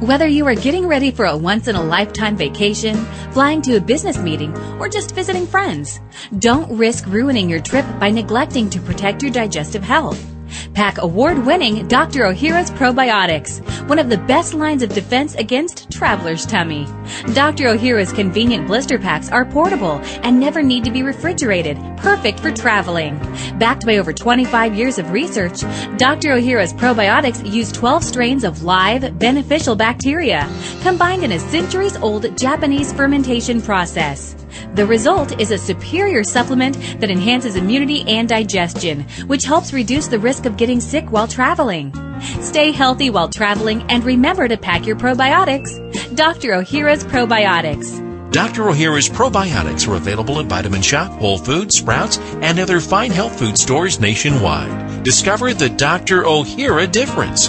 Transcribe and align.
Whether 0.00 0.26
you 0.26 0.46
are 0.46 0.54
getting 0.54 0.86
ready 0.86 1.10
for 1.10 1.24
a 1.24 1.34
once 1.34 1.68
in 1.68 1.74
a 1.74 1.82
lifetime 1.82 2.36
vacation, 2.36 2.96
flying 3.32 3.62
to 3.62 3.76
a 3.76 3.80
business 3.80 4.18
meeting, 4.18 4.54
or 4.78 4.90
just 4.90 5.14
visiting 5.14 5.46
friends, 5.46 6.00
don't 6.38 6.76
risk 6.76 7.06
ruining 7.06 7.48
your 7.48 7.60
trip 7.60 7.86
by 7.98 8.10
neglecting 8.10 8.68
to 8.70 8.78
protect 8.78 9.22
your 9.22 9.32
digestive 9.32 9.82
health. 9.82 10.35
Pack 10.74 10.98
award 10.98 11.44
winning 11.44 11.86
Dr. 11.88 12.20
Ohhira's 12.20 12.70
Probiotics, 12.70 13.60
one 13.88 13.98
of 13.98 14.08
the 14.08 14.18
best 14.18 14.54
lines 14.54 14.82
of 14.82 14.90
defense 14.90 15.34
against 15.34 15.90
traveler's 15.90 16.46
tummy. 16.46 16.86
Dr. 17.34 17.64
Ohhira's 17.64 18.12
convenient 18.12 18.66
blister 18.66 18.98
packs 18.98 19.30
are 19.30 19.44
portable 19.44 20.00
and 20.22 20.38
never 20.38 20.62
need 20.62 20.84
to 20.84 20.90
be 20.90 21.02
refrigerated, 21.02 21.78
perfect 21.96 22.40
for 22.40 22.50
traveling. 22.50 23.18
Backed 23.58 23.86
by 23.86 23.98
over 23.98 24.12
25 24.12 24.74
years 24.74 24.98
of 24.98 25.10
research, 25.10 25.60
Dr. 25.96 26.30
Ohhira's 26.30 26.72
Probiotics 26.72 27.50
use 27.50 27.72
12 27.72 28.04
strains 28.04 28.44
of 28.44 28.62
live, 28.62 29.18
beneficial 29.18 29.76
bacteria, 29.76 30.48
combined 30.82 31.24
in 31.24 31.32
a 31.32 31.38
centuries 31.38 31.96
old 31.96 32.36
Japanese 32.36 32.92
fermentation 32.92 33.60
process. 33.60 34.34
The 34.74 34.86
result 34.86 35.40
is 35.40 35.50
a 35.50 35.58
superior 35.58 36.24
supplement 36.24 36.76
that 37.00 37.10
enhances 37.10 37.56
immunity 37.56 38.02
and 38.08 38.28
digestion, 38.28 39.02
which 39.26 39.44
helps 39.44 39.72
reduce 39.72 40.06
the 40.08 40.18
risk 40.18 40.46
of 40.46 40.56
getting 40.56 40.80
sick 40.80 41.10
while 41.10 41.28
traveling. 41.28 41.92
Stay 42.40 42.72
healthy 42.72 43.10
while 43.10 43.28
traveling 43.28 43.82
and 43.90 44.04
remember 44.04 44.48
to 44.48 44.56
pack 44.56 44.86
your 44.86 44.96
probiotics. 44.96 45.70
Dr. 46.16 46.50
Ohhira's 46.50 47.04
Probiotics. 47.04 48.02
Dr. 48.32 48.64
Ohhira's 48.64 49.08
probiotics 49.08 49.88
are 49.88 49.96
available 49.96 50.40
at 50.40 50.46
Vitamin 50.46 50.82
Shoppe, 50.82 51.12
Whole 51.12 51.38
Foods, 51.38 51.78
Sprouts, 51.78 52.18
and 52.42 52.58
other 52.58 52.80
fine 52.80 53.10
health 53.10 53.38
food 53.38 53.56
stores 53.56 53.98
nationwide. 54.00 55.02
Discover 55.04 55.54
the 55.54 55.70
Dr. 55.70 56.24
Ohhira 56.24 56.90
difference. 56.90 57.48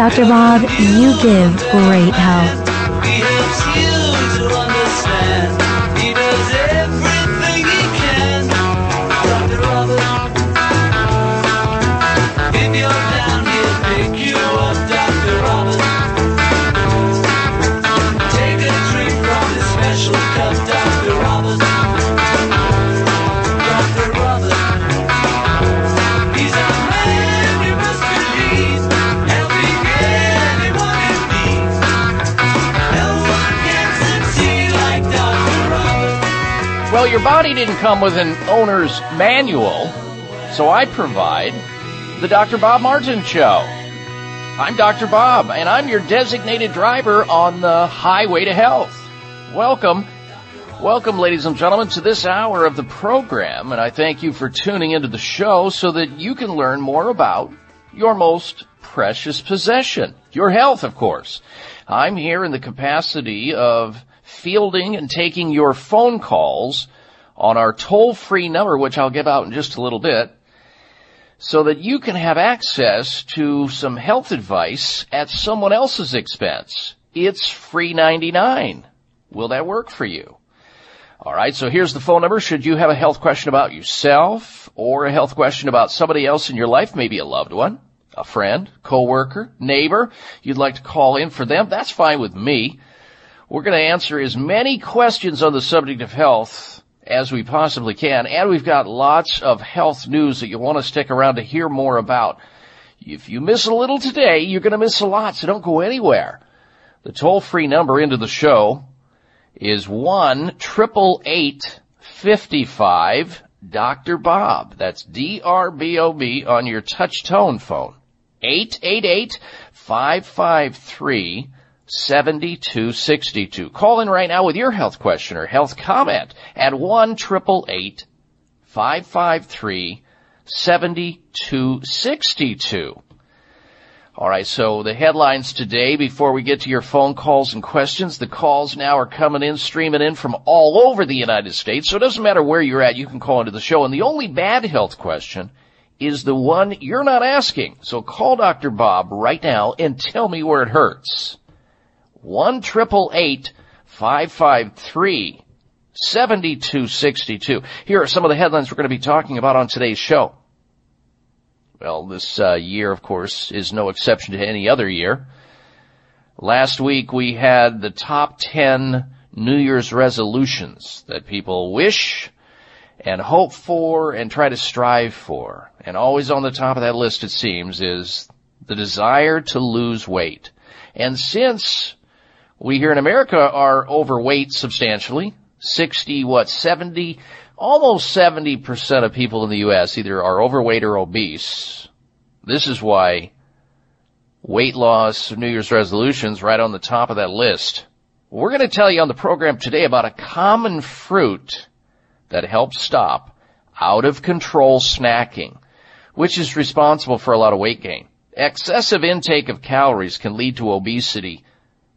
Dr. 0.00 0.24
Bob, 0.24 0.62
you 0.62 1.12
give 1.20 1.54
great 1.70 2.14
help. 2.14 2.69
Your 37.10 37.18
body 37.24 37.52
didn't 37.52 37.74
come 37.78 38.00
with 38.00 38.16
an 38.16 38.36
owner's 38.48 39.00
manual, 39.16 39.88
so 40.52 40.70
I 40.70 40.84
provide 40.84 41.52
the 42.20 42.28
Dr. 42.28 42.56
Bob 42.56 42.82
Martin 42.82 43.24
Show. 43.24 43.64
I'm 43.66 44.76
Dr. 44.76 45.08
Bob, 45.08 45.50
and 45.50 45.68
I'm 45.68 45.88
your 45.88 45.98
designated 46.06 46.72
driver 46.72 47.24
on 47.24 47.62
the 47.62 47.88
highway 47.88 48.44
to 48.44 48.54
health. 48.54 48.96
Welcome. 49.52 50.06
Welcome, 50.80 51.18
ladies 51.18 51.46
and 51.46 51.56
gentlemen, 51.56 51.88
to 51.88 52.00
this 52.00 52.26
hour 52.26 52.64
of 52.64 52.76
the 52.76 52.84
program, 52.84 53.72
and 53.72 53.80
I 53.80 53.90
thank 53.90 54.22
you 54.22 54.32
for 54.32 54.48
tuning 54.48 54.92
into 54.92 55.08
the 55.08 55.18
show 55.18 55.68
so 55.68 55.90
that 55.90 56.10
you 56.20 56.36
can 56.36 56.54
learn 56.54 56.80
more 56.80 57.08
about 57.08 57.52
your 57.92 58.14
most 58.14 58.66
precious 58.82 59.40
possession, 59.40 60.14
your 60.30 60.50
health, 60.50 60.84
of 60.84 60.94
course. 60.94 61.42
I'm 61.88 62.16
here 62.16 62.44
in 62.44 62.52
the 62.52 62.60
capacity 62.60 63.52
of 63.52 64.00
fielding 64.22 64.94
and 64.94 65.10
taking 65.10 65.50
your 65.50 65.74
phone 65.74 66.20
calls 66.20 66.86
on 67.40 67.56
our 67.56 67.72
toll-free 67.72 68.50
number, 68.50 68.76
which 68.76 68.98
I'll 68.98 69.10
give 69.10 69.26
out 69.26 69.46
in 69.46 69.52
just 69.52 69.76
a 69.76 69.82
little 69.82 69.98
bit, 69.98 70.30
so 71.38 71.64
that 71.64 71.78
you 71.78 71.98
can 71.98 72.14
have 72.14 72.36
access 72.36 73.22
to 73.24 73.68
some 73.68 73.96
health 73.96 74.30
advice 74.30 75.06
at 75.10 75.30
someone 75.30 75.72
else's 75.72 76.14
expense. 76.14 76.94
It's 77.14 77.48
free 77.48 77.94
99. 77.94 78.86
Will 79.30 79.48
that 79.48 79.66
work 79.66 79.90
for 79.90 80.04
you? 80.04 80.36
All 81.18 81.34
right, 81.34 81.54
so 81.54 81.70
here's 81.70 81.94
the 81.94 82.00
phone 82.00 82.20
number. 82.20 82.40
Should 82.40 82.66
you 82.66 82.76
have 82.76 82.90
a 82.90 82.94
health 82.94 83.20
question 83.20 83.48
about 83.48 83.72
yourself 83.72 84.68
or 84.74 85.06
a 85.06 85.12
health 85.12 85.34
question 85.34 85.68
about 85.70 85.90
somebody 85.90 86.26
else 86.26 86.50
in 86.50 86.56
your 86.56 86.68
life, 86.68 86.94
maybe 86.94 87.18
a 87.18 87.24
loved 87.24 87.52
one, 87.52 87.80
a 88.14 88.24
friend, 88.24 88.70
coworker, 88.82 89.52
neighbor, 89.58 90.10
you'd 90.42 90.58
like 90.58 90.76
to 90.76 90.82
call 90.82 91.16
in 91.16 91.30
for 91.30 91.46
them, 91.46 91.68
that's 91.70 91.90
fine 91.90 92.20
with 92.20 92.34
me. 92.34 92.80
We're 93.48 93.62
going 93.62 93.76
to 93.76 93.92
answer 93.92 94.20
as 94.20 94.36
many 94.36 94.78
questions 94.78 95.42
on 95.42 95.52
the 95.52 95.60
subject 95.60 96.02
of 96.02 96.12
health 96.12 96.79
as 97.10 97.32
we 97.32 97.42
possibly 97.42 97.94
can, 97.94 98.26
and 98.26 98.48
we've 98.48 98.64
got 98.64 98.86
lots 98.86 99.42
of 99.42 99.60
health 99.60 100.06
news 100.06 100.40
that 100.40 100.48
you'll 100.48 100.60
want 100.60 100.78
to 100.78 100.82
stick 100.82 101.10
around 101.10 101.34
to 101.34 101.42
hear 101.42 101.68
more 101.68 101.96
about. 101.96 102.38
If 103.00 103.28
you 103.28 103.40
miss 103.40 103.66
a 103.66 103.74
little 103.74 103.98
today, 103.98 104.40
you're 104.40 104.60
going 104.60 104.72
to 104.72 104.78
miss 104.78 105.00
a 105.00 105.06
lot, 105.06 105.34
so 105.34 105.46
don't 105.46 105.64
go 105.64 105.80
anywhere. 105.80 106.40
The 107.02 107.12
toll-free 107.12 107.66
number 107.66 108.00
into 108.00 108.16
the 108.16 108.28
show 108.28 108.84
is 109.54 109.88
one 109.88 110.56
triple 110.58 111.22
eight 111.24 111.80
fifty 111.98 112.64
five 112.64 113.42
Dr. 113.68 114.16
Bob. 114.16 114.76
That's 114.76 115.02
D 115.02 115.40
R 115.42 115.70
B 115.70 115.98
O 115.98 116.12
B 116.12 116.44
on 116.46 116.66
your 116.66 116.80
touch 116.80 117.24
tone 117.24 117.58
phone. 117.58 117.94
Eight 118.42 118.78
eight 118.82 119.38
eight 121.90 121.96
five 121.96 122.26
five 122.26 122.26
three 122.26 122.56
seventy 122.56 122.56
two 122.56 122.92
sixty 122.92 123.46
two. 123.46 123.70
Call 123.70 124.00
in 124.00 124.08
right 124.08 124.28
now 124.28 124.44
with 124.44 124.56
your 124.56 124.70
health 124.70 124.98
question 124.98 125.36
or 125.36 125.46
health 125.46 125.76
comment 125.76 126.34
at 126.54 126.78
one 126.78 127.16
triple 127.16 127.66
eight 127.68 128.06
five 128.62 129.06
five 129.06 129.46
three 129.46 130.02
seventy 130.44 131.22
two 131.32 131.80
sixty 131.82 132.54
two. 132.54 133.02
All 134.16 134.28
right, 134.28 134.46
so 134.46 134.82
the 134.82 134.92
headlines 134.92 135.52
today 135.54 135.96
before 135.96 136.32
we 136.32 136.42
get 136.42 136.62
to 136.62 136.68
your 136.70 136.82
phone 136.82 137.14
calls 137.14 137.54
and 137.54 137.62
questions, 137.62 138.18
the 138.18 138.26
calls 138.26 138.76
now 138.76 138.98
are 138.98 139.06
coming 139.06 139.42
in, 139.42 139.56
streaming 139.56 140.02
in 140.02 140.14
from 140.14 140.36
all 140.44 140.88
over 140.88 141.06
the 141.06 141.14
United 141.14 141.54
States. 141.54 141.88
So 141.88 141.96
it 141.96 142.00
doesn't 142.00 142.22
matter 142.22 142.42
where 142.42 142.60
you're 142.60 142.82
at, 142.82 142.96
you 142.96 143.06
can 143.06 143.20
call 143.20 143.40
into 143.40 143.52
the 143.52 143.60
show. 143.60 143.84
And 143.84 143.94
the 143.94 144.02
only 144.02 144.28
bad 144.28 144.64
health 144.64 144.98
question 144.98 145.50
is 145.98 146.24
the 146.24 146.34
one 146.34 146.76
you're 146.80 147.04
not 147.04 147.22
asking. 147.22 147.78
So 147.82 148.02
call 148.02 148.36
Dr. 148.36 148.70
Bob 148.70 149.08
right 149.10 149.42
now 149.42 149.74
and 149.78 149.98
tell 149.98 150.28
me 150.28 150.42
where 150.42 150.62
it 150.62 150.68
hurts. 150.68 151.38
One 152.22 152.60
triple 152.60 153.10
eight 153.14 153.52
553 153.86 155.44
7262. 155.92 157.62
Here 157.84 158.02
are 158.02 158.06
some 158.06 158.24
of 158.24 158.28
the 158.28 158.36
headlines 158.36 158.70
we're 158.70 158.76
going 158.76 158.88
to 158.88 158.94
be 158.94 158.98
talking 158.98 159.38
about 159.38 159.56
on 159.56 159.68
today's 159.68 159.98
show. 159.98 160.34
Well, 161.80 162.06
this 162.06 162.38
uh, 162.38 162.54
year, 162.54 162.92
of 162.92 163.02
course, 163.02 163.50
is 163.50 163.72
no 163.72 163.88
exception 163.88 164.34
to 164.34 164.46
any 164.46 164.68
other 164.68 164.88
year. 164.88 165.26
Last 166.38 166.80
week 166.80 167.12
we 167.12 167.34
had 167.34 167.80
the 167.80 167.90
top 167.90 168.36
10 168.38 169.14
New 169.34 169.56
Year's 169.56 169.92
resolutions 169.92 171.04
that 171.08 171.26
people 171.26 171.72
wish 171.72 172.30
and 172.98 173.20
hope 173.20 173.52
for 173.52 174.12
and 174.12 174.30
try 174.30 174.48
to 174.48 174.56
strive 174.56 175.14
for. 175.14 175.70
And 175.80 175.96
always 175.96 176.30
on 176.30 176.42
the 176.42 176.50
top 176.50 176.76
of 176.76 176.82
that 176.82 176.94
list, 176.94 177.24
it 177.24 177.30
seems, 177.30 177.80
is 177.80 178.28
the 178.66 178.74
desire 178.74 179.40
to 179.40 179.58
lose 179.58 180.06
weight. 180.06 180.50
And 180.94 181.18
since 181.18 181.94
we 182.60 182.78
here 182.78 182.92
in 182.92 182.98
America 182.98 183.38
are 183.38 183.88
overweight 183.88 184.52
substantially, 184.52 185.34
60, 185.60 186.24
what, 186.24 186.48
70, 186.50 187.18
almost 187.56 188.14
70% 188.14 189.04
of 189.04 189.14
people 189.14 189.44
in 189.44 189.50
the 189.50 189.58
U.S. 189.58 189.96
either 189.96 190.22
are 190.22 190.42
overweight 190.42 190.84
or 190.84 190.98
obese. 190.98 191.88
This 192.44 192.66
is 192.66 192.82
why 192.82 193.32
weight 194.42 194.74
loss, 194.74 195.34
New 195.34 195.48
Year's 195.48 195.72
resolutions 195.72 196.42
right 196.42 196.60
on 196.60 196.72
the 196.72 196.78
top 196.78 197.08
of 197.08 197.16
that 197.16 197.30
list. 197.30 197.86
We're 198.28 198.50
going 198.50 198.60
to 198.60 198.68
tell 198.68 198.90
you 198.90 199.00
on 199.00 199.08
the 199.08 199.14
program 199.14 199.56
today 199.56 199.84
about 199.84 200.04
a 200.04 200.10
common 200.10 200.82
fruit 200.82 201.66
that 202.28 202.44
helps 202.44 202.80
stop 202.80 203.38
out 203.80 204.04
of 204.04 204.20
control 204.20 204.80
snacking, 204.80 205.58
which 206.12 206.38
is 206.38 206.56
responsible 206.56 207.16
for 207.16 207.32
a 207.32 207.38
lot 207.38 207.54
of 207.54 207.58
weight 207.58 207.80
gain. 207.80 208.08
Excessive 208.34 209.02
intake 209.02 209.48
of 209.48 209.62
calories 209.62 210.18
can 210.18 210.36
lead 210.36 210.58
to 210.58 210.72
obesity 210.72 211.44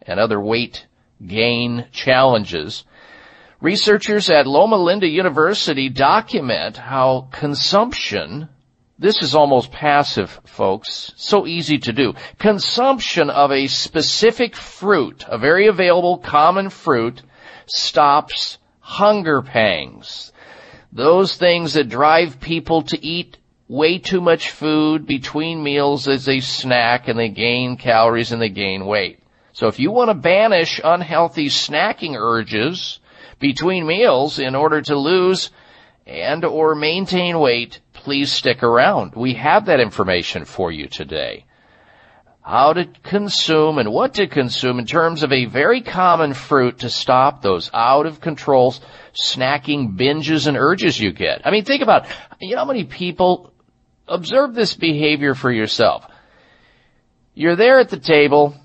and 0.06 0.20
other 0.20 0.40
weight 0.40 0.88
gain 1.26 1.86
challenges. 1.92 2.84
Researchers 3.62 4.30
at 4.30 4.46
Loma 4.46 4.76
Linda 4.76 5.08
University 5.08 5.88
document 5.88 6.76
how 6.76 7.30
consumption, 7.32 8.50
this 9.00 9.22
is 9.22 9.36
almost 9.36 9.72
passive, 9.72 10.42
folks, 10.46 11.14
so 11.16 11.48
easy 11.48 11.78
to 11.78 11.94
do. 11.94 12.14
Consumption 12.40 13.30
of 13.30 13.52
a 13.52 13.68
specific 13.68 14.56
fruit, 14.56 15.24
a 15.28 15.38
very 15.38 15.68
available 15.68 16.18
common 16.18 16.70
fruit, 16.70 17.22
stops 17.66 18.58
hunger 18.82 19.42
pangs. 19.42 20.34
Those 20.92 21.36
things 21.38 21.74
that 21.74 21.88
drive 21.88 22.42
people 22.42 22.82
to 22.84 23.04
eat 23.04 23.38
way 23.70 23.98
too 23.98 24.20
much 24.20 24.52
food 24.52 25.06
between 25.08 25.64
meals 25.64 26.08
as 26.10 26.26
they 26.26 26.42
snack 26.42 27.08
and 27.08 27.18
they 27.18 27.30
gain 27.30 27.78
calories 27.78 28.34
and 28.34 28.42
they 28.42 28.50
gain 28.50 28.86
weight. 28.86 29.23
So 29.54 29.68
if 29.68 29.80
you 29.80 29.92
want 29.92 30.10
to 30.10 30.16
banish 30.16 30.82
unhealthy 30.84 31.48
snacking 31.48 32.16
urges 32.16 33.00
between 33.40 33.86
meals 33.86 34.40
in 34.40 34.56
order 34.56 34.82
to 34.82 34.98
lose 34.98 35.52
and 36.08 36.44
or 36.44 36.76
maintain 36.76 37.40
weight, 37.40 37.80
please 37.94 38.32
stick 38.32 38.64
around. 38.64 39.14
We 39.16 39.36
have 39.36 39.68
that 39.68 39.80
information 39.80 40.46
for 40.46 40.72
you 40.72 40.88
today. 40.88 41.46
How 42.42 42.74
to 42.74 42.86
consume 43.04 43.78
and 43.78 43.94
what 43.94 44.16
to 44.16 44.28
consume 44.28 44.80
in 44.80 44.86
terms 44.86 45.24
of 45.24 45.32
a 45.32 45.46
very 45.46 45.82
common 45.82 46.34
fruit 46.34 46.80
to 46.80 46.90
stop 46.90 47.42
those 47.42 47.70
out 47.74 48.06
of 48.06 48.20
control 48.20 48.76
snacking 49.14 49.98
binges 49.98 50.48
and 50.48 50.58
urges 50.58 51.00
you 51.00 51.14
get. 51.14 51.46
I 51.46 51.52
mean, 51.52 51.64
think 51.64 51.84
about, 51.84 52.08
you 52.42 52.56
know 52.56 52.62
how 52.64 52.66
many 52.66 52.84
people 52.84 53.54
observe 54.08 54.56
this 54.56 54.76
behavior 54.76 55.36
for 55.36 55.52
yourself. 55.52 56.06
You're 57.34 57.56
there 57.56 57.80
at 57.80 57.90
the 57.90 58.00
table, 58.00 58.56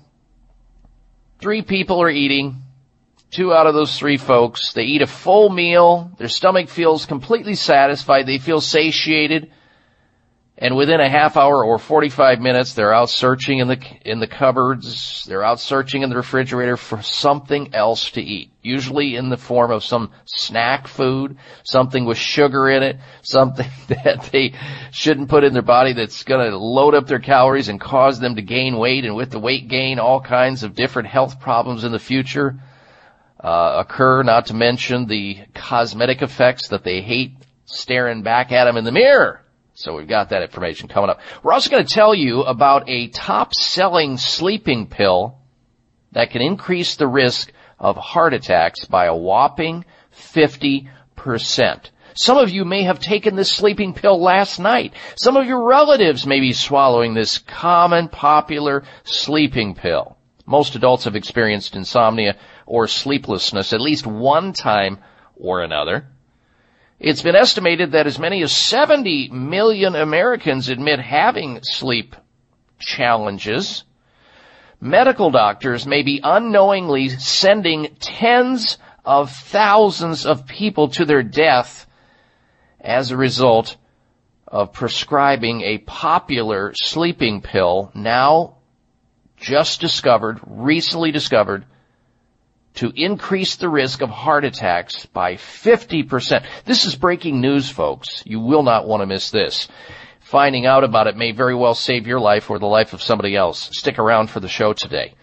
Three 1.39 1.61
people 1.61 2.01
are 2.01 2.09
eating. 2.09 2.63
Two 3.31 3.53
out 3.53 3.65
of 3.65 3.73
those 3.73 3.97
three 3.97 4.17
folks, 4.17 4.73
they 4.73 4.83
eat 4.83 5.01
a 5.01 5.07
full 5.07 5.49
meal. 5.49 6.11
Their 6.17 6.27
stomach 6.27 6.67
feels 6.67 7.05
completely 7.05 7.55
satisfied. 7.55 8.25
They 8.25 8.39
feel 8.39 8.59
satiated. 8.59 9.51
And 10.61 10.75
within 10.75 10.99
a 10.99 11.07
half 11.07 11.37
hour 11.37 11.63
or 11.63 11.79
45 11.79 12.41
minutes, 12.41 12.73
they're 12.73 12.93
out 12.93 13.09
searching 13.09 13.59
in 13.59 13.69
the, 13.69 13.81
in 14.03 14.19
the 14.19 14.27
cupboards. 14.27 15.23
They're 15.23 15.43
out 15.43 15.61
searching 15.61 16.01
in 16.01 16.09
the 16.09 16.17
refrigerator 16.17 16.75
for 16.75 17.01
something 17.01 17.73
else 17.73 18.11
to 18.11 18.21
eat. 18.21 18.51
Usually 18.61 19.15
in 19.15 19.29
the 19.29 19.37
form 19.37 19.71
of 19.71 19.85
some 19.85 20.11
snack 20.25 20.89
food, 20.89 21.37
something 21.63 22.03
with 22.03 22.17
sugar 22.17 22.69
in 22.69 22.83
it, 22.83 22.97
something 23.21 23.69
that 23.87 24.29
they 24.33 24.53
shouldn't 24.91 25.29
put 25.29 25.45
in 25.45 25.53
their 25.53 25.61
body 25.61 25.93
that's 25.93 26.23
gonna 26.23 26.49
load 26.49 26.93
up 26.93 27.07
their 27.07 27.19
calories 27.19 27.69
and 27.69 27.79
cause 27.79 28.19
them 28.19 28.35
to 28.35 28.41
gain 28.41 28.77
weight. 28.77 29.05
And 29.05 29.15
with 29.15 29.31
the 29.31 29.39
weight 29.39 29.69
gain, 29.69 29.97
all 29.97 30.19
kinds 30.19 30.63
of 30.63 30.75
different 30.75 31.07
health 31.07 31.39
problems 31.39 31.85
in 31.85 31.93
the 31.93 31.99
future, 31.99 32.59
uh, 33.41 33.85
occur, 33.87 34.23
not 34.23 34.47
to 34.47 34.53
mention 34.53 35.07
the 35.07 35.37
cosmetic 35.55 36.21
effects 36.21 36.67
that 36.67 36.83
they 36.83 36.99
hate 36.99 37.37
staring 37.63 38.23
back 38.23 38.51
at 38.51 38.65
them 38.65 38.75
in 38.75 38.83
the 38.83 38.91
mirror. 38.91 39.45
So 39.79 39.95
we've 39.95 40.09
got 40.09 40.31
that 40.31 40.41
information 40.41 40.89
coming 40.89 41.09
up. 41.09 41.21
We're 41.41 41.53
also 41.53 41.69
going 41.69 41.85
to 41.85 41.93
tell 41.93 42.13
you 42.13 42.41
about 42.41 42.89
a 42.89 43.07
top 43.07 43.53
selling 43.53 44.17
sleeping 44.17 44.87
pill 44.87 45.37
that 46.11 46.31
can 46.31 46.41
increase 46.41 46.97
the 46.97 47.07
risk 47.07 47.53
of 47.79 47.95
heart 47.95 48.33
attacks 48.33 48.83
by 48.83 49.05
a 49.05 49.15
whopping 49.15 49.85
50%. 50.13 50.89
Some 52.13 52.37
of 52.37 52.49
you 52.49 52.65
may 52.65 52.83
have 52.83 52.99
taken 52.99 53.37
this 53.37 53.53
sleeping 53.53 53.93
pill 53.93 54.21
last 54.21 54.59
night. 54.59 54.95
Some 55.15 55.37
of 55.37 55.47
your 55.47 55.65
relatives 55.65 56.27
may 56.27 56.41
be 56.41 56.51
swallowing 56.51 57.13
this 57.13 57.37
common 57.37 58.09
popular 58.09 58.83
sleeping 59.05 59.75
pill. 59.75 60.17
Most 60.45 60.75
adults 60.75 61.05
have 61.05 61.15
experienced 61.15 61.77
insomnia 61.77 62.35
or 62.65 62.87
sleeplessness 62.87 63.71
at 63.71 63.79
least 63.79 64.05
one 64.05 64.51
time 64.51 64.99
or 65.37 65.63
another. 65.63 66.07
It's 66.99 67.21
been 67.21 67.35
estimated 67.35 67.93
that 67.93 68.07
as 68.07 68.19
many 68.19 68.43
as 68.43 68.51
70 68.51 69.29
million 69.29 69.95
Americans 69.95 70.67
admit 70.67 70.99
having 70.99 71.59
sleep 71.63 72.13
challenges. 72.77 73.85
Medical 74.81 75.31
doctors 75.31 75.87
may 75.87 76.03
be 76.03 76.19
unknowingly 76.21 77.07
sending 77.07 77.95
tens 78.01 78.77
of 79.05 79.31
thousands 79.31 80.25
of 80.25 80.45
people 80.45 80.89
to 80.89 81.05
their 81.05 81.23
death 81.23 81.85
as 82.81 83.11
a 83.11 83.17
result 83.17 83.77
of 84.45 84.73
prescribing 84.73 85.61
a 85.61 85.77
popular 85.77 86.73
sleeping 86.75 87.41
pill 87.41 87.91
now 87.95 88.57
just 89.37 89.79
discovered, 89.79 90.41
recently 90.45 91.11
discovered, 91.11 91.65
to 92.75 92.91
increase 92.95 93.55
the 93.55 93.69
risk 93.69 94.01
of 94.01 94.09
heart 94.09 94.45
attacks 94.45 95.05
by 95.05 95.35
50%. 95.35 96.45
This 96.65 96.85
is 96.85 96.95
breaking 96.95 97.41
news, 97.41 97.69
folks. 97.69 98.23
You 98.25 98.39
will 98.39 98.63
not 98.63 98.87
want 98.87 99.01
to 99.01 99.07
miss 99.07 99.31
this. 99.31 99.67
Finding 100.19 100.65
out 100.65 100.83
about 100.83 101.07
it 101.07 101.17
may 101.17 101.31
very 101.31 101.55
well 101.55 101.73
save 101.73 102.05
your 102.05 102.19
life 102.19 102.49
or 102.49 102.59
the 102.59 102.67
life 102.67 102.93
of 102.93 103.01
somebody 103.01 103.35
else. 103.35 103.69
Stick 103.73 103.97
around 103.97 104.29
for 104.29 104.39
the 104.39 104.47
show 104.47 104.73
today. 104.73 105.15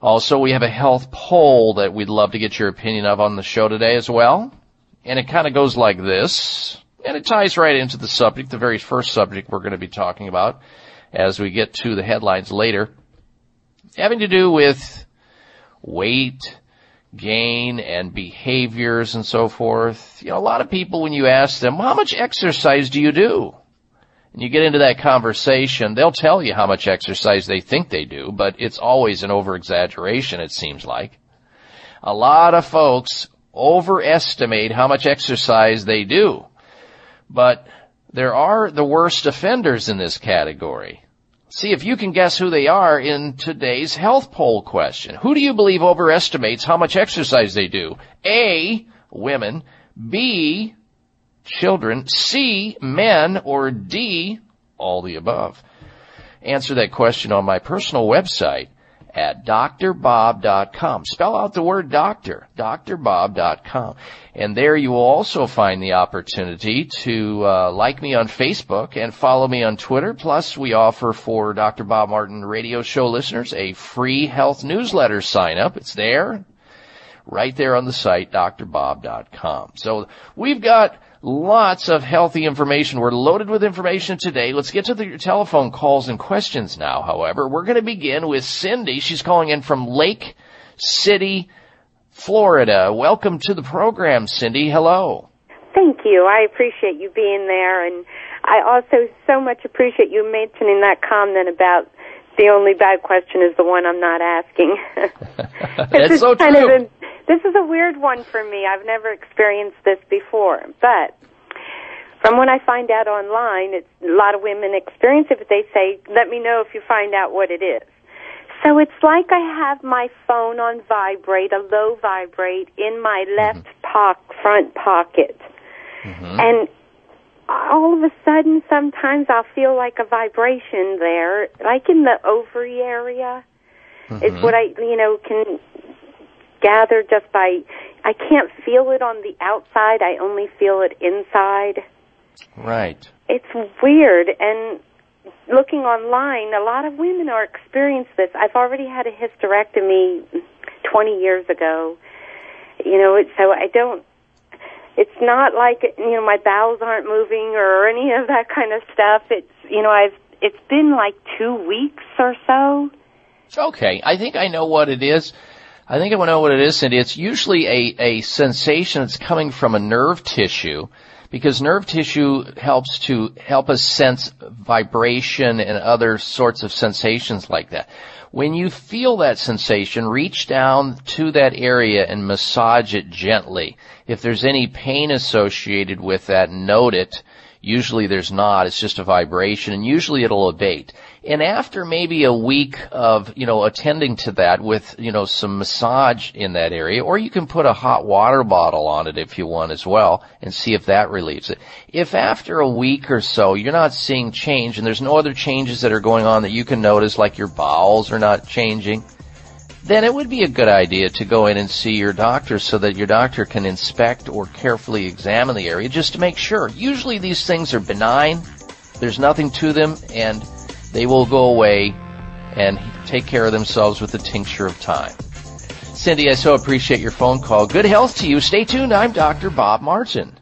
Also, 0.00 0.38
we 0.38 0.52
have 0.52 0.62
a 0.62 0.68
health 0.68 1.10
poll 1.10 1.74
that 1.74 1.94
we'd 1.94 2.08
love 2.08 2.32
to 2.32 2.38
get 2.38 2.58
your 2.58 2.68
opinion 2.68 3.06
of 3.06 3.18
on 3.18 3.36
the 3.36 3.42
show 3.42 3.66
today 3.66 3.96
as 3.96 4.10
well. 4.10 4.52
And 5.04 5.18
it 5.18 5.28
kind 5.28 5.46
of 5.46 5.54
goes 5.54 5.76
like 5.76 5.96
this. 5.96 6.76
And 7.04 7.16
it 7.16 7.24
ties 7.24 7.56
right 7.56 7.76
into 7.76 7.96
the 7.96 8.08
subject, 8.08 8.50
the 8.50 8.58
very 8.58 8.78
first 8.78 9.12
subject 9.12 9.48
we're 9.48 9.60
going 9.60 9.72
to 9.72 9.78
be 9.78 9.88
talking 9.88 10.28
about 10.28 10.60
as 11.12 11.40
we 11.40 11.50
get 11.50 11.72
to 11.72 11.94
the 11.94 12.02
headlines 12.02 12.52
later. 12.52 12.90
Having 13.96 14.18
to 14.18 14.28
do 14.28 14.50
with 14.50 15.06
weight, 15.80 16.58
gain 17.14 17.80
and 17.80 18.12
behaviors 18.12 19.14
and 19.14 19.24
so 19.24 19.48
forth. 19.48 20.22
You 20.22 20.30
know, 20.30 20.38
a 20.38 20.40
lot 20.40 20.60
of 20.60 20.70
people 20.70 21.02
when 21.02 21.12
you 21.12 21.26
ask 21.26 21.60
them, 21.60 21.76
how 21.76 21.94
much 21.94 22.14
exercise 22.14 22.90
do 22.90 23.00
you 23.00 23.12
do? 23.12 23.54
And 24.32 24.42
you 24.42 24.48
get 24.48 24.64
into 24.64 24.80
that 24.80 24.98
conversation, 24.98 25.94
they'll 25.94 26.12
tell 26.12 26.42
you 26.42 26.52
how 26.52 26.66
much 26.66 26.88
exercise 26.88 27.46
they 27.46 27.60
think 27.60 27.88
they 27.88 28.04
do, 28.04 28.30
but 28.32 28.56
it's 28.58 28.78
always 28.78 29.22
an 29.22 29.30
over 29.30 29.56
exaggeration, 29.56 30.40
it 30.40 30.50
seems 30.50 30.84
like. 30.84 31.18
A 32.02 32.12
lot 32.12 32.52
of 32.52 32.66
folks 32.66 33.28
overestimate 33.54 34.72
how 34.72 34.88
much 34.88 35.06
exercise 35.06 35.86
they 35.86 36.04
do. 36.04 36.44
But 37.30 37.66
there 38.12 38.34
are 38.34 38.70
the 38.70 38.84
worst 38.84 39.24
offenders 39.24 39.88
in 39.88 39.96
this 39.96 40.18
category. 40.18 41.02
See 41.56 41.72
if 41.72 41.84
you 41.84 41.96
can 41.96 42.12
guess 42.12 42.36
who 42.36 42.50
they 42.50 42.66
are 42.66 43.00
in 43.00 43.38
today's 43.38 43.96
health 43.96 44.30
poll 44.30 44.60
question. 44.60 45.14
Who 45.14 45.32
do 45.32 45.40
you 45.40 45.54
believe 45.54 45.80
overestimates 45.80 46.64
how 46.64 46.76
much 46.76 46.96
exercise 46.96 47.54
they 47.54 47.66
do? 47.66 47.96
A, 48.26 48.86
women, 49.10 49.62
B, 49.98 50.74
children, 51.46 52.08
C, 52.08 52.76
men, 52.82 53.40
or 53.42 53.70
D, 53.70 54.38
all 54.76 55.00
the 55.00 55.14
above? 55.14 55.62
Answer 56.42 56.74
that 56.74 56.92
question 56.92 57.32
on 57.32 57.46
my 57.46 57.58
personal 57.58 58.06
website 58.06 58.68
at 59.16 59.46
drbob.com. 59.46 61.04
Spell 61.06 61.34
out 61.34 61.54
the 61.54 61.62
word 61.62 61.90
doctor, 61.90 62.46
drbob.com. 62.56 63.96
And 64.34 64.54
there 64.54 64.76
you 64.76 64.90
will 64.90 64.98
also 64.98 65.46
find 65.46 65.82
the 65.82 65.94
opportunity 65.94 66.84
to 66.84 67.46
uh, 67.46 67.72
like 67.72 68.02
me 68.02 68.14
on 68.14 68.28
Facebook 68.28 68.96
and 68.96 69.14
follow 69.14 69.48
me 69.48 69.64
on 69.64 69.78
Twitter. 69.78 70.12
Plus, 70.12 70.56
we 70.58 70.74
offer 70.74 71.14
for 71.14 71.54
Dr. 71.54 71.84
Bob 71.84 72.10
Martin 72.10 72.44
radio 72.44 72.82
show 72.82 73.06
listeners 73.06 73.54
a 73.54 73.72
free 73.72 74.26
health 74.26 74.62
newsletter 74.62 75.22
sign 75.22 75.56
up. 75.56 75.78
It's 75.78 75.94
there 75.94 76.44
right 77.24 77.56
there 77.56 77.74
on 77.74 77.86
the 77.86 77.92
site, 77.92 78.30
drbob.com. 78.30 79.72
So 79.76 80.08
we've 80.36 80.60
got 80.60 80.96
lots 81.26 81.88
of 81.88 82.04
healthy 82.04 82.46
information. 82.46 83.00
We're 83.00 83.10
loaded 83.10 83.50
with 83.50 83.64
information 83.64 84.16
today. 84.16 84.52
Let's 84.52 84.70
get 84.70 84.86
to 84.86 84.94
the 84.94 85.18
telephone 85.18 85.72
calls 85.72 86.08
and 86.08 86.20
questions 86.20 86.78
now, 86.78 87.02
however. 87.02 87.48
We're 87.48 87.64
going 87.64 87.76
to 87.76 87.82
begin 87.82 88.28
with 88.28 88.44
Cindy. 88.44 89.00
She's 89.00 89.22
calling 89.22 89.48
in 89.48 89.62
from 89.62 89.88
Lake 89.88 90.36
City, 90.76 91.50
Florida. 92.12 92.92
Welcome 92.94 93.40
to 93.40 93.54
the 93.54 93.62
program, 93.62 94.28
Cindy. 94.28 94.70
Hello. 94.70 95.28
Thank 95.74 95.98
you. 96.04 96.26
I 96.30 96.46
appreciate 96.46 97.00
you 97.00 97.10
being 97.10 97.46
there, 97.48 97.84
and 97.84 98.06
I 98.44 98.62
also 98.64 99.12
so 99.26 99.40
much 99.40 99.64
appreciate 99.64 100.10
you 100.10 100.22
mentioning 100.30 100.80
that 100.82 101.02
comment 101.02 101.48
about 101.48 101.90
the 102.38 102.48
only 102.48 102.74
bad 102.74 103.02
question 103.02 103.42
is 103.42 103.56
the 103.56 103.64
one 103.64 103.84
I'm 103.84 104.00
not 104.00 104.20
asking. 104.20 104.76
That's 105.90 106.20
so 106.20 106.36
kind 106.36 106.54
true. 106.54 106.74
Of 106.76 106.95
this 107.28 107.40
is 107.44 107.54
a 107.56 107.64
weird 107.64 107.96
one 107.96 108.24
for 108.24 108.44
me. 108.44 108.66
I've 108.66 108.86
never 108.86 109.12
experienced 109.12 109.78
this 109.84 109.98
before, 110.08 110.62
but 110.80 111.16
from 112.20 112.38
what 112.38 112.48
I 112.48 112.58
find 112.60 112.90
out 112.90 113.06
online, 113.06 113.74
it's 113.74 113.88
a 114.02 114.12
lot 114.12 114.34
of 114.34 114.42
women 114.42 114.74
experience 114.74 115.28
it. 115.30 115.38
But 115.38 115.48
they 115.48 115.64
say, 115.74 115.98
"Let 116.08 116.28
me 116.28 116.38
know 116.38 116.62
if 116.66 116.74
you 116.74 116.80
find 116.86 117.14
out 117.14 117.32
what 117.32 117.50
it 117.50 117.62
is." 117.62 117.82
So 118.64 118.78
it's 118.78 119.02
like 119.02 119.30
I 119.30 119.40
have 119.40 119.82
my 119.82 120.08
phone 120.26 120.58
on 120.58 120.80
vibrate, 120.88 121.52
a 121.52 121.58
low 121.70 121.98
vibrate, 122.00 122.68
in 122.76 123.02
my 123.02 123.24
mm-hmm. 123.26 123.36
left 123.36 123.66
pock 123.82 124.18
front 124.42 124.74
pocket, 124.74 125.40
mm-hmm. 126.02 126.40
and 126.40 126.68
all 127.48 127.94
of 127.94 128.02
a 128.02 128.12
sudden, 128.24 128.62
sometimes 128.68 129.26
I'll 129.28 129.46
feel 129.54 129.76
like 129.76 129.98
a 129.98 130.04
vibration 130.04 130.98
there, 130.98 131.48
like 131.62 131.88
in 131.88 132.04
the 132.04 132.18
ovary 132.24 132.80
area. 132.80 133.44
It's 134.08 134.22
mm-hmm. 134.22 134.42
what 134.42 134.54
I, 134.54 134.74
you 134.78 134.96
know, 134.96 135.18
can 135.26 135.58
gather 136.60 137.02
just 137.02 137.30
by. 137.32 137.60
I 138.04 138.12
can't 138.12 138.50
feel 138.64 138.90
it 138.90 139.02
on 139.02 139.22
the 139.22 139.34
outside. 139.40 140.02
I 140.02 140.16
only 140.20 140.46
feel 140.58 140.80
it 140.80 140.96
inside. 141.00 141.82
Right. 142.56 143.08
It's 143.28 143.46
weird. 143.82 144.28
And 144.38 144.80
looking 145.52 145.80
online, 145.80 146.54
a 146.54 146.64
lot 146.64 146.84
of 146.84 146.94
women 146.94 147.28
are 147.28 147.44
experiencing 147.44 148.12
this. 148.16 148.30
I've 148.34 148.54
already 148.54 148.86
had 148.86 149.06
a 149.06 149.10
hysterectomy 149.10 150.24
20 150.90 151.20
years 151.20 151.48
ago. 151.48 151.96
You 152.84 152.98
know, 152.98 153.16
it, 153.16 153.28
so 153.36 153.50
I 153.52 153.68
don't. 153.72 154.04
It's 154.96 155.18
not 155.20 155.54
like 155.54 155.94
you 155.98 156.12
know 156.12 156.24
my 156.24 156.38
bowels 156.42 156.78
aren't 156.80 157.06
moving 157.06 157.54
or 157.54 157.86
any 157.88 158.12
of 158.12 158.28
that 158.28 158.48
kind 158.54 158.72
of 158.72 158.82
stuff. 158.92 159.22
It's 159.30 159.50
you 159.68 159.82
know 159.82 159.90
I've 159.90 160.14
it's 160.40 160.56
been 160.68 160.92
like 160.92 161.14
two 161.38 161.54
weeks 161.54 162.04
or 162.18 162.34
so. 162.46 162.90
Okay, 163.56 164.02
I 164.04 164.16
think 164.16 164.36
I 164.36 164.48
know 164.48 164.66
what 164.66 164.88
it 164.88 165.02
is. 165.02 165.32
I 165.88 166.00
think 166.00 166.12
I 166.12 166.26
know 166.26 166.40
what 166.40 166.50
it 166.50 166.58
is, 166.58 166.74
Cindy. 166.74 166.98
It's 166.98 167.16
usually 167.16 167.66
a, 167.66 167.94
a 167.98 168.20
sensation 168.22 169.02
that's 169.02 169.16
coming 169.16 169.52
from 169.52 169.76
a 169.76 169.78
nerve 169.78 170.24
tissue 170.24 170.88
because 171.30 171.62
nerve 171.62 171.86
tissue 171.86 172.42
helps 172.56 172.98
to 173.00 173.32
help 173.36 173.70
us 173.70 173.82
sense 173.82 174.32
vibration 174.40 175.60
and 175.60 175.78
other 175.78 176.18
sorts 176.18 176.64
of 176.64 176.72
sensations 176.72 177.48
like 177.48 177.70
that. 177.70 177.88
When 178.32 178.52
you 178.52 178.68
feel 178.68 179.18
that 179.18 179.38
sensation, 179.38 180.08
reach 180.08 180.48
down 180.48 180.96
to 181.06 181.30
that 181.30 181.54
area 181.54 182.04
and 182.04 182.26
massage 182.26 182.92
it 182.92 183.08
gently. 183.08 183.76
If 184.08 184.22
there's 184.22 184.44
any 184.44 184.66
pain 184.66 185.12
associated 185.12 186.00
with 186.00 186.26
that, 186.26 186.50
note 186.50 186.94
it. 186.94 187.22
Usually 187.60 188.08
there's 188.08 188.32
not. 188.32 188.66
It's 188.66 188.80
just 188.80 188.98
a 188.98 189.04
vibration 189.04 189.72
and 189.72 189.86
usually 189.86 190.24
it'll 190.24 190.48
abate. 190.48 190.92
And 191.26 191.42
after 191.42 191.84
maybe 191.84 192.22
a 192.22 192.32
week 192.32 192.78
of, 192.92 193.32
you 193.36 193.46
know, 193.46 193.64
attending 193.64 194.14
to 194.16 194.32
that 194.32 194.60
with, 194.60 194.94
you 194.96 195.10
know, 195.10 195.24
some 195.24 195.58
massage 195.58 196.32
in 196.32 196.52
that 196.52 196.72
area, 196.72 197.02
or 197.02 197.18
you 197.18 197.30
can 197.30 197.48
put 197.48 197.66
a 197.66 197.72
hot 197.72 198.06
water 198.06 198.44
bottle 198.44 198.86
on 198.86 199.08
it 199.08 199.18
if 199.18 199.36
you 199.36 199.44
want 199.44 199.72
as 199.72 199.84
well 199.84 200.24
and 200.40 200.54
see 200.54 200.74
if 200.74 200.86
that 200.86 201.10
relieves 201.10 201.50
it. 201.50 201.58
If 201.88 202.14
after 202.14 202.60
a 202.60 202.68
week 202.68 203.10
or 203.10 203.20
so 203.20 203.54
you're 203.54 203.72
not 203.72 203.92
seeing 203.92 204.30
change 204.30 204.78
and 204.78 204.86
there's 204.86 205.02
no 205.02 205.16
other 205.16 205.34
changes 205.34 205.80
that 205.80 205.90
are 205.90 206.00
going 206.00 206.26
on 206.26 206.42
that 206.42 206.52
you 206.52 206.64
can 206.64 206.80
notice 206.80 207.18
like 207.18 207.38
your 207.38 207.48
bowels 207.48 208.12
are 208.12 208.20
not 208.20 208.46
changing, 208.46 209.02
then 209.82 210.04
it 210.04 210.14
would 210.14 210.30
be 210.30 210.42
a 210.42 210.48
good 210.48 210.68
idea 210.68 211.08
to 211.08 211.24
go 211.24 211.46
in 211.46 211.56
and 211.56 211.68
see 211.68 211.96
your 211.96 212.12
doctor 212.12 212.60
so 212.60 212.78
that 212.78 212.96
your 212.96 213.08
doctor 213.08 213.44
can 213.44 213.66
inspect 213.66 214.28
or 214.28 214.46
carefully 214.46 215.06
examine 215.06 215.56
the 215.56 215.68
area 215.68 215.88
just 215.88 216.12
to 216.12 216.20
make 216.20 216.36
sure. 216.36 216.68
Usually 216.68 217.18
these 217.18 217.44
things 217.44 217.74
are 217.74 217.80
benign. 217.80 218.42
There's 219.00 219.18
nothing 219.18 219.50
to 219.52 219.72
them 219.72 219.96
and 220.14 220.40
they 220.96 221.04
will 221.04 221.26
go 221.26 221.44
away 221.44 221.94
and 222.54 222.80
take 223.04 223.26
care 223.26 223.44
of 223.44 223.52
themselves 223.52 224.00
with 224.00 224.12
the 224.12 224.18
tincture 224.18 224.64
of 224.64 224.80
time. 224.80 225.12
Cindy, 225.94 226.30
I 226.30 226.34
so 226.34 226.54
appreciate 226.54 227.00
your 227.00 227.10
phone 227.10 227.40
call. 227.42 227.66
Good 227.66 227.84
health 227.84 228.16
to 228.18 228.26
you. 228.26 228.40
Stay 228.40 228.64
tuned. 228.64 228.94
I'm 228.94 229.12
Dr. 229.12 229.50
Bob 229.50 229.82
Martin. 229.82 230.32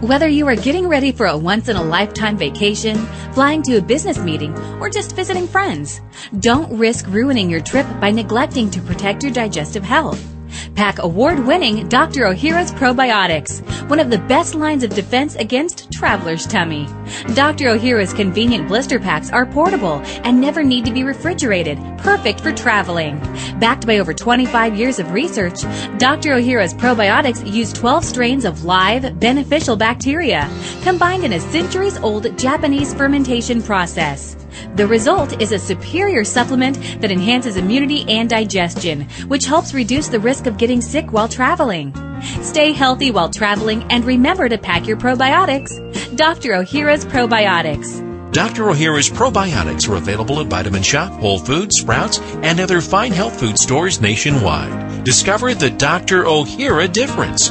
Whether 0.00 0.26
you 0.26 0.46
are 0.48 0.56
getting 0.56 0.88
ready 0.88 1.12
for 1.12 1.26
a 1.26 1.36
once 1.36 1.68
in 1.68 1.76
a 1.76 1.82
lifetime 1.82 2.38
vacation, 2.38 2.96
flying 3.32 3.62
to 3.64 3.76
a 3.76 3.82
business 3.82 4.18
meeting, 4.18 4.56
or 4.80 4.88
just 4.88 5.14
visiting 5.14 5.46
friends, 5.46 6.00
don't 6.40 6.78
risk 6.78 7.06
ruining 7.08 7.50
your 7.50 7.60
trip 7.60 7.86
by 8.00 8.10
neglecting 8.10 8.70
to 8.70 8.80
protect 8.80 9.22
your 9.22 9.32
digestive 9.32 9.84
health. 9.84 10.33
Pack 10.74 10.98
award 10.98 11.46
winning 11.46 11.88
Dr. 11.88 12.22
Ohhira's 12.22 12.72
Probiotics, 12.72 13.60
one 13.88 14.00
of 14.00 14.10
the 14.10 14.18
best 14.18 14.54
lines 14.54 14.82
of 14.82 14.94
defense 14.94 15.34
against 15.36 15.90
traveler's 15.92 16.46
tummy. 16.46 16.86
Dr. 17.34 17.66
Ohhira's 17.66 18.12
convenient 18.12 18.68
blister 18.68 18.98
packs 18.98 19.30
are 19.30 19.46
portable 19.46 20.00
and 20.24 20.40
never 20.40 20.62
need 20.62 20.84
to 20.84 20.92
be 20.92 21.04
refrigerated, 21.04 21.78
perfect 21.98 22.40
for 22.40 22.52
traveling. 22.52 23.18
Backed 23.58 23.86
by 23.86 23.98
over 23.98 24.12
25 24.12 24.76
years 24.76 24.98
of 24.98 25.12
research, 25.12 25.62
Dr. 25.98 26.30
Ohhira's 26.32 26.74
Probiotics 26.74 27.50
use 27.50 27.72
12 27.72 28.04
strains 28.04 28.44
of 28.44 28.64
live, 28.64 29.18
beneficial 29.20 29.76
bacteria, 29.76 30.50
combined 30.82 31.24
in 31.24 31.32
a 31.32 31.40
centuries 31.40 31.98
old 31.98 32.36
Japanese 32.38 32.94
fermentation 32.94 33.62
process. 33.62 34.36
The 34.76 34.86
result 34.86 35.40
is 35.40 35.52
a 35.52 35.58
superior 35.58 36.24
supplement 36.24 37.00
that 37.00 37.10
enhances 37.10 37.56
immunity 37.56 38.04
and 38.08 38.28
digestion, 38.28 39.08
which 39.28 39.46
helps 39.46 39.74
reduce 39.74 40.08
the 40.08 40.20
risk 40.20 40.46
of 40.46 40.58
getting 40.58 40.80
sick 40.80 41.12
while 41.12 41.28
traveling. 41.28 41.94
Stay 42.42 42.72
healthy 42.72 43.10
while 43.10 43.28
traveling 43.28 43.84
and 43.90 44.04
remember 44.04 44.48
to 44.48 44.58
pack 44.58 44.86
your 44.86 44.96
probiotics. 44.96 45.70
Dr. 46.16 46.50
Ohhira's 46.52 47.04
Probiotics. 47.04 48.02
Dr. 48.32 48.64
Ohhira's 48.64 49.08
probiotics 49.08 49.88
are 49.88 49.94
available 49.94 50.40
at 50.40 50.48
Vitamin 50.48 50.82
Shoppe, 50.82 51.20
Whole 51.20 51.38
Foods, 51.38 51.78
Sprouts, 51.78 52.18
and 52.42 52.58
other 52.58 52.80
fine 52.80 53.12
health 53.12 53.38
food 53.38 53.56
stores 53.56 54.00
nationwide. 54.00 55.04
Discover 55.04 55.54
the 55.54 55.70
Dr. 55.70 56.24
Ohhira 56.24 56.92
difference. 56.92 57.50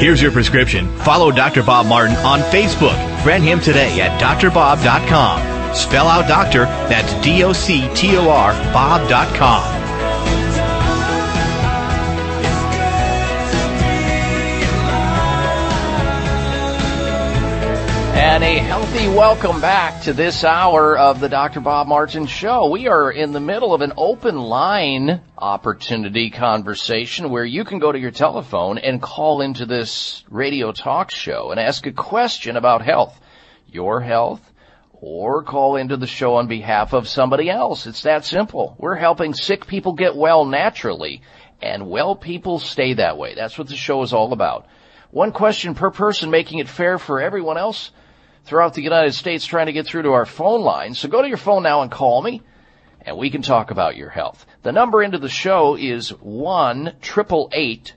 Here's 0.00 0.22
your 0.22 0.32
prescription. 0.32 0.88
Follow 1.00 1.30
Dr. 1.30 1.62
Bob 1.62 1.84
Martin 1.84 2.16
on 2.16 2.40
Facebook. 2.40 2.96
Friend 3.22 3.44
him 3.44 3.60
today 3.60 4.00
at 4.00 4.18
drbob.com. 4.18 5.74
Spell 5.74 6.08
out 6.08 6.26
doctor, 6.26 6.64
that's 6.88 7.12
D 7.22 7.44
O 7.44 7.52
C 7.52 7.86
T 7.94 8.16
O 8.16 8.30
R, 8.30 8.54
Bob.com. 8.72 9.79
And 18.30 18.44
a 18.44 18.58
healthy 18.58 19.08
welcome 19.08 19.60
back 19.60 20.02
to 20.02 20.12
this 20.12 20.44
hour 20.44 20.96
of 20.96 21.18
the 21.18 21.28
Dr. 21.28 21.58
Bob 21.58 21.88
Martin 21.88 22.26
Show. 22.26 22.70
We 22.70 22.86
are 22.86 23.10
in 23.10 23.32
the 23.32 23.40
middle 23.40 23.74
of 23.74 23.80
an 23.80 23.94
open 23.96 24.38
line 24.38 25.20
opportunity 25.36 26.30
conversation 26.30 27.30
where 27.30 27.44
you 27.44 27.64
can 27.64 27.80
go 27.80 27.90
to 27.90 27.98
your 27.98 28.12
telephone 28.12 28.78
and 28.78 29.02
call 29.02 29.40
into 29.40 29.66
this 29.66 30.22
radio 30.30 30.70
talk 30.70 31.10
show 31.10 31.50
and 31.50 31.58
ask 31.58 31.84
a 31.86 31.92
question 31.92 32.56
about 32.56 32.82
health, 32.82 33.20
your 33.66 34.00
health, 34.00 34.40
or 34.92 35.42
call 35.42 35.74
into 35.74 35.96
the 35.96 36.06
show 36.06 36.36
on 36.36 36.46
behalf 36.46 36.92
of 36.92 37.08
somebody 37.08 37.50
else. 37.50 37.88
It's 37.88 38.04
that 38.04 38.24
simple. 38.24 38.76
We're 38.78 38.94
helping 38.94 39.34
sick 39.34 39.66
people 39.66 39.94
get 39.94 40.14
well 40.14 40.44
naturally 40.44 41.22
and 41.60 41.90
well 41.90 42.14
people 42.14 42.60
stay 42.60 42.94
that 42.94 43.18
way. 43.18 43.34
That's 43.34 43.58
what 43.58 43.66
the 43.66 43.74
show 43.74 44.02
is 44.02 44.12
all 44.12 44.32
about. 44.32 44.68
One 45.10 45.32
question 45.32 45.74
per 45.74 45.90
person, 45.90 46.30
making 46.30 46.60
it 46.60 46.68
fair 46.68 46.96
for 46.96 47.20
everyone 47.20 47.58
else 47.58 47.90
throughout 48.44 48.74
the 48.74 48.82
United 48.82 49.14
States 49.14 49.44
trying 49.44 49.66
to 49.66 49.72
get 49.72 49.86
through 49.86 50.02
to 50.02 50.12
our 50.12 50.26
phone 50.26 50.62
line. 50.62 50.94
So 50.94 51.08
go 51.08 51.22
to 51.22 51.28
your 51.28 51.36
phone 51.36 51.62
now 51.62 51.82
and 51.82 51.90
call 51.90 52.22
me 52.22 52.42
and 53.02 53.16
we 53.16 53.30
can 53.30 53.42
talk 53.42 53.70
about 53.70 53.96
your 53.96 54.10
health. 54.10 54.44
The 54.62 54.72
number 54.72 55.02
into 55.02 55.18
the 55.18 55.28
show 55.28 55.76
is 55.76 56.10
1 56.10 56.88
888 56.88 57.94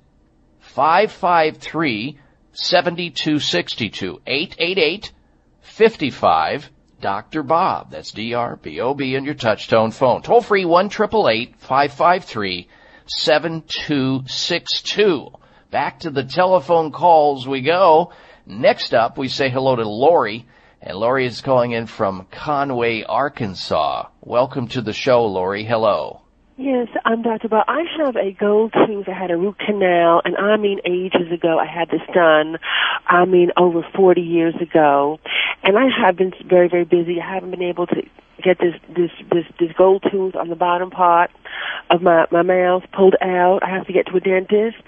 553 0.60 2.20
7262 2.54 4.22
888 4.26 5.12
55 5.62 6.70
Dr. 7.02 7.44
Bob. 7.44 7.92
That's 7.92 8.12
D-R-B-O-B 8.12 9.16
in 9.16 9.26
your 9.26 9.36
touchtone 9.36 9.94
phone. 9.94 10.22
Toll 10.22 10.42
free 10.42 10.64
1 10.64 10.90
553 10.90 12.70
7262. 13.08 15.32
Back 15.70 16.00
to 16.02 16.10
the 16.10 16.24
telephone 16.24 16.92
calls 16.92 17.46
we 17.46 17.60
go. 17.62 18.14
Next 18.46 18.94
up, 18.94 19.18
we 19.18 19.30
say 19.30 19.50
hello 19.50 19.78
to 19.78 19.88
Lori, 19.88 20.46
and 20.82 20.98
Lori 20.98 21.26
is 21.26 21.40
calling 21.40 21.72
in 21.72 21.88
from 21.88 22.28
Conway, 22.30 23.04
Arkansas. 23.04 24.08
Welcome 24.20 24.68
to 24.70 24.82
the 24.82 24.92
show, 24.92 25.26
Lori. 25.28 25.64
Hello. 25.64 26.20
Yes, 26.58 26.90
I'm 27.06 27.22
Dr. 27.22 27.48
Bob. 27.48 27.64
I 27.70 27.84
have 28.04 28.18
a 28.18 28.34
gold 28.34 28.74
tooth. 28.74 29.08
I 29.08 29.18
had 29.18 29.32
a 29.32 29.38
root 29.38 29.58
canal, 29.60 30.22
and 30.26 30.36
I 30.36 30.58
mean 30.58 30.80
ages 30.84 31.32
ago 31.32 31.58
I 31.58 31.66
had 31.66 31.90
this 31.90 32.06
done. 32.14 32.58
I 33.08 33.24
mean 33.24 33.52
over 33.56 33.82
40 33.96 34.20
years 34.20 34.56
ago. 34.62 35.20
And 35.64 35.78
I 35.78 35.88
have 36.06 36.18
been 36.18 36.34
very, 36.46 36.68
very 36.68 36.84
busy. 36.84 37.22
I 37.22 37.34
haven't 37.34 37.52
been 37.52 37.64
able 37.64 37.88
to 37.88 38.02
get 38.44 38.60
this, 38.60 38.76
this, 38.90 39.12
this, 39.32 39.46
this 39.60 39.72
gold 39.78 40.04
tooth 40.12 40.36
on 40.36 40.50
the 40.50 40.56
bottom 40.56 40.92
part 40.92 41.32
of 41.90 42.02
my, 42.02 42.26
my 42.32 42.42
mouth 42.42 42.84
pulled 42.92 43.16
out. 43.22 43.60
I 43.64 43.70
have 43.70 43.88
to 43.88 43.94
get 43.94 44.08
to 44.08 44.18
a 44.18 44.20
dentist. 44.20 44.84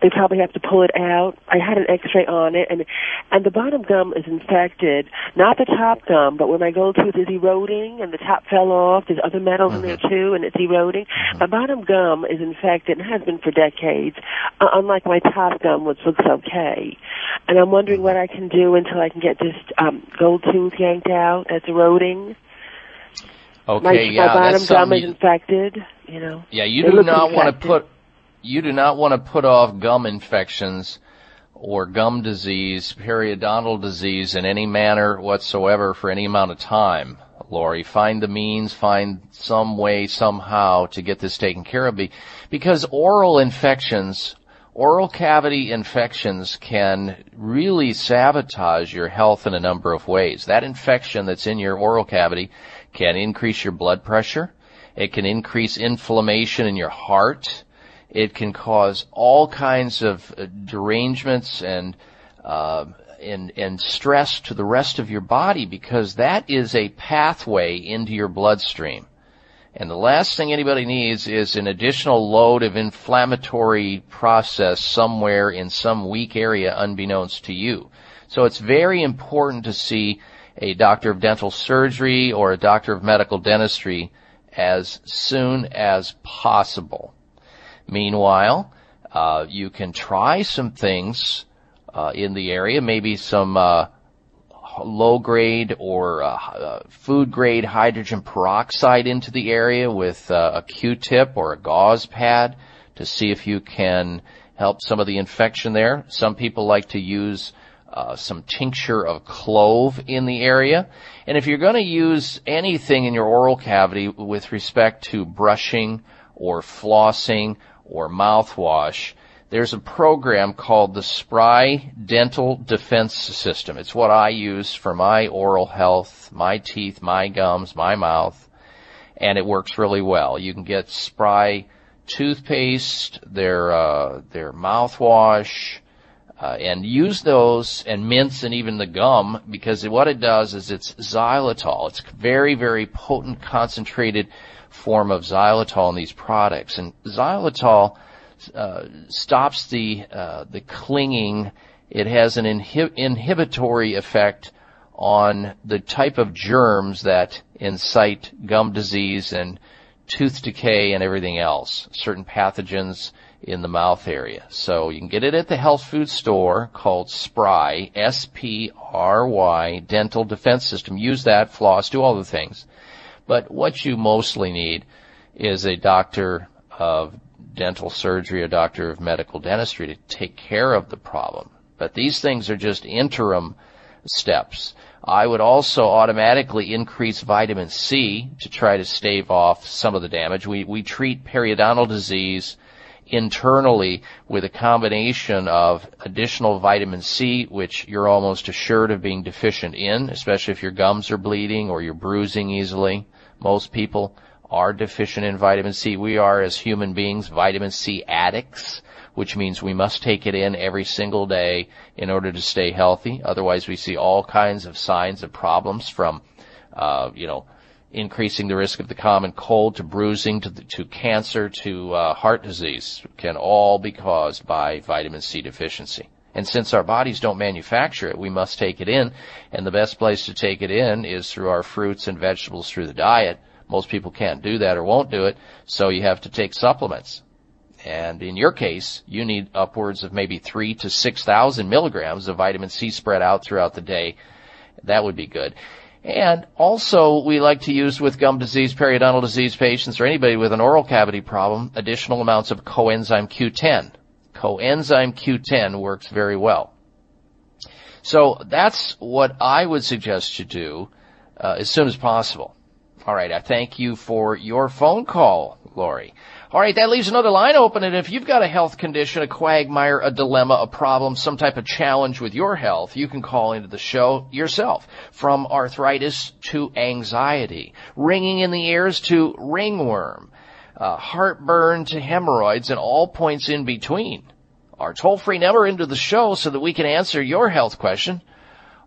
They 0.00 0.10
probably 0.10 0.38
have 0.38 0.52
to 0.52 0.60
pull 0.60 0.82
it 0.82 0.90
out. 0.96 1.38
I 1.48 1.58
had 1.58 1.78
an 1.78 1.86
x-ray 1.88 2.26
on 2.26 2.54
it, 2.54 2.66
and, 2.70 2.84
and 3.30 3.44
the 3.44 3.50
bottom 3.50 3.82
gum 3.82 4.12
is 4.16 4.24
infected. 4.26 5.08
Not 5.36 5.58
the 5.58 5.64
top 5.64 6.04
gum, 6.06 6.36
but 6.36 6.48
where 6.48 6.58
my 6.58 6.72
gold 6.72 6.96
tooth 6.96 7.14
is 7.16 7.28
eroding, 7.28 8.00
and 8.00 8.12
the 8.12 8.18
top 8.18 8.44
fell 8.50 8.72
off. 8.72 9.04
There's 9.06 9.20
other 9.22 9.40
metals 9.40 9.74
in 9.74 9.82
there 9.82 9.96
too, 9.96 10.34
and 10.34 10.44
it's 10.44 10.56
eroding. 10.58 11.06
My 11.38 11.46
bottom 11.46 11.84
gum 11.84 12.24
is 12.24 12.40
infected 12.40 12.98
and 12.98 13.06
has 13.06 13.22
been 13.22 13.38
for 13.38 13.52
decades, 13.52 14.16
uh, 14.60 14.66
unlike 14.74 15.06
my 15.06 15.20
top 15.20 15.62
gum, 15.62 15.84
which 15.84 15.98
looks 16.04 16.24
okay. 16.26 16.96
And 17.46 17.58
I'm 17.58 17.70
wondering 17.70 18.02
what 18.02 18.16
I 18.16 18.26
can 18.26 18.48
do 18.48 18.74
until 18.74 19.00
I 19.00 19.08
can 19.08 19.20
get 19.20 19.38
this 19.38 19.54
um, 19.78 20.06
gold 20.18 20.44
tooth 20.50 20.74
yanked 20.78 21.10
out 21.10 21.46
that's 21.48 21.68
eroding. 21.68 22.34
Okay, 23.68 23.84
my, 23.84 23.92
yeah, 23.92 24.26
my 24.26 24.34
bottom 24.34 24.52
that's 24.52 24.68
gum 24.68 24.92
is 24.92 25.02
you- 25.02 25.08
infected. 25.08 25.86
You 26.06 26.20
know. 26.20 26.44
Yeah, 26.50 26.64
you 26.64 26.90
do 26.90 27.02
not 27.02 27.32
want 27.32 27.60
to 27.60 27.66
put 27.66 27.86
you 28.42 28.60
do 28.60 28.72
not 28.72 28.96
want 28.96 29.12
to 29.12 29.30
put 29.30 29.44
off 29.44 29.78
gum 29.78 30.04
infections 30.04 30.98
or 31.54 31.86
gum 31.86 32.22
disease, 32.22 32.92
periodontal 32.98 33.80
disease 33.80 34.34
in 34.34 34.44
any 34.44 34.66
manner 34.66 35.20
whatsoever 35.20 35.94
for 35.94 36.10
any 36.10 36.24
amount 36.24 36.50
of 36.50 36.58
time. 36.58 37.16
Lori, 37.50 37.84
find 37.84 38.20
the 38.22 38.28
means, 38.28 38.72
find 38.72 39.20
some 39.30 39.76
way 39.76 40.06
somehow 40.06 40.86
to 40.86 41.02
get 41.02 41.20
this 41.20 41.38
taken 41.38 41.64
care 41.64 41.86
of 41.86 42.00
because 42.50 42.84
oral 42.90 43.38
infections, 43.38 44.34
oral 44.74 45.08
cavity 45.08 45.70
infections 45.70 46.56
can 46.56 47.22
really 47.36 47.92
sabotage 47.92 48.92
your 48.92 49.08
health 49.08 49.46
in 49.46 49.54
a 49.54 49.60
number 49.60 49.92
of 49.92 50.08
ways. 50.08 50.46
That 50.46 50.64
infection 50.64 51.26
that's 51.26 51.46
in 51.46 51.58
your 51.58 51.76
oral 51.76 52.04
cavity 52.04 52.50
can 52.92 53.16
increase 53.16 53.64
your 53.64 53.72
blood 53.72 54.04
pressure. 54.04 54.52
It 54.96 55.12
can 55.12 55.24
increase 55.24 55.78
inflammation 55.78 56.66
in 56.66 56.76
your 56.76 56.90
heart. 56.90 57.64
It 58.10 58.34
can 58.34 58.52
cause 58.52 59.06
all 59.10 59.48
kinds 59.48 60.02
of 60.02 60.34
uh, 60.36 60.46
derangements 60.64 61.62
and 61.62 61.96
uh, 62.44 62.86
and 63.20 63.52
and 63.56 63.80
stress 63.80 64.40
to 64.40 64.54
the 64.54 64.64
rest 64.64 64.98
of 64.98 65.10
your 65.10 65.20
body 65.20 65.64
because 65.64 66.16
that 66.16 66.50
is 66.50 66.74
a 66.74 66.90
pathway 66.90 67.76
into 67.76 68.12
your 68.12 68.28
bloodstream. 68.28 69.06
And 69.74 69.88
the 69.88 69.96
last 69.96 70.36
thing 70.36 70.52
anybody 70.52 70.84
needs 70.84 71.26
is 71.26 71.56
an 71.56 71.66
additional 71.66 72.30
load 72.30 72.62
of 72.62 72.76
inflammatory 72.76 74.02
process 74.10 74.84
somewhere 74.84 75.48
in 75.48 75.70
some 75.70 76.10
weak 76.10 76.36
area 76.36 76.74
unbeknownst 76.76 77.46
to 77.46 77.54
you. 77.54 77.90
So 78.28 78.44
it's 78.44 78.58
very 78.58 79.02
important 79.02 79.64
to 79.64 79.72
see 79.72 80.20
a 80.56 80.74
doctor 80.74 81.10
of 81.10 81.20
dental 81.20 81.50
surgery 81.50 82.32
or 82.32 82.52
a 82.52 82.56
doctor 82.56 82.92
of 82.92 83.02
medical 83.02 83.38
dentistry 83.38 84.12
as 84.52 85.00
soon 85.04 85.66
as 85.66 86.14
possible. 86.22 87.14
Meanwhile, 87.88 88.72
uh, 89.10 89.46
you 89.48 89.70
can 89.70 89.92
try 89.92 90.42
some 90.42 90.72
things 90.72 91.44
uh, 91.92 92.12
in 92.14 92.34
the 92.34 92.50
area, 92.50 92.80
maybe 92.80 93.16
some 93.16 93.56
uh, 93.56 93.86
low 94.82 95.18
grade 95.18 95.76
or 95.78 96.22
uh, 96.22 96.34
uh, 96.34 96.82
food 96.88 97.30
grade 97.30 97.64
hydrogen 97.64 98.22
peroxide 98.22 99.06
into 99.06 99.30
the 99.30 99.50
area 99.50 99.90
with 99.90 100.30
uh, 100.30 100.52
a 100.54 100.62
Q-tip 100.62 101.32
or 101.36 101.52
a 101.52 101.58
gauze 101.58 102.06
pad 102.06 102.56
to 102.94 103.04
see 103.04 103.30
if 103.30 103.46
you 103.46 103.60
can 103.60 104.22
help 104.54 104.80
some 104.80 105.00
of 105.00 105.06
the 105.06 105.18
infection 105.18 105.72
there. 105.72 106.04
Some 106.08 106.34
people 106.34 106.66
like 106.66 106.90
to 106.90 107.00
use 107.00 107.52
uh, 107.92 108.16
some 108.16 108.42
tincture 108.42 109.06
of 109.06 109.24
clove 109.24 110.00
in 110.06 110.26
the 110.26 110.42
area. 110.42 110.88
And 111.26 111.36
if 111.36 111.46
you're 111.46 111.58
going 111.58 111.74
to 111.74 111.80
use 111.80 112.40
anything 112.46 113.04
in 113.04 113.14
your 113.14 113.26
oral 113.26 113.56
cavity 113.56 114.08
with 114.08 114.52
respect 114.52 115.04
to 115.04 115.24
brushing 115.24 116.02
or 116.34 116.60
flossing 116.60 117.56
or 117.84 118.08
mouthwash, 118.08 119.12
there's 119.50 119.74
a 119.74 119.78
program 119.78 120.54
called 120.54 120.94
the 120.94 121.02
Spry 121.02 121.92
Dental 122.02 122.56
Defense 122.56 123.14
System. 123.14 123.76
It's 123.76 123.94
what 123.94 124.10
I 124.10 124.30
use 124.30 124.74
for 124.74 124.94
my 124.94 125.26
oral 125.26 125.66
health, 125.66 126.30
my 126.32 126.56
teeth, 126.56 127.02
my 127.02 127.28
gums, 127.28 127.76
my 127.76 127.94
mouth, 127.94 128.48
and 129.18 129.36
it 129.36 129.44
works 129.44 129.76
really 129.76 130.00
well. 130.00 130.38
You 130.38 130.54
can 130.54 130.64
get 130.64 130.88
Spry 130.88 131.66
toothpaste, 132.06 133.20
their 133.26 133.72
uh, 133.72 134.22
their 134.30 134.52
mouthwash, 134.52 135.80
Uh, 136.42 136.56
and 136.58 136.84
use 136.84 137.22
those 137.22 137.84
and 137.86 138.08
mints 138.08 138.42
and 138.42 138.52
even 138.52 138.76
the 138.76 138.86
gum 138.86 139.40
because 139.48 139.88
what 139.88 140.08
it 140.08 140.18
does 140.18 140.54
is 140.54 140.72
it's 140.72 140.92
xylitol. 140.94 141.88
It's 141.88 142.02
very, 142.18 142.56
very 142.56 142.84
potent 142.84 143.40
concentrated 143.40 144.26
form 144.68 145.12
of 145.12 145.22
xylitol 145.22 145.90
in 145.90 145.94
these 145.94 146.10
products. 146.10 146.78
And 146.78 146.94
xylitol 147.04 147.96
uh, 148.56 148.86
stops 149.06 149.68
the 149.68 150.04
uh, 150.10 150.44
the 150.50 150.62
clinging. 150.62 151.52
It 151.90 152.08
has 152.08 152.36
an 152.36 152.46
inhib- 152.46 152.96
inhibitory 152.96 153.94
effect 153.94 154.50
on 154.94 155.54
the 155.64 155.78
type 155.78 156.18
of 156.18 156.34
germs 156.34 157.02
that 157.02 157.40
incite 157.54 158.32
gum 158.44 158.72
disease 158.72 159.32
and 159.32 159.60
tooth 160.08 160.42
decay 160.42 160.92
and 160.92 161.04
everything 161.04 161.38
else. 161.38 161.88
Certain 161.92 162.24
pathogens 162.24 163.12
in 163.42 163.62
the 163.62 163.68
mouth 163.68 164.06
area. 164.06 164.44
So 164.48 164.90
you 164.90 164.98
can 164.98 165.08
get 165.08 165.24
it 165.24 165.34
at 165.34 165.48
the 165.48 165.56
health 165.56 165.84
food 165.84 166.08
store 166.08 166.70
called 166.72 167.10
Spry, 167.10 167.90
S-P-R-Y, 167.94 169.78
Dental 169.80 170.24
Defense 170.24 170.64
System. 170.66 170.96
Use 170.96 171.24
that, 171.24 171.50
floss, 171.50 171.90
do 171.90 172.02
all 172.02 172.14
the 172.14 172.24
things. 172.24 172.66
But 173.26 173.50
what 173.50 173.84
you 173.84 173.96
mostly 173.96 174.52
need 174.52 174.84
is 175.34 175.64
a 175.64 175.76
doctor 175.76 176.48
of 176.70 177.14
dental 177.54 177.90
surgery, 177.90 178.42
a 178.42 178.48
doctor 178.48 178.90
of 178.90 179.00
medical 179.00 179.40
dentistry 179.40 179.86
to 179.88 179.96
take 180.08 180.36
care 180.36 180.72
of 180.72 180.88
the 180.88 180.96
problem. 180.96 181.50
But 181.78 181.94
these 181.94 182.20
things 182.20 182.48
are 182.48 182.56
just 182.56 182.84
interim 182.84 183.56
steps. 184.06 184.74
I 185.04 185.26
would 185.26 185.40
also 185.40 185.84
automatically 185.84 186.72
increase 186.72 187.20
vitamin 187.22 187.68
C 187.68 188.30
to 188.40 188.48
try 188.48 188.76
to 188.76 188.84
stave 188.84 189.30
off 189.30 189.66
some 189.66 189.94
of 189.94 190.02
the 190.02 190.08
damage. 190.08 190.46
We, 190.46 190.64
we 190.64 190.82
treat 190.82 191.24
periodontal 191.24 191.88
disease 191.88 192.56
internally 193.06 194.02
with 194.28 194.44
a 194.44 194.48
combination 194.48 195.48
of 195.48 195.86
additional 196.00 196.58
vitamin 196.58 197.02
C, 197.02 197.44
which 197.44 197.86
you're 197.88 198.08
almost 198.08 198.48
assured 198.48 198.90
of 198.90 199.02
being 199.02 199.22
deficient 199.22 199.74
in, 199.74 200.08
especially 200.10 200.52
if 200.52 200.62
your 200.62 200.72
gums 200.72 201.10
are 201.10 201.18
bleeding 201.18 201.70
or 201.70 201.82
you're 201.82 201.94
bruising 201.94 202.50
easily. 202.50 203.06
Most 203.40 203.72
people 203.72 204.16
are 204.50 204.72
deficient 204.72 205.24
in 205.24 205.38
vitamin 205.38 205.72
C. 205.72 205.96
We 205.96 206.18
are, 206.18 206.42
as 206.42 206.56
human 206.56 206.92
beings, 206.92 207.28
vitamin 207.28 207.70
C 207.70 208.04
addicts, 208.06 208.82
which 209.14 209.36
means 209.36 209.62
we 209.62 209.74
must 209.74 210.02
take 210.02 210.26
it 210.26 210.34
in 210.34 210.54
every 210.54 210.84
single 210.84 211.26
day 211.26 211.68
in 211.96 212.10
order 212.10 212.30
to 212.30 212.40
stay 212.40 212.70
healthy. 212.70 213.22
Otherwise, 213.24 213.66
we 213.66 213.76
see 213.76 213.96
all 213.96 214.22
kinds 214.22 214.66
of 214.66 214.76
signs 214.78 215.22
of 215.22 215.32
problems 215.32 215.88
from, 215.88 216.22
uh, 216.72 217.10
you 217.14 217.26
know, 217.26 217.46
increasing 217.92 218.48
the 218.48 218.56
risk 218.56 218.80
of 218.80 218.88
the 218.88 218.94
common 218.94 219.32
cold 219.32 219.76
to 219.76 219.82
bruising 219.82 220.40
to, 220.40 220.50
the, 220.50 220.64
to 220.64 220.84
cancer 220.84 221.48
to 221.48 221.92
uh, 221.92 222.14
heart 222.14 222.42
disease 222.42 223.02
can 223.16 223.36
all 223.36 223.78
be 223.78 223.92
caused 223.92 224.46
by 224.46 224.80
vitamin 224.80 225.20
C 225.20 225.42
deficiency. 225.42 226.08
And 226.34 226.48
since 226.48 226.72
our 226.72 226.82
bodies 226.82 227.20
don't 227.20 227.36
manufacture 227.36 228.08
it, 228.08 228.16
we 228.16 228.30
must 228.30 228.58
take 228.58 228.80
it 228.80 228.88
in. 228.88 229.12
And 229.52 229.66
the 229.66 229.70
best 229.70 229.98
place 229.98 230.26
to 230.26 230.34
take 230.34 230.62
it 230.62 230.70
in 230.70 231.04
is 231.04 231.30
through 231.30 231.50
our 231.50 231.62
fruits 231.62 232.08
and 232.08 232.18
vegetables 232.18 232.70
through 232.70 232.86
the 232.86 232.94
diet. 232.94 233.38
Most 233.68 233.90
people 233.90 234.10
can't 234.10 234.42
do 234.42 234.58
that 234.58 234.76
or 234.76 234.84
won't 234.84 235.10
do 235.10 235.26
it, 235.26 235.36
so 235.66 235.90
you 235.90 236.02
have 236.02 236.22
to 236.22 236.30
take 236.30 236.54
supplements. 236.54 237.22
And 237.84 238.22
in 238.22 238.36
your 238.36 238.52
case, 238.52 239.02
you 239.06 239.24
need 239.24 239.50
upwards 239.54 240.04
of 240.04 240.12
maybe 240.12 240.38
three 240.38 240.74
to 240.76 240.88
six 240.88 241.24
thousand 241.24 241.68
milligrams 241.68 242.28
of 242.28 242.36
vitamin 242.36 242.68
C 242.68 242.90
spread 242.90 243.22
out 243.22 243.44
throughout 243.44 243.74
the 243.74 243.80
day. 243.80 244.16
That 244.84 245.04
would 245.04 245.16
be 245.16 245.26
good. 245.26 245.54
And 246.04 246.46
also, 246.56 247.22
we 247.22 247.40
like 247.40 247.62
to 247.62 247.72
use 247.72 248.00
with 248.00 248.18
gum 248.18 248.38
disease, 248.38 248.74
periodontal 248.74 249.20
disease 249.20 249.54
patients, 249.54 250.00
or 250.00 250.06
anybody 250.06 250.36
with 250.36 250.52
an 250.52 250.60
oral 250.60 250.82
cavity 250.82 251.20
problem, 251.20 251.70
additional 251.76 252.20
amounts 252.20 252.50
of 252.50 252.64
coenzyme 252.64 253.30
Q10. 253.30 253.92
Coenzyme 254.34 255.14
Q10 255.14 255.78
works 255.78 256.08
very 256.08 256.36
well. 256.36 256.74
So 258.02 258.38
that's 258.46 258.96
what 258.98 259.36
I 259.40 259.64
would 259.64 259.84
suggest 259.84 260.40
you 260.40 260.44
do 260.44 260.88
uh, 261.36 261.56
as 261.58 261.70
soon 261.70 261.86
as 261.86 261.96
possible. 261.96 262.56
All 263.06 263.14
right, 263.14 263.30
I 263.30 263.40
thank 263.40 263.78
you 263.78 263.94
for 263.94 264.36
your 264.36 264.68
phone 264.68 265.04
call, 265.04 265.58
Lori. 265.76 266.14
All 266.52 266.60
right, 266.60 266.74
that 266.74 266.90
leaves 266.90 267.08
another 267.08 267.30
line 267.30 267.56
open, 267.56 267.82
and 267.82 267.96
if 267.96 268.10
you've 268.10 268.26
got 268.26 268.42
a 268.42 268.46
health 268.46 268.76
condition, 268.76 269.22
a 269.22 269.26
quagmire, 269.26 270.00
a 270.00 270.10
dilemma, 270.10 270.58
a 270.60 270.66
problem, 270.66 271.16
some 271.16 271.38
type 271.38 271.56
of 271.56 271.64
challenge 271.64 272.20
with 272.20 272.34
your 272.34 272.56
health, 272.56 272.94
you 272.94 273.08
can 273.08 273.22
call 273.22 273.54
into 273.54 273.68
the 273.68 273.78
show 273.78 274.28
yourself. 274.30 274.86
From 275.12 275.46
arthritis 275.46 276.32
to 276.50 276.70
anxiety, 276.76 277.72
ringing 277.96 278.40
in 278.40 278.50
the 278.50 278.68
ears 278.68 279.00
to 279.02 279.34
ringworm, 279.38 280.30
uh, 280.76 280.96
heartburn 280.96 281.86
to 281.86 281.98
hemorrhoids, 281.98 282.68
and 282.68 282.78
all 282.78 283.08
points 283.08 283.48
in 283.48 283.64
between. 283.64 284.30
Our 284.78 284.92
toll-free 284.92 285.38
number 285.38 285.66
into 285.66 285.86
the 285.86 285.96
show 285.96 286.34
so 286.34 286.50
that 286.50 286.60
we 286.60 286.74
can 286.74 286.84
answer 286.84 287.22
your 287.22 287.48
health 287.48 287.78
question 287.78 288.20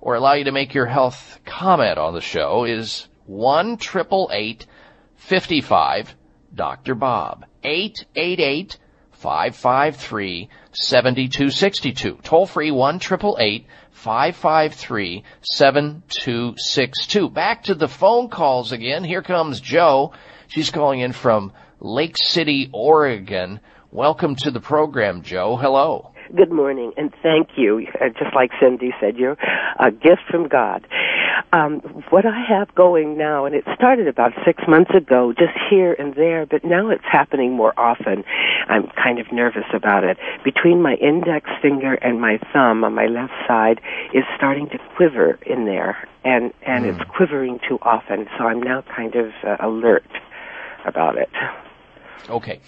or 0.01 0.13
allow 0.13 0.34
you 0.34 0.43
to 0.43 0.51
make 0.51 0.75
your 0.75 0.86
health 0.86 1.39
comment 1.45 1.97
on 1.97 2.13
the 2.13 2.21
show 2.21 2.65
is 2.65 3.08
one 3.25 3.78
triple 3.78 4.30
eight 4.32 4.67
fifty 5.15 5.62
five 5.62 6.13
Dr. 6.56 6.96
Bob. 6.96 7.46
888 7.63 8.78
553 9.12 10.50
7262. 10.72 12.20
Toll 12.24 12.46
free 12.46 12.72
1 12.72 13.00
553 13.00 15.24
7262. 15.44 17.30
Back 17.30 17.63
to 17.63 17.76
the 17.76 17.88
phone 17.88 18.30
calls 18.30 18.72
again. 18.72 19.04
Here 19.04 19.22
comes 19.22 19.60
Joe. 19.60 20.13
She's 20.48 20.70
calling 20.70 21.00
in 21.00 21.12
from 21.12 21.52
Lake 21.80 22.18
City, 22.18 22.70
Oregon. 22.72 23.60
Welcome 23.91 24.36
to 24.38 24.52
the 24.52 24.60
program, 24.60 25.24
Joe. 25.24 25.56
Hello. 25.56 26.12
Good 26.33 26.51
morning, 26.51 26.91
and 26.97 27.13
thank 27.21 27.49
you. 27.55 27.85
Uh, 28.01 28.09
just 28.09 28.33
like 28.33 28.49
Cindy 28.59 28.91
said, 28.99 29.15
you're 29.15 29.38
a 29.79 29.91
gift 29.91 30.23
from 30.29 30.47
God. 30.47 30.88
Um, 31.53 31.81
what 32.09 32.25
I 32.25 32.43
have 32.49 32.73
going 32.73 33.15
now, 33.15 33.45
and 33.45 33.53
it 33.53 33.63
started 33.75 34.07
about 34.07 34.31
six 34.43 34.63
months 34.67 34.91
ago, 34.95 35.33
just 35.33 35.53
here 35.69 35.93
and 35.93 36.15
there, 36.15 36.47
but 36.47 36.63
now 36.63 36.89
it's 36.89 37.03
happening 37.09 37.53
more 37.53 37.73
often. 37.77 38.23
I'm 38.67 38.88
kind 39.01 39.19
of 39.19 39.31
nervous 39.31 39.65
about 39.71 40.03
it. 40.03 40.17
Between 40.43 40.81
my 40.81 40.95
index 40.95 41.47
finger 41.61 41.93
and 41.93 42.19
my 42.19 42.39
thumb 42.51 42.83
on 42.83 42.95
my 42.95 43.05
left 43.05 43.33
side 43.47 43.79
is 44.13 44.23
starting 44.35 44.67
to 44.69 44.79
quiver 44.95 45.38
in 45.45 45.65
there, 45.65 46.07
and 46.23 46.51
and 46.65 46.85
mm. 46.85 46.99
it's 46.99 47.09
quivering 47.15 47.59
too 47.69 47.77
often. 47.83 48.27
So 48.38 48.45
I'm 48.45 48.63
now 48.63 48.83
kind 48.95 49.15
of 49.15 49.31
uh, 49.43 49.57
alert 49.59 50.09
about 50.85 51.17
it. 51.17 51.29
Okay. 52.30 52.60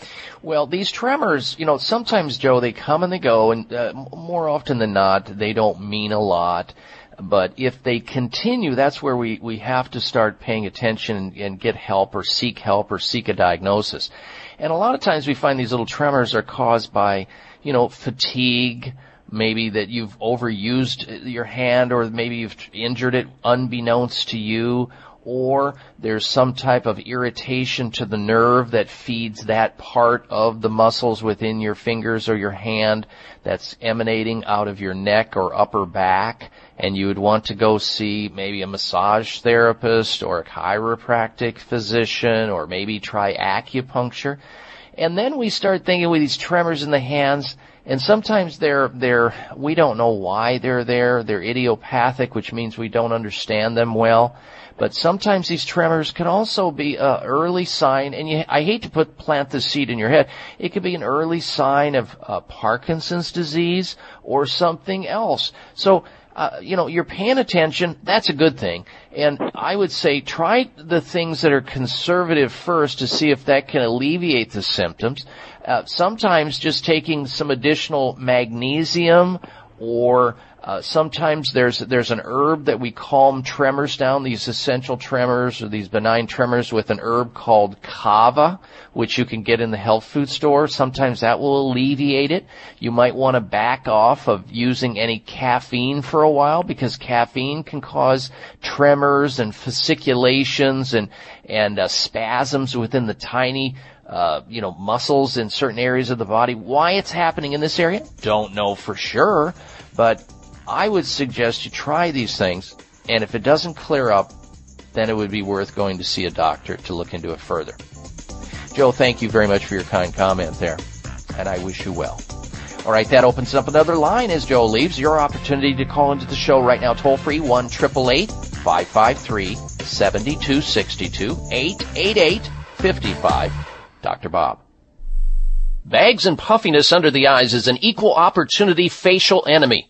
Well, 0.42 0.68
these 0.68 0.92
tremors, 0.92 1.56
you 1.58 1.66
know, 1.66 1.78
sometimes, 1.78 2.38
Joe, 2.38 2.60
they 2.60 2.74
come 2.74 3.04
and 3.04 3.12
they 3.12 3.20
go, 3.20 3.52
and 3.52 3.72
uh, 3.74 3.94
more 3.94 4.48
often 4.48 4.78
than 4.78 4.94
not, 4.94 5.26
they 5.26 5.54
don't 5.54 5.90
mean 5.90 6.12
a 6.12 6.20
lot. 6.20 6.74
But 7.20 7.54
if 7.58 7.82
they 7.82 8.00
continue, 8.00 8.76
that's 8.76 9.02
where 9.02 9.18
we, 9.18 9.40
we 9.42 9.58
have 9.58 9.90
to 9.92 10.00
start 10.00 10.40
paying 10.40 10.68
attention 10.68 11.18
and, 11.18 11.38
and 11.38 11.60
get 11.60 11.76
help 11.76 12.14
or 12.14 12.24
seek 12.24 12.60
help 12.60 12.92
or 12.92 13.00
seek 13.00 13.28
a 13.28 13.34
diagnosis. 13.34 14.12
And 14.60 14.72
a 14.72 14.76
lot 14.76 14.94
of 14.94 15.02
times 15.02 15.28
we 15.28 15.34
find 15.34 15.60
these 15.60 15.72
little 15.72 15.88
tremors 15.88 16.36
are 16.36 16.44
caused 16.44 16.94
by, 16.94 17.26
you 17.64 17.74
know, 17.74 17.90
fatigue, 17.90 18.94
maybe 19.32 19.72
that 19.72 19.90
you've 19.90 20.18
overused 20.20 21.26
your 21.26 21.44
hand 21.44 21.92
or 21.92 22.06
maybe 22.06 22.38
you've 22.38 22.56
injured 22.72 23.16
it 23.16 23.28
unbeknownst 23.44 24.30
to 24.30 24.38
you 24.38 24.90
or 25.28 25.76
there's 26.00 26.26
some 26.26 26.54
type 26.54 26.86
of 26.86 27.00
irritation 27.00 27.92
to 27.92 28.06
the 28.06 28.18
nerve 28.18 28.72
that 28.72 28.90
feeds 28.90 29.44
that 29.44 29.78
part 29.78 30.26
of 30.30 30.62
the 30.62 30.70
muscles 30.70 31.22
within 31.22 31.60
your 31.60 31.76
fingers 31.76 32.30
or 32.30 32.38
your 32.38 32.52
hand 32.52 33.06
that's 33.44 33.76
emanating 33.82 34.46
out 34.46 34.70
of 34.70 34.80
your 34.80 34.94
neck 34.94 35.36
or 35.36 35.54
upper 35.54 35.86
back 35.86 36.50
and 36.78 36.96
you 36.96 37.08
would 37.08 37.18
want 37.18 37.44
to 37.44 37.56
go 37.56 37.78
see 37.78 38.32
maybe 38.34 38.62
a 38.62 38.68
massage 38.68 39.42
therapist 39.42 40.24
or 40.24 40.40
a 40.40 40.46
chiropractic 40.46 41.58
physician 41.58 42.50
or 42.50 42.66
maybe 42.66 43.02
try 43.02 43.36
acupuncture. 43.36 44.38
And 44.94 45.18
then 45.18 45.38
we 45.38 45.50
start 45.50 45.86
thinking 45.86 46.10
with 46.10 46.22
these 46.22 46.38
tremors 46.38 46.84
in 46.84 46.92
the 46.92 47.02
hands 47.02 47.58
and 47.86 48.02
sometimes 48.02 48.60
they're 48.60 48.90
they're 48.90 49.34
we 49.56 49.74
don't 49.74 49.98
know 49.98 50.10
why 50.10 50.58
they're 50.58 50.84
there. 50.84 51.24
They're 51.24 51.42
idiopathic, 51.42 52.36
which 52.36 52.52
means 52.52 52.78
we 52.78 52.90
don't 52.90 53.14
understand 53.14 53.78
them 53.78 53.94
well. 53.94 54.36
But 54.78 54.94
sometimes 54.94 55.48
these 55.48 55.66
tremors 55.66 56.12
can 56.12 56.28
also 56.28 56.72
be 56.72 56.96
an 56.98 57.24
early 57.24 57.66
sign, 57.66 58.14
and 58.14 58.30
you, 58.30 58.44
I 58.48 58.62
hate 58.62 58.84
to 58.84 58.90
put 58.90 59.18
plant 59.18 59.50
the 59.50 59.62
seed 59.62 59.90
in 59.90 59.98
your 59.98 60.10
head. 60.10 60.30
It 60.60 60.70
could 60.70 60.84
be 60.84 60.96
an 60.96 61.04
early 61.04 61.40
sign 61.40 61.96
of 61.96 62.16
uh, 62.22 62.42
Parkinson's 62.42 63.32
disease 63.32 63.96
or 64.24 64.46
something 64.46 65.08
else. 65.08 65.52
So 65.74 66.04
uh, 66.38 66.60
you 66.62 66.76
know, 66.76 66.86
you're 66.86 67.04
paying 67.04 67.40
attention, 67.40 67.98
that's 68.04 68.30
a 68.30 68.34
good 68.34 68.60
thing. 68.60 68.86
And 69.12 69.40
I 69.56 69.76
would 69.76 69.92
say 69.92 70.22
try 70.22 70.70
the 70.78 71.02
things 71.02 71.42
that 71.42 71.52
are 71.52 71.62
conservative 71.62 72.54
first 72.54 73.00
to 73.00 73.08
see 73.08 73.32
if 73.32 73.46
that 73.46 73.68
can 73.68 73.82
alleviate 73.82 74.52
the 74.52 74.62
symptoms. 74.62 75.26
Uh, 75.66 75.86
sometimes 75.86 76.60
just 76.60 76.86
taking 76.86 77.26
some 77.26 77.50
additional 77.50 78.16
magnesium 78.20 79.40
or 79.80 80.36
Uh, 80.68 80.82
sometimes 80.82 81.54
there's 81.54 81.80
there's 81.80 82.12
an 82.12 82.20
herb 82.26 82.66
that 82.66 82.78
we 82.78 82.92
calm 82.92 83.42
tremors 83.42 83.96
down, 83.96 84.24
these 84.24 84.50
essential 84.50 84.98
tremors 84.98 85.62
or 85.62 85.70
these 85.70 85.88
benign 85.88 86.28
tremors 86.28 86.74
with 86.74 86.90
an 86.90 87.00
herb 87.02 87.34
called 87.34 87.82
kava, 87.82 88.60
which 88.92 89.18
you 89.18 89.24
can 89.24 89.44
get 89.44 89.62
in 89.62 89.72
the 89.72 89.78
health 89.78 90.04
food 90.04 90.28
store. 90.28 90.68
Sometimes 90.68 91.22
that 91.22 91.40
will 91.40 91.72
alleviate 91.72 92.32
it. 92.32 92.46
You 92.80 92.92
might 92.92 93.16
want 93.16 93.36
to 93.36 93.40
back 93.40 93.88
off 93.88 94.28
of 94.28 94.52
using 94.52 95.00
any 95.00 95.20
caffeine 95.20 96.02
for 96.02 96.24
a 96.24 96.30
while 96.30 96.64
because 96.64 96.98
caffeine 96.98 97.64
can 97.64 97.80
cause 97.80 98.30
tremors 98.62 99.40
and 99.40 99.56
fasciculations 99.56 100.94
and 100.94 101.08
and 101.46 101.80
uh, 101.80 101.88
spasms 101.88 102.76
within 102.76 103.06
the 103.06 103.14
tiny 103.14 103.78
uh, 104.06 104.42
you 104.50 104.60
know, 104.60 104.72
muscles 104.72 105.38
in 105.38 105.50
certain 105.50 105.80
areas 105.80 106.10
of 106.10 106.18
the 106.18 106.26
body. 106.26 106.56
Why 106.56 106.94
it's 106.94 107.12
happening 107.12 107.54
in 107.54 107.62
this 107.62 107.80
area? 107.80 108.06
Don't 108.20 108.54
know 108.54 108.76
for 108.76 108.96
sure, 108.96 109.54
but 109.96 110.22
I 110.68 110.90
would 110.90 111.06
suggest 111.06 111.64
you 111.66 111.72
try 111.72 112.12
these 112.12 112.38
things, 112.38 112.76
and 113.08 113.24
if 113.24 113.36
it 113.36 113.44
doesn't 113.44 113.76
clear 113.76 114.12
up, 114.12 114.34
then 114.94 115.10
it 115.10 115.16
would 115.16 115.32
be 115.32 115.42
worth 115.42 115.76
going 115.76 115.98
to 116.00 116.04
see 116.04 116.26
a 116.26 116.32
doctor 116.32 116.76
to 116.76 116.94
look 116.94 117.14
into 117.14 117.32
it 117.32 117.40
further. 117.40 117.74
Joe, 118.74 118.92
thank 118.92 119.22
you 119.22 119.30
very 119.30 119.48
much 119.48 119.66
for 119.66 119.76
your 119.76 119.84
kind 119.84 120.14
comment 120.14 120.60
there, 120.60 120.78
and 121.38 121.48
I 121.48 121.64
wish 121.64 121.86
you 121.86 121.94
well. 121.94 122.22
All 122.86 122.92
right, 122.92 123.08
that 123.10 123.24
opens 123.24 123.54
up 123.54 123.68
another 123.68 123.96
line 123.96 124.30
as 124.30 124.46
Joe 124.46 124.66
leaves. 124.66 125.00
Your 125.00 125.20
opportunity 125.20 125.74
to 125.76 125.86
call 125.86 126.12
into 126.12 126.26
the 126.26 126.36
show 126.36 126.62
right 126.62 126.82
now, 126.82 126.94
toll 126.94 127.18
free, 127.18 127.40
1 127.40 127.70
553 127.70 129.56
7262 129.56 131.38
888 131.52 132.50
55. 132.76 133.54
Dr. 134.02 134.30
Bob. 134.30 134.60
Bags 135.86 136.26
and 136.26 136.38
puffiness 136.38 136.92
under 136.92 137.10
the 137.10 137.28
eyes 137.28 137.54
is 137.54 137.68
an 137.68 137.78
equal 137.78 138.14
opportunity 138.14 138.90
facial 138.90 139.46
enemy. 139.48 139.90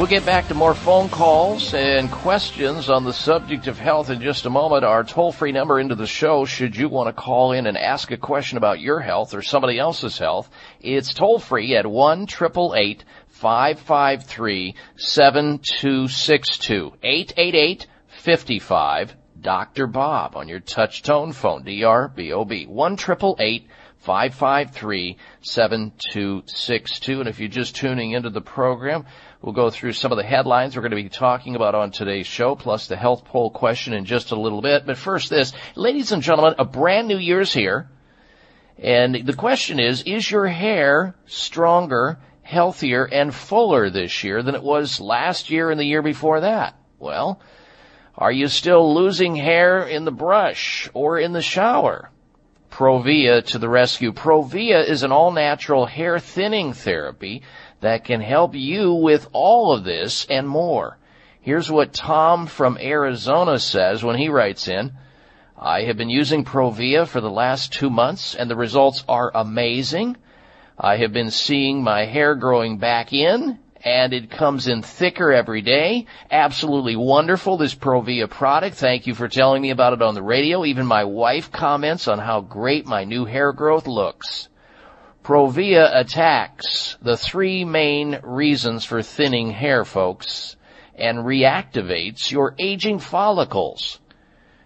We'll 0.00 0.08
get 0.08 0.24
back 0.24 0.48
to 0.48 0.54
more 0.54 0.74
phone 0.74 1.10
calls 1.10 1.74
and 1.74 2.10
questions 2.10 2.88
on 2.88 3.04
the 3.04 3.12
subject 3.12 3.66
of 3.66 3.78
health 3.78 4.08
in 4.08 4.22
just 4.22 4.46
a 4.46 4.50
moment. 4.50 4.82
Our 4.82 5.04
toll 5.04 5.30
free 5.30 5.52
number 5.52 5.78
into 5.78 5.94
the 5.94 6.06
show, 6.06 6.46
should 6.46 6.74
you 6.74 6.88
want 6.88 7.14
to 7.14 7.22
call 7.22 7.52
in 7.52 7.66
and 7.66 7.76
ask 7.76 8.10
a 8.10 8.16
question 8.16 8.56
about 8.56 8.80
your 8.80 9.00
health 9.00 9.34
or 9.34 9.42
somebody 9.42 9.78
else's 9.78 10.16
health, 10.16 10.48
it's 10.80 11.12
toll 11.12 11.38
free 11.38 11.76
at 11.76 11.86
1 11.86 12.26
553 12.28 14.74
7262 14.96 16.92
888 17.02 17.86
55 18.08 19.16
Dr. 19.38 19.86
Bob 19.86 20.34
on 20.34 20.48
your 20.48 20.60
touch 20.60 21.02
tone 21.02 21.32
phone, 21.32 21.62
D-R-B-O-B, 21.62 22.68
1 22.68 22.96
553 24.00 25.18
7262. 25.42 27.20
And 27.20 27.28
if 27.28 27.38
you're 27.38 27.50
just 27.50 27.76
tuning 27.76 28.12
into 28.12 28.30
the 28.30 28.40
program, 28.40 29.04
we'll 29.42 29.52
go 29.52 29.70
through 29.70 29.92
some 29.92 30.12
of 30.12 30.18
the 30.18 30.24
headlines 30.24 30.76
we're 30.76 30.82
going 30.82 30.90
to 30.90 30.96
be 30.96 31.08
talking 31.08 31.56
about 31.56 31.74
on 31.74 31.90
today's 31.90 32.26
show, 32.26 32.54
plus 32.54 32.86
the 32.86 32.96
health 32.96 33.24
poll 33.24 33.50
question 33.50 33.94
in 33.94 34.04
just 34.04 34.30
a 34.32 34.40
little 34.40 34.60
bit. 34.60 34.86
But 34.86 34.98
first 34.98 35.30
this, 35.30 35.52
ladies 35.74 36.12
and 36.12 36.22
gentlemen, 36.22 36.54
a 36.58 36.64
brand 36.64 37.08
new 37.08 37.18
year's 37.18 37.52
here. 37.52 37.88
And 38.78 39.26
the 39.26 39.34
question 39.34 39.78
is, 39.78 40.02
is 40.02 40.30
your 40.30 40.46
hair 40.46 41.14
stronger, 41.26 42.18
healthier, 42.42 43.04
and 43.04 43.34
fuller 43.34 43.90
this 43.90 44.24
year 44.24 44.42
than 44.42 44.54
it 44.54 44.62
was 44.62 45.00
last 45.00 45.50
year 45.50 45.70
and 45.70 45.78
the 45.78 45.84
year 45.84 46.02
before 46.02 46.40
that? 46.40 46.76
Well, 46.98 47.40
are 48.16 48.32
you 48.32 48.48
still 48.48 48.94
losing 48.94 49.36
hair 49.36 49.82
in 49.86 50.04
the 50.04 50.10
brush 50.10 50.88
or 50.94 51.18
in 51.18 51.32
the 51.32 51.42
shower? 51.42 52.10
Provia 52.70 53.44
to 53.46 53.58
the 53.58 53.68
rescue. 53.68 54.12
Provia 54.12 54.86
is 54.86 55.02
an 55.02 55.12
all 55.12 55.32
natural 55.32 55.86
hair 55.86 56.18
thinning 56.18 56.72
therapy 56.72 57.42
that 57.80 58.04
can 58.04 58.20
help 58.20 58.54
you 58.54 58.92
with 58.92 59.28
all 59.32 59.72
of 59.72 59.84
this 59.84 60.26
and 60.28 60.48
more. 60.48 60.98
Here's 61.40 61.70
what 61.70 61.92
Tom 61.92 62.46
from 62.46 62.78
Arizona 62.78 63.58
says 63.58 64.04
when 64.04 64.16
he 64.16 64.28
writes 64.28 64.68
in. 64.68 64.92
I 65.58 65.82
have 65.82 65.96
been 65.96 66.10
using 66.10 66.44
Provia 66.44 67.06
for 67.06 67.20
the 67.20 67.30
last 67.30 67.72
two 67.72 67.90
months 67.90 68.34
and 68.34 68.50
the 68.50 68.56
results 68.56 69.04
are 69.08 69.30
amazing. 69.34 70.16
I 70.78 70.96
have 70.96 71.12
been 71.12 71.30
seeing 71.30 71.82
my 71.82 72.04
hair 72.04 72.34
growing 72.34 72.78
back 72.78 73.12
in 73.12 73.58
and 73.82 74.12
it 74.12 74.30
comes 74.30 74.68
in 74.68 74.82
thicker 74.82 75.32
every 75.32 75.62
day. 75.62 76.06
Absolutely 76.30 76.96
wonderful, 76.96 77.56
this 77.56 77.74
Provia 77.74 78.28
product. 78.28 78.76
Thank 78.76 79.06
you 79.06 79.14
for 79.14 79.28
telling 79.28 79.62
me 79.62 79.70
about 79.70 79.94
it 79.94 80.02
on 80.02 80.14
the 80.14 80.22
radio. 80.22 80.64
Even 80.64 80.86
my 80.86 81.04
wife 81.04 81.50
comments 81.50 82.06
on 82.08 82.18
how 82.18 82.42
great 82.42 82.86
my 82.86 83.04
new 83.04 83.24
hair 83.24 83.52
growth 83.52 83.86
looks. 83.86 84.48
Provia 85.30 85.88
attacks 85.96 86.96
the 87.00 87.16
three 87.16 87.64
main 87.64 88.18
reasons 88.24 88.84
for 88.84 89.00
thinning 89.00 89.52
hair, 89.52 89.84
folks, 89.84 90.56
and 90.96 91.18
reactivates 91.18 92.32
your 92.32 92.56
aging 92.58 92.98
follicles. 92.98 94.00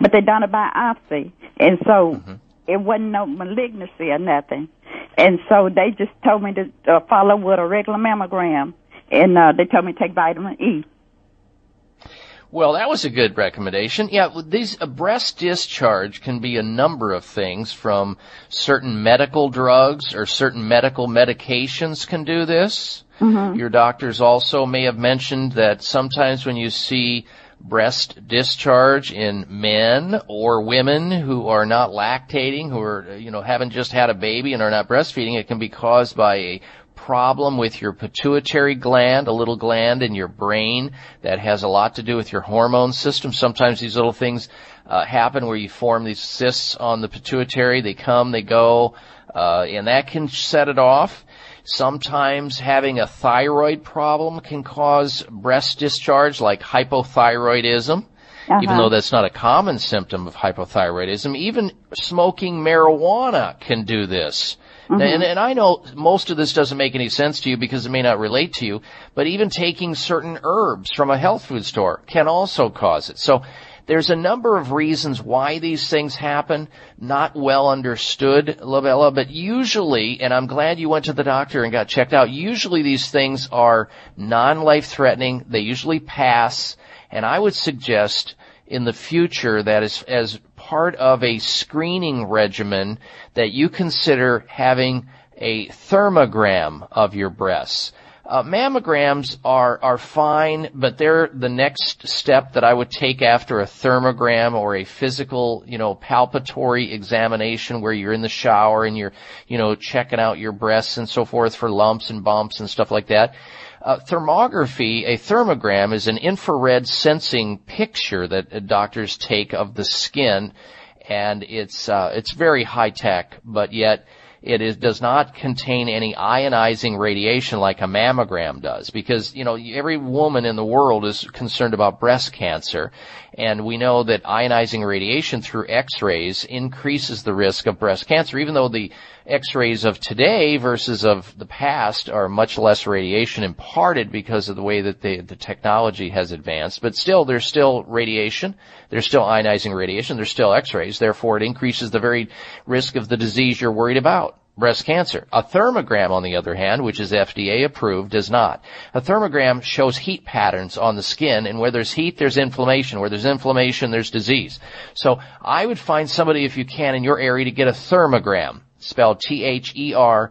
but 0.00 0.12
they 0.12 0.20
done 0.20 0.42
a 0.42 0.48
biopsy, 0.48 1.32
and 1.58 1.78
so 1.84 2.16
Mm-hmm. 2.16 2.34
it 2.66 2.76
wasn't 2.78 3.10
no 3.10 3.24
malignancy 3.26 4.10
or 4.10 4.18
nothing. 4.18 4.68
And 5.16 5.38
so 5.48 5.68
they 5.74 5.90
just 5.96 6.12
told 6.22 6.42
me 6.42 6.52
to 6.54 6.70
uh, 6.92 7.00
follow 7.08 7.36
with 7.36 7.58
a 7.58 7.66
regular 7.66 7.98
mammogram, 7.98 8.74
and 9.10 9.36
uh, 9.38 9.52
they 9.56 9.64
told 9.64 9.86
me 9.86 9.92
to 9.94 9.98
take 9.98 10.12
vitamin 10.12 10.60
E. 10.62 10.84
Well, 12.50 12.72
that 12.72 12.88
was 12.88 13.04
a 13.04 13.10
good 13.10 13.36
recommendation. 13.36 14.08
Yeah, 14.10 14.30
these 14.46 14.78
a 14.80 14.86
breast 14.86 15.38
discharge 15.38 16.22
can 16.22 16.38
be 16.40 16.56
a 16.56 16.62
number 16.62 17.12
of 17.12 17.24
things 17.24 17.72
from 17.72 18.16
certain 18.48 19.02
medical 19.02 19.50
drugs 19.50 20.14
or 20.14 20.24
certain 20.24 20.66
medical 20.66 21.08
medications 21.08 22.06
can 22.06 22.24
do 22.24 22.46
this. 22.46 23.04
Mm-hmm. 23.20 23.58
Your 23.58 23.68
doctors 23.68 24.20
also 24.20 24.64
may 24.64 24.84
have 24.84 24.96
mentioned 24.96 25.52
that 25.52 25.82
sometimes 25.82 26.46
when 26.46 26.56
you 26.56 26.70
see 26.70 27.26
breast 27.60 28.26
discharge 28.26 29.12
in 29.12 29.44
men 29.48 30.20
or 30.28 30.62
women 30.62 31.10
who 31.10 31.48
are 31.48 31.66
not 31.66 31.90
lactating, 31.90 32.70
who 32.70 32.80
are, 32.80 33.16
you 33.16 33.30
know, 33.30 33.42
haven't 33.42 33.70
just 33.70 33.92
had 33.92 34.10
a 34.10 34.14
baby 34.14 34.52
and 34.52 34.62
are 34.62 34.70
not 34.70 34.88
breastfeeding, 34.88 35.38
it 35.38 35.48
can 35.48 35.58
be 35.58 35.68
caused 35.68 36.16
by 36.16 36.36
a 36.36 36.60
problem 37.06 37.56
with 37.58 37.80
your 37.80 37.92
pituitary 37.92 38.74
gland, 38.74 39.28
a 39.28 39.32
little 39.32 39.56
gland 39.56 40.02
in 40.02 40.14
your 40.14 40.28
brain 40.28 40.90
that 41.22 41.38
has 41.38 41.62
a 41.62 41.68
lot 41.68 41.94
to 41.94 42.02
do 42.02 42.16
with 42.16 42.32
your 42.32 42.42
hormone 42.42 42.92
system. 42.92 43.32
Sometimes 43.32 43.80
these 43.80 43.96
little 43.96 44.12
things 44.12 44.48
uh, 44.86 45.04
happen 45.04 45.46
where 45.46 45.56
you 45.56 45.68
form 45.68 46.04
these 46.04 46.20
cysts 46.20 46.76
on 46.76 47.00
the 47.00 47.08
pituitary. 47.08 47.80
They 47.80 47.94
come, 47.94 48.32
they 48.32 48.42
go, 48.42 48.94
uh, 49.34 49.62
and 49.62 49.86
that 49.86 50.08
can 50.08 50.28
set 50.28 50.68
it 50.68 50.78
off. 50.78 51.24
Sometimes 51.64 52.58
having 52.58 52.98
a 52.98 53.06
thyroid 53.06 53.84
problem 53.84 54.40
can 54.40 54.62
cause 54.62 55.22
breast 55.30 55.78
discharge, 55.78 56.40
like 56.40 56.62
hypothyroidism. 56.62 58.04
Even 58.62 58.70
Uh-huh. 58.70 58.76
though 58.78 58.88
that's 58.88 59.12
not 59.12 59.26
a 59.26 59.30
common 59.30 59.78
symptom 59.78 60.26
of 60.26 60.34
hypothyroidism, 60.34 61.36
even 61.36 61.70
smoking 61.94 62.54
marijuana 62.56 63.60
can 63.60 63.84
do 63.84 64.06
this. 64.06 64.56
Mhm. 64.88 65.14
And, 65.14 65.22
and 65.22 65.38
I 65.38 65.52
know 65.52 65.82
most 65.94 66.30
of 66.30 66.36
this 66.36 66.52
doesn't 66.54 66.78
make 66.78 66.94
any 66.94 67.08
sense 67.08 67.40
to 67.42 67.50
you 67.50 67.56
because 67.56 67.84
it 67.84 67.90
may 67.90 68.02
not 68.02 68.18
relate 68.18 68.54
to 68.54 68.66
you, 68.66 68.80
but 69.14 69.26
even 69.26 69.50
taking 69.50 69.94
certain 69.94 70.38
herbs 70.42 70.90
from 70.92 71.10
a 71.10 71.18
health 71.18 71.44
food 71.44 71.64
store 71.64 72.00
can 72.06 72.26
also 72.26 72.70
cause 72.70 73.10
it. 73.10 73.18
So 73.18 73.42
there's 73.86 74.10
a 74.10 74.16
number 74.16 74.56
of 74.58 74.72
reasons 74.72 75.22
why 75.22 75.58
these 75.58 75.88
things 75.88 76.14
happen, 76.14 76.68
not 76.98 77.34
well 77.34 77.70
understood, 77.70 78.58
LaBella, 78.60 79.14
but 79.14 79.30
usually, 79.30 80.20
and 80.20 80.32
I'm 80.32 80.46
glad 80.46 80.78
you 80.78 80.90
went 80.90 81.06
to 81.06 81.14
the 81.14 81.24
doctor 81.24 81.64
and 81.64 81.72
got 81.72 81.88
checked 81.88 82.12
out, 82.12 82.30
usually 82.30 82.82
these 82.82 83.10
things 83.10 83.48
are 83.50 83.88
non-life 84.16 84.86
threatening, 84.86 85.44
they 85.48 85.60
usually 85.60 86.00
pass, 86.00 86.76
and 87.10 87.24
I 87.24 87.38
would 87.38 87.54
suggest 87.54 88.34
in 88.66 88.84
the 88.84 88.92
future 88.92 89.62
that 89.62 89.82
as, 89.82 90.02
as 90.02 90.38
part 90.68 90.96
of 90.96 91.24
a 91.24 91.38
screening 91.38 92.26
regimen 92.26 92.98
that 93.32 93.52
you 93.52 93.70
consider 93.70 94.44
having 94.48 95.08
a 95.38 95.66
thermogram 95.68 96.86
of 96.92 97.14
your 97.14 97.30
breasts. 97.30 97.92
Uh, 98.26 98.42
mammograms 98.42 99.38
are 99.42 99.82
are 99.82 99.96
fine, 99.96 100.68
but 100.74 100.98
they're 100.98 101.30
the 101.32 101.48
next 101.48 102.06
step 102.06 102.52
that 102.52 102.64
I 102.64 102.74
would 102.74 102.90
take 102.90 103.22
after 103.22 103.60
a 103.60 103.64
thermogram 103.64 104.52
or 104.52 104.76
a 104.76 104.84
physical, 104.84 105.64
you 105.66 105.78
know, 105.78 105.94
palpatory 105.94 106.92
examination 106.92 107.80
where 107.80 107.94
you're 107.94 108.12
in 108.12 108.20
the 108.20 108.28
shower 108.28 108.84
and 108.84 108.98
you're, 108.98 109.14
you 109.46 109.56
know, 109.56 109.74
checking 109.74 110.20
out 110.20 110.36
your 110.36 110.52
breasts 110.52 110.98
and 110.98 111.08
so 111.08 111.24
forth 111.24 111.56
for 111.56 111.70
lumps 111.70 112.10
and 112.10 112.22
bumps 112.22 112.60
and 112.60 112.68
stuff 112.68 112.90
like 112.90 113.06
that. 113.06 113.34
Uh, 113.88 113.98
thermography, 114.00 115.06
a 115.06 115.16
thermogram 115.16 115.94
is 115.94 116.08
an 116.08 116.18
infrared 116.18 116.86
sensing 116.86 117.56
picture 117.56 118.28
that 118.28 118.52
uh, 118.52 118.58
doctors 118.58 119.16
take 119.16 119.54
of 119.54 119.72
the 119.72 119.82
skin, 119.82 120.52
and 121.08 121.42
it's 121.42 121.88
uh, 121.88 122.10
it's 122.12 122.34
very 122.34 122.64
high 122.64 122.90
tech, 122.90 123.40
but 123.46 123.72
yet 123.72 124.06
it 124.42 124.60
is, 124.60 124.76
does 124.76 125.00
not 125.00 125.34
contain 125.34 125.88
any 125.88 126.14
ionizing 126.14 126.98
radiation 126.98 127.60
like 127.60 127.80
a 127.80 127.86
mammogram 127.86 128.60
does 128.60 128.90
because, 128.90 129.34
you 129.34 129.44
know, 129.44 129.56
every 129.56 129.96
woman 129.96 130.44
in 130.44 130.54
the 130.54 130.64
world 130.64 131.06
is 131.06 131.24
concerned 131.32 131.72
about 131.72 131.98
breast 131.98 132.34
cancer 132.34 132.92
and 133.38 133.64
we 133.64 133.76
know 133.76 134.02
that 134.02 134.24
ionizing 134.24 134.84
radiation 134.84 135.40
through 135.40 135.66
x-rays 135.68 136.44
increases 136.44 137.22
the 137.22 137.32
risk 137.32 137.66
of 137.66 137.78
breast 137.78 138.06
cancer 138.08 138.36
even 138.38 138.52
though 138.52 138.68
the 138.68 138.90
x-rays 139.26 139.84
of 139.84 140.00
today 140.00 140.56
versus 140.56 141.04
of 141.04 141.32
the 141.38 141.46
past 141.46 142.10
are 142.10 142.28
much 142.28 142.58
less 142.58 142.86
radiation 142.86 143.44
imparted 143.44 144.10
because 144.10 144.48
of 144.48 144.56
the 144.56 144.62
way 144.62 144.80
that 144.80 145.00
the, 145.00 145.20
the 145.20 145.36
technology 145.36 146.08
has 146.08 146.32
advanced. 146.32 146.80
But 146.80 146.96
still 146.96 147.24
there's 147.24 147.46
still 147.46 147.84
radiation. 147.84 148.54
There's 148.88 149.06
still 149.06 149.22
ionizing 149.22 149.74
radiation. 149.74 150.16
There's 150.16 150.30
still 150.30 150.54
x-rays. 150.54 150.98
Therefore 150.98 151.36
it 151.36 151.42
increases 151.42 151.90
the 151.90 152.00
very 152.00 152.30
risk 152.66 152.96
of 152.96 153.08
the 153.08 153.16
disease 153.16 153.60
you're 153.60 153.72
worried 153.72 153.98
about 153.98 154.38
breast 154.58 154.84
cancer. 154.84 155.26
A 155.32 155.42
thermogram, 155.42 156.10
on 156.10 156.22
the 156.22 156.36
other 156.36 156.54
hand, 156.54 156.84
which 156.84 157.00
is 157.00 157.12
FDA 157.12 157.64
approved, 157.64 158.10
does 158.10 158.30
not. 158.30 158.62
A 158.92 159.00
thermogram 159.00 159.62
shows 159.62 159.96
heat 159.96 160.24
patterns 160.24 160.76
on 160.76 160.96
the 160.96 161.02
skin, 161.02 161.46
and 161.46 161.58
where 161.58 161.70
there's 161.70 161.92
heat, 161.92 162.18
there's 162.18 162.36
inflammation. 162.36 163.00
Where 163.00 163.08
there's 163.10 163.24
inflammation, 163.24 163.90
there's 163.90 164.10
disease. 164.10 164.60
So 164.94 165.20
I 165.40 165.64
would 165.64 165.78
find 165.78 166.10
somebody, 166.10 166.44
if 166.44 166.56
you 166.56 166.64
can, 166.64 166.94
in 166.94 167.04
your 167.04 167.18
area 167.18 167.44
to 167.44 167.50
get 167.50 167.68
a 167.68 167.72
thermogram, 167.72 168.60
spelled 168.78 169.20
T-H-E-R-M-O-G-R-A-M, 169.20 170.26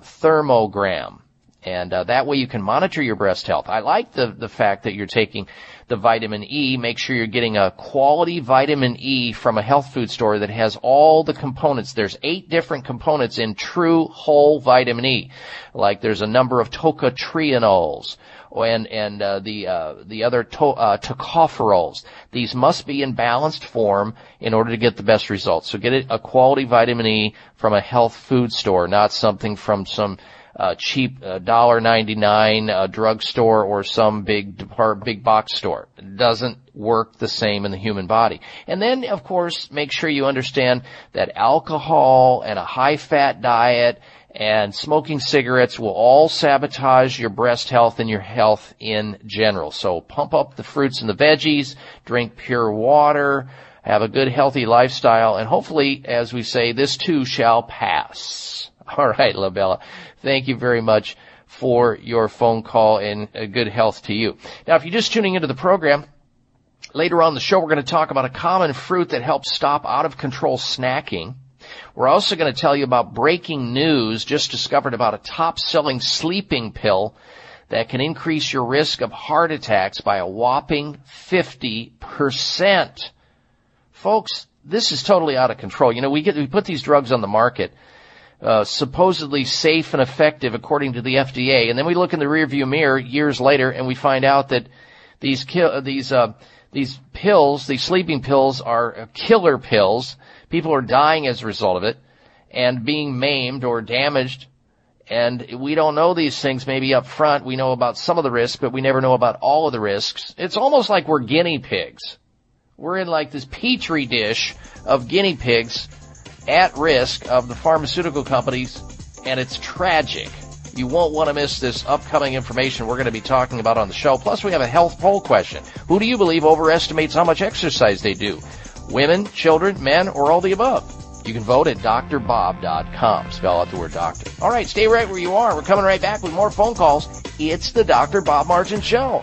thermogram. 0.00 1.18
And 1.64 1.92
uh, 1.92 2.04
that 2.04 2.26
way 2.26 2.38
you 2.38 2.48
can 2.48 2.62
monitor 2.62 3.02
your 3.02 3.16
breast 3.16 3.46
health. 3.46 3.68
I 3.68 3.80
like 3.80 4.12
the, 4.12 4.34
the 4.36 4.48
fact 4.48 4.84
that 4.84 4.94
you're 4.94 5.06
taking 5.06 5.46
the 5.92 5.96
vitamin 5.96 6.42
E, 6.42 6.78
make 6.78 6.98
sure 6.98 7.14
you're 7.14 7.26
getting 7.26 7.58
a 7.58 7.70
quality 7.70 8.40
vitamin 8.40 8.96
E 8.98 9.32
from 9.32 9.58
a 9.58 9.62
health 9.62 9.92
food 9.92 10.10
store 10.10 10.38
that 10.38 10.48
has 10.48 10.78
all 10.80 11.22
the 11.22 11.34
components. 11.34 11.92
There's 11.92 12.16
eight 12.22 12.48
different 12.48 12.86
components 12.86 13.36
in 13.36 13.54
true 13.54 14.06
whole 14.06 14.58
vitamin 14.58 15.04
E. 15.04 15.30
Like 15.74 16.00
there's 16.00 16.22
a 16.22 16.26
number 16.26 16.62
of 16.62 16.70
tocotrienols 16.70 18.16
and 18.56 18.86
and 18.86 19.20
uh, 19.20 19.40
the 19.40 19.66
uh, 19.66 19.94
the 20.06 20.24
other 20.24 20.44
to, 20.44 20.64
uh, 20.64 20.96
tocopherols. 20.96 22.04
These 22.30 22.54
must 22.54 22.86
be 22.86 23.02
in 23.02 23.12
balanced 23.12 23.66
form 23.66 24.14
in 24.40 24.54
order 24.54 24.70
to 24.70 24.78
get 24.78 24.96
the 24.96 25.02
best 25.02 25.28
results. 25.28 25.68
So 25.68 25.78
get 25.78 26.06
a 26.08 26.18
quality 26.18 26.64
vitamin 26.64 27.06
E 27.06 27.34
from 27.56 27.74
a 27.74 27.82
health 27.82 28.16
food 28.16 28.50
store, 28.50 28.88
not 28.88 29.12
something 29.12 29.56
from 29.56 29.84
some 29.84 30.16
uh, 30.54 30.74
cheap 30.76 31.22
uh, 31.22 31.38
dollar 31.38 31.80
ninety 31.80 32.14
nine 32.14 32.68
uh, 32.68 32.86
drugstore 32.86 33.64
or 33.64 33.82
some 33.84 34.22
big 34.22 34.56
depart, 34.56 35.04
big 35.04 35.24
box 35.24 35.56
store. 35.56 35.88
It 35.96 36.16
doesn't 36.16 36.58
work 36.74 37.16
the 37.18 37.28
same 37.28 37.64
in 37.64 37.72
the 37.72 37.78
human 37.78 38.06
body. 38.06 38.40
And 38.66 38.80
then, 38.80 39.04
of 39.04 39.24
course, 39.24 39.70
make 39.70 39.92
sure 39.92 40.10
you 40.10 40.26
understand 40.26 40.82
that 41.12 41.36
alcohol 41.36 42.42
and 42.42 42.58
a 42.58 42.64
high 42.64 42.96
fat 42.96 43.40
diet 43.40 44.00
and 44.34 44.74
smoking 44.74 45.20
cigarettes 45.20 45.78
will 45.78 45.90
all 45.90 46.28
sabotage 46.28 47.18
your 47.18 47.30
breast 47.30 47.68
health 47.68 48.00
and 48.00 48.08
your 48.08 48.20
health 48.20 48.74
in 48.80 49.18
general. 49.26 49.70
So 49.70 50.00
pump 50.00 50.32
up 50.32 50.56
the 50.56 50.62
fruits 50.62 51.02
and 51.02 51.10
the 51.10 51.14
veggies, 51.14 51.76
drink 52.06 52.36
pure 52.36 52.72
water, 52.72 53.50
have 53.82 54.00
a 54.00 54.08
good 54.08 54.28
healthy 54.28 54.64
lifestyle, 54.64 55.36
and 55.36 55.46
hopefully, 55.46 56.02
as 56.06 56.32
we 56.32 56.42
say, 56.42 56.72
this 56.72 56.96
too 56.96 57.24
shall 57.24 57.62
pass. 57.62 58.70
All 58.96 59.08
right, 59.08 59.34
LaBella. 59.34 59.80
Thank 60.22 60.48
you 60.48 60.56
very 60.56 60.80
much 60.80 61.16
for 61.46 61.96
your 61.96 62.28
phone 62.28 62.62
call 62.62 62.96
and 62.98 63.28
uh, 63.34 63.46
good 63.46 63.66
health 63.68 64.02
to 64.04 64.14
you. 64.14 64.36
Now, 64.66 64.76
if 64.76 64.84
you're 64.84 64.92
just 64.92 65.12
tuning 65.12 65.34
into 65.34 65.46
the 65.46 65.54
program, 65.54 66.06
later 66.94 67.22
on 67.22 67.34
the 67.34 67.40
show, 67.40 67.60
we're 67.60 67.68
going 67.68 67.76
to 67.76 67.82
talk 67.82 68.10
about 68.10 68.24
a 68.24 68.30
common 68.30 68.72
fruit 68.72 69.10
that 69.10 69.22
helps 69.22 69.54
stop 69.54 69.84
out 69.86 70.06
of 70.06 70.16
control 70.16 70.56
snacking. 70.58 71.34
We're 71.94 72.08
also 72.08 72.34
going 72.36 72.52
to 72.52 72.60
tell 72.60 72.74
you 72.74 72.82
about 72.84 73.14
breaking 73.14 73.72
news 73.72 74.24
just 74.24 74.50
discovered 74.50 74.94
about 74.94 75.14
a 75.14 75.18
top 75.18 75.60
selling 75.60 76.00
sleeping 76.00 76.72
pill 76.72 77.14
that 77.68 77.88
can 77.88 78.00
increase 78.00 78.52
your 78.52 78.66
risk 78.66 79.00
of 79.00 79.12
heart 79.12 79.52
attacks 79.52 80.00
by 80.00 80.16
a 80.16 80.26
whopping 80.26 80.98
50%. 81.06 83.10
Folks, 83.92 84.48
this 84.64 84.92
is 84.92 85.02
totally 85.02 85.36
out 85.36 85.50
of 85.50 85.58
control. 85.58 85.92
You 85.92 86.00
know, 86.02 86.10
we 86.10 86.22
get, 86.22 86.36
we 86.36 86.46
put 86.46 86.64
these 86.64 86.82
drugs 86.82 87.10
on 87.12 87.20
the 87.20 87.28
market 87.28 87.72
uh, 88.42 88.64
supposedly 88.64 89.44
safe 89.44 89.94
and 89.94 90.02
effective 90.02 90.54
according 90.54 90.94
to 90.94 91.02
the 91.02 91.14
FDA, 91.14 91.70
and 91.70 91.78
then 91.78 91.86
we 91.86 91.94
look 91.94 92.12
in 92.12 92.18
the 92.18 92.26
rearview 92.26 92.68
mirror 92.68 92.98
years 92.98 93.40
later 93.40 93.70
and 93.70 93.86
we 93.86 93.94
find 93.94 94.24
out 94.24 94.48
that 94.48 94.66
these 95.20 95.46
these 95.82 96.12
uh, 96.12 96.32
these 96.72 96.98
pills, 97.12 97.66
these 97.66 97.82
sleeping 97.82 98.22
pills, 98.22 98.60
are 98.60 99.08
killer 99.14 99.58
pills. 99.58 100.16
People 100.50 100.74
are 100.74 100.82
dying 100.82 101.26
as 101.26 101.42
a 101.42 101.46
result 101.46 101.76
of 101.76 101.84
it 101.84 101.98
and 102.50 102.84
being 102.84 103.18
maimed 103.18 103.62
or 103.64 103.80
damaged. 103.80 104.46
And 105.08 105.60
we 105.60 105.74
don't 105.74 105.94
know 105.94 106.14
these 106.14 106.38
things 106.40 106.66
maybe 106.66 106.94
up 106.94 107.06
front. 107.06 107.44
We 107.44 107.56
know 107.56 107.72
about 107.72 107.98
some 107.98 108.18
of 108.18 108.24
the 108.24 108.30
risks, 108.30 108.56
but 108.56 108.72
we 108.72 108.80
never 108.80 109.00
know 109.00 109.14
about 109.14 109.38
all 109.40 109.66
of 109.66 109.72
the 109.72 109.80
risks. 109.80 110.34
It's 110.38 110.56
almost 110.56 110.90
like 110.90 111.06
we're 111.06 111.20
guinea 111.20 111.58
pigs. 111.58 112.18
We're 112.76 112.98
in 112.98 113.08
like 113.08 113.30
this 113.30 113.44
petri 113.44 114.06
dish 114.06 114.54
of 114.86 115.08
guinea 115.08 115.36
pigs 115.36 115.88
at 116.48 116.76
risk 116.76 117.30
of 117.30 117.48
the 117.48 117.54
pharmaceutical 117.54 118.24
companies, 118.24 118.82
and 119.24 119.38
it's 119.38 119.58
tragic. 119.58 120.30
You 120.74 120.86
won't 120.86 121.12
want 121.12 121.28
to 121.28 121.34
miss 121.34 121.60
this 121.60 121.84
upcoming 121.86 122.34
information 122.34 122.86
we're 122.86 122.96
going 122.96 123.06
to 123.06 123.12
be 123.12 123.20
talking 123.20 123.60
about 123.60 123.76
on 123.76 123.88
the 123.88 123.94
show. 123.94 124.16
Plus, 124.16 124.42
we 124.42 124.52
have 124.52 124.60
a 124.62 124.66
health 124.66 124.98
poll 124.98 125.20
question. 125.20 125.62
Who 125.88 125.98
do 125.98 126.06
you 126.06 126.16
believe 126.16 126.44
overestimates 126.44 127.14
how 127.14 127.24
much 127.24 127.42
exercise 127.42 128.02
they 128.02 128.14
do? 128.14 128.40
Women, 128.88 129.26
children, 129.26 129.82
men, 129.82 130.08
or 130.08 130.32
all 130.32 130.40
the 130.40 130.52
above? 130.52 130.98
You 131.26 131.34
can 131.34 131.42
vote 131.42 131.68
at 131.68 131.78
drbob.com. 131.78 133.30
Spell 133.30 133.60
out 133.60 133.70
the 133.70 133.78
word 133.78 133.92
doctor. 133.92 134.30
All 134.40 134.50
right, 134.50 134.66
stay 134.66 134.88
right 134.88 135.08
where 135.08 135.18
you 135.18 135.36
are. 135.36 135.54
We're 135.54 135.62
coming 135.62 135.84
right 135.84 136.02
back 136.02 136.22
with 136.22 136.32
more 136.32 136.50
phone 136.50 136.74
calls. 136.74 137.22
It's 137.38 137.72
the 137.72 137.84
Dr. 137.84 138.22
Bob 138.22 138.48
Martin 138.48 138.80
Show. 138.80 139.22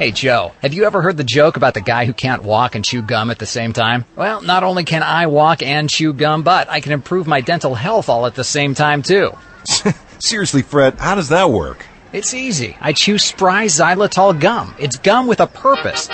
Hey 0.00 0.12
Joe, 0.12 0.52
have 0.62 0.72
you 0.72 0.86
ever 0.86 1.02
heard 1.02 1.18
the 1.18 1.24
joke 1.24 1.58
about 1.58 1.74
the 1.74 1.82
guy 1.82 2.06
who 2.06 2.14
can't 2.14 2.42
walk 2.42 2.74
and 2.74 2.82
chew 2.82 3.02
gum 3.02 3.30
at 3.30 3.38
the 3.38 3.44
same 3.44 3.74
time? 3.74 4.06
Well, 4.16 4.40
not 4.40 4.64
only 4.64 4.82
can 4.82 5.02
I 5.02 5.26
walk 5.26 5.62
and 5.62 5.90
chew 5.90 6.14
gum, 6.14 6.42
but 6.42 6.70
I 6.70 6.80
can 6.80 6.92
improve 6.92 7.26
my 7.26 7.42
dental 7.42 7.74
health 7.74 8.08
all 8.08 8.24
at 8.24 8.34
the 8.34 8.42
same 8.42 8.74
time 8.74 9.02
too. 9.02 9.36
Seriously, 10.18 10.62
Fred, 10.62 10.94
how 10.94 11.16
does 11.16 11.28
that 11.28 11.50
work? 11.50 11.84
It's 12.14 12.32
easy. 12.32 12.78
I 12.80 12.94
chew 12.94 13.18
Spry 13.18 13.66
xylitol 13.66 14.40
gum. 14.40 14.74
It's 14.78 14.96
gum 14.96 15.26
with 15.26 15.38
a 15.38 15.46
purpose. 15.46 16.08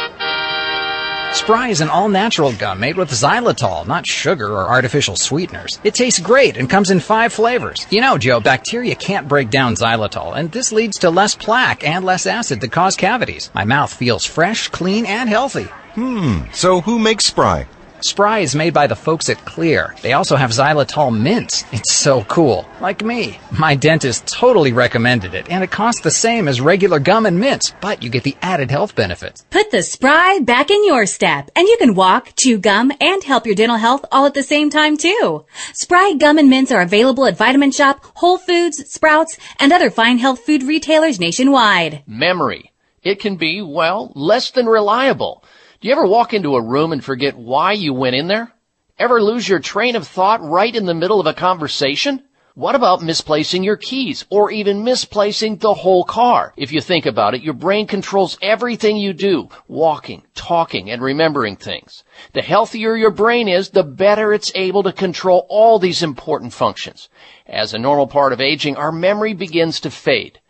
Spry 1.33 1.68
is 1.68 1.81
an 1.81 1.91
all-natural 1.91 2.53
gum 2.53 2.81
made 2.81 2.97
with 2.97 3.11
xylitol, 3.11 3.87
not 3.87 4.07
sugar 4.07 4.49
or 4.49 4.68
artificial 4.68 5.16
sweeteners. 5.16 5.79
It 5.85 5.95
tastes 5.95 6.18
great 6.18 6.57
and 6.57 6.68
comes 6.68 6.91
in 6.91 6.99
five 6.99 7.33
flavors. 7.33 7.87
You 7.91 8.01
know, 8.01 8.16
Joe, 8.18 8.41
bacteria 8.41 8.95
can't 8.95 9.29
break 9.29 9.51
down 9.51 9.74
xylitol, 9.74 10.37
and 10.37 10.51
this 10.51 10.72
leads 10.72 10.99
to 11.01 11.11
less 11.11 11.35
plaque 11.35 11.87
and 11.87 12.05
less 12.05 12.27
acid 12.27 12.61
that 12.62 12.72
cause 12.72 12.97
cavities. 12.97 13.51
My 13.55 13.64
mouth 13.64 13.93
feels 13.93 14.24
fresh, 14.24 14.68
clean, 14.68 15.05
and 15.07 15.29
healthy. 15.29 15.68
Hmm, 15.95 16.43
so 16.53 16.81
who 16.81 16.99
makes 16.99 17.27
Spry? 17.27 17.66
Spry 18.01 18.41
is 18.41 18.55
made 18.55 18.75
by 18.75 18.87
the 18.87 18.97
folks 18.97 19.29
at 19.29 19.39
Xlear. 19.39 19.99
They 20.01 20.13
also 20.13 20.37
have 20.37 20.51
xylitol 20.51 21.17
mints. 21.17 21.65
It's 21.73 21.95
so 21.95 22.25
cool. 22.25 22.69
Like 22.81 23.03
me. 23.03 23.39
My 23.51 23.75
dentist 23.75 24.27
totally 24.27 24.73
recommended 24.73 25.35
it, 25.35 25.51
and 25.51 25.65
it 25.65 25.71
costs 25.71 26.03
the 26.03 26.11
same 26.11 26.47
as 26.47 26.61
regular 26.61 26.99
gum 26.99 27.27
and 27.27 27.41
mints, 27.41 27.73
but 27.81 28.03
you 28.03 28.11
get 28.11 28.23
the 28.23 28.37
added 28.43 28.71
health 28.71 28.95
benefits. 28.95 29.45
Put 29.51 29.71
the 29.71 29.83
spry 29.83 30.41
back 30.41 30.71
in 30.71 30.85
your 30.87 31.07
step, 31.07 31.51
and 31.57 31.67
you 31.67 31.77
can 31.79 31.95
walk, 31.95 32.35
chew 32.37 32.59
gum, 32.59 32.93
and 33.01 33.25
help 33.25 33.47
your 33.47 33.55
dental 33.55 33.79
health 33.79 34.05
all 34.13 34.27
at 34.27 34.35
the 34.35 34.43
same 34.43 34.71
time, 34.71 34.97
too. 34.97 35.47
Spry 35.73 36.15
gum 36.19 36.39
and 36.39 36.51
mints 36.51 36.71
are 36.73 36.83
available 36.83 37.27
at 37.27 37.39
Vitamin 37.39 37.71
Shoppe, 37.71 38.05
Whole 38.17 38.39
Foods, 38.39 38.89
Sprouts, 38.91 39.39
and 39.59 39.73
other 39.73 39.91
fine 39.91 40.19
health 40.19 40.41
food 40.41 40.63
retailers 40.63 41.19
nationwide. 41.19 42.03
Memory. 42.07 42.73
It 43.03 43.21
can 43.21 43.37
be, 43.37 43.63
well, 43.63 44.13
less 44.17 44.51
than 44.51 44.67
reliable. 44.67 45.45
Do 45.87 45.91
you 45.91 45.97
ever 45.97 46.09
walk 46.09 46.34
into 46.34 46.57
a 46.57 46.61
room 46.61 46.91
and 46.91 47.05
forget 47.05 47.39
why 47.39 47.70
you 47.70 47.95
went 47.95 48.16
in 48.16 48.26
there? 48.26 48.53
Ever 48.99 49.22
lose 49.22 49.49
your 49.49 49.61
train 49.61 49.95
of 49.95 50.05
thought 50.05 50.43
right 50.43 50.74
in 50.74 50.84
the 50.84 50.95
middle 50.95 51.20
of 51.20 51.28
a 51.28 51.32
conversation? 51.32 52.24
What 52.55 52.74
about 52.74 53.05
misplacing 53.05 53.62
your 53.62 53.76
keys 53.76 54.24
or 54.28 54.51
even 54.51 54.82
misplacing 54.82 55.59
the 55.59 55.74
whole 55.74 56.03
car? 56.03 56.53
If 56.57 56.72
you 56.72 56.80
think 56.80 57.07
about 57.07 57.37
it, 57.37 57.43
your 57.43 57.55
brain 57.55 57.87
controls 57.87 58.37
everything 58.43 58.97
you 58.97 59.12
do, 59.12 59.49
walking, 59.68 60.24
talking, 60.34 60.91
and 60.91 61.01
remembering 61.01 61.55
things. 61.55 62.03
The 62.32 62.43
healthier 62.43 62.97
your 62.97 63.12
brain 63.12 63.47
is, 63.47 63.70
the 63.70 63.84
better 63.84 64.32
it's 64.32 64.51
able 64.57 64.82
to 64.82 64.93
control 64.93 65.47
all 65.49 65.78
these 65.78 66.03
important 66.03 66.53
functions. 66.53 67.09
As 67.47 67.74
a 67.74 67.78
normal 67.78 68.09
part 68.09 68.32
of 68.32 68.41
aging, 68.41 68.74
our 68.74 68.91
memory 68.91 69.34
begins 69.34 69.78
to 69.82 69.93
fade. 69.93 70.41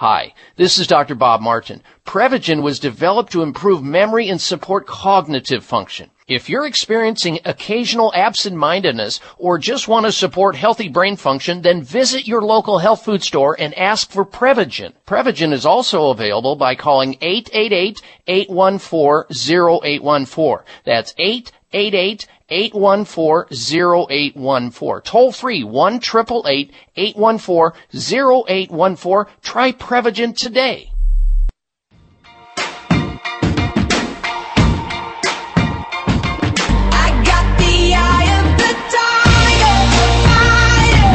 Hi, 0.00 0.34
this 0.56 0.78
is 0.78 0.86
Dr. 0.86 1.14
Bob 1.14 1.40
Martin. 1.40 1.82
Prevagen 2.04 2.60
was 2.60 2.78
developed 2.78 3.32
to 3.32 3.42
improve 3.42 3.82
memory 3.82 4.28
and 4.28 4.38
support 4.38 4.86
cognitive 4.86 5.64
function. 5.64 6.10
If 6.28 6.50
you're 6.50 6.66
experiencing 6.66 7.40
occasional 7.46 8.12
absent-mindedness 8.14 9.20
or 9.38 9.56
just 9.56 9.88
want 9.88 10.04
to 10.04 10.12
support 10.12 10.54
healthy 10.54 10.90
brain 10.90 11.16
function, 11.16 11.62
then 11.62 11.82
visit 11.82 12.28
your 12.28 12.42
local 12.42 12.76
health 12.76 13.06
food 13.06 13.22
store 13.22 13.56
and 13.58 13.72
ask 13.72 14.10
for 14.10 14.26
Prevagen. 14.26 14.92
Prevagen 15.06 15.54
is 15.54 15.64
also 15.64 16.10
available 16.10 16.56
by 16.56 16.74
calling 16.74 17.14
888-814-0814. 18.28 20.62
That's 20.84 21.14
888 21.16 22.26
814-0814. 22.50 25.04
Toll 25.04 25.32
free 25.32 25.64
1 25.64 26.00
814 28.46 29.34
Try 29.42 29.72
Prevagen 29.72 30.36
today. 30.36 30.92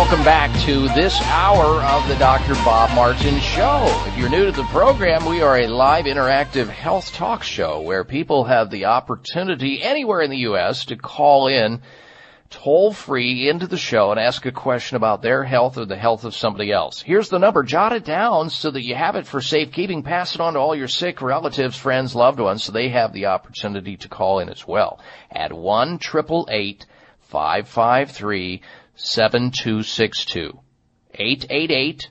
welcome 0.00 0.24
back 0.24 0.50
to 0.64 0.88
this 0.94 1.20
hour 1.24 1.82
of 1.82 2.08
the 2.08 2.14
Dr. 2.14 2.54
Bob 2.64 2.90
Martin 2.94 3.38
Show. 3.38 3.84
If 4.06 4.16
you're 4.16 4.30
new 4.30 4.46
to 4.46 4.50
the 4.50 4.64
program, 4.64 5.26
we 5.26 5.42
are 5.42 5.58
a 5.58 5.66
live 5.66 6.06
interactive 6.06 6.68
health 6.68 7.12
talk 7.12 7.42
show 7.42 7.82
where 7.82 8.02
people 8.02 8.44
have 8.44 8.70
the 8.70 8.86
opportunity 8.86 9.82
anywhere 9.82 10.22
in 10.22 10.30
the 10.30 10.38
U.S. 10.38 10.86
to 10.86 10.96
call 10.96 11.48
in 11.48 11.82
toll 12.48 12.94
free 12.94 13.46
into 13.50 13.66
the 13.66 13.76
show 13.76 14.10
and 14.10 14.18
ask 14.18 14.46
a 14.46 14.52
question 14.52 14.96
about 14.96 15.20
their 15.20 15.44
health 15.44 15.76
or 15.76 15.84
the 15.84 15.98
health 15.98 16.24
of 16.24 16.34
somebody 16.34 16.72
else. 16.72 17.02
Here's 17.02 17.28
the 17.28 17.38
number. 17.38 17.62
Jot 17.62 17.92
it 17.92 18.06
down 18.06 18.48
so 18.48 18.70
that 18.70 18.82
you 18.82 18.94
have 18.94 19.16
it 19.16 19.26
for 19.26 19.42
safekeeping. 19.42 20.02
Pass 20.02 20.34
it 20.34 20.40
on 20.40 20.54
to 20.54 20.60
all 20.60 20.74
your 20.74 20.88
sick 20.88 21.20
relatives, 21.20 21.76
friends, 21.76 22.14
loved 22.14 22.40
ones 22.40 22.64
so 22.64 22.72
they 22.72 22.88
have 22.88 23.12
the 23.12 23.26
opportunity 23.26 23.98
to 23.98 24.08
call 24.08 24.38
in 24.38 24.48
as 24.48 24.66
well. 24.66 24.98
At 25.30 25.52
1 25.52 25.98
553 27.30 28.62
7262. 29.02 30.60
888 31.14 32.10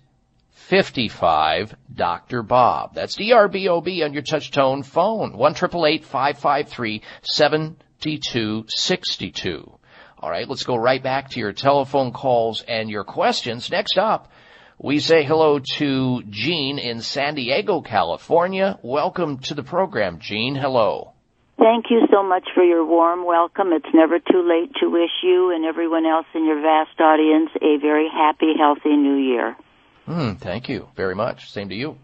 55 0.51 1.75
Dr. 1.93 2.43
Bob. 2.43 2.93
That's 2.93 3.15
D-R-B-O-B 3.15 4.03
on 4.03 4.13
your 4.13 4.21
touch 4.21 4.51
tone 4.51 4.83
phone. 4.83 5.35
1 5.35 5.53
553 5.55 7.01
7262. 7.23 9.79
All 10.19 10.29
right, 10.29 10.47
let's 10.47 10.63
go 10.63 10.75
right 10.75 11.01
back 11.01 11.31
to 11.31 11.39
your 11.39 11.53
telephone 11.53 12.11
calls 12.11 12.61
and 12.61 12.89
your 12.89 13.03
questions. 13.03 13.71
Next 13.71 13.97
up, 13.97 14.31
we 14.77 14.99
say 14.99 15.23
hello 15.23 15.59
to 15.77 16.23
Gene 16.29 16.77
in 16.77 17.01
San 17.01 17.35
Diego, 17.35 17.81
California. 17.81 18.77
Welcome 18.83 19.39
to 19.39 19.53
the 19.53 19.63
program, 19.63 20.19
Gene. 20.19 20.55
Hello. 20.55 21.13
Thank 21.59 21.87
you 21.89 22.07
so 22.09 22.23
much 22.23 22.47
for 22.55 22.63
your 22.63 22.85
warm 22.85 23.25
welcome. 23.25 23.73
It's 23.73 23.93
never 23.93 24.17
too 24.17 24.47
late 24.47 24.73
to 24.79 24.89
wish 24.89 25.11
you 25.21 25.51
and 25.53 25.65
everyone 25.65 26.05
else 26.05 26.25
in 26.33 26.45
your 26.45 26.61
vast 26.61 26.99
audience 27.01 27.49
a 27.61 27.75
very 27.77 28.07
happy, 28.07 28.53
healthy 28.57 28.95
new 28.95 29.15
year. 29.15 29.57
Mm, 30.07 30.37
thank 30.39 30.69
you 30.69 30.87
very 30.95 31.15
much. 31.15 31.51
Same 31.51 31.67
to 31.67 31.75
you. 31.75 31.97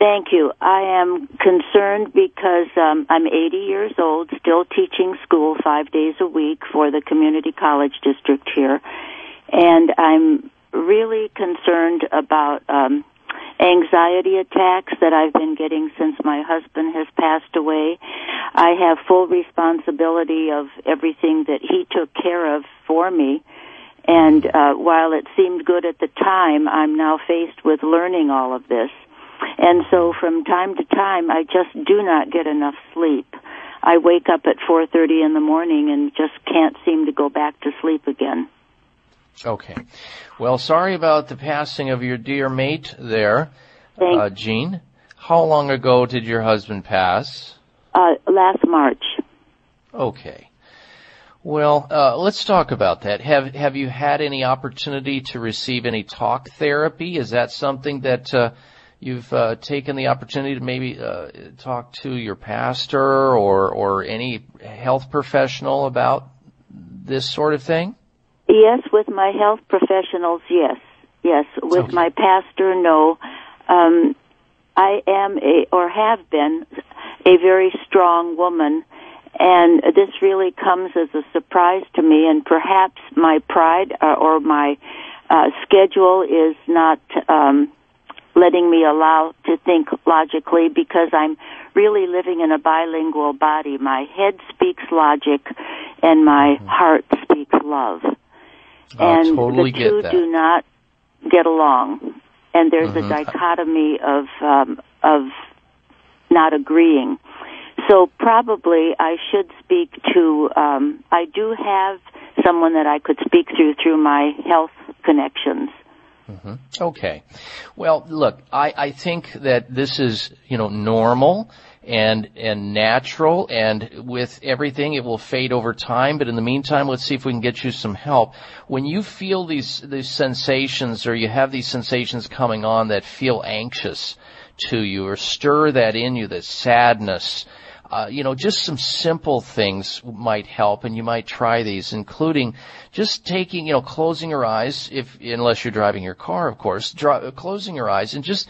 Thank 0.00 0.32
you. 0.32 0.52
I 0.60 1.00
am 1.00 1.28
concerned 1.38 2.12
because 2.12 2.66
um, 2.76 3.06
I'm 3.08 3.28
80 3.28 3.56
years 3.56 3.92
old, 3.98 4.30
still 4.40 4.64
teaching 4.64 5.16
school 5.22 5.56
five 5.62 5.90
days 5.92 6.16
a 6.20 6.26
week 6.26 6.62
for 6.72 6.90
the 6.90 7.00
community 7.00 7.52
college 7.52 7.94
district 8.02 8.50
here, 8.54 8.80
and 9.52 9.94
I'm 9.96 10.50
really 10.72 11.30
concerned 11.34 12.02
about 12.12 12.62
um, 12.68 13.04
anxiety 13.60 14.36
attacks 14.36 14.92
that 15.00 15.12
I've 15.12 15.32
been 15.32 15.54
getting 15.54 15.90
since 15.98 16.16
my 16.24 16.42
husband 16.42 16.94
has 16.94 17.06
passed 17.18 17.56
away. 17.56 17.98
I 18.54 18.70
have 18.80 18.98
full 19.06 19.26
responsibility 19.26 20.50
of 20.50 20.66
everything 20.84 21.44
that 21.48 21.60
he 21.62 21.86
took 21.90 22.12
care 22.14 22.56
of 22.56 22.64
for 22.86 23.10
me. 23.10 23.42
And 24.06 24.46
uh, 24.46 24.74
while 24.74 25.12
it 25.12 25.26
seemed 25.36 25.64
good 25.64 25.84
at 25.84 25.98
the 25.98 26.08
time, 26.08 26.68
I'm 26.68 26.96
now 26.96 27.18
faced 27.26 27.64
with 27.64 27.82
learning 27.82 28.30
all 28.30 28.54
of 28.54 28.68
this. 28.68 28.90
And 29.58 29.84
so 29.90 30.14
from 30.18 30.44
time 30.44 30.76
to 30.76 30.84
time, 30.84 31.30
I 31.30 31.42
just 31.42 31.72
do 31.86 32.02
not 32.02 32.30
get 32.30 32.46
enough 32.46 32.76
sleep. 32.94 33.26
I 33.82 33.98
wake 33.98 34.28
up 34.28 34.46
at 34.46 34.58
4:30 34.68 35.24
in 35.24 35.34
the 35.34 35.40
morning 35.40 35.90
and 35.90 36.14
just 36.16 36.32
can't 36.46 36.76
seem 36.84 37.06
to 37.06 37.12
go 37.12 37.28
back 37.28 37.60
to 37.60 37.72
sleep 37.80 38.06
again. 38.06 38.48
Okay. 39.44 39.76
Well, 40.38 40.58
sorry 40.58 40.94
about 40.94 41.28
the 41.28 41.36
passing 41.36 41.90
of 41.90 42.02
your 42.02 42.16
dear 42.16 42.48
mate 42.48 42.94
there, 42.98 43.50
uh, 44.00 44.30
Gene. 44.30 44.80
How 45.16 45.42
long 45.42 45.70
ago 45.70 46.06
did 46.06 46.24
your 46.24 46.42
husband 46.42 46.84
pass? 46.84 47.54
Uh, 47.94 48.14
last 48.26 48.66
March. 48.66 49.02
Okay. 49.92 50.50
Well, 51.42 51.86
uh, 51.90 52.16
let's 52.16 52.44
talk 52.44 52.70
about 52.70 53.02
that. 53.02 53.20
Have 53.20 53.54
Have 53.54 53.76
you 53.76 53.88
had 53.88 54.20
any 54.20 54.44
opportunity 54.44 55.20
to 55.32 55.40
receive 55.40 55.86
any 55.86 56.02
talk 56.02 56.48
therapy? 56.50 57.18
Is 57.18 57.30
that 57.30 57.52
something 57.52 58.00
that 58.00 58.34
uh, 58.34 58.50
you've 59.00 59.32
uh, 59.32 59.56
taken 59.56 59.96
the 59.96 60.08
opportunity 60.08 60.54
to 60.54 60.60
maybe 60.60 60.98
uh, 60.98 61.28
talk 61.58 61.92
to 62.02 62.14
your 62.14 62.34
pastor 62.34 63.36
or 63.36 63.70
or 63.70 64.02
any 64.02 64.44
health 64.60 65.10
professional 65.10 65.86
about 65.86 66.28
this 66.70 67.30
sort 67.30 67.54
of 67.54 67.62
thing? 67.62 67.94
Yes, 68.56 68.80
with 68.90 69.06
my 69.08 69.32
health 69.32 69.60
professionals, 69.68 70.40
yes, 70.48 70.78
yes. 71.22 71.44
With 71.62 71.92
my 71.92 72.08
pastor, 72.08 72.74
no. 72.74 73.18
Um, 73.68 74.16
I 74.74 75.02
am 75.06 75.36
a 75.36 75.66
or 75.70 75.90
have 75.90 76.30
been 76.30 76.64
a 77.26 77.36
very 77.36 77.70
strong 77.86 78.38
woman, 78.38 78.82
and 79.38 79.82
this 79.94 80.08
really 80.22 80.52
comes 80.52 80.92
as 80.96 81.08
a 81.12 81.22
surprise 81.34 81.84
to 81.96 82.02
me. 82.02 82.26
And 82.26 82.46
perhaps 82.46 82.98
my 83.14 83.40
pride 83.46 83.92
uh, 84.00 84.14
or 84.14 84.40
my 84.40 84.78
uh, 85.28 85.50
schedule 85.62 86.22
is 86.22 86.56
not 86.66 86.98
um, 87.28 87.70
letting 88.34 88.70
me 88.70 88.84
allow 88.84 89.34
to 89.44 89.58
think 89.66 89.88
logically 90.06 90.70
because 90.70 91.10
I'm 91.12 91.36
really 91.74 92.06
living 92.06 92.40
in 92.40 92.52
a 92.52 92.58
bilingual 92.58 93.34
body. 93.34 93.76
My 93.76 94.06
head 94.16 94.38
speaks 94.48 94.84
logic, 94.90 95.46
and 96.02 96.24
my 96.24 96.54
heart 96.64 97.04
speaks 97.22 97.54
love 97.62 98.00
I 98.98 99.20
and 99.20 99.36
totally 99.36 99.72
the 99.72 99.78
get 99.78 99.90
two 99.90 100.02
do 100.02 100.30
not 100.30 100.64
get 101.30 101.46
along. 101.46 102.20
And 102.54 102.72
there's 102.72 102.96
a 102.96 103.02
dichotomy 103.08 103.98
of 104.02 104.24
um, 104.40 104.80
of 105.02 105.24
not 106.30 106.54
agreeing. 106.54 107.18
So 107.88 108.10
probably 108.18 108.92
I 108.98 109.16
should 109.30 109.50
speak 109.62 109.92
to. 110.14 110.50
Um, 110.56 111.04
I 111.12 111.26
do 111.26 111.54
have 111.56 112.00
someone 112.44 112.74
that 112.74 112.86
I 112.86 112.98
could 112.98 113.18
speak 113.24 113.48
through 113.54 113.74
through 113.82 113.98
my 114.02 114.32
health 114.48 114.70
connections. 115.04 115.70
hmm 116.26 116.54
Okay. 116.80 117.22
Well, 117.76 118.04
look, 118.08 118.40
I, 118.52 118.72
I 118.76 118.90
think 118.90 119.32
that 119.34 119.72
this 119.72 120.00
is, 120.00 120.30
you 120.48 120.58
know, 120.58 120.68
normal 120.68 121.50
and, 121.86 122.28
and 122.36 122.74
natural 122.74 123.46
and 123.50 123.88
with 124.04 124.40
everything 124.42 124.94
it 124.94 125.04
will 125.04 125.18
fade 125.18 125.52
over 125.52 125.72
time, 125.72 126.18
but 126.18 126.28
in 126.28 126.34
the 126.34 126.42
meantime, 126.42 126.88
let's 126.88 127.04
see 127.04 127.14
if 127.14 127.24
we 127.24 127.32
can 127.32 127.40
get 127.40 127.62
you 127.62 127.70
some 127.70 127.94
help. 127.94 128.34
When 128.66 128.84
you 128.84 129.02
feel 129.02 129.46
these, 129.46 129.80
these 129.80 130.10
sensations 130.10 131.06
or 131.06 131.14
you 131.14 131.28
have 131.28 131.52
these 131.52 131.68
sensations 131.68 132.26
coming 132.26 132.64
on 132.64 132.88
that 132.88 133.04
feel 133.04 133.42
anxious 133.46 134.16
to 134.68 134.78
you 134.78 135.06
or 135.06 135.16
stir 135.16 135.72
that 135.72 135.94
in 135.94 136.16
you, 136.16 136.26
that 136.28 136.44
sadness, 136.44 137.44
uh, 137.90 138.08
you 138.10 138.24
know, 138.24 138.34
just 138.34 138.62
some 138.62 138.78
simple 138.78 139.40
things 139.40 140.02
might 140.04 140.46
help, 140.46 140.84
and 140.84 140.96
you 140.96 141.02
might 141.02 141.26
try 141.26 141.62
these, 141.62 141.92
including 141.92 142.54
just 142.92 143.26
taking, 143.26 143.66
you 143.66 143.72
know, 143.72 143.82
closing 143.82 144.30
your 144.30 144.44
eyes, 144.44 144.88
if 144.92 145.18
unless 145.20 145.64
you're 145.64 145.72
driving 145.72 146.02
your 146.02 146.14
car, 146.14 146.48
of 146.48 146.58
course, 146.58 146.94
closing 147.36 147.74
your 147.74 147.90
eyes 147.90 148.14
and 148.14 148.24
just 148.24 148.48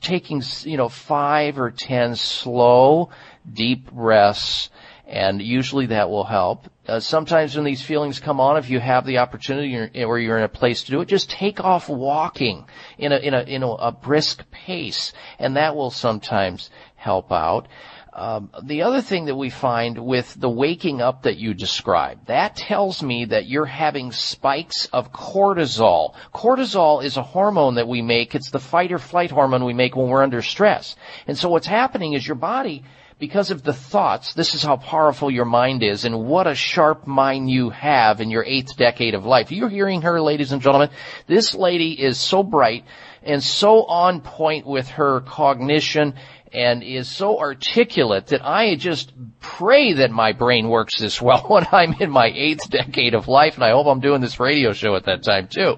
taking, 0.00 0.42
you 0.62 0.76
know, 0.76 0.88
five 0.88 1.58
or 1.58 1.70
ten 1.70 2.16
slow, 2.16 3.10
deep 3.50 3.90
breaths, 3.90 4.70
and 5.06 5.40
usually 5.40 5.86
that 5.86 6.10
will 6.10 6.24
help. 6.24 6.68
Uh, 6.86 7.00
sometimes 7.00 7.54
when 7.54 7.64
these 7.64 7.82
feelings 7.82 8.20
come 8.20 8.40
on, 8.40 8.56
if 8.56 8.70
you 8.70 8.80
have 8.80 9.06
the 9.06 9.18
opportunity 9.18 10.04
or 10.04 10.18
you're 10.18 10.38
in 10.38 10.44
a 10.44 10.48
place 10.48 10.84
to 10.84 10.90
do 10.90 11.00
it, 11.00 11.08
just 11.08 11.30
take 11.30 11.60
off 11.60 11.88
walking 11.88 12.66
in 12.98 13.12
a 13.12 13.16
in 13.16 13.34
a 13.34 13.42
in 13.42 13.62
a, 13.62 13.68
a 13.68 13.92
brisk 13.92 14.48
pace, 14.50 15.12
and 15.38 15.56
that 15.56 15.76
will 15.76 15.90
sometimes 15.90 16.70
help 16.96 17.30
out. 17.32 17.68
Um, 18.16 18.48
the 18.62 18.80
other 18.80 19.02
thing 19.02 19.26
that 19.26 19.36
we 19.36 19.50
find 19.50 19.98
with 19.98 20.32
the 20.40 20.48
waking 20.48 21.02
up 21.02 21.24
that 21.24 21.36
you 21.36 21.52
described, 21.52 22.28
that 22.28 22.56
tells 22.56 23.02
me 23.02 23.26
that 23.26 23.46
you're 23.46 23.66
having 23.66 24.10
spikes 24.10 24.86
of 24.86 25.12
cortisol. 25.12 26.14
Cortisol 26.34 27.04
is 27.04 27.18
a 27.18 27.22
hormone 27.22 27.74
that 27.74 27.88
we 27.88 28.00
make. 28.00 28.34
It's 28.34 28.50
the 28.50 28.58
fight 28.58 28.90
or 28.90 28.98
flight 28.98 29.30
hormone 29.30 29.66
we 29.66 29.74
make 29.74 29.96
when 29.96 30.08
we're 30.08 30.22
under 30.22 30.40
stress. 30.40 30.96
And 31.26 31.36
so 31.36 31.50
what's 31.50 31.66
happening 31.66 32.14
is 32.14 32.26
your 32.26 32.36
body, 32.36 32.84
because 33.18 33.50
of 33.50 33.62
the 33.62 33.74
thoughts, 33.74 34.32
this 34.32 34.54
is 34.54 34.62
how 34.62 34.76
powerful 34.76 35.30
your 35.30 35.44
mind 35.44 35.82
is 35.82 36.06
and 36.06 36.24
what 36.24 36.46
a 36.46 36.54
sharp 36.54 37.06
mind 37.06 37.50
you 37.50 37.68
have 37.68 38.22
in 38.22 38.30
your 38.30 38.44
eighth 38.44 38.78
decade 38.78 39.14
of 39.14 39.26
life. 39.26 39.52
You're 39.52 39.68
hearing 39.68 40.00
her, 40.02 40.22
ladies 40.22 40.52
and 40.52 40.62
gentlemen. 40.62 40.88
This 41.26 41.54
lady 41.54 41.92
is 41.92 42.18
so 42.18 42.42
bright 42.42 42.84
and 43.22 43.42
so 43.42 43.84
on 43.84 44.20
point 44.20 44.66
with 44.66 44.88
her 44.88 45.20
cognition 45.20 46.14
and 46.52 46.82
is 46.82 47.08
so 47.08 47.38
articulate 47.38 48.28
that 48.28 48.44
I 48.44 48.76
just 48.76 49.12
pray 49.40 49.94
that 49.94 50.10
my 50.10 50.32
brain 50.32 50.68
works 50.68 50.98
this 50.98 51.20
well 51.20 51.44
when 51.48 51.66
I'm 51.72 51.94
in 52.00 52.10
my 52.10 52.26
eighth 52.34 52.70
decade 52.70 53.14
of 53.14 53.28
life, 53.28 53.54
and 53.54 53.64
I 53.64 53.70
hope 53.70 53.86
I'm 53.86 54.00
doing 54.00 54.20
this 54.20 54.40
radio 54.40 54.72
show 54.72 54.96
at 54.96 55.04
that 55.04 55.22
time 55.22 55.48
too. 55.48 55.76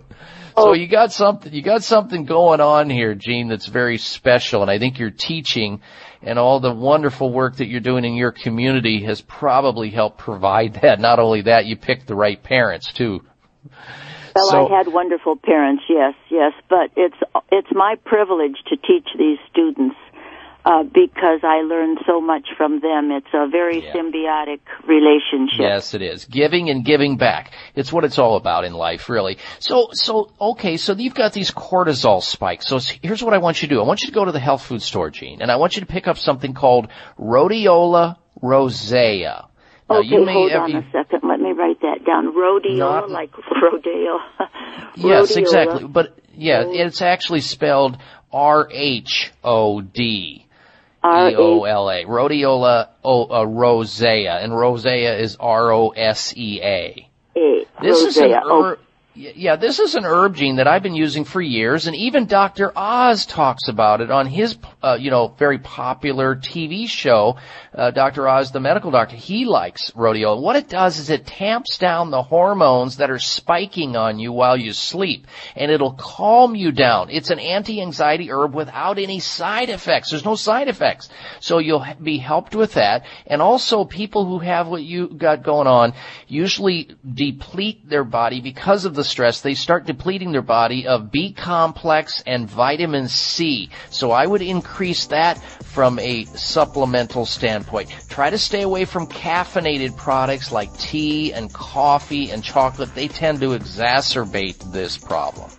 So 0.56 0.70
oh. 0.70 0.72
you 0.72 0.88
got 0.88 1.12
something, 1.12 1.52
you 1.52 1.62
got 1.62 1.84
something 1.84 2.24
going 2.24 2.60
on 2.60 2.90
here, 2.90 3.14
Gene, 3.14 3.48
that's 3.48 3.66
very 3.66 3.96
special, 3.96 4.62
and 4.62 4.70
I 4.70 4.80
think 4.80 4.98
your 4.98 5.10
teaching 5.10 5.80
and 6.20 6.36
all 6.36 6.58
the 6.58 6.74
wonderful 6.74 7.32
work 7.32 7.56
that 7.56 7.68
you're 7.68 7.80
doing 7.80 8.04
in 8.04 8.14
your 8.14 8.32
community 8.32 9.04
has 9.04 9.20
probably 9.20 9.90
helped 9.90 10.18
provide 10.18 10.80
that. 10.82 10.98
Not 10.98 11.20
only 11.20 11.42
that, 11.42 11.66
you 11.66 11.76
picked 11.76 12.08
the 12.08 12.16
right 12.16 12.42
parents 12.42 12.92
too. 12.92 13.20
Well, 14.34 14.50
So- 14.50 14.68
I 14.68 14.78
had 14.78 14.88
wonderful 14.88 15.36
parents, 15.36 15.84
yes, 15.88 16.14
yes, 16.28 16.52
but 16.68 16.90
it's 16.96 17.16
it's 17.50 17.68
my 17.72 17.96
privilege 18.04 18.56
to 18.68 18.76
teach 18.76 19.08
these 19.16 19.38
students 19.50 19.96
uh, 20.68 20.82
because 20.82 21.40
I 21.42 21.62
learned 21.62 21.98
so 22.06 22.20
much 22.20 22.46
from 22.58 22.80
them. 22.80 23.10
It's 23.10 23.32
a 23.32 23.48
very 23.48 23.80
symbiotic 23.80 24.60
relationship. 24.86 25.60
Yes, 25.60 25.94
it 25.94 26.02
is. 26.02 26.26
Giving 26.26 26.68
and 26.68 26.84
giving 26.84 27.16
back. 27.16 27.52
It's 27.74 27.90
what 27.90 28.04
it's 28.04 28.18
all 28.18 28.36
about 28.36 28.66
in 28.66 28.74
life, 28.74 29.08
really. 29.08 29.38
So, 29.60 29.88
so, 29.92 30.30
okay, 30.38 30.76
so 30.76 30.92
you've 30.92 31.14
got 31.14 31.32
these 31.32 31.50
cortisol 31.50 32.22
spikes. 32.22 32.66
So 32.66 32.80
here's 33.00 33.24
what 33.24 33.32
I 33.32 33.38
want 33.38 33.62
you 33.62 33.68
to 33.68 33.76
do. 33.76 33.80
I 33.80 33.86
want 33.86 34.02
you 34.02 34.08
to 34.08 34.12
go 34.12 34.26
to 34.26 34.32
the 34.32 34.40
health 34.40 34.62
food 34.62 34.82
store, 34.82 35.08
Gene, 35.08 35.40
and 35.40 35.50
I 35.50 35.56
want 35.56 35.76
you 35.76 35.80
to 35.80 35.86
pick 35.86 36.06
up 36.06 36.18
something 36.18 36.52
called 36.52 36.88
rhodiola 37.18 38.16
rosea. 38.42 39.48
Now, 39.88 40.00
okay, 40.00 40.08
you 40.08 40.26
may 40.26 40.34
hold 40.34 40.52
on 40.52 40.76
a 40.76 40.90
second. 40.92 41.26
Let 41.26 41.40
me 41.40 41.52
write 41.52 41.80
that 41.80 42.04
down. 42.06 42.36
Rodeo, 42.36 43.06
like 43.08 43.30
rodeo. 43.62 44.18
Yes, 44.96 45.32
Rhodiola. 45.32 45.36
exactly. 45.38 45.84
But 45.84 46.18
yeah, 46.34 46.64
it's 46.66 47.00
actually 47.00 47.40
spelled 47.40 47.96
R 48.30 48.68
H 48.70 49.32
O 49.42 49.80
D. 49.80 50.44
E 51.04 51.36
O 51.36 51.64
L 51.64 51.90
A. 51.90 52.04
Rhodiola 52.04 52.88
o, 53.04 53.24
uh, 53.24 53.44
rosea, 53.44 54.38
and 54.38 54.56
rosea 54.56 55.18
is 55.18 55.36
R 55.38 55.72
O 55.72 55.90
S 55.90 56.34
E 56.36 56.60
A. 56.62 57.08
This 57.80 58.02
is 58.02 58.16
an 58.16 58.34
oh. 58.44 58.76
Yeah, 59.20 59.56
this 59.56 59.80
is 59.80 59.96
an 59.96 60.04
herb 60.04 60.36
Gene 60.36 60.56
that 60.56 60.68
I've 60.68 60.84
been 60.84 60.94
using 60.94 61.24
for 61.24 61.42
years, 61.42 61.88
and 61.88 61.96
even 61.96 62.26
Dr. 62.26 62.70
Oz 62.76 63.26
talks 63.26 63.66
about 63.66 64.00
it 64.00 64.12
on 64.12 64.26
his, 64.26 64.56
uh, 64.80 64.96
you 65.00 65.10
know, 65.10 65.34
very 65.36 65.58
popular 65.58 66.36
TV 66.36 66.88
show. 66.88 67.36
Uh, 67.74 67.90
Dr. 67.90 68.28
Oz, 68.28 68.52
the 68.52 68.60
medical 68.60 68.92
doctor, 68.92 69.16
he 69.16 69.44
likes 69.44 69.90
rhodiola. 69.90 70.40
What 70.40 70.54
it 70.54 70.68
does 70.68 71.00
is 71.00 71.10
it 71.10 71.26
tamps 71.26 71.78
down 71.78 72.12
the 72.12 72.22
hormones 72.22 72.98
that 72.98 73.10
are 73.10 73.18
spiking 73.18 73.96
on 73.96 74.20
you 74.20 74.32
while 74.32 74.56
you 74.56 74.72
sleep, 74.72 75.26
and 75.56 75.72
it'll 75.72 75.94
calm 75.94 76.54
you 76.54 76.70
down. 76.70 77.10
It's 77.10 77.30
an 77.30 77.40
anti-anxiety 77.40 78.30
herb 78.30 78.54
without 78.54 79.00
any 79.00 79.18
side 79.18 79.68
effects. 79.68 80.10
There's 80.10 80.24
no 80.24 80.36
side 80.36 80.68
effects, 80.68 81.08
so 81.40 81.58
you'll 81.58 81.84
be 82.00 82.18
helped 82.18 82.54
with 82.54 82.74
that. 82.74 83.04
And 83.26 83.42
also, 83.42 83.84
people 83.84 84.26
who 84.26 84.38
have 84.38 84.68
what 84.68 84.84
you 84.84 85.08
got 85.08 85.42
going 85.42 85.66
on 85.66 85.94
usually 86.28 86.90
deplete 87.04 87.88
their 87.88 88.04
body 88.04 88.40
because 88.40 88.84
of 88.84 88.94
the 88.94 89.07
stress. 89.08 89.40
They 89.40 89.54
start 89.54 89.86
depleting 89.86 90.32
their 90.32 90.42
body 90.42 90.86
of 90.86 91.10
B 91.10 91.32
complex 91.32 92.22
and 92.26 92.48
vitamin 92.48 93.08
C. 93.08 93.70
So 93.90 94.10
I 94.10 94.26
would 94.26 94.42
increase 94.42 95.06
that 95.06 95.42
from 95.64 95.98
a 95.98 96.24
supplemental 96.26 97.26
standpoint. 97.26 97.90
Try 98.08 98.30
to 98.30 98.38
stay 98.38 98.62
away 98.62 98.84
from 98.84 99.06
caffeinated 99.06 99.96
products 99.96 100.52
like 100.52 100.76
tea 100.78 101.32
and 101.32 101.52
coffee 101.52 102.30
and 102.30 102.44
chocolate. 102.44 102.94
They 102.94 103.08
tend 103.08 103.40
to 103.40 103.58
exacerbate 103.58 104.72
this 104.72 104.96
problem. 104.96 105.50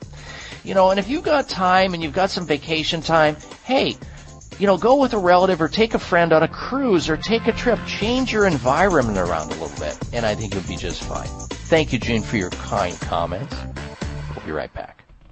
You 0.64 0.74
know, 0.74 0.92
and 0.92 1.00
if 1.00 1.10
you've 1.10 1.24
got 1.24 1.50
time 1.50 1.94
and 1.94 2.04
you've 2.04 2.14
got 2.14 2.30
some 2.30 2.46
vacation 2.46 3.02
time, 3.02 3.38
hey, 3.64 3.98
you 4.60 4.68
know, 4.68 4.78
go 4.78 4.96
with 4.98 5.14
a 5.14 5.18
relative 5.18 5.62
or 5.62 5.70
take 5.70 5.94
a 5.94 6.00
friend 6.00 6.34
on 6.34 6.44
a 6.44 6.48
cruise 6.48 7.10
or 7.10 7.16
take 7.16 7.48
a 7.48 7.54
trip. 7.54 7.80
Change 7.88 8.34
your 8.34 8.46
environment 8.46 9.18
around 9.18 9.48
a 9.52 9.56
little 9.56 9.80
bit, 9.80 9.98
and 10.14 10.26
I 10.26 10.36
think 10.36 10.54
you'll 10.54 10.64
be 10.64 10.76
just 10.76 11.02
fine. 11.04 11.49
Thank 11.70 11.94
you, 11.94 12.00
Gene, 12.00 12.24
for 12.24 12.36
your 12.36 12.50
kind 12.50 13.00
comments. 13.02 13.56
We'll 14.36 14.44
be 14.44 14.52
right 14.52 14.74
back. 14.74 15.04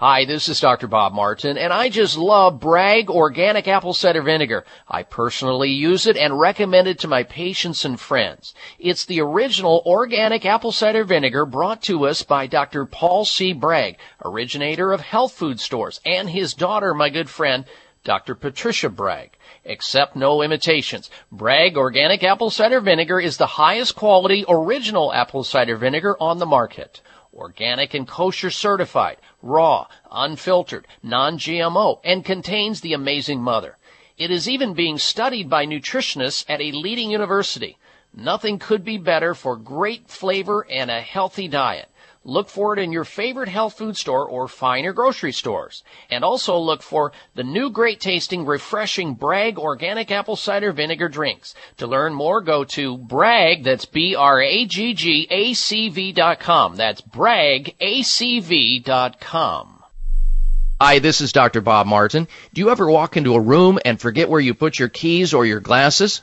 Hi, 0.00 0.24
this 0.24 0.48
is 0.48 0.60
Dr. 0.60 0.86
Bob 0.86 1.12
Martin, 1.12 1.58
and 1.58 1.74
I 1.74 1.90
just 1.90 2.16
love 2.16 2.58
Bragg 2.58 3.10
Organic 3.10 3.68
Apple 3.68 3.92
Cider 3.92 4.22
Vinegar. 4.22 4.64
I 4.88 5.02
personally 5.02 5.68
use 5.68 6.06
it 6.06 6.16
and 6.16 6.40
recommend 6.40 6.88
it 6.88 7.00
to 7.00 7.06
my 7.06 7.22
patients 7.22 7.84
and 7.84 8.00
friends. 8.00 8.54
It's 8.78 9.04
the 9.04 9.20
original 9.20 9.82
organic 9.84 10.46
apple 10.46 10.72
cider 10.72 11.04
vinegar 11.04 11.44
brought 11.44 11.82
to 11.82 12.06
us 12.06 12.22
by 12.22 12.46
Dr. 12.46 12.86
Paul 12.86 13.26
C. 13.26 13.52
Bragg, 13.52 13.98
originator 14.24 14.90
of 14.94 15.02
health 15.02 15.34
food 15.34 15.60
stores, 15.60 16.00
and 16.06 16.30
his 16.30 16.54
daughter, 16.54 16.94
my 16.94 17.10
good 17.10 17.28
friend, 17.28 17.66
Dr. 18.02 18.34
Patricia 18.34 18.88
Bragg. 18.88 19.36
Accept 19.66 20.16
no 20.16 20.40
imitations. 20.40 21.10
Bragg 21.30 21.76
Organic 21.76 22.24
Apple 22.24 22.48
Cider 22.48 22.80
Vinegar 22.80 23.20
is 23.20 23.36
the 23.36 23.44
highest 23.46 23.96
quality 23.96 24.46
original 24.48 25.12
apple 25.12 25.44
cider 25.44 25.76
vinegar 25.76 26.16
on 26.18 26.38
the 26.38 26.46
market. 26.46 27.02
organic 27.34 27.94
and 27.94 28.08
kosher 28.08 28.50
certified, 28.50 29.16
raw, 29.42 29.86
unfiltered, 30.10 30.86
non-GMO, 31.02 32.00
and 32.04 32.24
contains 32.24 32.80
the 32.80 32.92
amazing 32.92 33.40
mother. 33.42 33.76
It 34.18 34.30
is 34.30 34.48
even 34.48 34.74
being 34.74 34.98
studied 34.98 35.48
by 35.48 35.64
nutritionists 35.66 36.44
at 36.48 36.60
a 36.60 36.72
leading 36.72 37.10
university. 37.10 37.78
Nothing 38.12 38.58
could 38.58 38.84
be 38.84 38.98
better 38.98 39.34
for 39.34 39.56
great 39.56 40.08
flavor 40.08 40.66
and 40.68 40.90
a 40.90 41.00
healthy 41.00 41.48
diet. 41.48 41.88
Look 42.30 42.48
for 42.48 42.72
it 42.72 42.78
in 42.78 42.92
your 42.92 43.02
favorite 43.02 43.48
health 43.48 43.76
food 43.76 43.96
store 43.96 44.24
or 44.24 44.46
finer 44.46 44.92
grocery 44.92 45.32
stores. 45.32 45.82
And 46.10 46.22
also 46.22 46.56
look 46.58 46.80
for 46.80 47.10
the 47.34 47.42
new 47.42 47.70
great 47.70 47.98
tasting, 47.98 48.46
refreshing 48.46 49.14
Bragg 49.14 49.58
organic 49.58 50.12
apple 50.12 50.36
cider 50.36 50.70
vinegar 50.70 51.08
drinks. 51.08 51.56
To 51.78 51.88
learn 51.88 52.14
more, 52.14 52.40
go 52.40 52.62
to 52.62 52.96
Bragg, 52.98 53.64
that's 53.64 53.84
B-R-A-G-G-A-C-V 53.84 54.52
dot 56.12 56.38
com. 56.38 56.76
That's 56.76 57.00
BraggACV 57.00 58.84
dot 58.84 59.18
com. 59.18 59.82
Hi, 60.80 61.00
this 61.00 61.20
is 61.20 61.32
Dr. 61.32 61.60
Bob 61.62 61.88
Martin. 61.88 62.28
Do 62.54 62.60
you 62.60 62.70
ever 62.70 62.88
walk 62.88 63.16
into 63.16 63.34
a 63.34 63.40
room 63.40 63.80
and 63.84 64.00
forget 64.00 64.28
where 64.28 64.40
you 64.40 64.54
put 64.54 64.78
your 64.78 64.88
keys 64.88 65.34
or 65.34 65.44
your 65.44 65.58
glasses? 65.58 66.22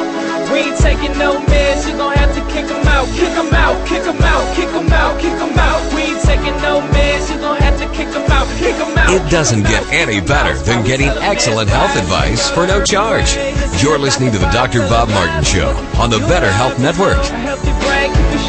We 0.51 0.59
ain't 0.59 0.77
taking 0.77 1.17
no 1.17 1.39
gon' 1.39 2.13
have 2.17 2.35
to 2.35 2.41
kick 2.51 2.69
out, 2.85 3.07
kick 3.15 3.31
out, 3.53 3.87
kick 3.87 4.03
out, 4.03 4.55
kick 4.55 4.91
out, 4.91 5.19
kick 5.21 5.57
out. 5.57 5.93
We 5.95 6.01
ain't 6.01 6.21
taking 6.21 6.55
no 6.61 6.81
gon' 6.81 7.57
have 7.61 7.79
to 7.79 7.87
kick 7.95 8.07
out, 8.29 8.47
kick 8.59 8.75
out. 8.75 9.09
It 9.09 9.31
doesn't 9.31 9.63
get 9.63 9.87
any 9.93 10.19
better 10.19 10.57
than 10.59 10.85
getting 10.85 11.07
excellent 11.07 11.69
health 11.69 11.95
advice 11.95 12.49
for 12.49 12.67
no 12.67 12.83
charge. 12.83 13.35
You're 13.81 13.97
listening 13.97 14.31
to 14.33 14.37
the 14.37 14.49
Dr. 14.51 14.79
Bob 14.89 15.09
Martin 15.09 15.43
Show 15.43 15.69
on 15.97 16.09
the 16.09 16.19
Better 16.19 16.51
Health 16.51 16.79
Network. 16.79 17.70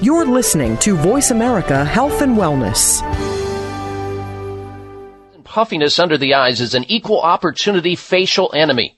You're 0.00 0.26
listening 0.26 0.76
to 0.78 0.94
Voice 0.94 1.32
America 1.32 1.84
Health 1.84 2.22
and 2.22 2.36
Wellness. 2.36 3.02
Puffiness 5.42 5.98
under 5.98 6.16
the 6.16 6.34
eyes 6.34 6.60
is 6.60 6.74
an 6.74 6.84
equal 6.86 7.20
opportunity 7.20 7.96
facial 7.96 8.52
enemy. 8.54 8.97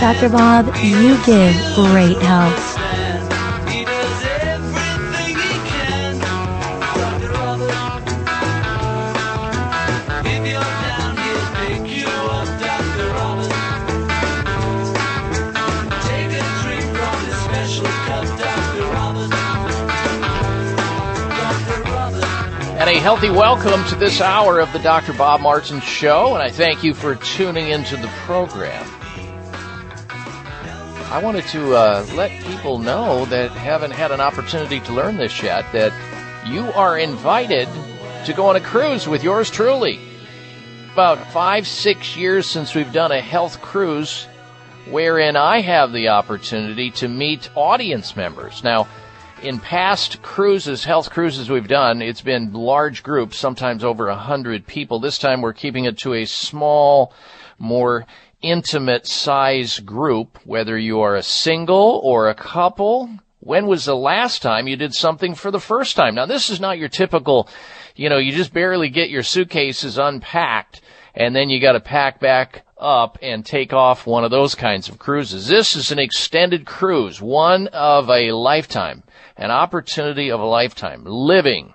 Dr. 0.00 0.28
Bob, 0.28 0.66
you 0.76 1.16
give 1.26 1.56
great 1.74 2.16
help. 2.18 2.54
And 22.78 22.88
a 22.88 23.00
healthy 23.00 23.30
welcome 23.30 23.84
to 23.88 23.96
this 23.96 24.20
hour 24.20 24.60
of 24.60 24.72
the 24.72 24.78
Dr. 24.78 25.12
Bob 25.14 25.40
Martin 25.40 25.80
Show, 25.80 26.34
and 26.34 26.42
I 26.42 26.50
thank 26.50 26.84
you 26.84 26.94
for 26.94 27.16
tuning 27.16 27.70
into 27.70 27.96
the 27.96 28.06
program. 28.24 28.86
I 31.10 31.22
wanted 31.22 31.46
to 31.46 31.74
uh, 31.74 32.06
let 32.12 32.30
people 32.44 32.78
know 32.78 33.24
that 33.26 33.50
haven't 33.52 33.92
had 33.92 34.12
an 34.12 34.20
opportunity 34.20 34.78
to 34.80 34.92
learn 34.92 35.16
this 35.16 35.42
yet 35.42 35.64
that 35.72 35.90
you 36.46 36.70
are 36.72 36.98
invited 36.98 37.66
to 38.26 38.34
go 38.34 38.46
on 38.46 38.56
a 38.56 38.60
cruise 38.60 39.08
with 39.08 39.24
yours 39.24 39.50
truly. 39.50 39.98
About 40.92 41.16
five, 41.32 41.66
six 41.66 42.14
years 42.14 42.44
since 42.44 42.74
we've 42.74 42.92
done 42.92 43.10
a 43.10 43.22
health 43.22 43.62
cruise 43.62 44.26
wherein 44.90 45.34
I 45.34 45.62
have 45.62 45.92
the 45.92 46.08
opportunity 46.08 46.90
to 46.92 47.08
meet 47.08 47.48
audience 47.54 48.14
members. 48.14 48.62
Now, 48.62 48.86
in 49.42 49.60
past 49.60 50.20
cruises, 50.20 50.84
health 50.84 51.08
cruises 51.08 51.48
we've 51.48 51.68
done, 51.68 52.02
it's 52.02 52.20
been 52.20 52.52
large 52.52 53.02
groups, 53.02 53.38
sometimes 53.38 53.82
over 53.82 54.08
a 54.08 54.14
hundred 54.14 54.66
people. 54.66 55.00
This 55.00 55.16
time 55.16 55.40
we're 55.40 55.54
keeping 55.54 55.86
it 55.86 55.96
to 55.98 56.12
a 56.12 56.26
small, 56.26 57.14
more 57.58 58.04
intimate 58.42 59.06
size 59.06 59.80
group, 59.80 60.38
whether 60.44 60.78
you 60.78 61.00
are 61.00 61.16
a 61.16 61.22
single 61.22 62.00
or 62.04 62.28
a 62.28 62.34
couple. 62.34 63.10
When 63.40 63.66
was 63.66 63.84
the 63.84 63.96
last 63.96 64.42
time 64.42 64.68
you 64.68 64.76
did 64.76 64.94
something 64.94 65.34
for 65.34 65.50
the 65.50 65.60
first 65.60 65.96
time? 65.96 66.14
Now 66.14 66.26
this 66.26 66.50
is 66.50 66.60
not 66.60 66.78
your 66.78 66.88
typical, 66.88 67.48
you 67.96 68.08
know, 68.08 68.18
you 68.18 68.32
just 68.32 68.52
barely 68.52 68.88
get 68.88 69.10
your 69.10 69.22
suitcases 69.22 69.98
unpacked 69.98 70.80
and 71.14 71.34
then 71.34 71.50
you 71.50 71.60
got 71.60 71.72
to 71.72 71.80
pack 71.80 72.20
back 72.20 72.64
up 72.78 73.18
and 73.22 73.44
take 73.44 73.72
off 73.72 74.06
one 74.06 74.24
of 74.24 74.30
those 74.30 74.54
kinds 74.54 74.88
of 74.88 74.98
cruises. 74.98 75.48
This 75.48 75.74
is 75.74 75.90
an 75.90 75.98
extended 75.98 76.64
cruise, 76.64 77.20
one 77.20 77.66
of 77.68 78.08
a 78.08 78.30
lifetime, 78.32 79.02
an 79.36 79.50
opportunity 79.50 80.30
of 80.30 80.40
a 80.40 80.46
lifetime, 80.46 81.02
living. 81.04 81.74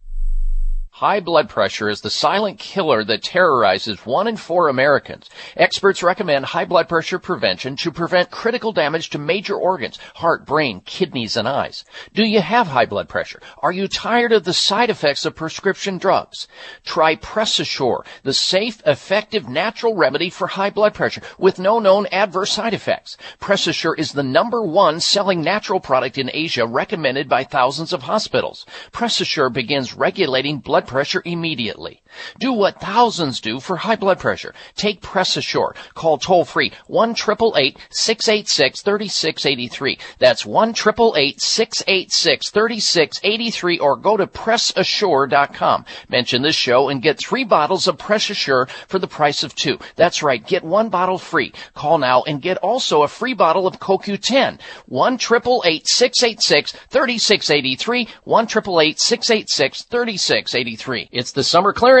High 1.01 1.19
blood 1.19 1.49
pressure 1.49 1.89
is 1.89 2.01
the 2.01 2.11
silent 2.11 2.59
killer 2.59 3.03
that 3.05 3.23
terrorizes 3.23 4.05
one 4.05 4.27
in 4.27 4.37
four 4.37 4.67
Americans. 4.67 5.31
Experts 5.57 6.03
recommend 6.03 6.45
high 6.45 6.65
blood 6.65 6.87
pressure 6.87 7.17
prevention 7.17 7.75
to 7.77 7.91
prevent 7.91 8.29
critical 8.29 8.71
damage 8.71 9.09
to 9.09 9.17
major 9.17 9.55
organs, 9.55 9.97
heart, 10.13 10.45
brain, 10.45 10.79
kidneys, 10.85 11.35
and 11.35 11.47
eyes. 11.47 11.85
Do 12.13 12.23
you 12.23 12.39
have 12.39 12.67
high 12.67 12.85
blood 12.85 13.09
pressure? 13.09 13.41
Are 13.63 13.71
you 13.71 13.87
tired 13.87 14.31
of 14.31 14.43
the 14.43 14.53
side 14.53 14.91
effects 14.91 15.25
of 15.25 15.35
prescription 15.35 15.97
drugs? 15.97 16.47
Try 16.85 17.15
PressAssure, 17.15 18.05
the 18.21 18.35
safe, 18.35 18.79
effective, 18.85 19.49
natural 19.49 19.95
remedy 19.95 20.29
for 20.29 20.45
high 20.45 20.69
blood 20.69 20.93
pressure 20.93 21.23
with 21.39 21.57
no 21.57 21.79
known 21.79 22.05
adverse 22.11 22.51
side 22.51 22.75
effects. 22.75 23.17
PressAssure 23.39 23.97
is 23.97 24.11
the 24.11 24.21
number 24.21 24.61
one 24.61 24.99
selling 24.99 25.41
natural 25.41 25.79
product 25.79 26.19
in 26.19 26.29
Asia 26.31 26.67
recommended 26.67 27.27
by 27.27 27.43
thousands 27.43 27.91
of 27.91 28.03
hospitals. 28.03 28.67
PressAssure 28.91 29.51
begins 29.51 29.95
regulating 29.95 30.59
blood 30.59 30.90
pressure 30.91 31.21
immediately. 31.23 32.00
Do 32.39 32.53
what 32.53 32.79
thousands 32.81 33.39
do 33.41 33.59
for 33.59 33.77
high 33.77 33.95
blood 33.95 34.19
pressure. 34.19 34.53
Take 34.75 35.01
PressAssure. 35.01 35.75
Call 35.93 36.17
toll 36.17 36.45
free 36.45 36.71
1 36.87 37.15
686 37.15 38.81
3683. 38.81 39.97
That's 40.19 40.45
1 40.45 40.75
686 40.75 42.49
3683 42.49 43.79
or 43.79 43.95
go 43.95 44.17
to 44.17 44.27
PressAssure.com. 44.27 45.85
Mention 46.09 46.41
this 46.41 46.55
show 46.55 46.89
and 46.89 47.01
get 47.01 47.19
three 47.19 47.43
bottles 47.43 47.87
of 47.87 47.97
PressAssure 47.97 48.69
for 48.87 48.99
the 48.99 49.07
price 49.07 49.43
of 49.43 49.55
two. 49.55 49.79
That's 49.95 50.23
right. 50.23 50.45
Get 50.45 50.63
one 50.63 50.89
bottle 50.89 51.17
free. 51.17 51.53
Call 51.73 51.97
now 51.97 52.23
and 52.23 52.41
get 52.41 52.57
also 52.57 53.03
a 53.03 53.07
free 53.07 53.33
bottle 53.33 53.67
of 53.67 53.79
CoQ10. 53.79 54.59
1 54.87 55.19
686 55.19 56.71
3683. 56.71 58.07
1 58.23 58.47
686 58.47 59.83
3683. 59.83 61.09
It's 61.11 61.31
the 61.31 61.43
summer 61.43 61.73
clearance 61.73 62.00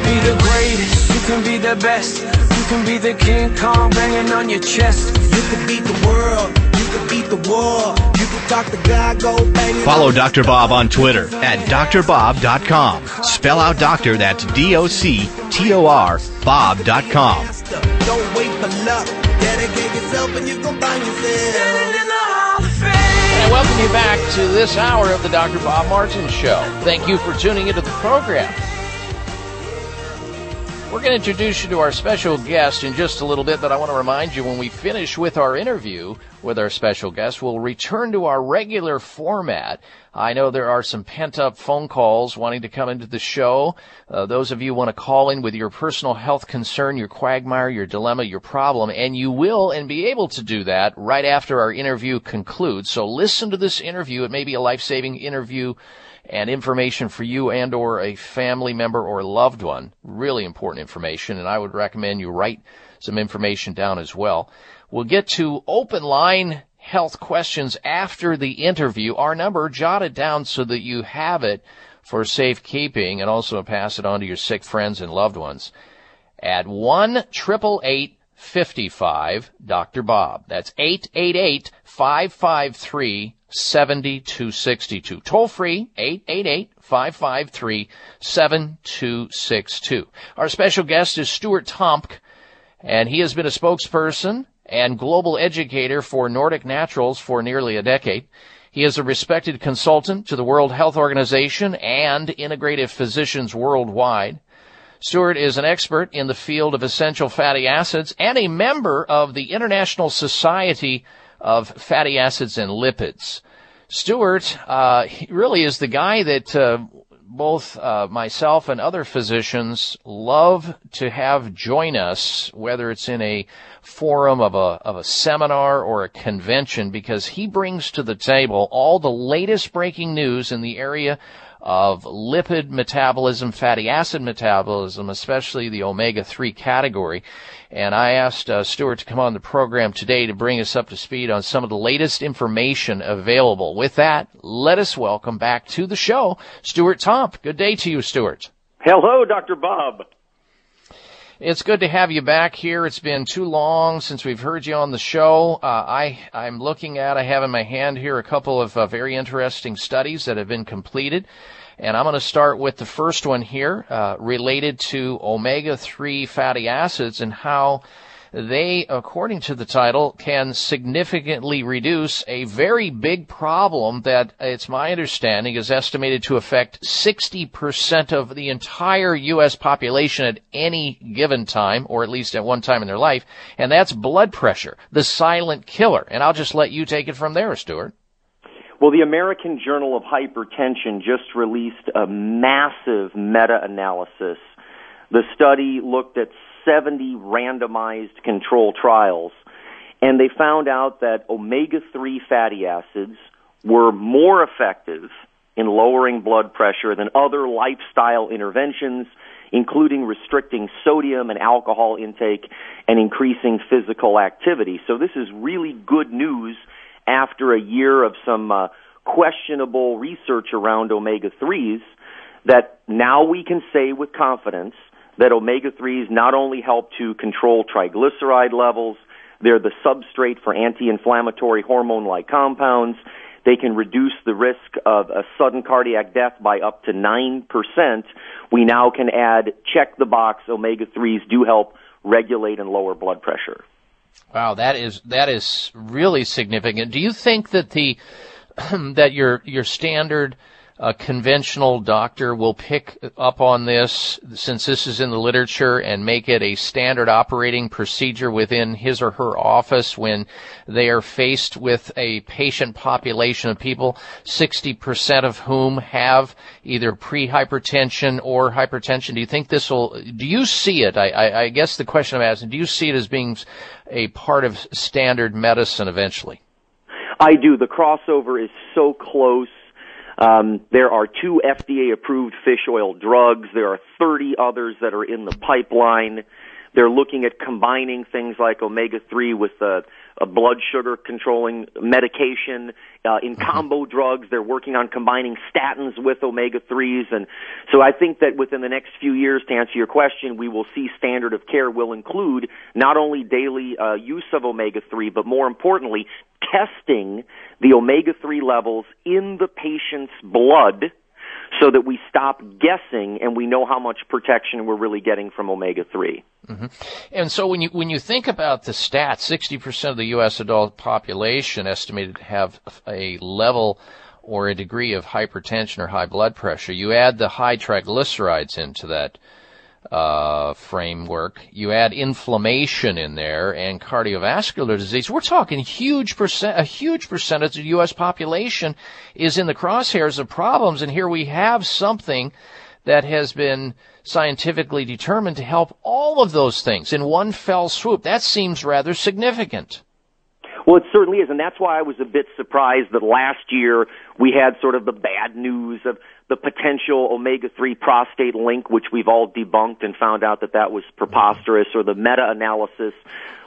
Can 0.00 0.14
be 0.14 0.20
the 0.28 0.36
greatest, 0.42 1.10
you 1.10 1.20
can 1.26 1.44
be 1.44 1.58
the 1.58 1.76
best. 1.76 2.22
You 2.22 2.64
can 2.68 2.86
be 2.86 2.98
the 2.98 3.14
King 3.14 3.54
Kong 3.56 3.90
banging 3.90 4.32
on 4.32 4.48
your 4.48 4.60
chest. 4.60 5.16
You 5.16 5.42
can 5.50 5.66
beat 5.66 5.84
the 5.84 6.06
world, 6.06 6.48
you 6.78 6.86
can 6.86 7.08
beat 7.08 7.28
the 7.28 7.36
war. 7.48 7.94
You 8.18 8.26
can 8.26 8.48
talk 8.48 8.66
to 8.66 8.88
God, 8.88 9.20
go 9.20 9.36
banging. 9.52 9.82
Follow 9.84 10.12
Dr. 10.12 10.44
Bob 10.44 10.72
on 10.72 10.88
Twitter 10.88 11.26
at 11.36 11.58
drbob.com. 11.68 13.06
Spell 13.24 13.60
out 13.60 13.78
doctor, 13.78 14.16
that's 14.16 14.44
D 14.52 14.76
O 14.76 14.86
C 14.86 15.28
T 15.50 15.72
O 15.72 15.86
R, 15.86 16.20
Bob.com. 16.44 17.46
Don't 18.06 18.34
wait 18.36 18.50
for 18.60 18.68
luck. 18.84 19.06
Dedicate 19.40 19.94
yourself 19.94 20.36
and 20.36 20.48
you 20.48 20.58
can 20.60 20.80
find 20.80 21.06
yourself. 21.06 21.86
And 22.82 23.52
welcome 23.52 23.78
you 23.80 23.88
back 23.88 24.18
to 24.34 24.46
this 24.48 24.76
hour 24.76 25.08
of 25.08 25.22
the 25.22 25.28
Dr. 25.28 25.58
Bob 25.60 25.88
Martin 25.88 26.28
Show. 26.28 26.60
Thank 26.82 27.08
you 27.08 27.16
for 27.18 27.32
tuning 27.34 27.68
into 27.68 27.80
the 27.80 27.90
program. 27.90 28.52
We're 30.92 30.98
going 30.98 31.10
to 31.12 31.28
introduce 31.28 31.62
you 31.62 31.70
to 31.70 31.78
our 31.78 31.92
special 31.92 32.36
guest 32.36 32.82
in 32.82 32.94
just 32.94 33.20
a 33.20 33.24
little 33.24 33.44
bit, 33.44 33.60
but 33.60 33.70
I 33.70 33.76
want 33.76 33.92
to 33.92 33.96
remind 33.96 34.34
you 34.34 34.42
when 34.42 34.58
we 34.58 34.68
finish 34.68 35.16
with 35.16 35.38
our 35.38 35.56
interview 35.56 36.16
with 36.42 36.58
our 36.58 36.68
special 36.68 37.12
guest, 37.12 37.40
we'll 37.40 37.60
return 37.60 38.10
to 38.10 38.24
our 38.24 38.42
regular 38.42 38.98
format. 38.98 39.84
I 40.12 40.32
know 40.32 40.50
there 40.50 40.68
are 40.68 40.82
some 40.82 41.04
pent 41.04 41.38
up 41.38 41.56
phone 41.56 41.86
calls 41.86 42.36
wanting 42.36 42.62
to 42.62 42.68
come 42.68 42.88
into 42.88 43.06
the 43.06 43.20
show. 43.20 43.76
Uh, 44.08 44.26
those 44.26 44.50
of 44.50 44.62
you 44.62 44.74
want 44.74 44.88
to 44.88 44.92
call 44.92 45.30
in 45.30 45.42
with 45.42 45.54
your 45.54 45.70
personal 45.70 46.14
health 46.14 46.48
concern, 46.48 46.96
your 46.96 47.06
quagmire, 47.06 47.70
your 47.70 47.86
dilemma, 47.86 48.24
your 48.24 48.40
problem, 48.40 48.90
and 48.90 49.16
you 49.16 49.30
will 49.30 49.70
and 49.70 49.86
be 49.86 50.06
able 50.06 50.26
to 50.26 50.42
do 50.42 50.64
that 50.64 50.92
right 50.96 51.24
after 51.24 51.60
our 51.60 51.72
interview 51.72 52.18
concludes. 52.18 52.90
So 52.90 53.06
listen 53.06 53.50
to 53.50 53.56
this 53.56 53.80
interview. 53.80 54.24
It 54.24 54.32
may 54.32 54.42
be 54.42 54.54
a 54.54 54.60
life 54.60 54.80
saving 54.80 55.18
interview 55.18 55.74
and 56.30 56.48
information 56.48 57.08
for 57.08 57.24
you 57.24 57.50
and 57.50 57.74
or 57.74 58.00
a 58.00 58.14
family 58.14 58.72
member 58.72 59.04
or 59.04 59.22
loved 59.22 59.62
one. 59.62 59.92
Really 60.04 60.44
important 60.44 60.80
information 60.80 61.38
and 61.38 61.48
I 61.48 61.58
would 61.58 61.74
recommend 61.74 62.20
you 62.20 62.30
write 62.30 62.60
some 63.00 63.18
information 63.18 63.74
down 63.74 63.98
as 63.98 64.14
well. 64.14 64.50
We'll 64.90 65.04
get 65.04 65.26
to 65.28 65.64
open 65.66 66.02
line 66.02 66.62
health 66.76 67.18
questions 67.20 67.76
after 67.84 68.36
the 68.36 68.52
interview. 68.52 69.14
Our 69.16 69.34
number 69.34 69.68
jotted 69.68 70.14
down 70.14 70.44
so 70.44 70.64
that 70.64 70.80
you 70.80 71.02
have 71.02 71.42
it 71.42 71.64
for 72.02 72.24
safekeeping 72.24 73.20
and 73.20 73.28
also 73.28 73.62
pass 73.62 73.98
it 73.98 74.06
on 74.06 74.20
to 74.20 74.26
your 74.26 74.36
sick 74.36 74.64
friends 74.64 75.00
and 75.00 75.12
loved 75.12 75.36
ones 75.36 75.72
at 76.42 76.66
1 76.66 77.16
888 77.16 78.16
55 78.34 79.50
Dr. 79.64 80.02
Bob. 80.02 80.44
That's 80.48 80.72
888 80.78 81.70
553 81.84 83.36
7262. 83.50 85.20
Toll 85.20 85.48
free 85.48 85.90
888 85.96 86.70
553 86.80 87.88
7262. 88.20 90.06
Our 90.36 90.48
special 90.48 90.84
guest 90.84 91.18
is 91.18 91.28
Stuart 91.28 91.66
Tomc, 91.66 92.20
and 92.80 93.08
he 93.08 93.20
has 93.20 93.34
been 93.34 93.46
a 93.46 93.50
spokesperson 93.50 94.46
and 94.66 94.98
global 94.98 95.36
educator 95.36 96.02
for 96.02 96.28
Nordic 96.28 96.64
Naturals 96.64 97.18
for 97.18 97.42
nearly 97.42 97.76
a 97.76 97.82
decade. 97.82 98.28
He 98.70 98.84
is 98.84 98.98
a 98.98 99.02
respected 99.02 99.60
consultant 99.60 100.28
to 100.28 100.36
the 100.36 100.44
World 100.44 100.72
Health 100.72 100.96
Organization 100.96 101.74
and 101.74 102.28
integrative 102.28 102.90
physicians 102.90 103.54
worldwide. 103.54 104.38
Stuart 105.00 105.36
is 105.36 105.56
an 105.56 105.64
expert 105.64 106.10
in 106.12 106.26
the 106.26 106.34
field 106.34 106.74
of 106.74 106.82
essential 106.82 107.28
fatty 107.28 107.66
acids 107.66 108.14
and 108.18 108.38
a 108.38 108.48
member 108.48 109.04
of 109.08 109.34
the 109.34 109.50
International 109.50 110.10
Society 110.10 111.04
of 111.40 111.68
Fatty 111.68 112.18
Acids 112.18 112.58
and 112.58 112.70
Lipids. 112.70 113.40
Stuart 113.88 114.56
uh, 114.68 115.06
really 115.28 115.64
is 115.64 115.78
the 115.78 115.88
guy 115.88 116.22
that 116.22 116.54
uh, 116.54 116.78
both 117.30 117.76
uh, 117.78 118.08
myself 118.10 118.68
and 118.68 118.80
other 118.80 119.04
physicians 119.04 119.96
love 120.04 120.74
to 120.92 121.08
have 121.08 121.54
join 121.54 121.96
us, 121.96 122.50
whether 122.52 122.90
it's 122.90 123.08
in 123.08 123.22
a 123.22 123.46
forum 123.82 124.40
of 124.40 124.54
a 124.54 124.78
of 124.82 124.96
a 124.96 125.04
seminar 125.04 125.82
or 125.82 126.04
a 126.04 126.08
convention, 126.08 126.90
because 126.90 127.26
he 127.26 127.46
brings 127.46 127.90
to 127.92 128.02
the 128.02 128.16
table 128.16 128.68
all 128.70 128.98
the 128.98 129.10
latest 129.10 129.72
breaking 129.72 130.14
news 130.14 130.50
in 130.52 130.60
the 130.60 130.78
area 130.78 131.18
of 131.62 132.04
lipid 132.04 132.70
metabolism, 132.70 133.52
fatty 133.52 133.88
acid 133.88 134.22
metabolism, 134.22 135.10
especially 135.10 135.68
the 135.68 135.82
omega-3 135.82 136.54
category. 136.54 137.22
And 137.70 137.94
I 137.94 138.12
asked 138.12 138.50
uh, 138.50 138.64
Stuart 138.64 139.00
to 139.00 139.04
come 139.04 139.18
on 139.18 139.34
the 139.34 139.40
program 139.40 139.92
today 139.92 140.26
to 140.26 140.34
bring 140.34 140.60
us 140.60 140.74
up 140.74 140.88
to 140.88 140.96
speed 140.96 141.30
on 141.30 141.42
some 141.42 141.62
of 141.62 141.70
the 141.70 141.76
latest 141.76 142.22
information 142.22 143.02
available. 143.02 143.74
With 143.74 143.96
that, 143.96 144.28
let 144.42 144.78
us 144.78 144.96
welcome 144.96 145.38
back 145.38 145.66
to 145.68 145.86
the 145.86 145.96
show 145.96 146.38
Stuart 146.62 147.00
Tomc. 147.00 147.40
Good 147.42 147.56
day 147.56 147.76
to 147.76 147.90
you, 147.90 148.02
Stuart. 148.02 148.50
Hello, 148.80 149.24
Dr. 149.24 149.56
Bob. 149.56 150.04
It's 151.42 151.62
good 151.62 151.80
to 151.80 151.88
have 151.88 152.10
you 152.10 152.20
back 152.20 152.54
here. 152.54 152.84
It's 152.84 152.98
been 152.98 153.24
too 153.24 153.46
long 153.46 154.02
since 154.02 154.26
we've 154.26 154.38
heard 154.38 154.66
you 154.66 154.74
on 154.74 154.90
the 154.90 154.98
show. 154.98 155.58
Uh, 155.62 155.66
I, 155.88 156.18
I'm 156.34 156.58
looking 156.58 156.98
at, 156.98 157.16
I 157.16 157.22
have 157.22 157.42
in 157.42 157.50
my 157.50 157.62
hand 157.62 157.96
here 157.96 158.18
a 158.18 158.22
couple 158.22 158.60
of 158.60 158.76
uh, 158.76 158.86
very 158.86 159.16
interesting 159.16 159.74
studies 159.74 160.26
that 160.26 160.36
have 160.36 160.48
been 160.48 160.66
completed. 160.66 161.26
And 161.78 161.96
I'm 161.96 162.04
going 162.04 162.12
to 162.12 162.20
start 162.20 162.58
with 162.58 162.76
the 162.76 162.84
first 162.84 163.24
one 163.24 163.40
here, 163.40 163.86
uh, 163.88 164.16
related 164.18 164.80
to 164.90 165.18
omega-3 165.22 166.28
fatty 166.28 166.68
acids 166.68 167.22
and 167.22 167.32
how 167.32 167.84
they, 168.32 168.86
according 168.88 169.40
to 169.40 169.54
the 169.54 169.64
title, 169.64 170.14
can 170.18 170.54
significantly 170.54 171.62
reduce 171.62 172.24
a 172.26 172.44
very 172.44 172.90
big 172.90 173.28
problem 173.28 174.02
that 174.02 174.32
it's 174.38 174.68
my 174.68 174.92
understanding 174.92 175.56
is 175.56 175.70
estimated 175.70 176.22
to 176.24 176.36
affect 176.36 176.82
60% 176.82 178.12
of 178.12 178.34
the 178.34 178.48
entire 178.48 179.14
U.S. 179.14 179.56
population 179.56 180.26
at 180.26 180.40
any 180.52 180.94
given 181.14 181.46
time, 181.46 181.86
or 181.88 182.02
at 182.02 182.08
least 182.08 182.34
at 182.34 182.44
one 182.44 182.60
time 182.60 182.82
in 182.82 182.88
their 182.88 182.98
life, 182.98 183.24
and 183.58 183.70
that's 183.70 183.92
blood 183.92 184.32
pressure, 184.32 184.76
the 184.92 185.04
silent 185.04 185.66
killer. 185.66 186.06
And 186.08 186.22
I'll 186.22 186.32
just 186.32 186.54
let 186.54 186.70
you 186.70 186.84
take 186.86 187.08
it 187.08 187.16
from 187.16 187.34
there, 187.34 187.54
Stuart. 187.56 187.94
Well, 188.80 188.90
the 188.90 189.02
American 189.02 189.60
Journal 189.62 189.94
of 189.94 190.04
Hypertension 190.04 191.00
just 191.00 191.34
released 191.34 191.90
a 191.94 192.06
massive 192.06 193.14
meta-analysis. 193.14 194.38
The 195.10 195.22
study 195.34 195.80
looked 195.84 196.16
at 196.16 196.28
70 196.70 197.16
randomized 197.16 198.22
control 198.22 198.72
trials, 198.72 199.32
and 200.00 200.20
they 200.20 200.28
found 200.36 200.68
out 200.68 201.00
that 201.00 201.24
omega-3 201.28 202.18
fatty 202.28 202.66
acids 202.66 203.16
were 203.64 203.92
more 203.92 204.42
effective 204.42 205.10
in 205.56 205.66
lowering 205.66 206.20
blood 206.20 206.54
pressure 206.54 206.94
than 206.94 207.10
other 207.14 207.48
lifestyle 207.48 208.30
interventions, 208.30 209.06
including 209.52 210.04
restricting 210.04 210.68
sodium 210.84 211.28
and 211.28 211.38
alcohol 211.38 211.96
intake 212.00 212.48
and 212.86 212.98
increasing 212.98 213.58
physical 213.68 214.18
activity. 214.18 214.80
So 214.86 214.96
this 214.96 215.10
is 215.16 215.28
really 215.32 215.72
good 215.72 216.12
news 216.12 216.56
after 217.06 217.52
a 217.52 217.60
year 217.60 218.02
of 218.04 218.14
some 218.24 218.52
uh, 218.52 218.68
questionable 219.04 219.98
research 219.98 220.48
around 220.54 220.92
omega 220.92 221.30
3s 221.42 221.82
that 222.44 222.80
now 222.86 223.24
we 223.24 223.44
can 223.44 223.60
say 223.72 223.92
with 223.92 224.12
confidence 224.12 224.74
that 225.20 225.32
omega 225.32 225.70
3s 225.70 226.10
not 226.10 226.34
only 226.34 226.60
help 226.60 226.90
to 226.98 227.14
control 227.14 227.64
triglyceride 227.64 228.52
levels, 228.52 228.96
they're 229.40 229.60
the 229.60 229.70
substrate 229.84 230.42
for 230.42 230.54
anti 230.54 230.88
inflammatory 230.88 231.62
hormone 231.62 232.06
like 232.06 232.26
compounds. 232.26 232.98
They 233.44 233.56
can 233.56 233.74
reduce 233.76 234.12
the 234.26 234.34
risk 234.34 234.76
of 234.84 235.10
a 235.10 235.22
sudden 235.38 235.62
cardiac 235.62 236.12
death 236.12 236.34
by 236.42 236.60
up 236.60 236.84
to 236.84 236.92
9%. 236.92 237.44
We 238.50 238.64
now 238.64 238.90
can 238.90 239.08
add 239.08 239.54
check 239.72 239.96
the 239.96 240.04
box 240.04 240.42
omega 240.48 240.86
3s 240.86 241.28
do 241.28 241.44
help 241.44 241.74
regulate 242.02 242.58
and 242.58 242.68
lower 242.68 242.94
blood 242.94 243.22
pressure. 243.22 243.64
Wow, 244.34 244.54
that 244.54 244.76
is 244.76 245.00
that 245.06 245.28
is 245.28 245.70
really 245.74 246.24
significant. 246.24 246.92
Do 246.92 247.00
you 247.00 247.12
think 247.12 247.50
that 247.50 247.70
the 247.70 247.98
that 248.94 249.12
your 249.12 249.42
your 249.44 249.64
standard 249.64 250.36
uh, 250.80 250.94
conventional 250.94 251.78
doctor 251.78 252.34
will 252.34 252.54
pick 252.54 252.96
up 253.18 253.42
on 253.42 253.66
this 253.66 254.18
since 254.34 254.64
this 254.64 254.86
is 254.86 254.98
in 254.98 255.10
the 255.10 255.18
literature 255.18 255.78
and 255.78 256.06
make 256.06 256.26
it 256.26 256.42
a 256.42 256.54
standard 256.54 257.06
operating 257.06 257.68
procedure 257.68 258.30
within 258.30 258.74
his 258.74 259.02
or 259.02 259.10
her 259.10 259.36
office 259.36 259.98
when 259.98 260.26
they 260.66 260.88
are 260.88 261.02
faced 261.02 261.58
with 261.58 261.92
a 261.98 262.20
patient 262.20 262.74
population 262.74 263.50
of 263.50 263.58
people, 263.58 263.98
60% 264.24 265.24
of 265.24 265.38
whom 265.40 265.76
have 265.76 266.34
either 266.64 266.92
pre-hypertension 266.94 268.18
or 268.22 268.50
hypertension. 268.50 269.12
Do 269.12 269.20
you 269.20 269.26
think 269.26 269.48
this 269.48 269.70
will, 269.70 270.00
do 270.00 270.26
you 270.26 270.46
see 270.46 270.82
it? 270.84 270.96
I, 270.96 271.10
I, 271.10 271.40
I 271.42 271.48
guess 271.50 271.76
the 271.76 271.84
question 271.84 272.16
I'm 272.16 272.24
asking, 272.24 272.48
do 272.48 272.56
you 272.56 272.66
see 272.66 272.88
it 272.88 272.94
as 272.94 273.06
being 273.06 273.36
a 273.90 274.08
part 274.08 274.46
of 274.46 274.56
standard 274.72 275.34
medicine 275.34 275.88
eventually? 275.88 276.40
I 277.20 277.34
do. 277.34 277.58
The 277.58 277.66
crossover 277.66 278.42
is 278.42 278.48
so 278.74 278.94
close 278.94 279.48
um, 280.20 280.60
there 280.70 280.90
are 280.90 281.06
two 281.06 281.40
FDA 281.44 281.92
approved 281.92 282.34
fish 282.44 282.68
oil 282.68 282.92
drugs. 282.94 283.48
There 283.54 283.68
are 283.68 283.80
30 283.98 284.34
others 284.38 284.76
that 284.80 284.92
are 284.92 285.04
in 285.04 285.24
the 285.24 285.32
pipeline. 285.32 286.24
They're 286.74 286.90
looking 286.90 287.24
at 287.24 287.38
combining 287.38 288.04
things 288.04 288.36
like 288.38 288.62
omega 288.62 288.98
3 289.08 289.34
with 289.34 289.52
a, 289.60 289.82
a 290.20 290.26
blood 290.26 290.58
sugar 290.72 290.96
controlling 290.96 291.66
medication. 291.80 292.72
Uh, 293.04 293.18
in 293.22 293.34
mm-hmm. 293.34 293.42
combo 293.42 293.86
drugs, 293.86 294.28
they're 294.30 294.42
working 294.42 294.76
on 294.76 294.88
combining 294.88 295.36
statins 295.52 295.98
with 295.98 296.22
omega 296.22 296.60
3s. 296.60 297.12
And 297.12 297.26
so 297.72 297.80
I 297.80 297.92
think 297.92 298.20
that 298.20 298.36
within 298.36 298.60
the 298.60 298.68
next 298.68 298.90
few 299.00 299.12
years, 299.12 299.42
to 299.48 299.54
answer 299.54 299.72
your 299.74 299.88
question, 299.88 300.36
we 300.36 300.48
will 300.48 300.66
see 300.74 300.88
standard 300.96 301.32
of 301.32 301.46
care 301.46 301.70
will 301.70 301.92
include 301.92 302.48
not 302.74 302.96
only 302.96 303.24
daily 303.24 303.76
uh, 303.76 303.94
use 303.94 304.24
of 304.32 304.44
omega 304.44 304.80
3, 304.90 305.10
but 305.10 305.26
more 305.26 305.46
importantly, 305.46 306.06
testing 306.40 307.24
the 307.60 307.72
omega 307.74 308.12
3 308.20 308.40
levels 308.42 308.84
in 309.04 309.38
the 309.40 309.48
patient's 309.48 310.12
blood 310.22 310.92
so 311.58 311.70
that 311.70 311.82
we 311.82 311.98
stop 312.08 312.40
guessing 312.40 313.18
and 313.20 313.36
we 313.36 313.46
know 313.46 313.66
how 313.66 313.78
much 313.78 313.98
protection 314.08 314.66
we're 314.66 314.76
really 314.76 315.00
getting 315.00 315.30
from 315.30 315.50
omega 315.50 315.84
3. 315.90 316.24
Mm-hmm. 316.46 316.66
And 317.12 317.30
so 317.30 317.46
when 317.46 317.60
you 317.60 317.68
when 317.70 317.90
you 317.90 317.98
think 317.98 318.28
about 318.28 318.64
the 318.64 318.72
stats, 318.72 319.28
60% 319.28 319.90
of 319.90 319.96
the 319.96 320.06
US 320.06 320.40
adult 320.40 320.76
population 320.76 321.66
estimated 321.66 322.16
to 322.16 322.24
have 322.24 322.60
a 322.86 323.18
level 323.18 323.78
or 324.22 324.48
a 324.48 324.54
degree 324.54 324.92
of 324.92 325.04
hypertension 325.04 325.78
or 325.78 325.86
high 325.88 326.06
blood 326.06 326.34
pressure. 326.34 326.72
You 326.72 326.92
add 326.92 327.18
the 327.18 327.28
high 327.28 327.56
triglycerides 327.56 328.58
into 328.58 328.86
that 328.88 329.18
uh, 329.90 330.54
framework. 330.54 331.40
You 331.50 331.72
add 331.72 331.92
inflammation 331.92 332.96
in 332.96 333.16
there 333.16 333.54
and 333.54 333.80
cardiovascular 333.80 334.78
disease. 334.78 335.10
We're 335.10 335.20
talking 335.20 335.58
huge 335.58 336.16
percent, 336.16 336.58
a 336.58 336.64
huge 336.64 337.08
percentage 337.08 337.56
of 337.56 337.64
the 337.64 337.70
U.S. 337.70 337.92
population 337.92 338.76
is 339.14 339.38
in 339.38 339.46
the 339.46 339.54
crosshairs 339.54 340.18
of 340.18 340.28
problems, 340.28 340.82
and 340.82 340.92
here 340.92 341.08
we 341.08 341.24
have 341.26 341.66
something 341.66 342.32
that 342.84 343.04
has 343.04 343.32
been 343.32 343.74
scientifically 344.02 344.84
determined 344.84 345.36
to 345.36 345.44
help 345.44 345.76
all 345.82 346.22
of 346.22 346.32
those 346.32 346.62
things 346.62 346.92
in 346.92 347.04
one 347.04 347.32
fell 347.32 347.68
swoop. 347.68 348.02
That 348.02 348.22
seems 348.22 348.64
rather 348.64 348.94
significant. 348.94 349.82
Well, 350.66 350.76
it 350.76 350.84
certainly 350.92 351.18
is, 351.18 351.30
and 351.30 351.40
that's 351.40 351.58
why 351.58 351.78
I 351.78 351.82
was 351.82 351.96
a 352.00 352.04
bit 352.04 352.26
surprised 352.36 352.92
that 352.92 353.02
last 353.02 353.50
year 353.50 353.86
we 354.18 354.32
had 354.32 354.60
sort 354.60 354.74
of 354.74 354.84
the 354.84 354.92
bad 354.92 355.34
news 355.34 355.80
of 355.84 355.98
the 356.30 356.36
potential 356.36 357.08
omega-3 357.10 357.78
prostate 357.78 358.36
link, 358.36 358.70
which 358.70 358.86
we've 358.92 359.08
all 359.08 359.28
debunked 359.28 359.84
and 359.84 359.96
found 359.96 360.22
out 360.22 360.40
that 360.42 360.52
that 360.52 360.70
was 360.70 360.84
preposterous, 360.96 361.66
or 361.74 361.82
the 361.82 361.94
meta-analysis 361.94 362.94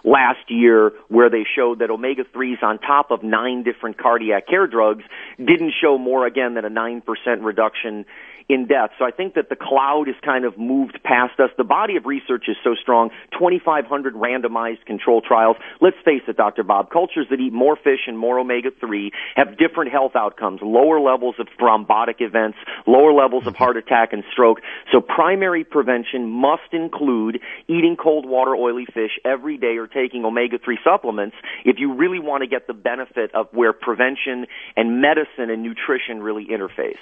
last 0.04 0.52
year 0.52 0.92
where 1.08 1.30
they 1.30 1.46
showed 1.56 1.80
that 1.80 1.90
omega-3s 1.90 2.62
on 2.62 2.78
top 2.78 3.10
of 3.10 3.24
nine 3.24 3.64
different 3.64 3.98
cardiac 3.98 4.48
care 4.48 4.68
drugs 4.68 5.06
didn't 5.38 5.74
show 5.82 5.98
more 5.98 6.28
again 6.28 6.56
than 6.56 6.66
a 6.66 6.70
9% 6.70 7.02
reduction 7.42 8.06
in 8.50 8.68
death. 8.68 8.92
So 9.00 9.06
I 9.06 9.12
think 9.12 9.36
that 9.36 9.50
the 9.50 9.56
cloud 9.56 10.08
is 10.08 10.16
kind 10.24 10.46
of 10.46 10.58
moved 10.58 11.00
past 11.04 11.40
us. 11.40 11.50
The 11.58 11.64
body 11.64 11.96
of 11.96 12.06
research 12.06 12.46
is 12.48 12.58
so 12.64 12.76
strong. 12.82 13.10
2,500 13.34 14.14
randomized 14.16 14.86
control 14.86 15.22
trials. 15.22 15.58
Let's 15.82 15.98
face 16.04 16.22
it, 16.28 16.38
Dr. 16.38 16.64
Bob, 16.64 16.90
cultures 16.90 17.28
that 17.30 17.40
eat 17.40 17.54
more 17.54 17.76
fish 17.76 18.08
and 18.08 18.18
more 18.18 18.40
omega-3 18.40 19.12
have 19.36 19.58
different 19.58 19.92
health 19.92 20.16
outcomes, 20.16 20.62
lower 20.62 21.00
levels 21.00 21.36
of 21.40 21.48
thrombotic 21.60 22.20
events, 22.20 22.58
lower 22.88 23.14
levels 23.14 23.48
of 23.48 23.56
heart 23.56 23.78
attack 23.78 24.14
and 24.14 24.24
stroke. 24.32 24.60
So 24.92 25.02
primary 25.02 25.64
prevention 25.64 26.30
must 26.30 26.74
include 26.74 27.40
eating 27.68 27.96
cold 28.02 28.28
water 28.28 28.56
oily 28.56 28.86
fish 28.86 29.12
every 29.26 29.58
day 29.58 29.78
or 29.78 29.88
taking 29.88 30.26
omega-3 30.26 30.76
supplements 30.84 31.36
if 31.66 31.78
you 31.80 31.94
really 31.94 32.20
want 32.20 32.42
to 32.42 32.48
get 32.48 32.68
the 32.68 32.74
benefit 32.74 33.34
of 33.34 33.48
where 33.52 33.74
prevention 33.74 34.46
and 34.76 35.02
medicine 35.02 35.50
and 35.50 35.64
nutrition 35.64 36.22
really 36.22 36.46
interface. 36.46 36.98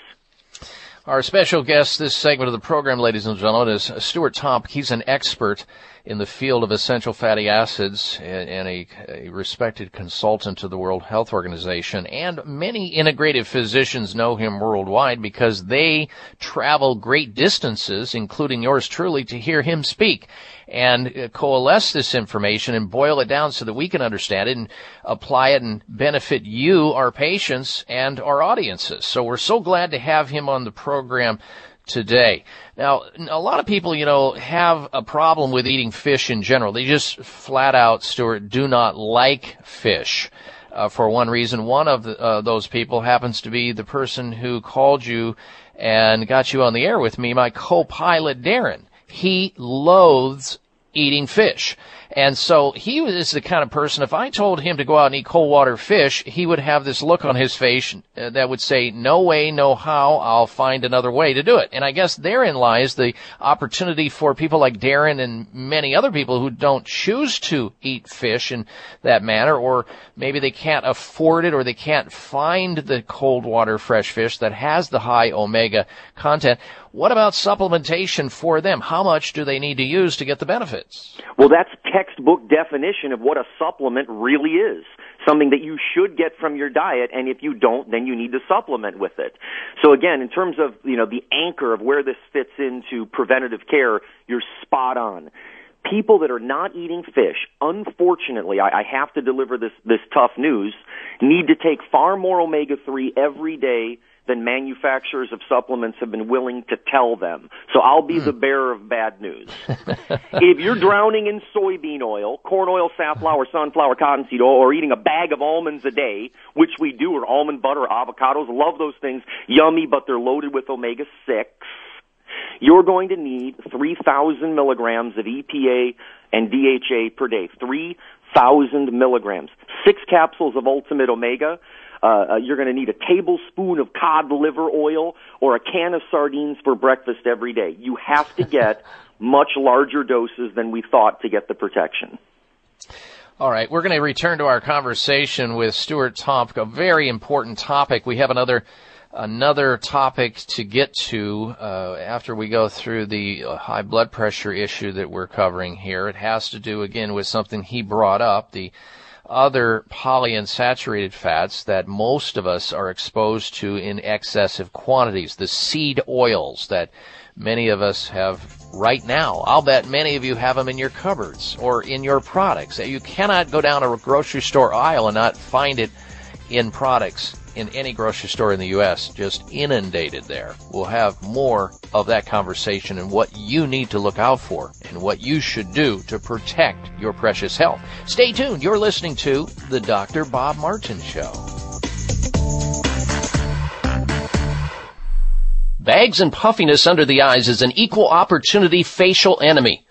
Our 1.08 1.24
special 1.24 1.64
guest 1.64 1.98
this 1.98 2.16
segment 2.16 2.48
of 2.48 2.54
the 2.54 2.60
program, 2.60 3.00
ladies 3.00 3.26
and 3.26 3.36
gentlemen, 3.36 3.74
is 3.74 3.92
Stuart 3.98 4.36
Tomc. 4.36 4.68
He's 4.68 4.92
an 4.92 5.02
expert 5.08 5.66
in 6.06 6.20
the 6.20 6.28
field 6.28 6.64
of 6.64 6.70
essential 6.70 7.12
fatty 7.12 7.50
acids 7.50 8.20
and 8.22 8.68
a, 8.68 8.88
a, 9.08 9.30
respected 9.30 9.94
consultant 9.94 10.60
to 10.60 10.68
the 10.68 10.78
World 10.78 11.02
Health 11.02 11.34
Organization. 11.34 12.06
And 12.06 12.46
many 12.46 12.96
integrative 12.96 13.48
physicians 13.48 14.14
know 14.14 14.36
him 14.36 14.60
worldwide 14.60 15.24
because 15.24 15.66
they 15.66 16.08
travel 16.40 16.94
great 16.94 17.34
distances, 17.34 18.14
including 18.14 18.62
yours 18.62 18.88
truly, 18.88 19.24
to 19.26 19.40
hear 19.40 19.64
him 19.64 19.84
speak 19.84 20.28
and 20.72 21.30
coalesce 21.34 21.92
this 21.92 22.16
information 22.16 22.74
and 22.74 22.90
boil 22.90 23.20
it 23.20 23.28
down 23.28 23.52
so 23.52 23.66
that 23.66 23.74
we 23.74 23.90
can 23.90 24.02
understand 24.02 24.48
it 24.48 24.58
and 24.58 24.70
apply 25.04 25.50
it 25.50 25.62
and 25.62 25.84
benefit 25.88 26.44
you, 26.44 26.88
our 26.94 27.12
patients, 27.12 27.84
and 27.90 28.20
our 28.20 28.42
audiences. 28.42 29.06
So 29.06 29.24
we're 29.24 29.38
so 29.38 29.60
glad 29.60 29.92
to 29.92 30.00
have 30.00 30.30
him 30.30 30.48
on 30.48 30.64
the 30.64 30.72
program 30.72 31.40
today. 31.86 32.46
Now, 32.78 33.04
a 33.18 33.40
lot 33.40 33.60
of 33.60 33.66
people, 33.66 33.94
you 33.94 34.06
know, 34.06 34.32
have 34.32 34.88
a 34.94 35.04
problem 35.04 35.52
with 35.52 35.68
eating 35.68 35.92
fish 35.92 36.30
in 36.30 36.42
general. 36.42 36.72
They 36.72 36.86
just 36.86 37.18
flat 37.18 37.76
out, 37.76 38.04
Stuart, 38.04 38.50
do 38.50 38.68
not 38.68 38.96
like 38.96 39.58
fish. 39.66 40.30
Uh, 40.72 40.88
for 40.88 41.10
one 41.10 41.30
reason, 41.30 41.66
one 41.66 41.90
of 41.90 42.04
the, 42.04 42.18
uh, 42.18 42.42
those 42.42 42.66
people 42.66 43.02
happens 43.02 43.42
to 43.42 43.50
be 43.50 43.74
the 43.74 43.84
person 43.84 44.32
who 44.32 44.62
called 44.62 45.06
you 45.06 45.36
and 45.76 46.28
got 46.28 46.54
you 46.54 46.64
on 46.64 46.74
the 46.74 46.86
air 46.86 46.98
with 46.98 47.20
me, 47.20 47.34
my 47.34 47.50
co-pilot 47.50 48.42
Darren. 48.42 48.84
He 49.12 49.54
loathes 49.58 50.58
eating 50.94 51.28
fish. 51.28 51.78
And 52.14 52.38
so 52.38 52.72
he 52.72 53.00
is 53.00 53.32
the 53.32 53.42
kind 53.42 53.64
of 53.64 53.70
person, 53.70 54.04
if 54.04 54.14
I 54.14 54.30
told 54.30 54.60
him 54.60 54.78
to 54.78 54.86
go 54.86 54.98
out 54.98 55.08
and 55.08 55.16
eat 55.16 55.26
cold 55.26 55.50
water 55.50 55.78
fish, 55.78 56.24
he 56.26 56.46
would 56.46 56.60
have 56.60 56.84
this 56.84 57.02
look 57.02 57.24
on 57.24 57.36
his 57.36 57.56
face 57.56 57.96
uh, 58.18 58.30
that 58.32 58.50
would 58.50 58.60
say, 58.60 58.92
no 58.92 59.22
way, 59.22 59.52
no 59.52 59.76
how, 59.76 60.16
I'll 60.16 60.48
find 60.48 60.84
another 60.84 61.12
way 61.12 61.34
to 61.34 61.44
do 61.44 61.58
it. 61.58 61.70
And 61.72 61.86
I 61.86 61.92
guess 61.92 62.16
therein 62.16 62.56
lies 62.56 62.96
the 62.96 63.14
opportunity 63.40 64.10
for 64.10 64.36
people 64.36 64.60
like 64.60 64.80
Darren 64.80 65.22
and 65.22 65.54
many 65.54 65.96
other 65.96 66.12
people 66.12 66.40
who 66.40 66.50
don't 66.50 66.86
choose 66.86 67.40
to 67.42 67.72
eat 67.82 68.10
fish 68.10 68.52
in 68.52 68.66
that 69.04 69.24
manner, 69.24 69.56
or 69.56 69.86
maybe 70.18 70.40
they 70.40 70.52
can't 70.52 70.86
afford 70.86 71.46
it 71.46 71.54
or 71.54 71.64
they 71.64 71.74
can't 71.74 72.12
find 72.12 72.78
the 72.78 73.02
cold 73.04 73.46
water 73.46 73.78
fresh 73.78 74.12
fish 74.12 74.38
that 74.40 74.52
has 74.54 74.90
the 74.90 75.00
high 75.00 75.32
omega 75.32 75.88
content. 76.16 76.60
What 76.92 77.14
about 77.14 77.34
supplementation 77.34 78.30
for 78.30 78.60
them? 78.60 78.82
How 78.82 79.02
much 79.02 79.32
do 79.32 79.46
they 79.46 79.60
need 79.60 79.78
to 79.78 79.84
use 79.84 80.18
to 80.18 80.26
get 80.26 80.40
the 80.40 80.46
benefits? 80.46 81.18
Well, 81.38 81.48
that's 81.48 81.70
textbook 82.02 82.50
definition 82.50 83.12
of 83.12 83.20
what 83.20 83.38
a 83.38 83.44
supplement 83.60 84.08
really 84.10 84.52
is. 84.52 84.84
Something 85.28 85.52
that 85.52 85.62
you 85.62 85.78
should 85.94 86.18
get 86.18 86.32
from 86.40 86.56
your 86.56 86.70
diet, 86.70 87.12
and 87.14 87.28
if 87.28 87.38
you 87.42 87.54
don't, 87.54 87.92
then 87.92 88.08
you 88.08 88.16
need 88.16 88.32
to 88.32 88.40
supplement 88.48 88.98
with 88.98 89.14
it. 89.18 89.38
So 89.84 89.94
again, 89.94 90.22
in 90.22 90.30
terms 90.30 90.58
of, 90.60 90.74
you 90.84 90.98
know, 90.98 91.06
the 91.06 91.24
anchor 91.32 91.74
of 91.74 91.82
where 91.82 92.04
this 92.04 92.16
fits 92.34 92.52
into 92.58 93.06
preventative 93.06 93.62
care, 93.70 94.02
you're 94.28 94.44
spot 94.62 94.98
on 94.98 95.32
people 95.90 96.20
that 96.20 96.30
are 96.30 96.40
not 96.40 96.76
eating 96.76 97.04
fish, 97.04 97.48
unfortunately, 97.60 98.60
I, 98.60 98.82
I 98.82 98.84
have 98.84 99.12
to 99.14 99.22
deliver 99.22 99.58
this, 99.58 99.72
this 99.84 100.00
tough 100.14 100.32
news, 100.38 100.76
need 101.22 101.48
to 101.48 101.56
take 101.56 101.80
far 101.92 102.18
more 102.18 102.40
omega 102.40 102.76
3 102.86 103.14
every 103.18 103.58
day 103.58 103.98
than 104.32 104.46
manufacturers 104.46 105.30
of 105.34 105.42
supplements 105.50 105.98
have 106.00 106.10
been 106.10 106.30
willing 106.30 106.64
to 106.70 106.78
tell 106.90 107.18
them. 107.18 107.50
So 107.74 107.82
I'll 107.82 108.02
be 108.02 108.20
mm. 108.20 108.24
the 108.24 108.32
bearer 108.32 108.72
of 108.72 108.88
bad 108.88 109.20
news. 109.20 109.50
if 109.68 110.60
you're 110.60 110.80
drowning 110.80 111.28
in 111.28 111.42
soybean 111.54 112.02
oil, 112.02 112.38
corn 112.38 112.70
oil, 112.70 112.90
safflower, 112.96 113.46
sunflower, 113.52 113.96
cottonseed 113.96 114.40
oil, 114.42 114.56
or 114.56 114.74
eating 114.74 114.94
a 114.94 114.96
bag 114.96 115.34
of 115.34 115.42
almonds 115.42 115.84
a 115.84 115.92
day, 115.92 116.32
which 116.54 116.72
we 116.80 116.94
do, 116.94 117.12
or 117.12 117.26
almond 117.28 117.62
butter, 117.62 117.86
avocados, 117.92 118.48
love 118.48 118.78
those 118.78 118.94
things, 119.02 119.22
yummy, 119.48 119.86
but 119.86 120.04
they're 120.08 120.20
loaded 120.20 120.54
with 120.54 120.70
omega 120.70 121.04
6, 121.26 121.50
you're 122.62 122.84
going 122.84 123.10
to 123.10 123.18
need 123.18 123.56
3,000 123.70 124.56
milligrams 124.56 125.18
of 125.18 125.26
EPA 125.26 125.96
and 126.32 126.50
DHA 126.50 127.16
per 127.18 127.28
day. 127.28 127.50
3,000 127.60 128.94
milligrams. 128.98 129.50
Six 129.86 130.00
capsules 130.10 130.56
of 130.56 130.68
Ultimate 130.68 131.10
Omega 131.10 131.60
uh, 132.04 132.08
uh, 132.08 132.36
you're 132.38 132.56
going 132.56 132.68
to 132.68 132.74
need 132.74 132.90
a 132.90 132.96
tablespoon 133.08 133.80
of 133.80 133.90
cod 133.94 134.32
liver 134.32 134.70
oil 134.70 135.16
or 135.40 135.56
a 135.56 135.60
can 135.60 135.94
of 135.94 136.02
sardines 136.10 136.58
for 136.64 136.76
breakfast 136.76 137.28
every 137.28 137.54
day. 137.54 137.76
You 137.78 137.98
have 138.04 138.34
to 138.38 138.44
get 138.44 138.84
much 139.20 139.50
larger 139.56 140.04
doses 140.04 140.52
than 140.56 140.72
we 140.72 140.82
thought 140.82 141.22
to 141.22 141.30
get 141.30 141.48
the 141.48 141.54
protection. 141.54 142.18
All 143.40 143.52
right, 143.52 143.70
we're 143.72 143.82
going 143.82 143.96
to 143.96 144.02
return 144.02 144.40
to 144.40 144.46
our 144.46 144.62
conversation 144.62 145.56
with 145.56 145.74
Stuart 145.74 146.16
Tomc, 146.16 146.58
a 146.58 146.66
very 146.66 147.08
important 147.10 147.58
topic. 147.58 148.06
We 148.06 148.18
have 148.18 148.30
another 148.30 148.66
another 149.14 149.78
topic 149.78 150.36
to 150.36 150.64
get 150.64 150.94
to 150.94 151.56
uh, 151.60 151.98
after 152.00 152.34
we 152.34 152.48
go 152.48 152.70
through 152.70 153.08
the 153.08 153.44
uh, 153.44 153.58
high 153.58 153.82
blood 153.82 154.12
pressure 154.12 154.54
issue 154.54 154.92
that 154.94 155.10
we're 155.10 155.28
covering 155.28 155.76
here. 155.76 156.08
It 156.08 156.16
has 156.16 156.50
to 156.52 156.60
do 156.60 156.84
again 156.84 157.14
with 157.14 157.28
something 157.28 157.64
he 157.64 157.82
brought 157.82 158.22
up, 158.22 158.52
the 158.52 158.72
other 159.32 159.86
polyunsaturated 159.90 161.14
fats 161.14 161.64
that 161.64 161.88
most 161.88 162.38
of 162.38 162.46
us 162.46 162.74
are 162.74 162.90
exposed 162.90 163.56
to 163.56 163.78
in 163.78 164.00
excessive 164.00 164.74
quantities, 164.74 165.36
the 165.36 165.48
seed 165.48 166.02
oils 166.08 166.68
that 166.68 166.92
many 167.36 167.70
of 167.70 167.82
us 167.82 168.10
have 168.10 168.60
right 168.74 169.06
now. 169.06 169.40
I'll 169.48 169.62
bet 169.62 169.88
many 169.88 170.16
of 170.16 170.26
you 170.26 170.36
have 170.36 170.58
them 170.58 170.70
in 170.70 170.78
your 170.78 170.90
cupboards 170.90 171.58
or 171.60 171.84
in 171.84 172.04
your 172.04 172.20
products. 172.20 172.80
You 172.80 173.00
cannot 173.00 173.52
go 173.52 173.62
down 173.62 173.84
a 173.84 173.98
grocery 173.98 174.42
store 174.42 174.74
aisle 174.74 175.08
and 175.08 175.16
not 175.16 175.38
find 175.38 175.80
it 175.80 175.90
in 176.50 176.70
products 176.70 177.41
in 177.56 177.70
any 177.70 177.94
grocery 177.94 178.30
store 178.30 178.54
in 178.54 178.60
the 178.60 178.68
U.S. 178.68 179.10
just 179.10 179.44
inundated 179.52 180.24
there. 180.26 180.56
We'll 180.72 180.86
have 180.86 181.22
more 181.22 181.74
of 181.94 182.08
that 182.08 182.26
conversation 182.26 182.98
and 182.98 183.12
what 183.12 183.36
you 183.36 183.68
need 183.68 183.90
to 183.92 184.00
look 184.00 184.20
out 184.20 184.40
for 184.40 184.72
and 184.90 185.02
what 185.02 185.22
you 185.22 185.40
should 185.40 185.74
do 185.74 186.02
to 186.04 186.20
protect 186.20 186.90
your 187.00 187.14
precious 187.14 187.58
health. 187.58 187.82
Stay 188.06 188.32
tuned. 188.32 188.64
You're 188.64 188.80
listening 188.80 189.16
to 189.18 189.48
The 189.70 189.80
Dr. 189.80 190.26
Bob 190.26 190.58
Martin 190.58 191.00
Show. 191.02 191.32
Bags 195.80 196.22
and 196.22 196.32
puffiness 196.32 196.86
under 196.86 197.06
the 197.06 197.24
eyes 197.24 197.50
is 197.50 197.64
an 197.64 197.72
equal 197.72 198.08
opportunity 198.08 198.84
facial 198.84 199.42
enemy. 199.42 199.84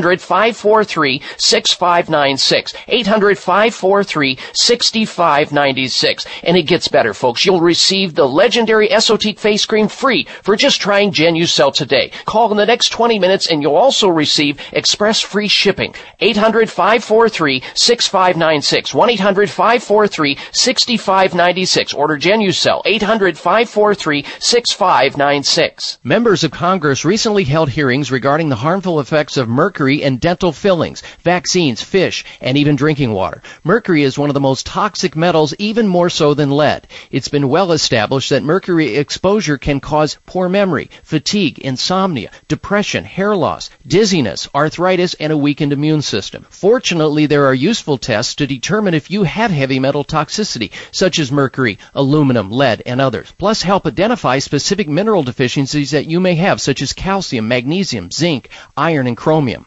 800 0.00 0.20
543 0.22 1.20
6596. 1.36 2.74
800 2.88 3.38
543 3.38 4.38
6596. 4.54 6.26
And 6.42 6.56
it 6.56 6.62
gets 6.62 6.88
better, 6.88 7.12
folks. 7.12 7.44
You'll 7.44 7.60
receive 7.60 8.14
the 8.14 8.26
legendary 8.26 8.88
Esotique 8.88 9.38
face 9.38 9.66
cream 9.66 9.88
free 9.88 10.26
for 10.42 10.56
just 10.56 10.80
trying 10.80 11.12
Genucel 11.12 11.74
today. 11.74 12.12
Call 12.24 12.50
in 12.50 12.56
the 12.56 12.64
next 12.64 12.88
20 12.90 13.18
minutes 13.18 13.48
and 13.50 13.60
you'll 13.60 13.76
also 13.76 14.08
receive 14.08 14.58
express 14.72 15.20
free 15.20 15.48
shipping. 15.48 15.94
800 16.20 16.70
543 16.70 17.62
6596. 17.74 18.94
1 18.94 19.10
800 19.10 19.50
543 19.50 20.38
6596. 20.52 21.92
Order 21.92 22.16
Genucel. 22.16 22.80
800 22.86 23.36
543 23.36 24.24
6596. 24.38 25.98
Members 26.04 26.42
of 26.42 26.50
Congress 26.52 27.04
recently 27.04 27.44
held 27.44 27.68
hearings 27.68 28.10
regarding 28.10 28.48
the 28.48 28.56
harmful 28.56 28.98
effects 29.00 29.36
of 29.36 29.48
mercury 29.48 29.89
and 29.90 30.20
dental 30.20 30.52
fillings, 30.52 31.02
vaccines, 31.24 31.82
fish, 31.82 32.24
and 32.40 32.56
even 32.56 32.76
drinking 32.76 33.12
water. 33.12 33.42
Mercury 33.64 34.04
is 34.04 34.18
one 34.18 34.30
of 34.30 34.34
the 34.34 34.40
most 34.40 34.66
toxic 34.66 35.16
metals, 35.16 35.54
even 35.58 35.88
more 35.88 36.08
so 36.08 36.34
than 36.34 36.50
lead. 36.50 36.86
It's 37.10 37.28
been 37.28 37.48
well 37.48 37.72
established 37.72 38.30
that 38.30 38.44
mercury 38.44 38.96
exposure 38.96 39.58
can 39.58 39.80
cause 39.80 40.16
poor 40.26 40.48
memory, 40.48 40.90
fatigue, 41.02 41.58
insomnia, 41.58 42.30
depression, 42.46 43.04
hair 43.04 43.34
loss, 43.34 43.70
dizziness, 43.86 44.48
arthritis, 44.54 45.14
and 45.14 45.32
a 45.32 45.36
weakened 45.36 45.72
immune 45.72 46.02
system. 46.02 46.46
Fortunately, 46.48 47.26
there 47.26 47.46
are 47.46 47.54
useful 47.54 47.98
tests 47.98 48.36
to 48.36 48.46
determine 48.46 48.94
if 48.94 49.10
you 49.10 49.24
have 49.24 49.50
heavy 49.50 49.80
metal 49.80 50.04
toxicity, 50.04 50.70
such 50.92 51.18
as 51.18 51.32
mercury, 51.32 51.78
aluminum, 51.94 52.50
lead, 52.50 52.82
and 52.86 53.00
others. 53.00 53.32
Plus, 53.38 53.62
help 53.62 53.86
identify 53.86 54.38
specific 54.38 54.88
mineral 54.88 55.22
deficiencies 55.22 55.90
that 55.90 56.06
you 56.06 56.20
may 56.20 56.34
have, 56.34 56.60
such 56.60 56.82
as 56.82 56.92
calcium, 56.92 57.48
magnesium, 57.48 58.10
zinc, 58.10 58.50
iron, 58.76 59.06
and 59.06 59.16
chromium. 59.16 59.66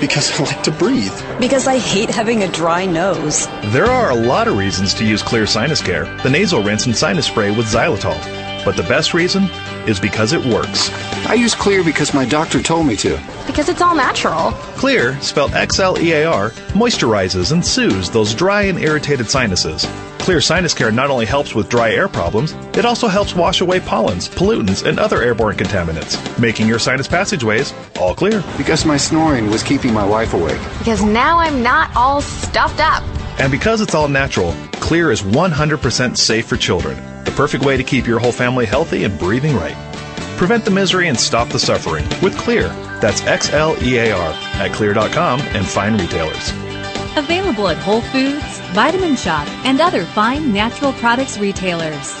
Because 0.00 0.40
I 0.40 0.44
like 0.44 0.62
to 0.62 0.70
breathe. 0.70 1.12
Because 1.38 1.66
I 1.66 1.78
hate 1.78 2.08
having 2.08 2.42
a 2.42 2.48
dry 2.48 2.86
nose. 2.86 3.46
There 3.72 3.86
are 3.86 4.10
a 4.10 4.14
lot 4.14 4.48
of 4.48 4.56
reasons 4.56 4.94
to 4.94 5.04
use 5.04 5.22
Xlear 5.22 5.46
Sinus 5.46 5.82
Care, 5.82 6.04
the 6.22 6.30
nasal 6.30 6.62
rinse 6.62 6.86
and 6.86 6.96
sinus 6.96 7.26
spray 7.26 7.50
with 7.50 7.66
xylitol. 7.66 8.49
But 8.64 8.76
the 8.76 8.82
best 8.82 9.14
reason 9.14 9.44
is 9.86 9.98
because 9.98 10.32
it 10.32 10.44
works. 10.44 10.90
I 11.26 11.34
use 11.34 11.54
Xlear 11.54 11.84
because 11.84 12.12
my 12.12 12.24
doctor 12.24 12.62
told 12.62 12.86
me 12.86 12.96
to. 12.96 13.18
Because 13.46 13.68
it's 13.68 13.80
all 13.80 13.94
natural. 13.94 14.52
Xlear, 14.76 15.20
spelled 15.22 15.52
X 15.54 15.78
L 15.78 15.98
E 15.98 16.12
A 16.12 16.24
R, 16.26 16.50
moisturizes 16.72 17.52
and 17.52 17.64
soothes 17.64 18.10
those 18.10 18.34
dry 18.34 18.62
and 18.62 18.78
irritated 18.78 19.30
sinuses. 19.30 19.86
Xlear 20.20 20.42
Sinus 20.42 20.74
Care 20.74 20.92
not 20.92 21.10
only 21.10 21.24
helps 21.24 21.54
with 21.54 21.70
dry 21.70 21.92
air 21.92 22.06
problems, 22.06 22.52
it 22.76 22.84
also 22.84 23.08
helps 23.08 23.34
wash 23.34 23.62
away 23.62 23.80
pollens, 23.80 24.28
pollutants, 24.28 24.84
and 24.84 25.00
other 25.00 25.22
airborne 25.22 25.56
contaminants, 25.56 26.38
making 26.38 26.68
your 26.68 26.78
sinus 26.78 27.08
passageways 27.08 27.72
all 27.98 28.14
clear. 28.14 28.44
Because 28.58 28.84
my 28.84 28.98
snoring 28.98 29.48
was 29.50 29.62
keeping 29.62 29.94
my 29.94 30.04
wife 30.04 30.34
awake. 30.34 30.60
Because 30.78 31.02
now 31.02 31.38
I'm 31.38 31.62
not 31.62 31.90
all 31.96 32.20
stuffed 32.20 32.80
up. 32.80 33.02
And 33.40 33.50
because 33.50 33.80
it's 33.80 33.94
all 33.94 34.08
natural, 34.08 34.52
Xlear 34.72 35.10
is 35.10 35.22
100% 35.22 36.18
safe 36.18 36.46
for 36.46 36.58
children. 36.58 36.98
The 37.30 37.36
perfect 37.36 37.64
way 37.64 37.76
to 37.76 37.84
keep 37.84 38.08
your 38.08 38.18
whole 38.18 38.32
family 38.32 38.66
healthy 38.66 39.04
and 39.04 39.16
breathing 39.16 39.54
right. 39.54 39.76
Prevent 40.36 40.64
the 40.64 40.72
misery 40.72 41.06
and 41.06 41.18
stop 41.18 41.48
the 41.48 41.60
suffering 41.60 42.04
with 42.20 42.34
Xlear. 42.34 42.68
That's 43.00 43.22
X 43.22 43.52
L 43.52 43.80
E 43.80 43.98
A 43.98 44.10
R 44.10 44.32
at 44.32 44.72
xlear.com 44.72 45.40
and 45.40 45.64
fine 45.64 45.96
retailers. 45.96 46.50
Available 47.16 47.68
at 47.68 47.76
Whole 47.76 48.00
Foods, 48.00 48.58
Vitamin 48.72 49.14
Shoppe, 49.14 49.46
and 49.64 49.80
other 49.80 50.04
fine 50.06 50.52
natural 50.52 50.92
products 50.94 51.38
retailers. 51.38 52.20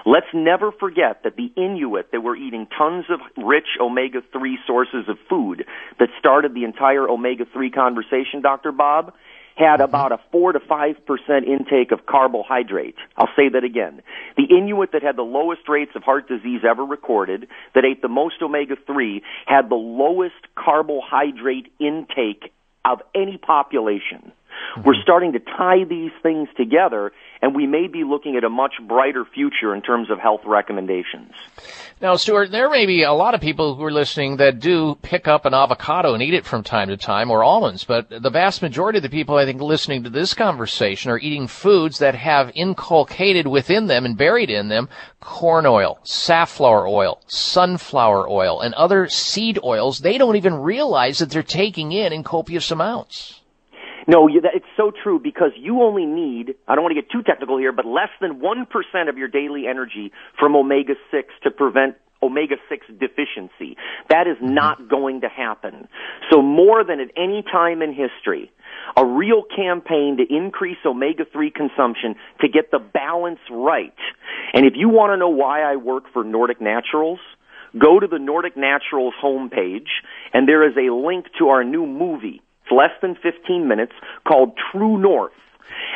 Let's 0.06 0.28
never 0.34 0.72
forget 0.72 1.24
that 1.24 1.36
the 1.38 1.52
Inuit 1.56 2.12
that 2.12 2.22
were 2.22 2.36
eating 2.36 2.68
tons 2.78 3.06
of 3.10 3.20
rich 3.44 3.78
omega 3.80 4.22
3 4.32 4.60
sources 4.68 5.06
of 5.08 5.18
food 5.30 5.66
that 6.00 6.10
started 6.20 6.54
the 6.54 6.66
entire 6.66 7.08
omega 7.08 7.46
3 7.52 7.72
conversation, 7.72 8.42
Dr. 8.42 8.72
Bob, 8.72 9.14
had 9.56 9.76
mm-hmm. 9.76 9.84
about 9.84 10.12
a 10.12 10.20
4 10.32 10.54
to 10.54 10.60
5% 10.60 11.48
intake 11.48 11.92
of 11.92 12.06
carbohydrate. 12.06 12.96
I'll 13.18 13.30
say 13.36 13.50
that 13.50 13.64
again. 13.64 14.02
The 14.38 14.46
Inuit 14.50 14.92
that 14.94 15.04
had 15.04 15.16
the 15.16 15.24
lowest 15.24 15.68
rates 15.68 15.92
of 15.96 16.04
heart 16.04 16.28
disease 16.28 16.62
ever 16.68 16.84
recorded, 16.84 17.48
that 17.76 17.86
ate 17.86 18.02
the 18.02 18.08
most 18.08 18.42
omega 18.42 18.76
3, 18.86 19.22
had 19.46 19.70
the 19.70 19.76
lowest 19.76 20.36
carbohydrate 20.56 21.72
intake 21.80 22.52
of 22.86 23.02
any 23.16 23.38
population. 23.38 24.32
We're 24.86 25.02
starting 25.02 25.34
to 25.34 25.40
tie 25.40 25.84
these 25.88 26.12
things 26.24 26.50
together, 26.58 27.12
and 27.42 27.56
we 27.56 27.68
may 27.68 27.88
be 27.88 28.04
looking 28.04 28.36
at 28.36 28.44
a 28.44 28.50
much 28.50 28.74
brighter 28.88 29.24
future 29.24 29.76
in 29.76 29.82
terms 29.82 30.10
of 30.10 30.20
health 30.20 30.42
recommendations. 30.46 31.32
Now, 32.02 32.16
Stuart, 32.16 32.52
there 32.52 32.70
may 32.70 32.86
be 32.86 33.04
a 33.04 33.14
lot 33.14 33.36
of 33.36 33.42
people 33.42 33.76
who 33.76 33.84
are 33.84 33.92
listening 33.92 34.38
that 34.38 34.60
do 34.60 34.96
pick 35.02 35.28
up 35.28 35.46
an 35.46 35.54
avocado 35.54 36.14
and 36.14 36.24
eat 36.24 36.34
it 36.34 36.46
from 36.46 36.64
time 36.64 36.88
to 36.90 36.98
time, 36.98 37.30
or 37.30 37.44
almonds, 37.44 37.84
but 37.84 38.10
the 38.10 38.30
vast 38.30 38.62
majority 38.62 38.98
of 38.98 39.04
the 39.04 39.10
people 39.10 39.38
I 39.38 39.46
think 39.46 39.62
listening 39.62 40.04
to 40.04 40.10
this 40.10 40.34
conversation 40.34 41.12
are 41.12 41.20
eating 41.20 41.48
foods 41.48 42.00
that 42.00 42.16
have 42.16 42.52
inculcated 42.56 43.48
within 43.48 43.88
them 43.88 44.06
and 44.06 44.18
buried 44.18 44.50
in 44.50 44.70
them 44.70 44.90
corn 45.20 45.66
oil, 45.66 46.00
safflower 46.04 46.88
oil, 46.88 47.22
sunflower 47.28 48.28
oil, 48.28 48.60
and 48.60 48.74
other 48.74 49.08
seed 49.08 49.60
oils 49.64 50.00
they 50.00 50.18
don't 50.18 50.36
even 50.36 50.56
realize 50.56 51.20
that 51.20 51.30
they're 51.30 51.44
taking 51.44 51.92
in 51.92 52.12
in 52.12 52.24
copious 52.24 52.72
amounts. 52.72 53.40
No, 54.08 54.28
it's 54.28 54.66
so 54.76 54.92
true 54.92 55.20
because 55.20 55.52
you 55.58 55.82
only 55.82 56.06
need, 56.06 56.56
I 56.68 56.76
don't 56.76 56.84
want 56.84 56.96
to 56.96 57.02
get 57.02 57.10
too 57.12 57.24
technical 57.24 57.58
here, 57.58 57.72
but 57.72 57.86
less 57.86 58.10
than 58.20 58.42
1% 58.42 59.10
of 59.10 59.18
your 59.18 59.28
daily 59.28 59.66
energy 59.68 60.12
from 60.40 60.56
omega 60.56 60.94
6 61.12 61.28
to 61.44 61.52
prevent 61.52 61.96
omega 62.22 62.56
6 62.70 62.88
deficiency. 63.00 63.78
That 64.10 64.28
is 64.28 64.38
mm-hmm. 64.38 64.54
not 64.54 64.90
going 64.90 65.22
to 65.22 65.30
happen. 65.30 65.88
So 66.32 66.42
more 66.42 66.84
than 66.84 67.00
at 67.00 67.10
any 67.18 67.44
time 67.44 67.82
in 67.82 67.94
history, 67.94 68.52
a 68.98 69.06
real 69.06 69.44
campaign 69.44 70.18
to 70.18 70.36
increase 70.36 70.78
omega 70.86 71.24
3 71.32 71.52
consumption 71.52 72.16
to 72.42 72.48
get 72.48 72.72
the 72.72 72.80
balance 72.80 73.40
right. 73.52 73.94
And 74.54 74.66
if 74.66 74.74
you 74.76 74.90
want 74.90 75.12
to 75.12 75.18
know 75.18 75.30
why 75.30 75.62
I 75.62 75.76
work 75.76 76.06
for 76.14 76.24
Nordic 76.24 76.62
Naturals, 76.62 77.20
go 77.78 78.00
to 78.00 78.08
the 78.08 78.20
Nordic 78.20 78.56
Naturals 78.56 79.14
homepage 79.22 79.90
and 80.34 80.48
there 80.48 80.68
is 80.68 80.76
a 80.78 80.94
link 80.94 81.26
to 81.40 81.50
our 81.50 81.64
new 81.64 81.86
movie. 81.86 82.42
It's 82.64 82.72
less 82.72 82.92
than 83.02 83.16
15 83.16 83.68
minutes 83.68 83.94
called 84.28 84.58
True 84.72 84.98
North. 84.98 85.34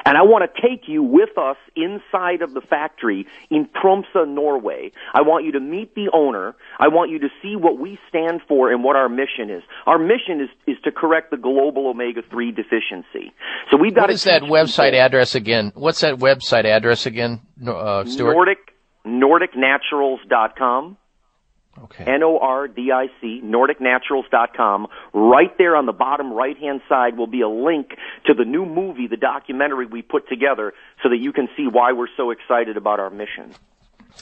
And 0.05 0.17
I 0.17 0.21
want 0.23 0.43
to 0.43 0.61
take 0.61 0.87
you 0.87 1.03
with 1.03 1.37
us 1.37 1.57
inside 1.75 2.41
of 2.41 2.53
the 2.53 2.61
factory 2.61 3.27
in 3.49 3.67
Tromsø, 3.67 4.27
Norway. 4.27 4.91
I 5.13 5.21
want 5.21 5.45
you 5.45 5.51
to 5.53 5.59
meet 5.59 5.95
the 5.95 6.09
owner. 6.13 6.55
I 6.79 6.87
want 6.87 7.11
you 7.11 7.19
to 7.19 7.29
see 7.41 7.55
what 7.55 7.77
we 7.77 7.99
stand 8.09 8.41
for 8.47 8.71
and 8.71 8.83
what 8.83 8.95
our 8.95 9.09
mission 9.09 9.49
is. 9.49 9.63
Our 9.85 9.97
mission 9.99 10.41
is, 10.41 10.49
is 10.65 10.77
to 10.83 10.91
correct 10.91 11.31
the 11.31 11.37
global 11.37 11.87
omega-3 11.87 12.55
deficiency. 12.55 13.33
So 13.69 13.77
we've 13.77 13.93
got 13.93 14.03
What 14.03 14.11
is 14.11 14.23
that 14.23 14.43
website 14.43 14.93
address 14.93 15.35
again? 15.35 15.71
What's 15.75 16.01
that 16.01 16.15
website 16.15 16.65
address 16.65 17.05
again, 17.05 17.41
uh, 17.65 18.05
Stuart? 18.05 18.33
Nordic, 18.33 18.59
NordicNaturals.com. 19.05 20.97
Okay. 21.83 22.05
N-O-R-D-I-C, 22.05 23.41
NordicNaturals.com. 23.43 24.87
Right 25.13 25.57
there 25.57 25.75
on 25.75 25.85
the 25.85 25.93
bottom 25.93 26.33
right-hand 26.33 26.81
side 26.89 27.17
will 27.17 27.27
be 27.27 27.41
a 27.41 27.49
link 27.49 27.91
to 28.25 28.33
the 28.33 28.45
new 28.45 28.65
movie, 28.65 29.07
the 29.07 29.17
documentary 29.17 29.85
we 29.85 30.01
put 30.01 30.27
together, 30.27 30.73
so 31.03 31.09
that 31.09 31.17
you 31.17 31.31
can 31.31 31.47
see 31.55 31.67
why 31.67 31.93
we're 31.93 32.07
so 32.17 32.31
excited 32.31 32.77
about 32.77 32.99
our 32.99 33.09
mission. 33.09 33.53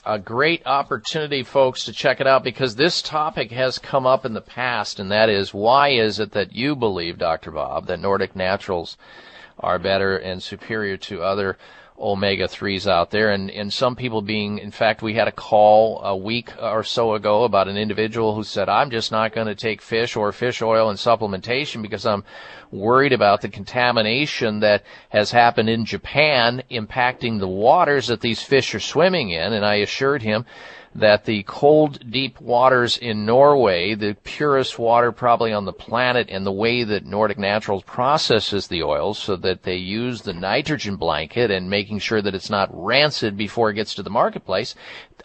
a 0.06 0.20
great 0.20 0.62
opportunity, 0.66 1.44
folks, 1.44 1.86
to 1.86 1.94
check 1.94 2.20
it 2.20 2.28
out 2.28 2.44
because 2.44 2.76
this 2.76 3.02
topic 3.02 3.52
has 3.52 3.80
come 3.80 4.06
up 4.06 4.26
in 4.26 4.34
the 4.34 4.42
past, 4.42 5.00
and 5.00 5.12
that 5.12 5.30
is 5.30 5.54
why 5.54 5.90
is 5.90 6.20
it 6.20 6.32
that 6.32 6.54
you 6.54 6.76
believe, 6.76 7.18
Dr. 7.18 7.52
Bob, 7.52 7.88
that 7.88 8.00
Nordic 8.00 8.36
Naturals 8.36 8.98
are 9.60 9.80
better 9.80 10.18
and 10.18 10.44
superior 10.44 10.98
to 10.98 11.22
other 11.22 11.58
omega 11.98 12.48
3s 12.48 12.88
out 12.88 13.12
there. 13.12 13.32
And, 13.32 13.50
and 13.50 13.72
some 13.72 13.96
people 13.96 14.22
being 14.22 14.60
in 14.60 14.72
fact 14.72 15.02
we 15.02 15.14
had 15.14 15.28
a 15.28 15.32
call 15.32 16.02
a 16.04 16.16
week 16.16 16.52
or 16.62 16.84
so 16.84 17.14
ago 17.14 17.44
about 17.44 17.68
an 17.68 17.78
individual 17.78 18.36
who 18.36 18.44
said 18.44 18.68
i'm 18.68 18.90
just 18.90 19.12
not 19.12 19.34
going 19.34 19.48
to 19.48 19.56
take 19.56 19.82
fish 19.82 20.16
or 20.16 20.32
fish 20.32 20.62
oil 20.62 20.90
and 20.90 21.00
supplementation 21.00 21.82
because 21.82 22.06
i'm 22.06 22.24
worried 22.72 23.14
about 23.14 23.42
the 23.42 23.50
contamination 23.50 24.60
that 24.60 24.84
has 25.10 25.32
happened 25.32 25.70
in 25.70 25.86
japan 25.86 26.62
impacting 26.70 27.40
the 27.40 27.48
waters 27.48 28.08
that 28.08 28.22
these 28.22 28.42
fish 28.42 28.76
are 28.76 28.80
swimming 28.80 29.30
in. 29.30 29.54
And 29.54 29.66
i 29.66 29.76
assured 29.76 30.22
him 30.22 30.46
that 30.96 31.26
the 31.26 31.44
cold, 31.44 32.10
deep 32.10 32.40
waters 32.40 32.98
in 32.98 33.26
Norway, 33.26 33.96
the 33.96 34.16
purest 34.24 34.80
water 34.80 35.12
probably 35.12 35.52
on 35.52 35.66
the 35.66 35.74
planet, 35.74 36.28
and 36.30 36.46
the 36.46 36.52
way 36.52 36.86
that 36.86 37.06
Nordic 37.06 37.38
Naturals 37.38 37.84
processes 37.84 38.68
the 38.68 38.82
oils 38.82 39.20
so 39.20 39.36
that 39.36 39.64
they 39.64 39.76
use 39.76 40.22
the 40.22 40.34
nitrogen 40.34 40.96
blanket 40.96 41.52
and 41.52 41.70
making 41.70 42.00
sure 42.00 42.22
that 42.22 42.34
it's 42.34 42.50
not 42.50 42.70
rancid 42.72 43.36
before 43.36 43.70
it 43.70 43.76
gets 43.76 43.94
to 43.96 44.04
the 44.04 44.10
marketplace. 44.10 44.74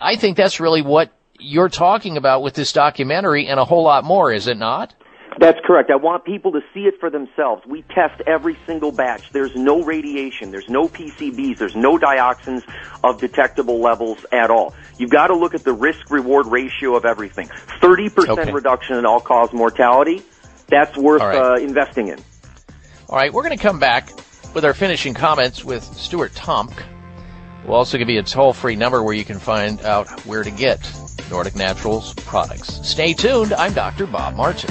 I 0.01 0.17
think 0.17 0.37
that's 0.37 0.59
really 0.59 0.83
what 0.83 1.13
you're 1.39 1.69
talking 1.69 2.17
about 2.17 2.43
with 2.43 2.55
this 2.55 2.73
documentary 2.73 3.47
and 3.47 3.61
a 3.61 3.65
whole 3.65 3.85
lot 3.85 4.05
more, 4.05 4.33
is 4.33 4.49
it 4.49 4.59
not? 4.59 4.95
That's 5.39 5.59
correct. 5.65 5.91
I 5.91 5.97
want 5.97 6.25
people 6.25 6.53
to 6.53 6.61
see 6.75 6.81
it 6.87 7.01
for 7.01 7.09
themselves. 7.09 7.65
We 7.67 7.83
test 7.83 8.21
every 8.27 8.59
single 8.67 8.93
batch. 8.93 9.31
There's 9.33 9.55
no 9.57 9.83
radiation. 9.83 10.51
There's 10.51 10.69
no 10.69 10.89
PCBs. 10.89 11.57
There's 11.59 11.77
no 11.77 11.99
dioxins 11.99 12.63
of 13.05 13.19
detectable 13.21 13.81
levels 13.81 14.25
at 14.33 14.51
all. 14.51 14.75
You've 14.99 15.11
got 15.11 15.29
to 15.29 15.37
look 15.37 15.55
at 15.55 15.65
the 15.65 15.73
risk 15.73 16.11
reward 16.11 16.47
ratio 16.47 16.95
of 16.97 17.05
everything. 17.05 17.49
30% 17.81 18.29
Okay. 18.39 18.53
reduction 18.53 18.97
in 18.97 19.07
all 19.07 19.21
cause 19.21 19.53
mortality. 19.53 20.23
That's 20.69 20.97
worth 20.97 21.23
right. 21.23 21.37
uh, 21.37 21.55
investing 21.55 22.09
in. 22.09 22.19
All 23.09 23.17
right, 23.17 23.33
we're 23.33 23.43
going 23.43 23.57
to 23.57 23.63
come 23.63 23.79
back 23.79 24.11
with 24.55 24.65
our 24.65 24.75
finishing 24.75 25.15
comments 25.15 25.65
with 25.65 25.85
Stuart 25.85 26.35
Tomc. 26.35 26.73
We'll 27.65 27.77
also 27.77 27.99
give 27.99 28.09
you 28.09 28.21
a 28.21 28.23
toll 28.23 28.53
free 28.53 28.77
number 28.77 29.03
where 29.03 29.15
you 29.15 29.25
can 29.25 29.39
find 29.39 29.81
out 29.83 30.09
where 30.27 30.43
to 30.43 30.51
get 30.51 30.81
Nordic 31.31 31.57
Naturals 31.57 32.15
products. 32.15 32.87
Stay 32.89 33.15
tuned. 33.15 33.53
I'm 33.53 33.73
Dr. 33.73 34.07
Bob 34.07 34.35
Martin. 34.37 34.71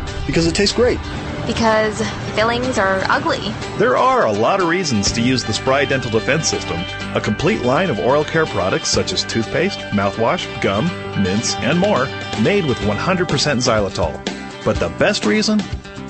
Because 0.31 0.47
it 0.47 0.55
tastes 0.55 0.73
great. 0.73 0.97
Because 1.45 2.01
fillings 2.35 2.77
are 2.77 3.03
ugly. 3.09 3.51
There 3.77 3.97
are 3.97 4.27
a 4.27 4.31
lot 4.31 4.61
of 4.61 4.69
reasons 4.69 5.11
to 5.11 5.21
use 5.21 5.43
the 5.43 5.51
Spry 5.51 5.83
Dental 5.83 6.09
Defense 6.09 6.47
System, 6.47 6.79
a 7.13 7.19
complete 7.19 7.63
line 7.63 7.89
of 7.89 7.99
oral 7.99 8.23
care 8.23 8.45
products 8.45 8.87
such 8.87 9.11
as 9.11 9.25
toothpaste, 9.25 9.79
mouthwash, 9.89 10.47
gum, 10.61 10.85
mints, 11.21 11.55
and 11.55 11.77
more, 11.77 12.05
made 12.41 12.63
with 12.65 12.77
100% 12.77 13.27
xylitol. 13.27 14.63
But 14.63 14.77
the 14.77 14.87
best 14.97 15.25
reason 15.25 15.59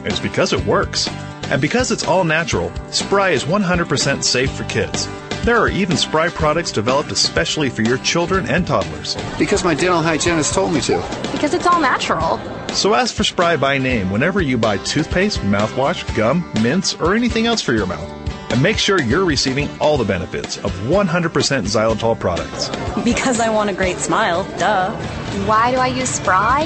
is 0.05 0.19
because 0.19 0.53
it 0.53 0.63
works. 0.67 1.09
And 1.45 1.59
because 1.59 1.89
it's 1.89 2.05
all 2.05 2.23
natural, 2.23 2.71
Spry 2.91 3.31
is 3.31 3.45
100% 3.45 4.23
safe 4.23 4.51
for 4.51 4.65
kids. 4.65 5.07
There 5.43 5.57
are 5.57 5.69
even 5.69 5.97
Spry 5.97 6.29
products 6.29 6.71
developed 6.71 7.11
especially 7.11 7.71
for 7.71 7.81
your 7.81 7.97
children 7.97 8.45
and 8.45 8.67
toddlers. 8.67 9.17
Because 9.39 9.63
my 9.63 9.73
dental 9.73 9.99
hygienist 9.99 10.53
told 10.53 10.71
me 10.71 10.81
to. 10.81 10.97
Because 11.31 11.55
it's 11.55 11.65
all 11.65 11.81
natural. 11.81 12.39
So 12.75 12.93
ask 12.93 13.15
for 13.15 13.23
Spry 13.23 13.57
by 13.57 13.79
name 13.79 14.11
whenever 14.11 14.39
you 14.39 14.59
buy 14.59 14.77
toothpaste, 14.77 15.39
mouthwash, 15.39 16.15
gum, 16.15 16.47
mints, 16.61 16.93
or 16.93 17.15
anything 17.15 17.47
else 17.47 17.59
for 17.59 17.73
your 17.73 17.87
mouth. 17.87 18.07
And 18.51 18.61
make 18.61 18.77
sure 18.77 19.01
you're 19.01 19.25
receiving 19.25 19.67
all 19.79 19.97
the 19.97 20.05
benefits 20.05 20.57
of 20.57 20.71
100% 20.81 21.07
xylitol 21.09 22.19
products. 22.19 22.69
Because 23.03 23.39
I 23.39 23.49
want 23.49 23.71
a 23.71 23.73
great 23.73 23.97
smile. 23.97 24.43
Duh. 24.59 24.91
Why 25.47 25.71
do 25.71 25.77
I 25.77 25.87
use 25.87 26.09
Spry? 26.09 26.65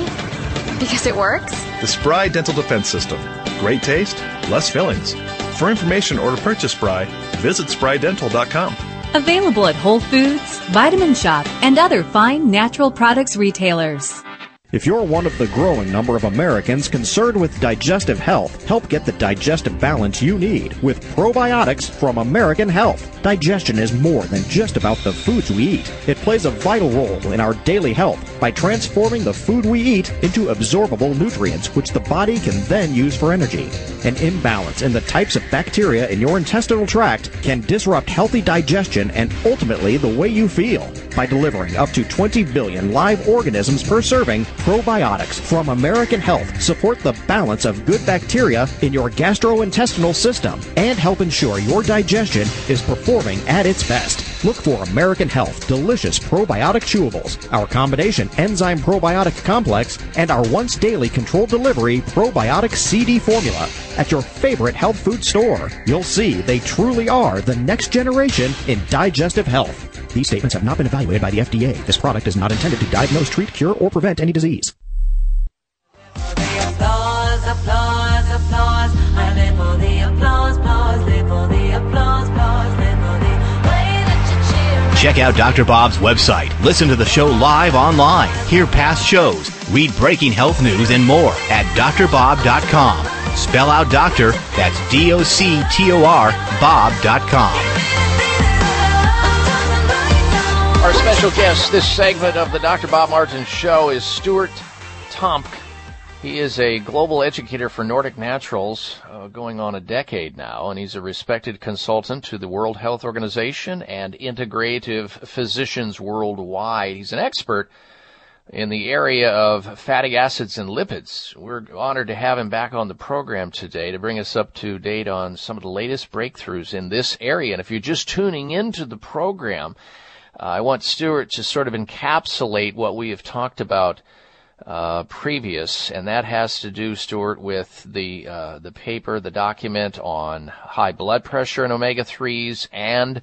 Because 0.79 1.05
it 1.05 1.15
works? 1.15 1.53
The 1.79 1.87
Spry 1.87 2.27
Dental 2.27 2.53
Defense 2.53 2.89
System. 2.89 3.21
Great 3.59 3.83
taste, 3.83 4.17
less 4.49 4.69
fillings. 4.69 5.15
For 5.57 5.69
information 5.69 6.19
or 6.19 6.35
to 6.35 6.41
purchase 6.41 6.73
Spry, 6.73 7.05
visit 7.37 7.67
sprydental.com. 7.67 8.75
Available 9.13 9.67
at 9.67 9.75
Whole 9.75 10.01
Foods, 10.01 10.59
Vitamin 10.71 11.13
Shoppe, 11.13 11.47
and 11.61 11.77
other 11.77 12.03
fine 12.03 12.51
natural 12.51 12.91
products 12.91 13.37
retailers. 13.37 14.21
If 14.73 14.85
you're 14.85 15.03
one 15.03 15.25
of 15.25 15.37
the 15.37 15.47
growing 15.47 15.89
number 15.89 16.17
of 16.17 16.25
Americans 16.25 16.89
concerned 16.89 17.39
with 17.39 17.57
digestive 17.61 18.19
health, 18.19 18.65
help 18.65 18.89
get 18.89 19.05
the 19.05 19.13
digestive 19.13 19.79
balance 19.79 20.21
you 20.21 20.37
need 20.37 20.73
with 20.81 21.01
probiotics 21.15 21.89
from 21.89 22.17
American 22.17 22.67
Health. 22.67 23.14
Digestion 23.25 23.79
is 23.79 23.91
more 23.91 24.21
than 24.25 24.43
just 24.43 24.77
about 24.77 24.97
the 24.99 25.11
foods 25.11 25.49
we 25.49 25.63
eat. 25.63 25.91
It 26.05 26.17
plays 26.17 26.45
a 26.45 26.51
vital 26.51 26.91
role 26.91 27.31
in 27.31 27.39
our 27.39 27.55
daily 27.65 27.91
health 27.91 28.39
by 28.39 28.51
transforming 28.51 29.23
the 29.23 29.33
food 29.33 29.65
we 29.65 29.81
eat 29.81 30.11
into 30.21 30.53
absorbable 30.53 31.17
nutrients, 31.17 31.75
which 31.75 31.89
the 31.89 32.01
body 32.01 32.37
can 32.37 32.63
then 32.65 32.93
use 32.93 33.17
for 33.17 33.33
energy. 33.33 33.67
An 34.03 34.15
imbalance 34.17 34.83
in 34.83 34.93
the 34.93 35.01
types 35.01 35.35
of 35.35 35.41
bacteria 35.49 36.07
in 36.07 36.21
your 36.21 36.37
intestinal 36.37 36.85
tract 36.85 37.31
can 37.41 37.61
disrupt 37.61 38.11
healthy 38.11 38.43
digestion 38.43 39.09
and 39.09 39.33
ultimately 39.43 39.97
the 39.97 40.15
way 40.15 40.27
you 40.27 40.47
feel. 40.47 40.87
By 41.15 41.25
delivering 41.25 41.77
up 41.77 41.89
to 41.91 42.03
20 42.03 42.43
billion 42.43 42.91
live 42.91 43.27
organisms 43.27 43.81
per 43.81 44.03
serving, 44.03 44.45
probiotics 44.67 45.39
from 45.39 45.69
American 45.69 46.19
Health 46.19 46.61
support 46.61 46.99
the 46.99 47.17
balance 47.25 47.65
of 47.65 47.85
good 47.85 48.05
bacteria 48.05 48.67
in 48.83 48.93
your 48.93 49.09
gastrointestinal 49.09 50.13
system 50.13 50.59
and 50.77 50.99
help 50.99 51.21
ensure 51.21 51.57
your 51.57 51.81
digestion 51.81 52.47
is 52.69 52.83
performing 52.83 53.14
at 53.15 53.65
its 53.65 53.87
best. 53.87 54.43
Look 54.43 54.57
for 54.57 54.83
American 54.83 55.29
Health 55.29 55.67
Delicious 55.67 56.19
Probiotic 56.19 56.83
Chewables, 56.83 57.51
our 57.53 57.65
combination 57.65 58.29
enzyme 58.37 58.77
probiotic 58.77 59.41
complex, 59.45 59.97
and 60.17 60.29
our 60.29 60.45
once 60.49 60.75
daily 60.75 61.07
controlled 61.07 61.47
delivery 61.47 62.01
probiotic 62.01 62.75
CD 62.75 63.17
formula 63.17 63.69
at 63.97 64.11
your 64.11 64.21
favorite 64.21 64.75
health 64.75 64.99
food 64.99 65.23
store. 65.23 65.71
You'll 65.85 66.03
see 66.03 66.41
they 66.41 66.59
truly 66.59 67.07
are 67.07 67.39
the 67.39 67.55
next 67.55 67.93
generation 67.93 68.51
in 68.67 68.81
digestive 68.89 69.47
health. 69.47 70.13
These 70.13 70.27
statements 70.27 70.53
have 70.53 70.65
not 70.65 70.77
been 70.77 70.87
evaluated 70.87 71.21
by 71.21 71.31
the 71.31 71.39
FDA. 71.39 71.73
This 71.85 71.97
product 71.97 72.27
is 72.27 72.35
not 72.35 72.51
intended 72.51 72.81
to 72.81 72.89
diagnose, 72.89 73.29
treat, 73.29 73.53
cure, 73.53 73.75
or 73.75 73.89
prevent 73.89 74.19
any 74.19 74.33
disease. 74.33 74.75
Check 85.05 85.19
out 85.19 85.35
Dr. 85.35 85.63
Bob's 85.63 85.99
website. 85.99 86.49
Listen 86.63 86.87
to 86.87 86.95
the 86.95 87.05
show 87.05 87.27
live 87.27 87.75
online. 87.75 88.27
Hear 88.47 88.65
past 88.65 89.05
shows. 89.05 89.51
Read 89.69 89.95
breaking 89.97 90.31
health 90.31 90.63
news 90.63 90.89
and 90.89 91.05
more 91.05 91.31
at 91.51 91.67
drbob.com. 91.77 93.05
Spell 93.37 93.69
out 93.69 93.91
doctor, 93.91 94.31
that's 94.57 94.89
D 94.89 95.13
O 95.13 95.21
C 95.21 95.61
T 95.71 95.91
O 95.91 96.03
R, 96.03 96.31
Bob.com. 96.59 97.53
Our 100.83 100.93
special 100.95 101.29
guest 101.29 101.71
this 101.71 101.87
segment 101.87 102.35
of 102.35 102.51
the 102.51 102.57
Dr. 102.57 102.87
Bob 102.87 103.11
Martin 103.11 103.45
Show 103.45 103.89
is 103.89 104.03
Stuart 104.03 104.49
Tomc. 105.11 105.45
He 106.25 106.39
is 106.39 106.59
a 106.59 106.79
global 106.79 107.21
educator 107.21 107.69
for 107.69 107.83
Nordic 107.83 108.17
Naturals, 108.17 108.99
uh, 109.07 109.27
going 109.27 109.59
on 109.59 109.75
a 109.75 109.79
decade 109.79 110.35
now, 110.35 110.71
and 110.71 110.79
he's 110.79 110.95
a 110.95 111.01
respected 111.01 111.59
consultant 111.59 112.23
to 112.23 112.39
the 112.39 112.47
World 112.47 112.77
Health 112.77 113.03
Organization 113.03 113.83
and 113.83 114.15
integrative 114.15 115.11
physicians 115.11 116.01
worldwide. 116.01 116.95
He's 116.95 117.13
an 117.13 117.19
expert 117.19 117.69
in 118.49 118.69
the 118.69 118.89
area 118.89 119.29
of 119.29 119.77
fatty 119.77 120.17
acids 120.17 120.57
and 120.57 120.67
lipids. 120.67 121.35
We're 121.35 121.63
honored 121.77 122.07
to 122.07 122.15
have 122.15 122.39
him 122.39 122.49
back 122.49 122.73
on 122.73 122.87
the 122.87 122.95
program 122.95 123.51
today 123.51 123.91
to 123.91 123.99
bring 123.99 124.17
us 124.17 124.35
up 124.35 124.51
to 124.55 124.79
date 124.79 125.07
on 125.07 125.37
some 125.37 125.57
of 125.57 125.61
the 125.61 125.69
latest 125.69 126.11
breakthroughs 126.11 126.73
in 126.73 126.89
this 126.89 127.19
area. 127.21 127.53
And 127.53 127.59
if 127.59 127.69
you're 127.69 127.79
just 127.79 128.09
tuning 128.09 128.49
into 128.49 128.85
the 128.85 128.97
program, 128.97 129.75
uh, 130.39 130.43
I 130.43 130.61
want 130.61 130.81
Stuart 130.81 131.29
to 131.33 131.43
sort 131.43 131.67
of 131.67 131.75
encapsulate 131.75 132.73
what 132.73 132.95
we 132.97 133.11
have 133.11 133.21
talked 133.21 133.61
about 133.61 134.01
uh, 134.65 135.03
previous, 135.03 135.91
and 135.91 136.07
that 136.07 136.25
has 136.25 136.59
to 136.61 136.71
do, 136.71 136.95
Stuart, 136.95 137.41
with 137.41 137.83
the 137.83 138.27
uh, 138.27 138.59
the 138.59 138.71
paper, 138.71 139.19
the 139.19 139.31
document 139.31 139.99
on 139.99 140.47
high 140.47 140.91
blood 140.91 141.23
pressure 141.23 141.63
and 141.63 141.73
omega 141.73 142.05
threes, 142.05 142.69
and 142.71 143.21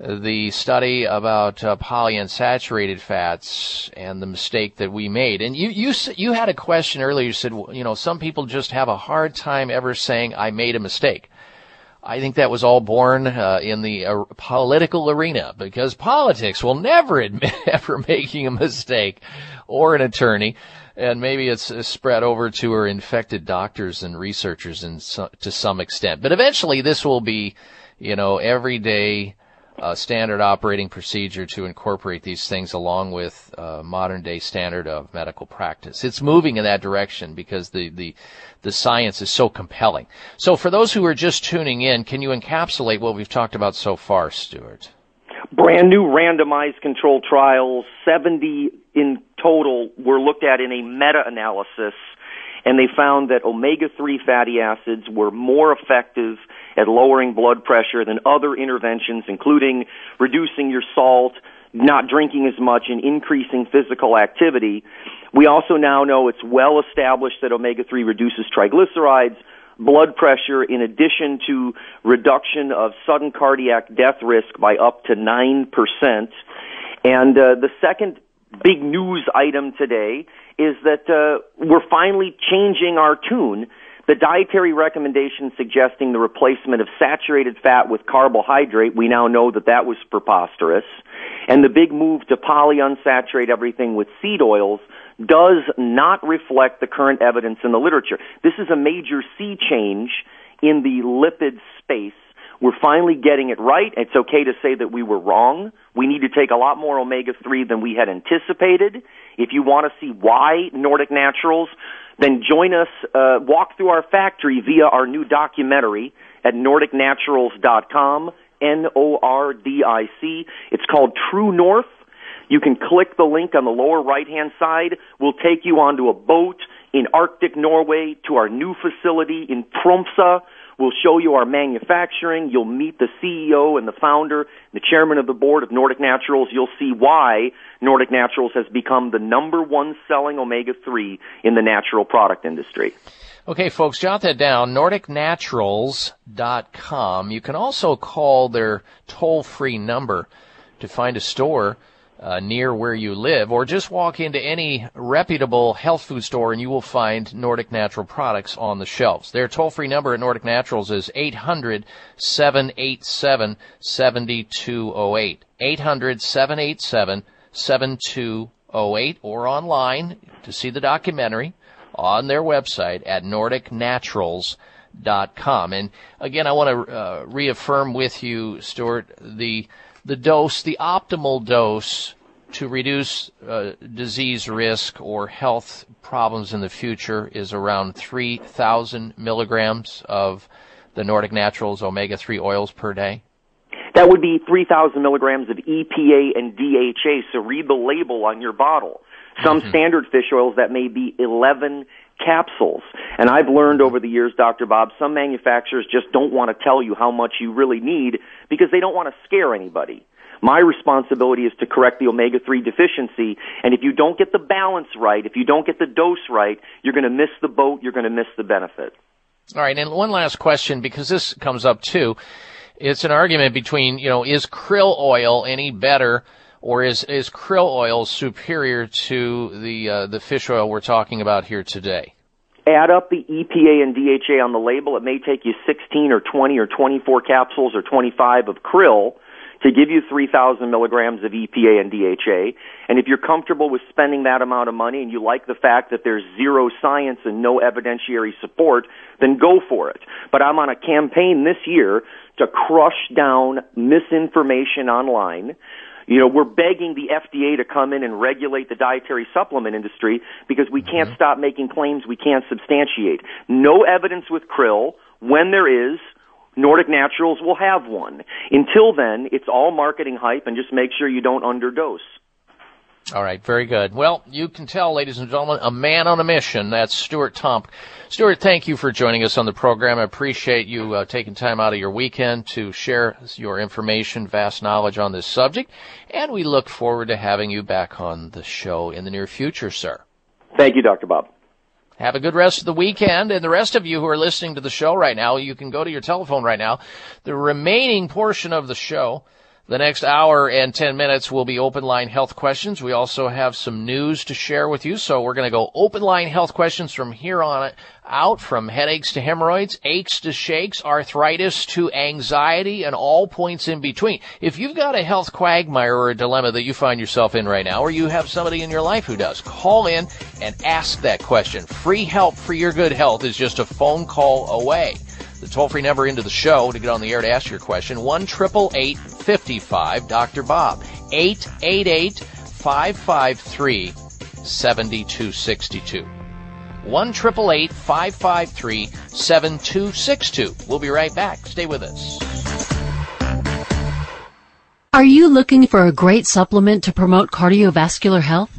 the 0.00 0.50
study 0.50 1.04
about 1.04 1.62
uh, 1.62 1.76
polyunsaturated 1.76 2.98
fats 2.98 3.90
and 3.96 4.20
the 4.20 4.26
mistake 4.26 4.76
that 4.76 4.92
we 4.92 5.08
made. 5.08 5.42
And 5.42 5.54
you 5.56 5.68
you 5.68 5.92
you 6.16 6.32
had 6.32 6.48
a 6.48 6.54
question 6.54 7.02
earlier. 7.02 7.26
You 7.26 7.32
said, 7.32 7.52
you 7.52 7.84
know, 7.84 7.94
some 7.94 8.18
people 8.18 8.46
just 8.46 8.72
have 8.72 8.88
a 8.88 8.96
hard 8.96 9.34
time 9.34 9.70
ever 9.70 9.94
saying 9.94 10.34
I 10.34 10.50
made 10.50 10.76
a 10.76 10.80
mistake. 10.80 11.30
I 12.06 12.20
think 12.20 12.34
that 12.34 12.50
was 12.50 12.62
all 12.62 12.80
born 12.80 13.26
uh, 13.26 13.60
in 13.62 13.80
the 13.80 14.06
uh, 14.06 14.24
political 14.36 15.10
arena 15.10 15.54
because 15.56 15.94
politics 15.94 16.62
will 16.62 16.74
never 16.74 17.18
admit 17.18 17.54
ever 17.66 17.98
making 18.06 18.46
a 18.46 18.50
mistake 18.50 19.22
or 19.66 19.94
an 19.94 20.02
attorney. 20.02 20.56
And 20.96 21.20
maybe 21.20 21.48
it's 21.48 21.70
uh, 21.70 21.82
spread 21.82 22.22
over 22.22 22.50
to 22.50 22.72
our 22.72 22.86
infected 22.86 23.46
doctors 23.46 24.02
and 24.02 24.18
researchers 24.18 24.84
in 24.84 25.00
so, 25.00 25.30
to 25.40 25.50
some 25.50 25.80
extent. 25.80 26.20
But 26.20 26.32
eventually 26.32 26.82
this 26.82 27.04
will 27.04 27.22
be, 27.22 27.54
you 27.98 28.16
know, 28.16 28.36
everyday 28.36 29.34
uh, 29.78 29.94
standard 29.94 30.40
operating 30.40 30.88
procedure 30.88 31.46
to 31.46 31.64
incorporate 31.64 32.22
these 32.22 32.46
things 32.48 32.72
along 32.72 33.12
with 33.12 33.52
uh, 33.58 33.82
modern 33.84 34.22
day 34.22 34.38
standard 34.38 34.86
of 34.86 35.12
medical 35.12 35.46
practice. 35.46 36.04
It's 36.04 36.22
moving 36.22 36.56
in 36.56 36.64
that 36.64 36.80
direction 36.80 37.34
because 37.34 37.70
the, 37.70 37.88
the, 37.88 38.14
the 38.62 38.72
science 38.72 39.20
is 39.20 39.30
so 39.30 39.48
compelling. 39.48 40.06
So 40.36 40.56
for 40.56 40.70
those 40.70 40.92
who 40.92 41.04
are 41.06 41.14
just 41.14 41.44
tuning 41.44 41.82
in, 41.82 42.04
can 42.04 42.22
you 42.22 42.28
encapsulate 42.30 43.00
what 43.00 43.14
we've 43.14 43.28
talked 43.28 43.54
about 43.54 43.74
so 43.74 43.96
far, 43.96 44.30
Stuart? 44.30 44.90
Brand 45.52 45.90
new 45.90 46.04
randomized 46.04 46.80
controlled 46.80 47.24
trials, 47.28 47.84
70 48.04 48.70
in 48.94 49.22
total, 49.42 49.90
were 49.98 50.20
looked 50.20 50.44
at 50.44 50.60
in 50.60 50.72
a 50.72 50.82
meta-analysis. 50.82 51.94
and 52.64 52.78
they 52.78 52.88
found 52.96 53.30
that 53.30 53.44
omega-3 53.44 54.24
fatty 54.24 54.60
acids 54.60 55.08
were 55.10 55.30
more 55.30 55.72
effective 55.72 56.38
at 56.76 56.88
lowering 56.88 57.34
blood 57.34 57.64
pressure 57.64 58.04
than 58.04 58.20
other 58.26 58.54
interventions, 58.54 59.24
including 59.28 59.84
reducing 60.18 60.70
your 60.70 60.82
salt, 60.94 61.34
not 61.72 62.08
drinking 62.08 62.46
as 62.46 62.58
much, 62.60 62.84
and 62.88 63.04
increasing 63.04 63.66
physical 63.70 64.16
activity. 64.16 64.84
We 65.32 65.46
also 65.46 65.76
now 65.76 66.04
know 66.04 66.28
it's 66.28 66.44
well 66.44 66.80
established 66.80 67.36
that 67.42 67.52
omega-3 67.52 68.06
reduces 68.06 68.46
triglycerides, 68.56 69.36
blood 69.78 70.14
pressure, 70.14 70.62
in 70.62 70.80
addition 70.80 71.40
to 71.48 71.74
reduction 72.04 72.70
of 72.70 72.92
sudden 73.04 73.32
cardiac 73.32 73.88
death 73.88 74.22
risk 74.22 74.58
by 74.58 74.76
up 74.76 75.04
to 75.04 75.14
9%. 75.14 75.68
And 77.04 77.36
uh, 77.36 77.56
the 77.60 77.68
second 77.80 78.20
big 78.62 78.82
news 78.82 79.28
item 79.34 79.72
today 79.76 80.26
is 80.58 80.76
that 80.84 81.10
uh, 81.10 81.42
we're 81.58 81.86
finally 81.90 82.36
changing 82.50 82.96
our 82.98 83.16
tune. 83.16 83.66
The 84.06 84.14
dietary 84.14 84.74
recommendation 84.74 85.50
suggesting 85.56 86.12
the 86.12 86.18
replacement 86.18 86.82
of 86.82 86.88
saturated 86.98 87.56
fat 87.62 87.88
with 87.88 88.04
carbohydrate, 88.04 88.94
we 88.94 89.08
now 89.08 89.28
know 89.28 89.50
that 89.50 89.66
that 89.66 89.86
was 89.86 89.96
preposterous. 90.10 90.84
And 91.48 91.64
the 91.64 91.70
big 91.70 91.90
move 91.90 92.26
to 92.28 92.36
polyunsaturated 92.36 93.48
everything 93.48 93.96
with 93.96 94.08
seed 94.20 94.42
oils 94.42 94.80
does 95.24 95.62
not 95.78 96.26
reflect 96.26 96.80
the 96.80 96.86
current 96.86 97.22
evidence 97.22 97.58
in 97.64 97.72
the 97.72 97.78
literature. 97.78 98.18
This 98.42 98.54
is 98.58 98.68
a 98.70 98.76
major 98.76 99.22
sea 99.38 99.56
change 99.70 100.10
in 100.62 100.82
the 100.82 101.02
lipid 101.06 101.58
space. 101.78 102.12
We're 102.60 102.78
finally 102.80 103.14
getting 103.14 103.50
it 103.50 103.58
right. 103.60 103.92
It's 103.96 104.14
okay 104.14 104.44
to 104.44 104.52
say 104.62 104.74
that 104.74 104.92
we 104.92 105.02
were 105.02 105.18
wrong. 105.18 105.72
We 105.94 106.06
need 106.06 106.20
to 106.20 106.28
take 106.28 106.50
a 106.50 106.56
lot 106.56 106.78
more 106.78 106.98
omega 106.98 107.32
3 107.42 107.64
than 107.64 107.80
we 107.80 107.94
had 107.94 108.08
anticipated. 108.08 109.02
If 109.36 109.50
you 109.52 109.62
want 109.62 109.90
to 109.90 109.92
see 110.00 110.12
why 110.12 110.70
Nordic 110.72 111.10
Naturals, 111.10 111.68
then 112.18 112.42
join 112.48 112.74
us, 112.74 112.88
uh, 113.14 113.38
walk 113.42 113.76
through 113.76 113.88
our 113.88 114.04
factory 114.10 114.60
via 114.60 114.84
our 114.86 115.06
new 115.06 115.24
documentary 115.24 116.12
at 116.44 116.54
NordicNaturals.com, 116.54 118.30
N-O-R-D-I-C. 118.60 120.46
It's 120.70 120.84
called 120.90 121.18
True 121.30 121.52
North. 121.52 121.86
You 122.48 122.60
can 122.60 122.76
click 122.76 123.16
the 123.16 123.24
link 123.24 123.54
on 123.54 123.64
the 123.64 123.70
lower 123.70 124.02
right 124.02 124.28
hand 124.28 124.52
side. 124.58 124.96
We'll 125.18 125.32
take 125.32 125.64
you 125.64 125.80
onto 125.80 126.08
a 126.08 126.14
boat 126.14 126.60
in 126.92 127.06
Arctic 127.12 127.56
Norway 127.56 128.16
to 128.28 128.36
our 128.36 128.48
new 128.48 128.74
facility 128.74 129.46
in 129.48 129.64
Tromsø. 129.64 130.40
We'll 130.78 130.92
show 131.02 131.18
you 131.18 131.34
our 131.34 131.44
manufacturing. 131.44 132.50
You'll 132.50 132.64
meet 132.64 132.98
the 132.98 133.08
CEO 133.22 133.78
and 133.78 133.86
the 133.86 133.92
founder, 133.92 134.46
the 134.72 134.80
chairman 134.80 135.18
of 135.18 135.26
the 135.26 135.32
board 135.32 135.62
of 135.62 135.70
Nordic 135.70 136.00
Naturals. 136.00 136.48
You'll 136.50 136.68
see 136.78 136.92
why 136.96 137.50
Nordic 137.80 138.10
Naturals 138.10 138.52
has 138.54 138.66
become 138.72 139.10
the 139.10 139.18
number 139.18 139.62
one 139.62 139.94
selling 140.08 140.38
omega 140.38 140.72
3 140.84 141.18
in 141.44 141.54
the 141.54 141.62
natural 141.62 142.04
product 142.04 142.44
industry. 142.44 142.94
Okay, 143.46 143.68
folks, 143.68 143.98
jot 143.98 144.22
that 144.22 144.38
down. 144.38 144.72
NordicNaturals.com. 144.72 147.30
You 147.30 147.40
can 147.42 147.54
also 147.54 147.94
call 147.94 148.48
their 148.48 148.82
toll 149.06 149.42
free 149.42 149.76
number 149.76 150.26
to 150.80 150.88
find 150.88 151.14
a 151.16 151.20
store 151.20 151.76
uh, 152.20 152.40
near 152.40 152.74
where 152.74 152.94
you 152.94 153.14
live, 153.14 153.52
or 153.52 153.64
just 153.64 153.90
walk 153.90 154.20
into 154.20 154.40
any 154.40 154.86
reputable 154.94 155.74
health 155.74 156.02
food 156.02 156.24
store 156.24 156.52
and 156.52 156.60
you 156.60 156.70
will 156.70 156.80
find 156.80 157.34
Nordic 157.34 157.72
Natural 157.72 158.06
products 158.06 158.56
on 158.56 158.78
the 158.78 158.86
shelves. 158.86 159.32
Their 159.32 159.48
toll 159.48 159.70
free 159.70 159.88
number 159.88 160.14
at 160.14 160.20
Nordic 160.20 160.44
Naturals 160.44 160.90
is 160.90 161.10
800 161.14 161.84
787 162.16 163.56
7208. 163.80 165.44
800 165.60 166.22
787 166.22 167.22
7208 167.52 169.18
or 169.22 169.46
online 169.46 170.16
to 170.42 170.52
see 170.52 170.70
the 170.70 170.80
documentary 170.80 171.52
on 171.94 172.26
their 172.26 172.42
website 172.42 173.02
at 173.06 173.22
nordicnaturals.com. 173.22 175.72
And 175.72 175.90
again, 176.20 176.46
I 176.46 176.52
want 176.52 176.88
to 176.88 176.92
uh, 176.92 177.24
reaffirm 177.26 177.94
with 177.94 178.22
you, 178.22 178.60
Stuart, 178.60 179.10
the 179.20 179.66
the 180.04 180.16
dose, 180.16 180.62
the 180.62 180.76
optimal 180.80 181.44
dose 181.44 182.14
to 182.52 182.68
reduce 182.68 183.30
uh, 183.46 183.72
disease 183.94 184.48
risk 184.48 185.00
or 185.00 185.26
health 185.26 185.84
problems 186.02 186.54
in 186.54 186.60
the 186.60 186.68
future 186.68 187.28
is 187.32 187.52
around 187.52 187.94
3,000 187.96 189.14
milligrams 189.18 190.02
of 190.08 190.48
the 190.94 191.02
Nordic 191.02 191.32
Naturals 191.32 191.82
omega 191.82 192.16
3 192.16 192.38
oils 192.38 192.70
per 192.70 192.94
day? 192.94 193.22
That 193.94 194.08
would 194.08 194.20
be 194.20 194.40
3,000 194.46 195.02
milligrams 195.02 195.50
of 195.50 195.56
EPA 195.56 196.36
and 196.36 196.56
DHA, 196.56 197.20
so 197.32 197.38
read 197.38 197.68
the 197.68 197.74
label 197.74 198.24
on 198.24 198.40
your 198.40 198.52
bottle. 198.52 199.00
Some 199.42 199.60
mm-hmm. 199.60 199.70
standard 199.70 200.06
fish 200.12 200.26
oils 200.32 200.54
that 200.56 200.70
may 200.70 200.88
be 200.88 201.14
11 201.18 201.86
capsules. 202.18 202.82
And 203.18 203.28
I've 203.28 203.48
learned 203.48 203.80
over 203.80 204.00
the 204.00 204.08
years, 204.08 204.32
Dr. 204.36 204.66
Bob, 204.66 204.90
some 204.98 205.14
manufacturers 205.14 205.86
just 205.90 206.12
don't 206.12 206.32
want 206.32 206.56
to 206.56 206.64
tell 206.64 206.82
you 206.82 206.94
how 206.94 207.10
much 207.10 207.34
you 207.40 207.52
really 207.52 207.80
need 207.80 208.18
because 208.48 208.68
they 208.70 208.80
don't 208.80 208.94
want 208.94 209.08
to 209.08 209.14
scare 209.24 209.54
anybody. 209.54 210.06
My 210.42 210.58
responsibility 210.58 211.42
is 211.42 211.52
to 211.60 211.66
correct 211.66 212.00
the 212.00 212.08
omega 212.08 212.38
3 212.44 212.60
deficiency. 212.60 213.38
And 213.62 213.72
if 213.72 213.80
you 213.82 213.92
don't 213.92 214.18
get 214.18 214.30
the 214.30 214.38
balance 214.38 214.88
right, 214.94 215.24
if 215.24 215.36
you 215.36 215.44
don't 215.44 215.64
get 215.64 215.78
the 215.78 215.86
dose 215.86 216.18
right, 216.28 216.60
you're 216.82 216.92
going 216.92 217.04
to 217.04 217.10
miss 217.10 217.30
the 217.40 217.48
boat, 217.48 217.82
you're 217.82 217.92
going 217.92 218.04
to 218.04 218.10
miss 218.10 218.26
the 218.36 218.44
benefit. 218.44 218.92
All 219.54 219.62
right. 219.62 219.78
And 219.78 219.90
one 219.90 220.10
last 220.10 220.38
question, 220.38 220.80
because 220.80 221.08
this 221.08 221.34
comes 221.34 221.64
up 221.64 221.80
too. 221.80 222.16
It's 222.76 223.04
an 223.04 223.10
argument 223.10 223.54
between, 223.54 223.98
you 223.98 224.08
know, 224.08 224.24
is 224.24 224.46
krill 224.46 224.98
oil 224.98 225.44
any 225.46 225.70
better 225.70 226.24
or 226.64 226.82
is, 226.82 227.04
is 227.04 227.28
krill 227.28 227.68
oil 227.68 228.06
superior 228.06 228.86
to 228.86 229.60
the, 229.60 229.90
uh, 229.90 230.06
the 230.06 230.18
fish 230.18 230.48
oil 230.48 230.66
we're 230.66 230.80
talking 230.80 231.20
about 231.20 231.44
here 231.44 231.62
today? 231.62 232.14
add 232.66 232.90
up 232.90 233.10
the 233.10 233.22
EPA 233.28 233.82
and 233.82 233.94
DHA 233.94 234.42
on 234.42 234.52
the 234.52 234.58
label. 234.58 234.96
It 234.96 235.02
may 235.02 235.18
take 235.18 235.44
you 235.44 235.52
16 235.66 236.10
or 236.10 236.20
20 236.20 236.58
or 236.58 236.66
24 236.66 237.20
capsules 237.20 237.74
or 237.74 237.82
25 237.82 238.48
of 238.48 238.56
krill 238.62 239.16
to 239.62 239.70
give 239.70 239.90
you 239.90 240.00
3,000 240.08 240.70
milligrams 240.70 241.22
of 241.24 241.32
EPA 241.32 241.78
and 241.78 241.90
DHA. 241.90 242.58
And 242.88 242.98
if 242.98 243.06
you're 243.06 243.18
comfortable 243.18 243.68
with 243.68 243.82
spending 243.90 244.22
that 244.22 244.40
amount 244.40 244.70
of 244.70 244.74
money 244.74 245.02
and 245.02 245.12
you 245.12 245.22
like 245.22 245.46
the 245.46 245.54
fact 245.54 245.90
that 245.90 246.00
there's 246.04 246.22
zero 246.38 246.70
science 246.80 247.18
and 247.26 247.42
no 247.42 247.60
evidentiary 247.60 248.32
support, 248.40 248.86
then 249.20 249.36
go 249.36 249.60
for 249.68 249.90
it. 249.90 250.00
But 250.32 250.40
I'm 250.40 250.58
on 250.58 250.70
a 250.70 250.76
campaign 250.76 251.44
this 251.44 251.60
year 251.66 252.02
to 252.38 252.46
crush 252.46 253.08
down 253.14 253.60
misinformation 253.76 254.88
online. 254.88 255.56
You 256.06 256.18
know, 256.18 256.28
we're 256.28 256.44
begging 256.44 256.94
the 256.94 257.12
FDA 257.14 257.56
to 257.56 257.64
come 257.64 257.92
in 257.92 258.02
and 258.04 258.20
regulate 258.20 258.68
the 258.68 258.74
dietary 258.74 259.26
supplement 259.32 259.74
industry 259.74 260.20
because 260.48 260.66
we 260.70 260.82
can't 260.82 261.08
mm-hmm. 261.08 261.14
stop 261.14 261.38
making 261.38 261.68
claims 261.68 262.04
we 262.06 262.16
can't 262.16 262.44
substantiate. 262.48 263.20
No 263.48 263.84
evidence 263.84 264.26
with 264.30 264.44
krill. 264.48 264.92
When 265.20 265.50
there 265.50 265.92
is, 265.92 265.98
Nordic 266.56 266.88
Naturals 266.88 267.38
will 267.40 267.56
have 267.56 267.86
one. 267.86 268.22
Until 268.50 268.92
then, 268.94 269.28
it's 269.32 269.46
all 269.48 269.70
marketing 269.70 270.16
hype 270.20 270.46
and 270.46 270.56
just 270.56 270.72
make 270.72 270.90
sure 270.96 271.08
you 271.08 271.20
don't 271.20 271.42
underdose. 271.42 271.98
All 273.12 273.22
right, 273.22 273.44
very 273.44 273.66
good. 273.66 273.94
Well, 273.94 274.22
you 274.26 274.48
can 274.48 274.66
tell, 274.66 274.94
ladies 274.94 275.18
and 275.18 275.28
gentlemen, 275.28 275.58
a 275.60 275.70
man 275.70 276.06
on 276.06 276.20
a 276.20 276.24
mission. 276.24 276.70
That's 276.70 276.94
Stuart 276.94 277.34
Tomc. 277.34 277.66
Stuart, 278.08 278.40
thank 278.40 278.66
you 278.66 278.78
for 278.78 278.90
joining 278.92 279.22
us 279.24 279.36
on 279.36 279.44
the 279.44 279.52
program. 279.52 279.98
I 279.98 280.04
appreciate 280.04 280.66
you 280.66 280.94
uh, 280.94 281.04
taking 281.04 281.34
time 281.34 281.60
out 281.60 281.74
of 281.74 281.78
your 281.78 281.90
weekend 281.90 282.46
to 282.48 282.72
share 282.72 283.18
your 283.34 283.60
information, 283.60 284.26
vast 284.26 284.62
knowledge 284.62 284.96
on 284.96 285.12
this 285.12 285.26
subject, 285.26 285.70
and 286.10 286.32
we 286.32 286.44
look 286.44 286.70
forward 286.70 287.08
to 287.08 287.16
having 287.16 287.50
you 287.50 287.62
back 287.62 288.00
on 288.00 288.30
the 288.30 288.42
show 288.42 288.90
in 288.90 289.04
the 289.04 289.10
near 289.10 289.26
future, 289.26 289.70
sir. 289.70 290.00
Thank 290.56 290.74
you, 290.74 290.80
Dr. 290.80 291.06
Bob. 291.06 291.28
Have 291.98 292.14
a 292.14 292.20
good 292.20 292.34
rest 292.34 292.60
of 292.60 292.64
the 292.64 292.72
weekend. 292.72 293.30
And 293.30 293.44
the 293.44 293.50
rest 293.50 293.76
of 293.76 293.84
you 293.84 294.00
who 294.00 294.06
are 294.06 294.16
listening 294.16 294.54
to 294.54 294.60
the 294.62 294.70
show 294.70 294.94
right 294.94 295.16
now, 295.16 295.36
you 295.36 295.54
can 295.54 295.70
go 295.70 295.84
to 295.84 295.90
your 295.90 296.00
telephone 296.00 296.42
right 296.42 296.58
now. 296.58 296.80
The 297.24 297.36
remaining 297.36 298.08
portion 298.08 298.52
of 298.52 298.66
the 298.66 298.74
show 298.74 299.24
the 299.66 299.78
next 299.78 300.04
hour 300.04 300.50
and 300.50 300.74
10 300.74 300.94
minutes 300.94 301.32
will 301.32 301.46
be 301.46 301.58
open 301.58 301.84
line 301.84 302.08
health 302.08 302.36
questions. 302.36 302.82
We 302.82 302.92
also 302.92 303.28
have 303.28 303.56
some 303.56 303.86
news 303.86 304.22
to 304.26 304.34
share 304.34 304.68
with 304.68 304.84
you. 304.84 304.98
So 304.98 305.22
we're 305.22 305.32
going 305.32 305.46
to 305.46 305.56
go 305.56 305.70
open 305.74 306.02
line 306.02 306.28
health 306.28 306.52
questions 306.52 306.92
from 306.92 307.12
here 307.12 307.42
on 307.42 307.72
out 308.06 308.42
from 308.42 308.68
headaches 308.68 309.14
to 309.14 309.22
hemorrhoids, 309.22 309.78
aches 309.82 310.20
to 310.20 310.32
shakes, 310.32 310.84
arthritis 310.84 311.64
to 311.64 311.90
anxiety 311.92 312.84
and 312.84 312.94
all 312.94 313.26
points 313.26 313.66
in 313.66 313.80
between. 313.80 314.20
If 314.42 314.58
you've 314.58 314.76
got 314.76 314.94
a 314.94 315.02
health 315.02 315.32
quagmire 315.32 315.96
or 315.96 316.10
a 316.10 316.14
dilemma 316.14 316.52
that 316.52 316.64
you 316.64 316.74
find 316.74 317.00
yourself 317.00 317.34
in 317.34 317.48
right 317.48 317.64
now, 317.64 317.80
or 317.80 317.90
you 317.90 318.08
have 318.08 318.28
somebody 318.28 318.60
in 318.60 318.70
your 318.70 318.82
life 318.82 319.06
who 319.06 319.16
does, 319.16 319.40
call 319.40 319.86
in 319.86 320.06
and 320.42 320.54
ask 320.62 321.00
that 321.00 321.22
question. 321.22 321.64
Free 321.64 322.04
help 322.04 322.36
for 322.36 322.52
your 322.52 322.72
good 322.74 322.92
health 322.92 323.24
is 323.24 323.34
just 323.34 323.58
a 323.58 323.64
phone 323.64 324.04
call 324.04 324.60
away. 324.60 324.96
The 325.44 325.50
toll 325.50 325.68
free 325.68 325.82
number 325.82 326.06
into 326.06 326.22
the 326.22 326.30
show 326.30 326.72
to 326.72 326.78
get 326.78 326.88
on 326.88 327.02
the 327.02 327.12
air 327.12 327.20
to 327.20 327.30
ask 327.30 327.50
your 327.50 327.58
question, 327.58 328.00
1 328.00 328.26
55 328.26 330.08
Dr. 330.08 330.42
Bob. 330.42 330.82
888 331.12 332.18
553 332.18 333.92
7262. 334.42 336.02
1 336.84 337.12
553 337.12 338.86
7262. 338.86 340.56
We'll 340.66 340.78
be 340.78 340.88
right 340.88 341.14
back. 341.14 341.46
Stay 341.46 341.66
with 341.66 341.82
us. 341.82 342.18
Are 344.94 345.04
you 345.04 345.28
looking 345.28 345.66
for 345.66 345.84
a 345.84 345.92
great 345.92 346.26
supplement 346.26 346.84
to 346.84 346.92
promote 346.94 347.30
cardiovascular 347.30 348.22
health? 348.22 348.58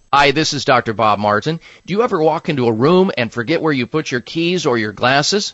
Hi, 0.13 0.31
this 0.31 0.51
is 0.51 0.65
Dr. 0.65 0.91
Bob 0.91 1.19
Martin. 1.19 1.61
Do 1.85 1.93
you 1.93 2.03
ever 2.03 2.21
walk 2.21 2.49
into 2.49 2.67
a 2.67 2.73
room 2.73 3.11
and 3.17 3.31
forget 3.31 3.61
where 3.61 3.71
you 3.71 3.87
put 3.87 4.11
your 4.11 4.19
keys 4.19 4.65
or 4.65 4.77
your 4.77 4.91
glasses? 4.91 5.53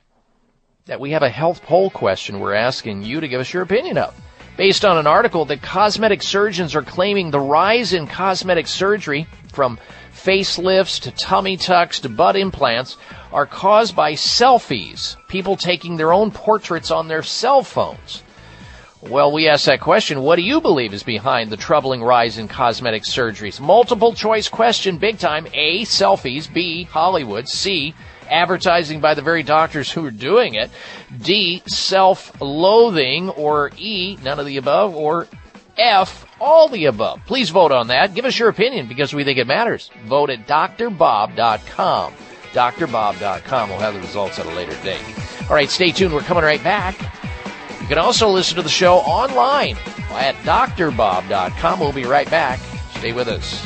that 0.85 0.99
we 0.99 1.11
have 1.11 1.23
a 1.23 1.29
health 1.29 1.61
poll 1.63 1.91
question 1.91 2.39
we're 2.39 2.55
asking 2.55 3.03
you 3.03 3.21
to 3.21 3.27
give 3.27 3.39
us 3.39 3.53
your 3.53 3.63
opinion 3.63 3.99
of. 3.99 4.19
Based 4.57 4.83
on 4.83 4.97
an 4.97 5.07
article 5.07 5.45
that 5.45 5.61
cosmetic 5.61 6.21
surgeons 6.21 6.75
are 6.75 6.81
claiming 6.81 7.31
the 7.31 7.39
rise 7.39 7.93
in 7.93 8.07
cosmetic 8.07 8.67
surgery 8.67 9.25
from 9.53 9.79
facelifts 10.13 10.99
to 11.01 11.11
tummy 11.11 11.55
tucks 11.55 12.01
to 12.01 12.09
butt 12.09 12.35
implants 12.35 12.97
are 13.31 13.45
caused 13.45 13.95
by 13.95 14.11
selfies, 14.13 15.15
people 15.27 15.55
taking 15.55 15.95
their 15.95 16.11
own 16.11 16.31
portraits 16.31 16.91
on 16.91 17.07
their 17.07 17.23
cell 17.23 17.63
phones. 17.63 18.23
Well, 19.01 19.31
we 19.31 19.47
asked 19.47 19.65
that 19.67 19.79
question. 19.79 20.23
What 20.23 20.35
do 20.35 20.41
you 20.41 20.59
believe 20.59 20.93
is 20.93 21.03
behind 21.03 21.49
the 21.49 21.57
troubling 21.57 22.03
rise 22.03 22.37
in 22.37 22.49
cosmetic 22.49 23.03
surgeries? 23.03 23.61
Multiple 23.61 24.13
choice 24.13 24.49
question, 24.49 24.97
big 24.97 25.19
time. 25.19 25.47
A, 25.53 25.83
selfies. 25.83 26.53
B, 26.53 26.83
Hollywood. 26.83 27.47
C, 27.47 27.95
advertising 28.29 28.99
by 28.99 29.13
the 29.13 29.21
very 29.21 29.41
doctors 29.41 29.89
who 29.89 30.05
are 30.05 30.11
doing 30.11 30.55
it. 30.55 30.69
D, 31.21 31.63
self-loathing. 31.65 33.29
Or 33.29 33.71
E, 33.77 34.17
none 34.21 34.37
of 34.37 34.45
the 34.45 34.57
above. 34.57 34.93
Or 34.93 35.27
F, 35.77 36.25
all 36.41 36.67
the 36.67 36.85
above. 36.85 37.21
Please 37.25 37.51
vote 37.51 37.71
on 37.71 37.87
that. 37.87 38.13
Give 38.13 38.25
us 38.25 38.37
your 38.37 38.49
opinion 38.49 38.89
because 38.89 39.13
we 39.13 39.23
think 39.23 39.39
it 39.39 39.47
matters. 39.47 39.89
Vote 40.07 40.29
at 40.29 40.45
drbob.com. 40.45 42.13
drbob.com. 42.51 43.69
We'll 43.69 43.79
have 43.79 43.93
the 43.93 44.01
results 44.01 44.39
at 44.39 44.45
a 44.45 44.49
later 44.49 44.75
date. 44.83 45.01
All 45.43 45.55
right, 45.55 45.69
stay 45.69 45.91
tuned. 45.91 46.13
We're 46.13 46.19
coming 46.19 46.43
right 46.43 46.61
back. 46.61 47.15
You 47.89 47.95
can 47.95 48.05
also 48.05 48.29
listen 48.29 48.55
to 48.57 48.61
the 48.61 48.69
show 48.69 48.97
online 48.97 49.75
at 50.11 50.35
drbob.com. 50.43 51.79
We'll 51.79 51.91
be 51.91 52.05
right 52.05 52.29
back. 52.29 52.59
Stay 52.91 53.13
with 53.13 53.27
us. 53.27 53.65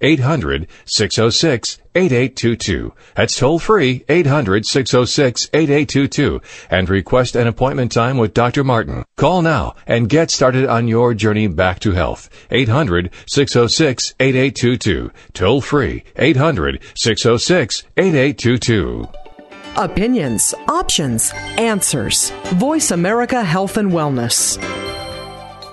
800-606-8822. 0.00 1.88
800-606-8822. 1.98 2.92
That's 3.14 3.36
toll 3.36 3.58
free 3.58 4.04
800-606-8822 4.08 6.42
and 6.70 6.88
request 6.88 7.36
an 7.36 7.46
appointment 7.46 7.92
time 7.92 8.16
with 8.18 8.32
Dr. 8.34 8.62
Martin. 8.64 9.04
Call 9.16 9.40
now 9.42 9.74
and 9.86 10.08
get 10.08 10.30
started 10.30 10.66
on 10.66 10.88
your 10.88 11.12
journey 11.14 11.46
back 11.48 11.80
to 11.80 11.92
health. 11.92 12.30
800-606-8822. 12.50 15.10
Toll 15.32 15.60
free 15.60 16.04
800-606-8822. 16.16 19.14
Opinions, 19.76 20.54
options, 20.66 21.30
answers. 21.56 22.30
Voice 22.54 22.90
America 22.90 23.44
Health 23.44 23.76
and 23.76 23.92
Wellness. 23.92 24.58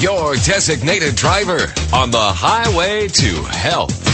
Your 0.00 0.34
designated 0.36 1.14
driver 1.14 1.72
on 1.92 2.10
the 2.10 2.18
highway 2.18 3.08
to 3.08 3.44
health. 3.44 4.13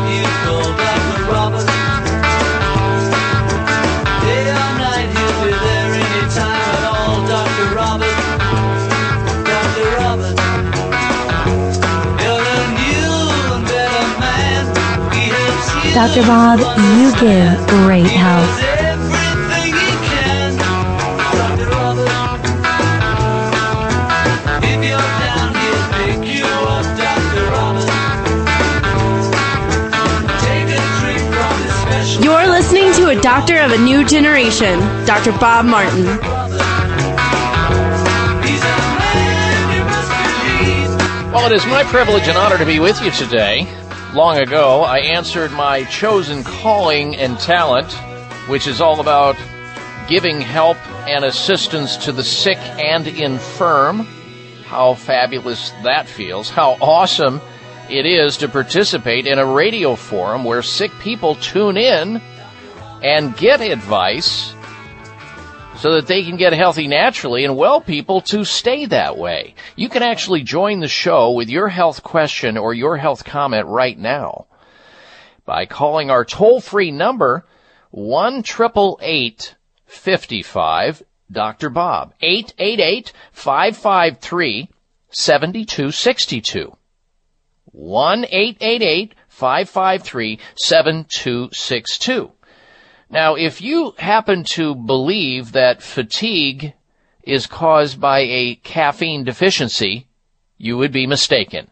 Dr. 15.93 16.21
Bob, 16.21 16.59
you 16.59 17.11
give 17.19 17.67
great 17.67 18.07
help. 18.07 18.47
You're 32.23 32.47
listening 32.47 32.93
to 32.93 33.09
a 33.09 33.19
doctor 33.19 33.59
of 33.59 33.73
a 33.73 33.77
new 33.77 34.05
generation, 34.07 34.79
Dr. 35.05 35.33
Bob 35.39 35.65
Martin. 35.65 36.05
Well, 41.33 41.51
it 41.51 41.53
is 41.53 41.65
my 41.65 41.83
privilege 41.83 42.29
and 42.29 42.37
honor 42.37 42.57
to 42.57 42.65
be 42.65 42.79
with 42.79 43.01
you 43.01 43.11
today. 43.11 43.67
Long 44.13 44.39
ago, 44.39 44.81
I 44.81 44.99
answered 44.99 45.53
my 45.53 45.85
chosen 45.85 46.43
calling 46.43 47.15
and 47.15 47.39
talent, 47.39 47.93
which 48.49 48.67
is 48.67 48.81
all 48.81 48.99
about 48.99 49.37
giving 50.09 50.41
help 50.41 50.75
and 51.07 51.23
assistance 51.23 51.95
to 51.95 52.11
the 52.11 52.23
sick 52.23 52.57
and 52.57 53.07
infirm. 53.07 54.05
How 54.65 54.95
fabulous 54.95 55.69
that 55.83 56.09
feels. 56.09 56.49
How 56.49 56.73
awesome 56.81 57.39
it 57.89 58.05
is 58.05 58.35
to 58.37 58.49
participate 58.49 59.27
in 59.27 59.39
a 59.39 59.45
radio 59.45 59.95
forum 59.95 60.43
where 60.43 60.61
sick 60.61 60.91
people 60.99 61.35
tune 61.35 61.77
in 61.77 62.21
and 63.01 63.37
get 63.37 63.61
advice 63.61 64.53
so 65.81 65.95
that 65.95 66.05
they 66.05 66.23
can 66.23 66.37
get 66.37 66.53
healthy 66.53 66.87
naturally 66.87 67.43
and 67.43 67.57
well 67.57 67.81
people 67.81 68.21
to 68.21 68.45
stay 68.45 68.85
that 68.85 69.17
way. 69.17 69.55
You 69.75 69.89
can 69.89 70.03
actually 70.03 70.43
join 70.43 70.79
the 70.79 70.87
show 70.87 71.31
with 71.31 71.49
your 71.49 71.69
health 71.69 72.03
question 72.03 72.55
or 72.55 72.75
your 72.75 72.97
health 72.97 73.25
comment 73.25 73.65
right 73.65 73.97
now 73.97 74.45
by 75.43 75.65
calling 75.65 76.11
our 76.11 76.23
toll 76.23 76.61
free 76.61 76.91
number 76.91 77.47
1 77.89 78.43
55 78.43 81.03
Dr. 81.31 81.69
Bob 81.71 82.13
888 82.21 83.11
553 83.31 84.69
7262. 85.09 86.77
1 87.71 88.25
553 88.29 90.39
7262. 90.55 92.31
Now, 93.11 93.35
if 93.35 93.61
you 93.61 93.93
happen 93.97 94.45
to 94.55 94.73
believe 94.73 95.51
that 95.51 95.83
fatigue 95.83 96.73
is 97.23 97.45
caused 97.45 97.99
by 97.99 98.19
a 98.19 98.55
caffeine 98.63 99.25
deficiency, 99.25 100.07
you 100.57 100.77
would 100.77 100.93
be 100.93 101.05
mistaken. 101.05 101.67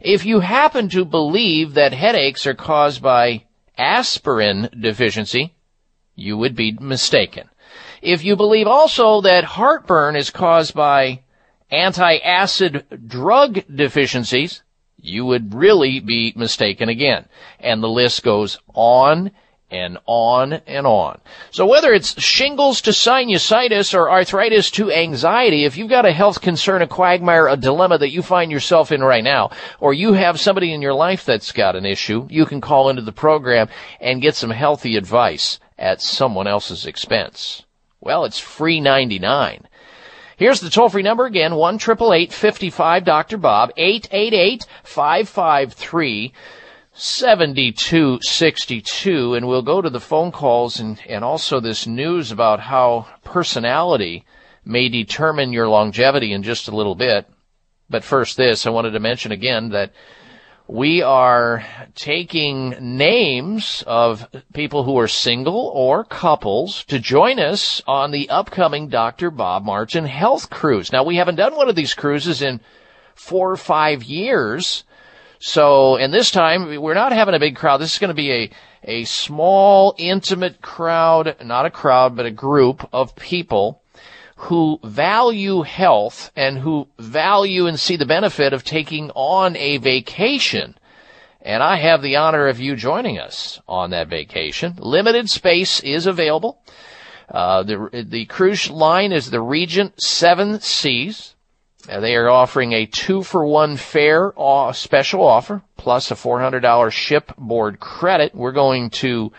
If 0.00 0.24
you 0.24 0.40
happen 0.40 0.88
to 0.88 1.04
believe 1.04 1.74
that 1.74 1.92
headaches 1.92 2.44
are 2.44 2.54
caused 2.54 3.00
by 3.00 3.44
aspirin 3.78 4.68
deficiency, 4.78 5.54
you 6.16 6.36
would 6.36 6.56
be 6.56 6.72
mistaken. 6.72 7.48
If 8.02 8.24
you 8.24 8.34
believe 8.34 8.66
also 8.66 9.20
that 9.20 9.44
heartburn 9.44 10.16
is 10.16 10.30
caused 10.30 10.74
by 10.74 11.20
anti-acid 11.70 13.06
drug 13.06 13.62
deficiencies, 13.72 14.62
you 14.96 15.24
would 15.24 15.54
really 15.54 16.00
be 16.00 16.32
mistaken 16.34 16.88
again. 16.88 17.26
And 17.60 17.80
the 17.80 17.88
list 17.88 18.24
goes 18.24 18.58
on 18.74 19.30
and 19.70 19.98
on 20.06 20.54
and 20.66 20.86
on. 20.86 21.20
So 21.50 21.66
whether 21.66 21.92
it's 21.92 22.20
shingles 22.20 22.80
to 22.82 22.90
sinusitis 22.90 23.94
or 23.94 24.10
arthritis 24.10 24.70
to 24.72 24.90
anxiety, 24.90 25.64
if 25.64 25.76
you've 25.76 25.88
got 25.88 26.06
a 26.06 26.12
health 26.12 26.40
concern, 26.40 26.82
a 26.82 26.86
quagmire, 26.86 27.46
a 27.46 27.56
dilemma 27.56 27.98
that 27.98 28.10
you 28.10 28.22
find 28.22 28.50
yourself 28.50 28.92
in 28.92 29.02
right 29.02 29.24
now, 29.24 29.50
or 29.78 29.94
you 29.94 30.12
have 30.14 30.40
somebody 30.40 30.72
in 30.72 30.82
your 30.82 30.94
life 30.94 31.24
that's 31.24 31.52
got 31.52 31.76
an 31.76 31.86
issue, 31.86 32.26
you 32.30 32.46
can 32.46 32.60
call 32.60 32.88
into 32.88 33.02
the 33.02 33.12
program 33.12 33.68
and 34.00 34.22
get 34.22 34.34
some 34.34 34.50
healthy 34.50 34.96
advice 34.96 35.60
at 35.78 36.00
someone 36.02 36.46
else's 36.46 36.86
expense. 36.86 37.64
Well, 38.00 38.24
it's 38.24 38.38
free 38.38 38.80
99. 38.80 39.66
Here's 40.36 40.60
the 40.60 40.70
toll 40.70 40.88
free 40.88 41.02
number 41.02 41.26
again, 41.26 41.54
1 41.54 41.78
55 41.78 43.04
Dr. 43.04 43.36
Bob, 43.36 43.72
888 43.76 44.66
553 44.84 46.32
7262. 47.00 49.34
And 49.34 49.48
we'll 49.48 49.62
go 49.62 49.80
to 49.80 49.88
the 49.88 50.00
phone 50.00 50.30
calls 50.30 50.78
and, 50.78 51.00
and 51.08 51.24
also 51.24 51.58
this 51.58 51.86
news 51.86 52.30
about 52.30 52.60
how 52.60 53.06
personality 53.24 54.26
may 54.64 54.90
determine 54.90 55.52
your 55.52 55.68
longevity 55.68 56.32
in 56.32 56.42
just 56.42 56.68
a 56.68 56.76
little 56.76 56.94
bit. 56.94 57.26
But 57.88 58.04
first, 58.04 58.36
this, 58.36 58.66
I 58.66 58.70
wanted 58.70 58.90
to 58.90 59.00
mention 59.00 59.32
again 59.32 59.70
that 59.70 59.94
we 60.68 61.00
are 61.02 61.64
taking 61.96 62.96
names 62.96 63.82
of 63.86 64.28
people 64.52 64.84
who 64.84 64.98
are 64.98 65.08
single 65.08 65.72
or 65.74 66.04
couples 66.04 66.84
to 66.84 67.00
join 67.00 67.40
us 67.40 67.82
on 67.88 68.12
the 68.12 68.30
upcoming 68.30 68.88
Dr. 68.88 69.32
Bob 69.32 69.64
Martin 69.64 70.04
Health 70.04 70.50
Cruise. 70.50 70.92
Now, 70.92 71.02
we 71.02 71.16
haven't 71.16 71.34
done 71.36 71.56
one 71.56 71.68
of 71.68 71.74
these 71.74 71.94
cruises 71.94 72.42
in 72.42 72.60
four 73.14 73.50
or 73.50 73.56
five 73.56 74.04
years. 74.04 74.84
So, 75.42 75.96
and 75.96 76.12
this 76.12 76.30
time 76.30 76.80
we're 76.82 76.92
not 76.92 77.12
having 77.12 77.34
a 77.34 77.40
big 77.40 77.56
crowd. 77.56 77.78
This 77.78 77.94
is 77.94 77.98
going 77.98 78.08
to 78.08 78.14
be 78.14 78.30
a, 78.30 78.50
a 78.84 79.04
small, 79.04 79.94
intimate 79.96 80.60
crowd, 80.60 81.34
not 81.42 81.64
a 81.64 81.70
crowd, 81.70 82.14
but 82.14 82.26
a 82.26 82.30
group 82.30 82.86
of 82.92 83.16
people 83.16 83.82
who 84.36 84.78
value 84.84 85.62
health 85.62 86.30
and 86.36 86.58
who 86.58 86.88
value 86.98 87.66
and 87.66 87.80
see 87.80 87.96
the 87.96 88.04
benefit 88.04 88.52
of 88.52 88.64
taking 88.64 89.10
on 89.12 89.56
a 89.56 89.78
vacation. 89.78 90.76
And 91.40 91.62
I 91.62 91.76
have 91.76 92.02
the 92.02 92.16
honor 92.16 92.46
of 92.46 92.60
you 92.60 92.76
joining 92.76 93.18
us 93.18 93.62
on 93.66 93.90
that 93.90 94.08
vacation. 94.08 94.74
Limited 94.78 95.30
space 95.30 95.80
is 95.80 96.06
available. 96.06 96.62
Uh, 97.30 97.62
the, 97.62 98.04
the 98.06 98.26
cruise 98.26 98.68
line 98.68 99.12
is 99.12 99.30
the 99.30 99.40
Regent 99.40 100.02
Seven 100.02 100.60
Seas. 100.60 101.34
Uh, 101.88 102.00
they 102.00 102.14
are 102.14 102.28
offering 102.28 102.72
a 102.72 102.86
two 102.86 103.22
for 103.22 103.44
one 103.44 103.76
fare 103.76 104.32
uh, 104.38 104.72
special 104.72 105.22
offer 105.22 105.62
plus 105.76 106.10
a 106.10 106.14
$400 106.14 106.90
shipboard 106.92 107.80
credit. 107.80 108.34
We're 108.34 108.52
going 108.52 108.90
to 108.90 109.32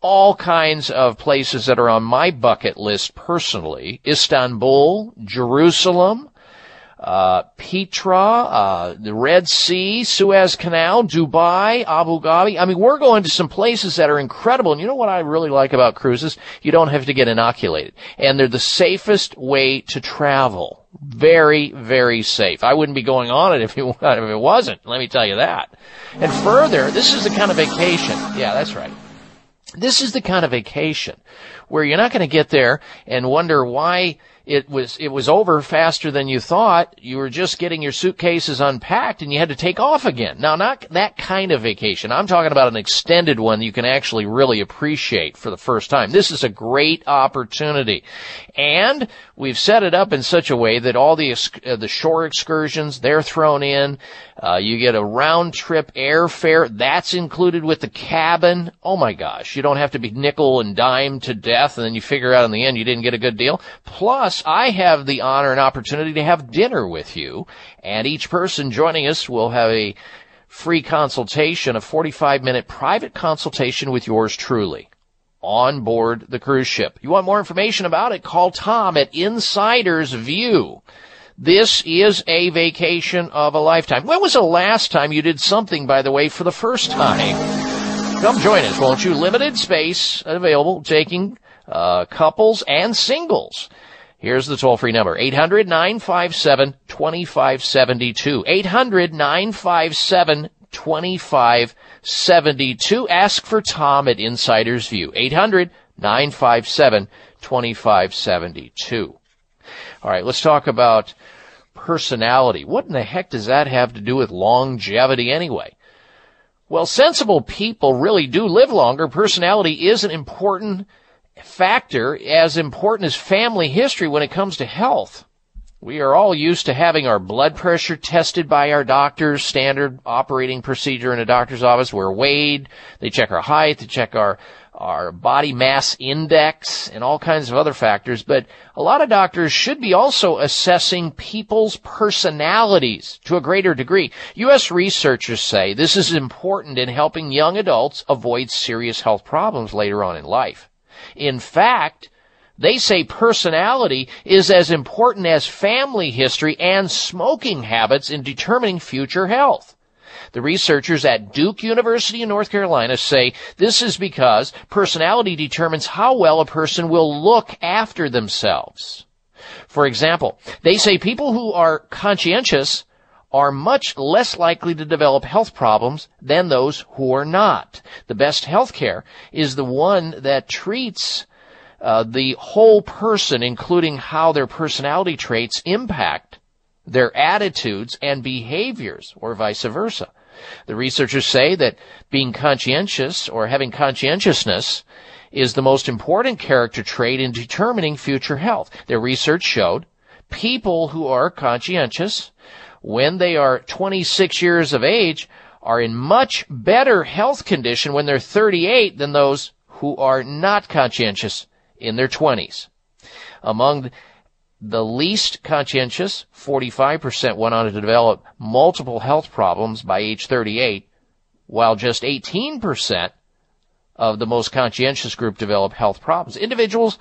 all 0.00 0.34
kinds 0.34 0.90
of 0.90 1.18
places 1.18 1.66
that 1.66 1.78
are 1.78 1.88
on 1.88 2.02
my 2.02 2.30
bucket 2.30 2.76
list 2.76 3.14
personally. 3.14 4.00
Istanbul, 4.06 5.14
Jerusalem, 5.24 6.30
uh, 6.98 7.44
Petra, 7.56 8.16
uh, 8.16 8.94
the 8.98 9.14
Red 9.14 9.48
Sea, 9.48 10.02
Suez 10.02 10.56
Canal, 10.56 11.04
Dubai, 11.04 11.84
Abu 11.86 12.20
Dhabi. 12.20 12.60
I 12.60 12.64
mean, 12.64 12.78
we're 12.78 12.98
going 12.98 13.22
to 13.22 13.30
some 13.30 13.48
places 13.48 13.96
that 13.96 14.10
are 14.10 14.18
incredible. 14.18 14.72
And 14.72 14.80
you 14.80 14.86
know 14.86 14.96
what 14.96 15.08
I 15.08 15.20
really 15.20 15.50
like 15.50 15.72
about 15.72 15.94
cruises? 15.94 16.36
You 16.62 16.72
don't 16.72 16.88
have 16.88 17.06
to 17.06 17.14
get 17.14 17.28
inoculated. 17.28 17.94
And 18.16 18.38
they're 18.38 18.48
the 18.48 18.58
safest 18.58 19.36
way 19.38 19.82
to 19.82 20.00
travel. 20.00 20.86
Very, 21.00 21.70
very 21.70 22.22
safe. 22.22 22.64
I 22.64 22.74
wouldn't 22.74 22.96
be 22.96 23.02
going 23.02 23.30
on 23.30 23.54
it 23.54 23.62
if 23.62 23.78
it, 23.78 23.84
if 24.00 24.02
it 24.02 24.38
wasn't. 24.38 24.84
Let 24.84 24.98
me 24.98 25.06
tell 25.06 25.26
you 25.26 25.36
that. 25.36 25.74
And 26.14 26.32
further, 26.32 26.90
this 26.90 27.14
is 27.14 27.22
the 27.22 27.30
kind 27.30 27.50
of 27.50 27.56
vacation. 27.56 28.16
Yeah, 28.36 28.54
that's 28.54 28.74
right. 28.74 28.90
This 29.74 30.00
is 30.00 30.12
the 30.12 30.22
kind 30.22 30.44
of 30.44 30.50
vacation 30.50 31.20
where 31.68 31.84
you're 31.84 31.98
not 31.98 32.10
going 32.10 32.28
to 32.28 32.32
get 32.32 32.48
there 32.48 32.80
and 33.06 33.28
wonder 33.28 33.64
why 33.64 34.18
it 34.48 34.70
was 34.70 34.96
it 34.96 35.08
was 35.08 35.28
over 35.28 35.60
faster 35.60 36.10
than 36.10 36.26
you 36.26 36.40
thought. 36.40 36.98
You 37.02 37.18
were 37.18 37.28
just 37.28 37.58
getting 37.58 37.82
your 37.82 37.92
suitcases 37.92 38.62
unpacked 38.62 39.20
and 39.20 39.30
you 39.30 39.38
had 39.38 39.50
to 39.50 39.56
take 39.56 39.78
off 39.78 40.06
again. 40.06 40.38
Now, 40.40 40.56
not 40.56 40.86
that 40.90 41.18
kind 41.18 41.52
of 41.52 41.60
vacation. 41.60 42.10
I'm 42.10 42.26
talking 42.26 42.50
about 42.50 42.68
an 42.68 42.76
extended 42.76 43.38
one 43.38 43.60
you 43.60 43.72
can 43.72 43.84
actually 43.84 44.24
really 44.24 44.60
appreciate 44.60 45.36
for 45.36 45.50
the 45.50 45.58
first 45.58 45.90
time. 45.90 46.12
This 46.12 46.30
is 46.30 46.44
a 46.44 46.48
great 46.48 47.06
opportunity, 47.06 48.04
and 48.56 49.08
we've 49.36 49.58
set 49.58 49.82
it 49.82 49.92
up 49.92 50.14
in 50.14 50.22
such 50.22 50.48
a 50.48 50.56
way 50.56 50.78
that 50.78 50.96
all 50.96 51.14
the 51.14 51.32
uh, 51.66 51.76
the 51.76 51.86
shore 51.86 52.24
excursions 52.24 53.00
they're 53.00 53.22
thrown 53.22 53.62
in. 53.62 53.98
Uh, 54.40 54.56
you 54.56 54.78
get 54.78 54.94
a 54.94 55.04
round 55.04 55.52
trip 55.52 55.92
airfare 55.94 56.68
that's 56.78 57.12
included 57.12 57.64
with 57.64 57.80
the 57.80 57.88
cabin. 57.88 58.70
Oh 58.82 58.96
my 58.96 59.12
gosh, 59.12 59.56
you 59.56 59.62
don't 59.62 59.76
have 59.76 59.90
to 59.90 59.98
be 59.98 60.10
nickel 60.10 60.60
and 60.60 60.74
dime 60.74 61.20
to 61.20 61.34
death, 61.34 61.76
and 61.76 61.84
then 61.84 61.94
you 61.94 62.00
figure 62.00 62.32
out 62.32 62.46
in 62.46 62.52
the 62.52 62.64
end 62.64 62.78
you 62.78 62.84
didn't 62.84 63.02
get 63.02 63.14
a 63.14 63.18
good 63.18 63.36
deal. 63.36 63.60
Plus 63.84 64.37
I 64.46 64.70
have 64.70 65.06
the 65.06 65.20
honor 65.22 65.50
and 65.50 65.60
opportunity 65.60 66.14
to 66.14 66.24
have 66.24 66.50
dinner 66.50 66.86
with 66.86 67.16
you, 67.16 67.46
and 67.82 68.06
each 68.06 68.30
person 68.30 68.70
joining 68.70 69.06
us 69.06 69.28
will 69.28 69.50
have 69.50 69.70
a 69.70 69.94
free 70.48 70.82
consultation, 70.82 71.76
a 71.76 71.80
45 71.80 72.42
minute 72.42 72.66
private 72.68 73.14
consultation 73.14 73.90
with 73.90 74.06
yours 74.06 74.34
truly 74.36 74.88
on 75.40 75.82
board 75.82 76.26
the 76.28 76.38
cruise 76.40 76.66
ship. 76.66 76.98
You 77.00 77.10
want 77.10 77.26
more 77.26 77.38
information 77.38 77.86
about 77.86 78.12
it? 78.12 78.22
Call 78.22 78.50
Tom 78.50 78.96
at 78.96 79.14
Insider's 79.14 80.12
View. 80.12 80.82
This 81.36 81.82
is 81.86 82.24
a 82.26 82.50
vacation 82.50 83.30
of 83.30 83.54
a 83.54 83.60
lifetime. 83.60 84.04
When 84.04 84.20
was 84.20 84.32
the 84.32 84.42
last 84.42 84.90
time 84.90 85.12
you 85.12 85.22
did 85.22 85.40
something, 85.40 85.86
by 85.86 86.02
the 86.02 86.10
way, 86.10 86.28
for 86.28 86.42
the 86.42 86.50
first 86.50 86.90
time? 86.90 87.36
Come 88.20 88.40
join 88.40 88.64
us, 88.64 88.80
won't 88.80 89.04
you? 89.04 89.14
Limited 89.14 89.56
space 89.56 90.24
available, 90.26 90.82
taking 90.82 91.38
uh, 91.68 92.06
couples 92.06 92.64
and 92.66 92.96
singles. 92.96 93.68
Here's 94.18 94.46
the 94.46 94.56
toll 94.56 94.76
free 94.76 94.92
number 94.92 95.16
800 95.16 95.68
957 95.68 96.74
2572. 96.88 98.44
800 98.46 99.14
957 99.14 100.50
2572. 100.70 100.70
2572. 100.70 103.08
Ask 103.08 103.46
for 103.46 103.62
Tom 103.62 104.08
at 104.08 104.20
Insider's 104.20 104.88
View. 104.88 105.12
800 105.14 105.70
957 105.98 107.08
2572. 107.40 109.18
All 110.02 110.10
right, 110.10 110.24
let's 110.24 110.40
talk 110.40 110.66
about 110.66 111.14
personality. 111.74 112.64
What 112.64 112.86
in 112.86 112.92
the 112.92 113.02
heck 113.02 113.30
does 113.30 113.46
that 113.46 113.66
have 113.66 113.94
to 113.94 114.00
do 114.00 114.16
with 114.16 114.30
longevity 114.30 115.30
anyway? 115.30 115.74
Well, 116.68 116.86
sensible 116.86 117.40
people 117.40 117.94
really 117.94 118.26
do 118.26 118.46
live 118.46 118.70
longer. 118.70 119.08
Personality 119.08 119.88
is 119.88 120.04
an 120.04 120.10
important 120.10 120.86
factor, 121.44 122.18
as 122.18 122.56
important 122.56 123.06
as 123.06 123.14
family 123.14 123.68
history 123.68 124.08
when 124.08 124.22
it 124.22 124.30
comes 124.30 124.56
to 124.58 124.66
health. 124.66 125.24
We 125.80 126.00
are 126.00 126.12
all 126.12 126.34
used 126.34 126.66
to 126.66 126.74
having 126.74 127.06
our 127.06 127.20
blood 127.20 127.54
pressure 127.54 127.96
tested 127.96 128.48
by 128.48 128.72
our 128.72 128.82
doctors, 128.82 129.44
standard 129.44 130.00
operating 130.04 130.60
procedure 130.60 131.12
in 131.12 131.20
a 131.20 131.24
doctor's 131.24 131.62
office. 131.62 131.92
We're 131.92 132.12
weighed. 132.12 132.68
They 132.98 133.10
check 133.10 133.30
our 133.30 133.40
height, 133.40 133.78
they 133.78 133.86
check 133.86 134.16
our, 134.16 134.38
our 134.74 135.12
body 135.12 135.52
mass 135.52 135.96
index, 136.00 136.88
and 136.88 137.04
all 137.04 137.20
kinds 137.20 137.48
of 137.48 137.56
other 137.56 137.74
factors. 137.74 138.24
But 138.24 138.46
a 138.74 138.82
lot 138.82 139.02
of 139.02 139.08
doctors 139.08 139.52
should 139.52 139.80
be 139.80 139.94
also 139.94 140.38
assessing 140.38 141.12
people's 141.12 141.76
personalities 141.76 143.20
to 143.26 143.36
a 143.36 143.40
greater 143.40 143.72
degree. 143.72 144.10
U.S. 144.34 144.72
researchers 144.72 145.40
say 145.40 145.74
this 145.74 145.96
is 145.96 146.12
important 146.12 146.76
in 146.78 146.88
helping 146.88 147.30
young 147.30 147.56
adults 147.56 148.04
avoid 148.08 148.50
serious 148.50 149.02
health 149.02 149.24
problems 149.24 149.72
later 149.72 150.02
on 150.02 150.16
in 150.16 150.24
life. 150.24 150.68
In 151.16 151.38
fact, 151.38 152.08
they 152.58 152.78
say 152.78 153.04
personality 153.04 154.08
is 154.24 154.50
as 154.50 154.70
important 154.70 155.26
as 155.26 155.46
family 155.46 156.10
history 156.10 156.58
and 156.58 156.90
smoking 156.90 157.62
habits 157.62 158.10
in 158.10 158.22
determining 158.22 158.80
future 158.80 159.28
health. 159.28 159.76
The 160.32 160.42
researchers 160.42 161.04
at 161.04 161.32
Duke 161.32 161.62
University 161.62 162.22
in 162.22 162.28
North 162.28 162.50
Carolina 162.50 162.96
say 162.96 163.32
this 163.56 163.80
is 163.80 163.96
because 163.96 164.52
personality 164.68 165.36
determines 165.36 165.86
how 165.86 166.16
well 166.16 166.40
a 166.40 166.46
person 166.46 166.88
will 166.88 167.22
look 167.22 167.56
after 167.62 168.10
themselves. 168.10 169.06
For 169.68 169.86
example, 169.86 170.38
they 170.62 170.76
say 170.76 170.98
people 170.98 171.32
who 171.32 171.52
are 171.52 171.78
conscientious 171.78 172.84
are 173.30 173.52
much 173.52 173.96
less 173.96 174.38
likely 174.38 174.74
to 174.74 174.84
develop 174.84 175.24
health 175.24 175.54
problems 175.54 176.08
than 176.20 176.48
those 176.48 176.84
who 176.92 177.12
are 177.12 177.24
not. 177.24 177.82
The 178.06 178.14
best 178.14 178.46
health 178.46 178.72
care 178.72 179.04
is 179.32 179.54
the 179.54 179.64
one 179.64 180.14
that 180.18 180.48
treats 180.48 181.26
uh, 181.80 182.04
the 182.04 182.36
whole 182.38 182.82
person, 182.82 183.42
including 183.42 183.98
how 183.98 184.32
their 184.32 184.46
personality 184.46 185.16
traits 185.16 185.62
impact 185.64 186.38
their 186.86 187.14
attitudes 187.16 187.98
and 188.00 188.22
behaviors, 188.22 189.12
or 189.16 189.34
vice 189.34 189.62
versa. 189.62 190.10
The 190.66 190.76
researchers 190.76 191.26
say 191.26 191.54
that 191.56 191.76
being 192.10 192.32
conscientious 192.32 193.28
or 193.28 193.48
having 193.48 193.70
conscientiousness 193.70 194.84
is 195.30 195.52
the 195.52 195.62
most 195.62 195.88
important 195.88 196.38
character 196.38 196.82
trait 196.82 197.20
in 197.20 197.32
determining 197.32 197.96
future 197.96 198.38
health. 198.38 198.70
Their 198.86 199.00
research 199.00 199.42
showed 199.42 199.84
people 200.30 200.88
who 200.88 201.06
are 201.06 201.30
conscientious 201.30 202.30
when 202.88 203.18
they 203.18 203.36
are 203.36 203.58
26 203.58 204.40
years 204.40 204.72
of 204.72 204.82
age 204.82 205.28
are 205.62 205.78
in 205.78 205.94
much 205.94 206.46
better 206.48 207.04
health 207.04 207.44
condition 207.44 207.92
when 207.92 208.06
they're 208.06 208.18
38 208.18 208.96
than 208.96 209.12
those 209.12 209.52
who 209.66 209.94
are 209.96 210.24
not 210.24 210.70
conscientious 210.70 211.46
in 211.76 211.96
their 211.96 212.08
20s. 212.08 212.68
Among 213.42 213.90
the 214.58 214.82
least 214.82 215.42
conscientious, 215.42 216.24
45% 216.34 217.36
went 217.36 217.54
on 217.54 217.66
to 217.66 217.78
develop 217.78 218.24
multiple 218.38 219.00
health 219.00 219.30
problems 219.30 219.82
by 219.82 219.98
age 219.98 220.26
38, 220.26 220.88
while 221.46 221.76
just 221.76 222.02
18% 222.02 223.10
of 223.96 224.18
the 224.18 224.26
most 224.26 224.50
conscientious 224.50 225.14
group 225.14 225.36
develop 225.36 225.74
health 225.74 226.00
problems. 226.00 226.38
Individuals 226.38 226.98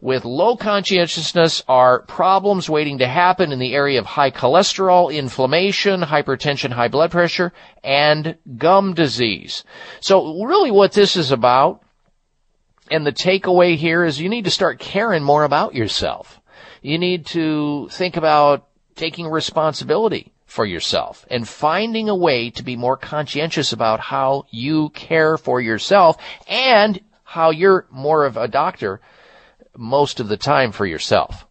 with 0.00 0.24
low 0.24 0.56
conscientiousness 0.56 1.62
are 1.66 2.02
problems 2.02 2.70
waiting 2.70 2.98
to 2.98 3.08
happen 3.08 3.50
in 3.50 3.58
the 3.58 3.74
area 3.74 3.98
of 3.98 4.06
high 4.06 4.30
cholesterol, 4.30 5.12
inflammation, 5.12 6.02
hypertension, 6.02 6.70
high 6.70 6.88
blood 6.88 7.10
pressure, 7.10 7.52
and 7.82 8.36
gum 8.56 8.94
disease. 8.94 9.64
So 10.00 10.44
really 10.44 10.70
what 10.70 10.92
this 10.92 11.16
is 11.16 11.32
about 11.32 11.82
and 12.90 13.04
the 13.04 13.12
takeaway 13.12 13.76
here 13.76 14.04
is 14.04 14.20
you 14.20 14.28
need 14.28 14.44
to 14.44 14.50
start 14.50 14.78
caring 14.78 15.22
more 15.22 15.44
about 15.44 15.74
yourself. 15.74 16.40
You 16.80 16.98
need 16.98 17.26
to 17.26 17.88
think 17.90 18.16
about 18.16 18.68
taking 18.94 19.26
responsibility 19.26 20.32
for 20.46 20.64
yourself 20.64 21.26
and 21.30 21.46
finding 21.46 22.08
a 22.08 22.16
way 22.16 22.50
to 22.50 22.62
be 22.62 22.76
more 22.76 22.96
conscientious 22.96 23.72
about 23.72 24.00
how 24.00 24.46
you 24.50 24.88
care 24.90 25.36
for 25.36 25.60
yourself 25.60 26.16
and 26.46 27.00
how 27.24 27.50
you're 27.50 27.86
more 27.90 28.24
of 28.24 28.36
a 28.36 28.48
doctor 28.48 29.00
most 29.76 30.20
of 30.20 30.28
the 30.28 30.36
time 30.36 30.72
for 30.72 30.86
yourself. 30.86 31.46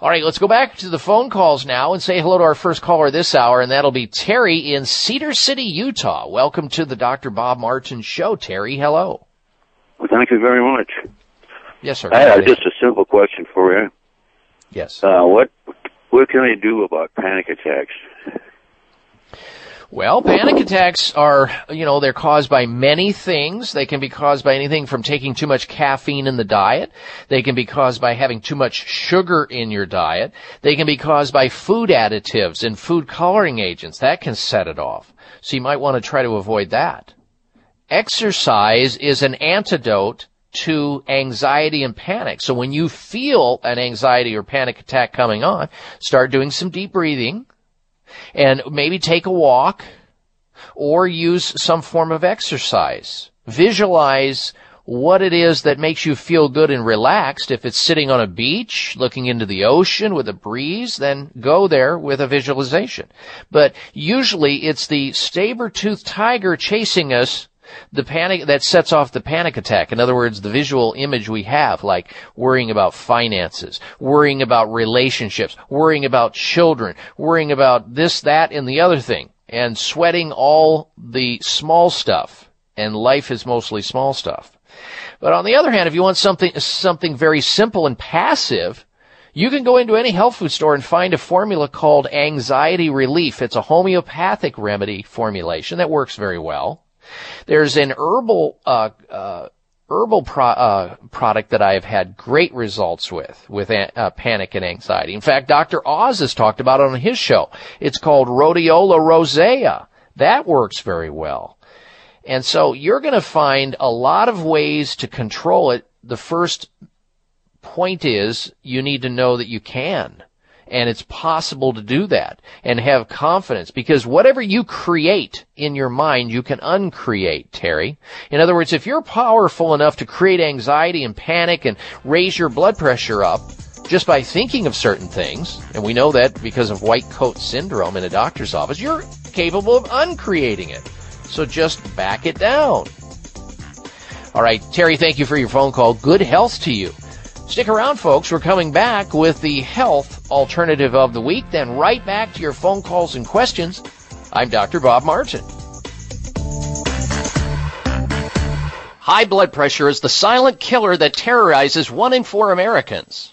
All 0.00 0.08
right, 0.08 0.22
let's 0.22 0.38
go 0.38 0.46
back 0.46 0.76
to 0.76 0.90
the 0.90 0.98
phone 0.98 1.28
calls 1.28 1.66
now 1.66 1.92
and 1.92 2.00
say 2.00 2.20
hello 2.20 2.38
to 2.38 2.44
our 2.44 2.54
first 2.54 2.82
caller 2.82 3.10
this 3.10 3.34
hour, 3.34 3.60
and 3.60 3.72
that'll 3.72 3.90
be 3.90 4.06
Terry 4.06 4.74
in 4.74 4.86
Cedar 4.86 5.34
City, 5.34 5.64
Utah. 5.64 6.28
Welcome 6.28 6.68
to 6.70 6.84
the 6.84 6.94
Dr. 6.94 7.30
Bob 7.30 7.58
Martin 7.58 8.02
Show. 8.02 8.36
Terry, 8.36 8.76
hello. 8.76 9.26
Well, 9.98 10.08
thank 10.08 10.30
you 10.30 10.38
very 10.38 10.62
much. 10.62 10.92
Yes, 11.82 11.98
sir. 11.98 12.10
I 12.12 12.20
have 12.20 12.44
just 12.44 12.62
a 12.62 12.70
simple 12.80 13.04
question 13.04 13.44
for 13.52 13.76
you. 13.76 13.90
Yes. 14.70 15.02
Uh, 15.02 15.22
what 15.22 15.50
what 16.10 16.28
can 16.28 16.40
I 16.40 16.54
do 16.54 16.84
about 16.84 17.14
panic 17.14 17.48
attacks? 17.48 17.92
Well, 19.90 20.20
panic 20.20 20.60
attacks 20.60 21.14
are, 21.14 21.50
you 21.70 21.86
know, 21.86 21.98
they're 21.98 22.12
caused 22.12 22.50
by 22.50 22.66
many 22.66 23.12
things. 23.12 23.72
They 23.72 23.86
can 23.86 24.00
be 24.00 24.10
caused 24.10 24.44
by 24.44 24.54
anything 24.54 24.84
from 24.84 25.02
taking 25.02 25.34
too 25.34 25.46
much 25.46 25.66
caffeine 25.66 26.26
in 26.26 26.36
the 26.36 26.44
diet. 26.44 26.92
They 27.28 27.42
can 27.42 27.54
be 27.54 27.64
caused 27.64 27.98
by 27.98 28.12
having 28.12 28.42
too 28.42 28.54
much 28.54 28.86
sugar 28.86 29.44
in 29.44 29.70
your 29.70 29.86
diet. 29.86 30.34
They 30.60 30.76
can 30.76 30.86
be 30.86 30.98
caused 30.98 31.32
by 31.32 31.48
food 31.48 31.88
additives 31.88 32.64
and 32.64 32.78
food 32.78 33.08
coloring 33.08 33.60
agents. 33.60 34.00
That 34.00 34.20
can 34.20 34.34
set 34.34 34.68
it 34.68 34.78
off. 34.78 35.10
So 35.40 35.56
you 35.56 35.62
might 35.62 35.80
want 35.80 35.94
to 35.94 36.06
try 36.06 36.22
to 36.22 36.36
avoid 36.36 36.68
that. 36.70 37.14
Exercise 37.88 38.98
is 38.98 39.22
an 39.22 39.36
antidote 39.36 40.26
to 40.64 41.02
anxiety 41.08 41.82
and 41.82 41.96
panic. 41.96 42.42
So 42.42 42.52
when 42.52 42.72
you 42.72 42.90
feel 42.90 43.58
an 43.62 43.78
anxiety 43.78 44.36
or 44.36 44.42
panic 44.42 44.80
attack 44.80 45.14
coming 45.14 45.44
on, 45.44 45.70
start 45.98 46.30
doing 46.30 46.50
some 46.50 46.68
deep 46.68 46.92
breathing 46.92 47.46
and 48.34 48.62
maybe 48.70 48.98
take 48.98 49.26
a 49.26 49.30
walk 49.30 49.84
or 50.74 51.06
use 51.06 51.60
some 51.62 51.82
form 51.82 52.12
of 52.12 52.24
exercise. 52.24 53.30
Visualize 53.46 54.52
what 54.84 55.20
it 55.20 55.34
is 55.34 55.62
that 55.62 55.78
makes 55.78 56.06
you 56.06 56.16
feel 56.16 56.48
good 56.48 56.70
and 56.70 56.84
relaxed. 56.84 57.50
If 57.50 57.66
it's 57.66 57.76
sitting 57.76 58.10
on 58.10 58.22
a 58.22 58.26
beach, 58.26 58.96
looking 58.96 59.26
into 59.26 59.44
the 59.44 59.64
ocean 59.64 60.14
with 60.14 60.28
a 60.28 60.32
breeze, 60.32 60.96
then 60.96 61.30
go 61.38 61.68
there 61.68 61.98
with 61.98 62.22
a 62.22 62.26
visualization. 62.26 63.08
But 63.50 63.74
usually 63.92 64.64
it's 64.64 64.86
the 64.86 65.12
saber-toothed 65.12 66.06
tiger 66.06 66.56
chasing 66.56 67.12
us 67.12 67.48
the 67.92 68.04
panic 68.04 68.46
that 68.46 68.62
sets 68.62 68.92
off 68.92 69.12
the 69.12 69.20
panic 69.20 69.56
attack. 69.56 69.92
In 69.92 70.00
other 70.00 70.14
words, 70.14 70.40
the 70.40 70.50
visual 70.50 70.94
image 70.96 71.28
we 71.28 71.44
have, 71.44 71.84
like 71.84 72.14
worrying 72.36 72.70
about 72.70 72.94
finances, 72.94 73.80
worrying 73.98 74.42
about 74.42 74.72
relationships, 74.72 75.56
worrying 75.68 76.04
about 76.04 76.34
children, 76.34 76.94
worrying 77.16 77.52
about 77.52 77.94
this, 77.94 78.20
that, 78.22 78.52
and 78.52 78.68
the 78.68 78.80
other 78.80 79.00
thing, 79.00 79.30
and 79.48 79.76
sweating 79.76 80.32
all 80.32 80.92
the 80.96 81.38
small 81.42 81.90
stuff. 81.90 82.50
And 82.76 82.94
life 82.94 83.30
is 83.30 83.44
mostly 83.44 83.82
small 83.82 84.14
stuff. 84.14 84.56
But 85.20 85.32
on 85.32 85.44
the 85.44 85.56
other 85.56 85.70
hand, 85.70 85.88
if 85.88 85.94
you 85.94 86.02
want 86.02 86.16
something, 86.16 86.52
something 86.60 87.16
very 87.16 87.40
simple 87.40 87.86
and 87.86 87.98
passive, 87.98 88.86
you 89.34 89.50
can 89.50 89.64
go 89.64 89.76
into 89.76 89.96
any 89.96 90.10
health 90.10 90.36
food 90.36 90.52
store 90.52 90.74
and 90.74 90.84
find 90.84 91.14
a 91.14 91.18
formula 91.18 91.68
called 91.68 92.06
anxiety 92.06 92.90
relief. 92.90 93.42
It's 93.42 93.56
a 93.56 93.62
homeopathic 93.62 94.56
remedy 94.58 95.02
formulation 95.02 95.78
that 95.78 95.90
works 95.90 96.16
very 96.16 96.38
well. 96.38 96.84
There's 97.46 97.76
an 97.76 97.94
herbal 97.96 98.58
uh, 98.64 98.90
uh, 99.08 99.48
herbal 99.88 100.22
pro- 100.22 100.44
uh, 100.44 100.96
product 101.10 101.50
that 101.50 101.62
I 101.62 101.74
have 101.74 101.84
had 101.84 102.16
great 102.16 102.52
results 102.54 103.10
with 103.10 103.44
with 103.48 103.70
uh, 103.70 104.10
panic 104.10 104.54
and 104.54 104.64
anxiety. 104.64 105.14
In 105.14 105.20
fact, 105.20 105.48
Dr. 105.48 105.86
Oz 105.86 106.20
has 106.20 106.34
talked 106.34 106.60
about 106.60 106.80
it 106.80 106.86
on 106.86 107.00
his 107.00 107.18
show. 107.18 107.50
It's 107.80 107.98
called 107.98 108.28
Rhodiola 108.28 108.98
rosea. 109.00 109.88
That 110.16 110.46
works 110.46 110.80
very 110.80 111.10
well. 111.10 111.58
And 112.24 112.44
so 112.44 112.74
you're 112.74 113.00
going 113.00 113.14
to 113.14 113.20
find 113.22 113.76
a 113.80 113.90
lot 113.90 114.28
of 114.28 114.44
ways 114.44 114.96
to 114.96 115.08
control 115.08 115.70
it. 115.70 115.86
The 116.04 116.16
first 116.16 116.68
point 117.62 118.04
is 118.04 118.52
you 118.62 118.82
need 118.82 119.02
to 119.02 119.08
know 119.08 119.36
that 119.36 119.48
you 119.48 119.60
can 119.60 120.22
and 120.70 120.88
it's 120.88 121.02
possible 121.02 121.72
to 121.72 121.82
do 121.82 122.06
that 122.06 122.40
and 122.64 122.78
have 122.80 123.08
confidence 123.08 123.70
because 123.70 124.06
whatever 124.06 124.40
you 124.40 124.64
create 124.64 125.44
in 125.56 125.74
your 125.74 125.88
mind, 125.88 126.30
you 126.30 126.42
can 126.42 126.58
uncreate, 126.60 127.52
Terry. 127.52 127.98
In 128.30 128.40
other 128.40 128.54
words, 128.54 128.72
if 128.72 128.86
you're 128.86 129.02
powerful 129.02 129.74
enough 129.74 129.96
to 129.96 130.06
create 130.06 130.40
anxiety 130.40 131.04
and 131.04 131.16
panic 131.16 131.64
and 131.64 131.76
raise 132.04 132.38
your 132.38 132.48
blood 132.48 132.78
pressure 132.78 133.22
up, 133.22 133.40
just 133.88 134.06
by 134.06 134.22
thinking 134.22 134.66
of 134.66 134.76
certain 134.76 135.08
things, 135.08 135.62
and 135.74 135.82
we 135.82 135.94
know 135.94 136.12
that 136.12 136.40
because 136.42 136.70
of 136.70 136.82
white 136.82 137.08
coat 137.10 137.38
syndrome 137.38 137.96
in 137.96 138.04
a 138.04 138.08
doctor's 138.08 138.54
office, 138.54 138.80
you're 138.80 139.02
capable 139.32 139.76
of 139.76 139.86
uncreating 139.90 140.70
it. 140.70 140.86
So 141.24 141.46
just 141.46 141.96
back 141.96 142.26
it 142.26 142.38
down. 142.38 142.86
All 144.34 144.42
right, 144.42 144.62
Terry, 144.72 144.96
thank 144.96 145.18
you 145.18 145.26
for 145.26 145.36
your 145.36 145.48
phone 145.48 145.72
call. 145.72 145.94
Good 145.94 146.20
health 146.20 146.60
to 146.62 146.72
you. 146.72 146.92
Stick 147.48 147.68
around, 147.68 147.96
folks. 147.96 148.30
We're 148.30 148.40
coming 148.40 148.72
back 148.72 149.14
with 149.14 149.40
the 149.40 149.62
health 149.62 150.30
alternative 150.30 150.94
of 150.94 151.14
the 151.14 151.20
week, 151.20 151.46
then 151.50 151.70
right 151.70 152.04
back 152.04 152.34
to 152.34 152.42
your 152.42 152.52
phone 152.52 152.82
calls 152.82 153.16
and 153.16 153.26
questions. 153.26 153.82
I'm 154.30 154.50
Dr. 154.50 154.80
Bob 154.80 155.02
Martin. 155.02 155.42
High 159.00 159.24
blood 159.24 159.54
pressure 159.54 159.88
is 159.88 160.00
the 160.00 160.10
silent 160.10 160.60
killer 160.60 160.94
that 160.94 161.14
terrorizes 161.14 161.90
one 161.90 162.12
in 162.12 162.22
four 162.22 162.52
Americans. 162.52 163.32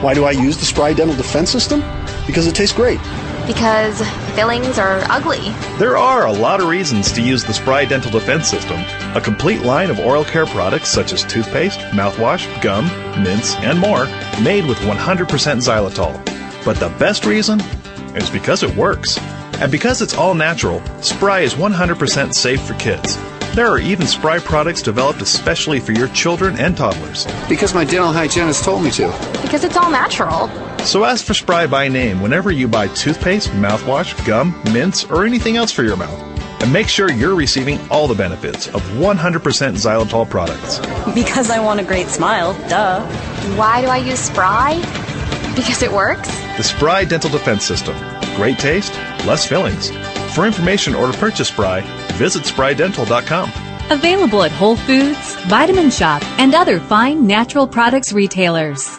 Why 0.00 0.14
do 0.14 0.24
I 0.24 0.30
use 0.30 0.56
the 0.56 0.64
Spry 0.64 0.92
Dental 0.92 1.16
Defense 1.16 1.50
System? 1.50 1.82
Because 2.24 2.46
it 2.46 2.54
tastes 2.54 2.74
great. 2.74 3.00
Because 3.48 4.00
fillings 4.36 4.78
are 4.78 5.00
ugly. 5.10 5.40
There 5.76 5.96
are 5.96 6.24
a 6.24 6.32
lot 6.32 6.60
of 6.60 6.68
reasons 6.68 7.10
to 7.12 7.20
use 7.20 7.42
the 7.42 7.52
Spry 7.52 7.84
Dental 7.84 8.12
Defense 8.12 8.48
System, 8.48 8.78
a 9.16 9.20
complete 9.20 9.62
line 9.62 9.90
of 9.90 9.98
oral 9.98 10.24
care 10.24 10.46
products 10.46 10.88
such 10.88 11.12
as 11.12 11.24
toothpaste, 11.24 11.80
mouthwash, 11.90 12.46
gum, 12.62 12.86
mints, 13.24 13.56
and 13.56 13.80
more, 13.80 14.04
made 14.40 14.66
with 14.66 14.78
100% 14.78 15.26
xylitol. 15.26 16.64
But 16.64 16.76
the 16.76 16.94
best 17.00 17.24
reason 17.24 17.60
is 18.14 18.30
because 18.30 18.62
it 18.62 18.76
works. 18.76 19.18
And 19.54 19.72
because 19.72 20.00
it's 20.00 20.14
all 20.14 20.34
natural, 20.34 20.80
Spry 21.02 21.40
is 21.40 21.54
100% 21.54 22.34
safe 22.34 22.62
for 22.62 22.74
kids. 22.74 23.18
There 23.54 23.66
are 23.66 23.78
even 23.78 24.06
Spry 24.06 24.38
products 24.38 24.82
developed 24.82 25.20
especially 25.20 25.80
for 25.80 25.92
your 25.92 26.08
children 26.08 26.56
and 26.58 26.76
toddlers. 26.76 27.26
Because 27.48 27.74
my 27.74 27.84
dental 27.84 28.12
hygienist 28.12 28.64
told 28.64 28.84
me 28.84 28.90
to. 28.92 29.08
Because 29.42 29.64
it's 29.64 29.76
all 29.76 29.90
natural. 29.90 30.48
So 30.84 31.04
ask 31.04 31.24
for 31.24 31.34
Spry 31.34 31.66
by 31.66 31.88
name 31.88 32.20
whenever 32.20 32.52
you 32.52 32.68
buy 32.68 32.88
toothpaste, 32.88 33.48
mouthwash, 33.50 34.24
gum, 34.26 34.60
mints, 34.72 35.04
or 35.04 35.24
anything 35.24 35.56
else 35.56 35.72
for 35.72 35.82
your 35.82 35.96
mouth. 35.96 36.22
And 36.62 36.72
make 36.72 36.88
sure 36.88 37.10
you're 37.10 37.34
receiving 37.34 37.78
all 37.90 38.06
the 38.06 38.14
benefits 38.14 38.68
of 38.68 38.82
100% 38.92 39.16
xylitol 39.16 40.28
products. 40.28 40.78
Because 41.14 41.50
I 41.50 41.58
want 41.58 41.80
a 41.80 41.84
great 41.84 42.08
smile, 42.08 42.52
duh. 42.68 43.04
Why 43.56 43.80
do 43.80 43.88
I 43.88 43.98
use 43.98 44.20
Spry? 44.20 44.76
Because 45.56 45.82
it 45.82 45.90
works? 45.90 46.28
The 46.56 46.62
Spry 46.62 47.04
Dental 47.04 47.30
Defense 47.30 47.64
System. 47.64 47.96
Great 48.36 48.58
taste, 48.58 48.92
less 49.26 49.46
fillings. 49.46 49.90
For 50.34 50.46
information 50.46 50.94
or 50.94 51.10
to 51.10 51.18
purchase 51.18 51.48
Spry, 51.48 51.80
visit 52.18 52.42
sprydental.com. 52.44 53.48
Available 53.90 54.42
at 54.42 54.52
Whole 54.52 54.76
Foods, 54.76 55.36
Vitamin 55.46 55.86
Shoppe, 55.86 56.24
and 56.38 56.54
other 56.54 56.78
fine 56.78 57.26
natural 57.26 57.66
products 57.66 58.12
retailers. 58.12 58.98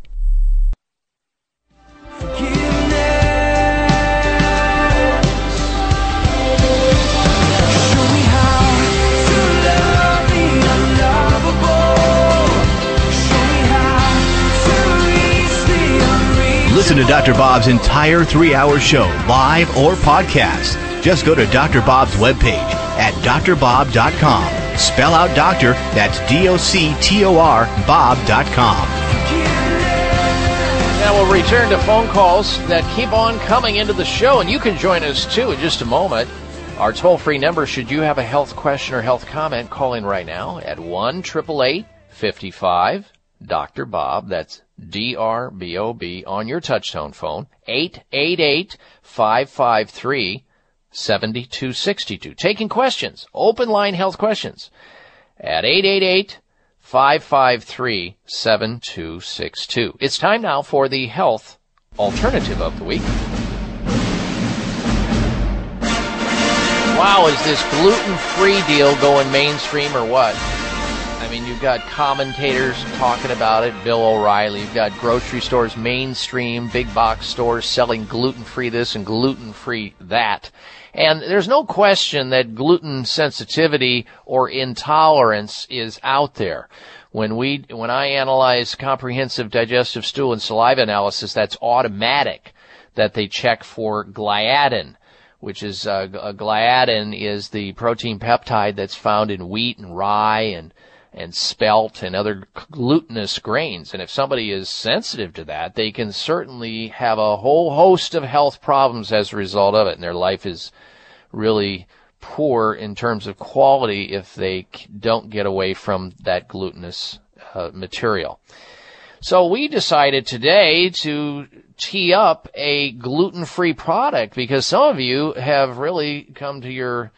Listen 16.91 17.07
to 17.07 17.09
Dr. 17.09 17.33
Bob's 17.35 17.67
entire 17.67 18.25
three 18.25 18.53
hour 18.53 18.77
show, 18.77 19.05
live 19.25 19.69
or 19.77 19.93
podcast. 19.93 20.75
Just 21.01 21.25
go 21.25 21.33
to 21.33 21.45
Dr. 21.45 21.79
Bob's 21.79 22.15
webpage 22.15 22.69
at 22.99 23.13
drbob.com. 23.23 24.77
Spell 24.77 25.13
out 25.13 25.33
doctor, 25.33 25.71
that's 25.95 26.19
D 26.29 26.49
O 26.49 26.57
C 26.57 26.93
T 26.99 27.23
O 27.23 27.37
R, 27.37 27.63
Bob.com. 27.87 28.89
Now 30.99 31.13
we'll 31.13 31.31
return 31.31 31.69
to 31.69 31.77
phone 31.77 32.09
calls 32.09 32.57
that 32.67 32.83
keep 32.93 33.13
on 33.13 33.39
coming 33.39 33.77
into 33.77 33.93
the 33.93 34.03
show, 34.03 34.41
and 34.41 34.49
you 34.49 34.59
can 34.59 34.77
join 34.77 35.01
us 35.01 35.33
too 35.33 35.51
in 35.51 35.59
just 35.61 35.81
a 35.81 35.85
moment. 35.85 36.29
Our 36.77 36.91
toll 36.91 37.17
free 37.17 37.37
number, 37.37 37.65
should 37.65 37.89
you 37.89 38.01
have 38.01 38.17
a 38.17 38.23
health 38.23 38.53
question 38.57 38.95
or 38.95 39.01
health 39.01 39.25
comment, 39.27 39.69
call 39.69 39.93
in 39.93 40.05
right 40.05 40.25
now 40.25 40.57
at 40.57 40.77
1 40.77 41.19
888 41.19 41.85
55 42.09 43.09
Dr. 43.45 43.85
Bob. 43.85 44.27
That's 44.27 44.61
D 44.89 45.15
R 45.15 45.51
B 45.51 45.77
O 45.77 45.93
B 45.93 46.23
on 46.25 46.47
your 46.47 46.61
touchtone 46.61 47.13
phone. 47.13 47.47
888 47.67 48.77
553 49.01 50.43
7262. 50.91 52.33
Taking 52.33 52.69
questions, 52.69 53.25
open 53.33 53.69
line 53.69 53.93
health 53.93 54.17
questions 54.17 54.69
at 55.39 55.63
888 55.65 56.39
553 56.79 58.17
7262. 58.25 59.97
It's 59.99 60.17
time 60.17 60.41
now 60.41 60.61
for 60.61 60.89
the 60.89 61.07
health 61.07 61.57
alternative 61.97 62.61
of 62.61 62.77
the 62.77 62.85
week. 62.85 63.01
Wow, 66.97 67.27
is 67.27 67.43
this 67.43 67.63
gluten 67.71 68.17
free 68.35 68.61
deal 68.67 68.95
going 69.01 69.31
mainstream 69.31 69.95
or 69.95 70.05
what? 70.05 70.35
You've 71.61 71.77
got 71.77 71.89
commentators 71.91 72.83
talking 72.95 73.29
about 73.29 73.63
it, 73.63 73.83
Bill 73.83 74.03
O'Reilly. 74.03 74.61
You've 74.61 74.73
got 74.73 74.97
grocery 74.97 75.41
stores, 75.41 75.77
mainstream, 75.77 76.69
big 76.69 76.91
box 76.91 77.27
stores 77.27 77.67
selling 77.67 78.05
gluten 78.05 78.43
free 78.43 78.69
this 78.69 78.95
and 78.95 79.05
gluten 79.05 79.53
free 79.53 79.93
that. 80.01 80.49
And 80.95 81.21
there's 81.21 81.47
no 81.47 81.63
question 81.63 82.31
that 82.31 82.55
gluten 82.55 83.05
sensitivity 83.05 84.07
or 84.25 84.49
intolerance 84.49 85.67
is 85.69 85.99
out 86.01 86.33
there. 86.33 86.67
When 87.11 87.37
we, 87.37 87.63
when 87.69 87.91
I 87.91 88.07
analyze 88.07 88.73
comprehensive 88.73 89.51
digestive 89.51 90.03
stool 90.03 90.33
and 90.33 90.41
saliva 90.41 90.81
analysis, 90.81 91.31
that's 91.31 91.57
automatic 91.61 92.53
that 92.95 93.13
they 93.13 93.27
check 93.27 93.63
for 93.63 94.03
gliadin 94.03 94.95
which 95.41 95.63
is 95.63 95.87
uh, 95.87 96.07
uh, 96.13 96.31
gliadin 96.33 97.19
is 97.19 97.49
the 97.49 97.73
protein 97.73 98.19
peptide 98.19 98.75
that's 98.75 98.93
found 98.93 99.31
in 99.31 99.49
wheat 99.49 99.79
and 99.79 99.97
rye 99.97 100.41
and 100.41 100.71
and 101.13 101.35
spelt 101.35 102.03
and 102.03 102.15
other 102.15 102.43
glutinous 102.71 103.39
grains. 103.39 103.93
And 103.93 104.01
if 104.01 104.09
somebody 104.09 104.51
is 104.51 104.69
sensitive 104.69 105.33
to 105.33 105.43
that, 105.45 105.75
they 105.75 105.91
can 105.91 106.11
certainly 106.11 106.87
have 106.87 107.17
a 107.17 107.37
whole 107.37 107.75
host 107.75 108.15
of 108.15 108.23
health 108.23 108.61
problems 108.61 109.11
as 109.11 109.33
a 109.33 109.37
result 109.37 109.75
of 109.75 109.87
it, 109.87 109.95
and 109.95 110.03
their 110.03 110.13
life 110.13 110.45
is 110.45 110.71
really 111.31 111.87
poor 112.21 112.73
in 112.73 112.95
terms 112.95 113.27
of 113.27 113.37
quality 113.37 114.13
if 114.13 114.35
they 114.35 114.67
don't 114.99 115.29
get 115.29 115.45
away 115.45 115.73
from 115.73 116.13
that 116.23 116.47
glutinous 116.47 117.19
uh, 117.53 117.71
material. 117.73 118.39
So 119.19 119.47
we 119.47 119.67
decided 119.67 120.25
today 120.25 120.89
to 120.89 121.47
tee 121.77 122.13
up 122.13 122.47
a 122.55 122.91
gluten-free 122.93 123.73
product 123.73 124.35
because 124.35 124.65
some 124.65 124.83
of 124.83 124.99
you 124.99 125.33
have 125.33 125.77
really 125.77 126.23
come 126.35 126.61
to 126.61 126.71
your 126.71 127.11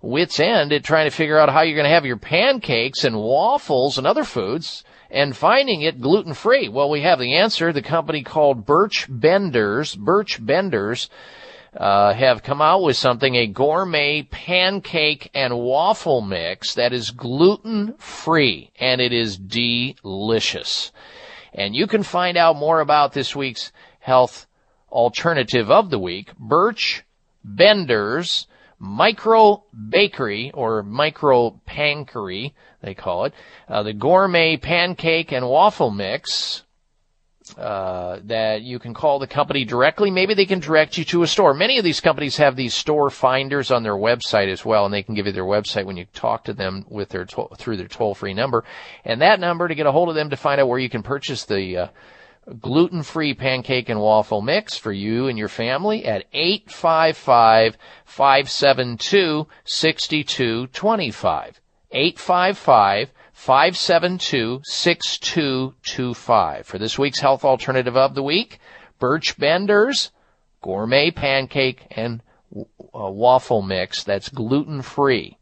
wits 0.00 0.38
end 0.38 0.72
at 0.72 0.84
trying 0.84 1.06
to 1.06 1.16
figure 1.16 1.38
out 1.38 1.48
how 1.48 1.62
you're 1.62 1.76
going 1.76 1.88
to 1.88 1.94
have 1.94 2.06
your 2.06 2.16
pancakes 2.16 3.04
and 3.04 3.16
waffles 3.16 3.98
and 3.98 4.06
other 4.06 4.24
foods 4.24 4.84
and 5.10 5.36
finding 5.36 5.82
it 5.82 6.00
gluten 6.00 6.34
free. 6.34 6.68
Well, 6.68 6.90
we 6.90 7.02
have 7.02 7.18
the 7.18 7.34
answer. 7.34 7.72
The 7.72 7.82
company 7.82 8.22
called 8.22 8.66
Birch 8.66 9.06
Benders, 9.08 9.94
Birch 9.96 10.44
Benders, 10.44 11.08
uh, 11.76 12.12
have 12.14 12.42
come 12.42 12.62
out 12.62 12.82
with 12.82 12.96
something, 12.96 13.34
a 13.34 13.46
gourmet 13.46 14.22
pancake 14.22 15.30
and 15.34 15.58
waffle 15.58 16.20
mix 16.20 16.74
that 16.74 16.92
is 16.92 17.10
gluten 17.10 17.94
free 17.98 18.70
and 18.78 19.00
it 19.00 19.12
is 19.12 19.36
delicious. 19.36 20.92
And 21.52 21.74
you 21.74 21.86
can 21.86 22.02
find 22.02 22.36
out 22.36 22.56
more 22.56 22.80
about 22.80 23.12
this 23.12 23.34
week's 23.34 23.72
health 24.00 24.46
alternative 24.90 25.70
of 25.70 25.90
the 25.90 25.98
week, 25.98 26.34
Birch 26.38 27.04
Benders 27.44 28.46
Micro 28.78 29.64
Bakery 29.88 30.50
or 30.52 30.82
Micro 30.82 31.60
Pankery, 31.66 32.52
they 32.82 32.94
call 32.94 33.24
it, 33.24 33.34
uh, 33.68 33.82
the 33.82 33.92
gourmet 33.92 34.56
pancake 34.56 35.32
and 35.32 35.48
waffle 35.48 35.90
mix. 35.90 36.62
Uh, 37.56 38.20
that 38.24 38.60
you 38.60 38.78
can 38.78 38.92
call 38.92 39.18
the 39.18 39.26
company 39.26 39.64
directly. 39.64 40.10
Maybe 40.10 40.34
they 40.34 40.44
can 40.44 40.60
direct 40.60 40.98
you 40.98 41.04
to 41.06 41.22
a 41.22 41.26
store. 41.26 41.54
Many 41.54 41.78
of 41.78 41.84
these 41.84 41.98
companies 41.98 42.36
have 42.36 42.56
these 42.56 42.74
store 42.74 43.08
finders 43.08 43.70
on 43.70 43.82
their 43.82 43.96
website 43.96 44.52
as 44.52 44.66
well, 44.66 44.84
and 44.84 44.92
they 44.92 45.02
can 45.02 45.14
give 45.14 45.24
you 45.24 45.32
their 45.32 45.44
website 45.44 45.86
when 45.86 45.96
you 45.96 46.04
talk 46.12 46.44
to 46.44 46.52
them 46.52 46.84
with 46.90 47.08
their 47.08 47.24
to- 47.24 47.48
through 47.56 47.78
their 47.78 47.88
toll 47.88 48.14
free 48.14 48.34
number. 48.34 48.64
And 49.02 49.22
that 49.22 49.40
number 49.40 49.66
to 49.66 49.74
get 49.74 49.86
a 49.86 49.92
hold 49.92 50.10
of 50.10 50.14
them 50.14 50.28
to 50.28 50.36
find 50.36 50.60
out 50.60 50.68
where 50.68 50.78
you 50.78 50.90
can 50.90 51.02
purchase 51.02 51.46
the 51.46 51.76
uh, 51.78 51.86
gluten 52.60 53.02
free 53.02 53.34
pancake 53.34 53.88
and 53.88 54.00
waffle 54.00 54.40
mix 54.40 54.76
for 54.76 54.92
you 54.92 55.26
and 55.28 55.38
your 55.38 55.48
family 55.48 56.04
at 56.04 56.26
855 56.32 57.76
572 58.04 59.46
6225. 59.64 61.60
855 61.90 63.10
572 63.32 64.60
6225. 64.64 66.66
For 66.66 66.78
this 66.78 66.98
week's 66.98 67.20
health 67.20 67.44
alternative 67.44 67.96
of 67.96 68.14
the 68.14 68.22
week, 68.22 68.58
Birch 68.98 69.38
Benders 69.38 70.10
gourmet 70.60 71.10
pancake 71.10 71.86
and 71.92 72.22
uh, 72.54 72.64
waffle 72.92 73.62
mix 73.62 74.04
that's 74.04 74.28
gluten 74.28 74.82
free. 74.82 75.38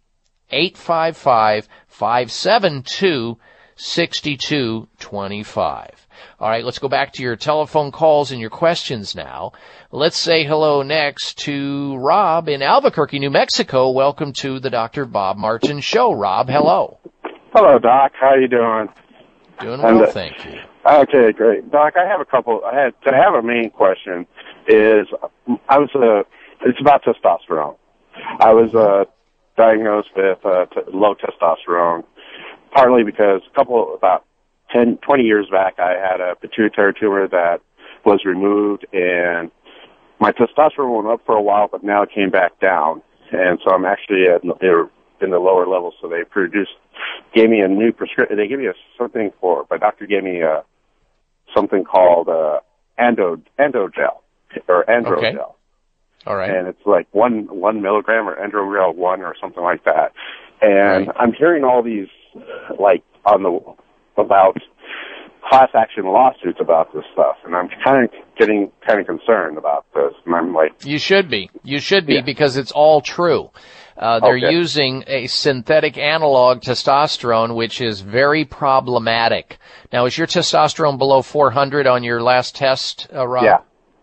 855 0.51 1.69
572 1.89 3.39
6225. 3.77 6.07
All 6.41 6.49
right, 6.49 6.65
let's 6.65 6.79
go 6.79 6.89
back 6.89 7.13
to 7.15 7.23
your 7.23 7.37
telephone 7.37 7.93
calls 7.93 8.33
and 8.33 8.41
your 8.41 8.51
questions 8.51 9.15
now. 9.15 9.53
Let's 9.93 10.17
say 10.17 10.45
hello 10.45 10.83
next 10.83 11.39
to 11.41 11.97
Rob 11.99 12.49
in 12.49 12.63
Albuquerque, 12.63 13.19
New 13.19 13.31
Mexico. 13.31 13.91
Welcome 13.91 14.33
to 14.35 14.59
the 14.59 14.71
Dr. 14.71 15.05
Bob 15.05 15.37
Martin 15.37 15.81
Show. 15.81 16.13
Rob, 16.13 16.49
hello. 16.49 16.99
Hello, 17.53 17.79
Doc. 17.79 18.13
How 18.19 18.35
you 18.35 18.49
doing? 18.49 18.89
Doing 19.61 19.81
And, 19.81 19.99
well, 19.99 20.09
uh, 20.09 20.13
thank 20.13 20.45
you. 20.45 20.59
Okay, 20.87 21.33
great, 21.33 21.71
Doc. 21.71 21.95
I 21.97 22.07
have 22.07 22.21
a 22.21 22.25
couple. 22.25 22.63
I 22.65 22.79
had 22.79 22.95
to 23.05 23.13
have 23.13 23.35
a 23.35 23.43
main 23.43 23.71
question. 23.71 24.27
Is 24.69 25.07
I 25.69 25.79
was 25.79 25.91
uh, 25.95 26.23
it's 26.67 26.81
about 26.81 27.05
testosterone. 27.05 27.77
I 28.41 28.53
was 28.53 28.75
uh, 28.75 29.05
diagnosed 29.57 30.09
with 30.17 30.45
uh, 30.45 30.67
t- 30.67 30.81
low 30.93 31.15
testosterone, 31.15 32.05
partly 32.73 33.05
because 33.05 33.43
a 33.51 33.55
couple 33.55 33.95
about 33.95 34.25
10, 34.73 34.99
20 34.99 35.23
years 35.23 35.47
back, 35.51 35.79
I 35.79 35.93
had 35.93 36.21
a 36.21 36.35
pituitary 36.37 36.95
tumor 36.99 37.29
that 37.29 37.61
was 38.05 38.25
removed, 38.25 38.87
and 38.93 39.51
my 40.21 40.33
testosterone 40.33 41.05
went 41.05 41.09
up 41.09 41.27
for 41.27 41.37
a 41.37 41.43
while, 41.43 41.69
but 41.71 41.83
now 41.85 42.03
it 42.03 42.11
came 42.15 42.31
back 42.31 42.59
down, 42.61 43.03
and 43.33 43.59
so 43.65 43.73
I'm 43.73 43.85
actually 43.85 44.25
at, 44.29 44.43
in 44.45 45.31
the 45.31 45.39
lower 45.39 45.67
levels. 45.67 45.95
So 46.01 46.09
they 46.09 46.25
produced, 46.25 46.73
gave 47.35 47.51
me 47.51 47.61
a 47.61 47.69
new 47.69 47.93
prescription. 47.93 48.37
They 48.37 48.49
gave 48.49 48.59
me 48.59 48.67
a, 48.67 48.75
something 48.99 49.33
for. 49.41 49.67
My 49.71 49.79
doctor 49.79 50.07
gave 50.07 50.25
me 50.25 50.41
a 50.41 50.65
something 51.55 51.85
called 51.85 52.29
uh, 52.29 52.61
ando 52.99 53.43
andogel 53.59 54.21
or 54.69 54.85
androgel. 54.85 55.19
Okay. 55.19 55.37
All 56.27 56.37
right. 56.37 56.51
And 56.51 56.67
it's 56.67 56.85
like 56.85 57.07
one 57.13 57.47
one 57.49 57.83
milligram 57.83 58.29
or 58.29 58.37
androgel 58.37 58.95
one 58.95 59.23
or 59.23 59.35
something 59.41 59.63
like 59.63 59.85
that. 59.85 60.13
And 60.61 61.13
I'm 61.17 61.33
hearing 61.33 61.65
all 61.65 61.83
these 61.83 62.09
like 62.79 63.03
on 63.25 63.43
the 63.43 64.21
about 64.21 64.57
class 65.49 65.69
action 65.75 66.05
lawsuits 66.07 66.59
about 66.61 66.93
this 66.93 67.05
stuff, 67.13 67.37
and 67.45 67.55
I'm 67.55 67.69
kind 67.85 68.05
of 68.05 68.11
getting 68.39 68.71
kind 68.87 68.99
of 69.01 69.07
concerned 69.07 69.59
about 69.59 69.87
this. 69.95 70.13
And 70.25 70.35
I'm 70.35 70.53
like, 70.55 70.73
You 70.85 70.99
should 70.99 71.31
be. 71.31 71.51
You 71.63 71.79
should 71.79 72.07
be 72.07 72.21
because 72.21 72.57
it's 72.57 72.73
all 72.73 73.01
true. 73.01 73.51
Uh, 73.97 74.21
they're 74.21 74.37
Okay. 74.37 74.51
using 74.51 75.05
a 75.07 75.27
synthetic 75.27 75.97
analog 75.97 76.61
testosterone, 76.61 77.55
which 77.55 77.81
is 77.81 78.01
very 78.03 78.45
problematic. 78.45 79.59
Now, 79.93 80.05
is 80.05 80.19
your 80.19 80.27
testosterone 80.27 80.99
below 80.99 81.23
400 81.23 81.87
on 81.87 82.03
your 82.03 82.21
last 82.21 82.55
test, 82.57 83.09
uh, 83.15 83.27
Rob? 83.27 83.45
yeah, 83.45 83.59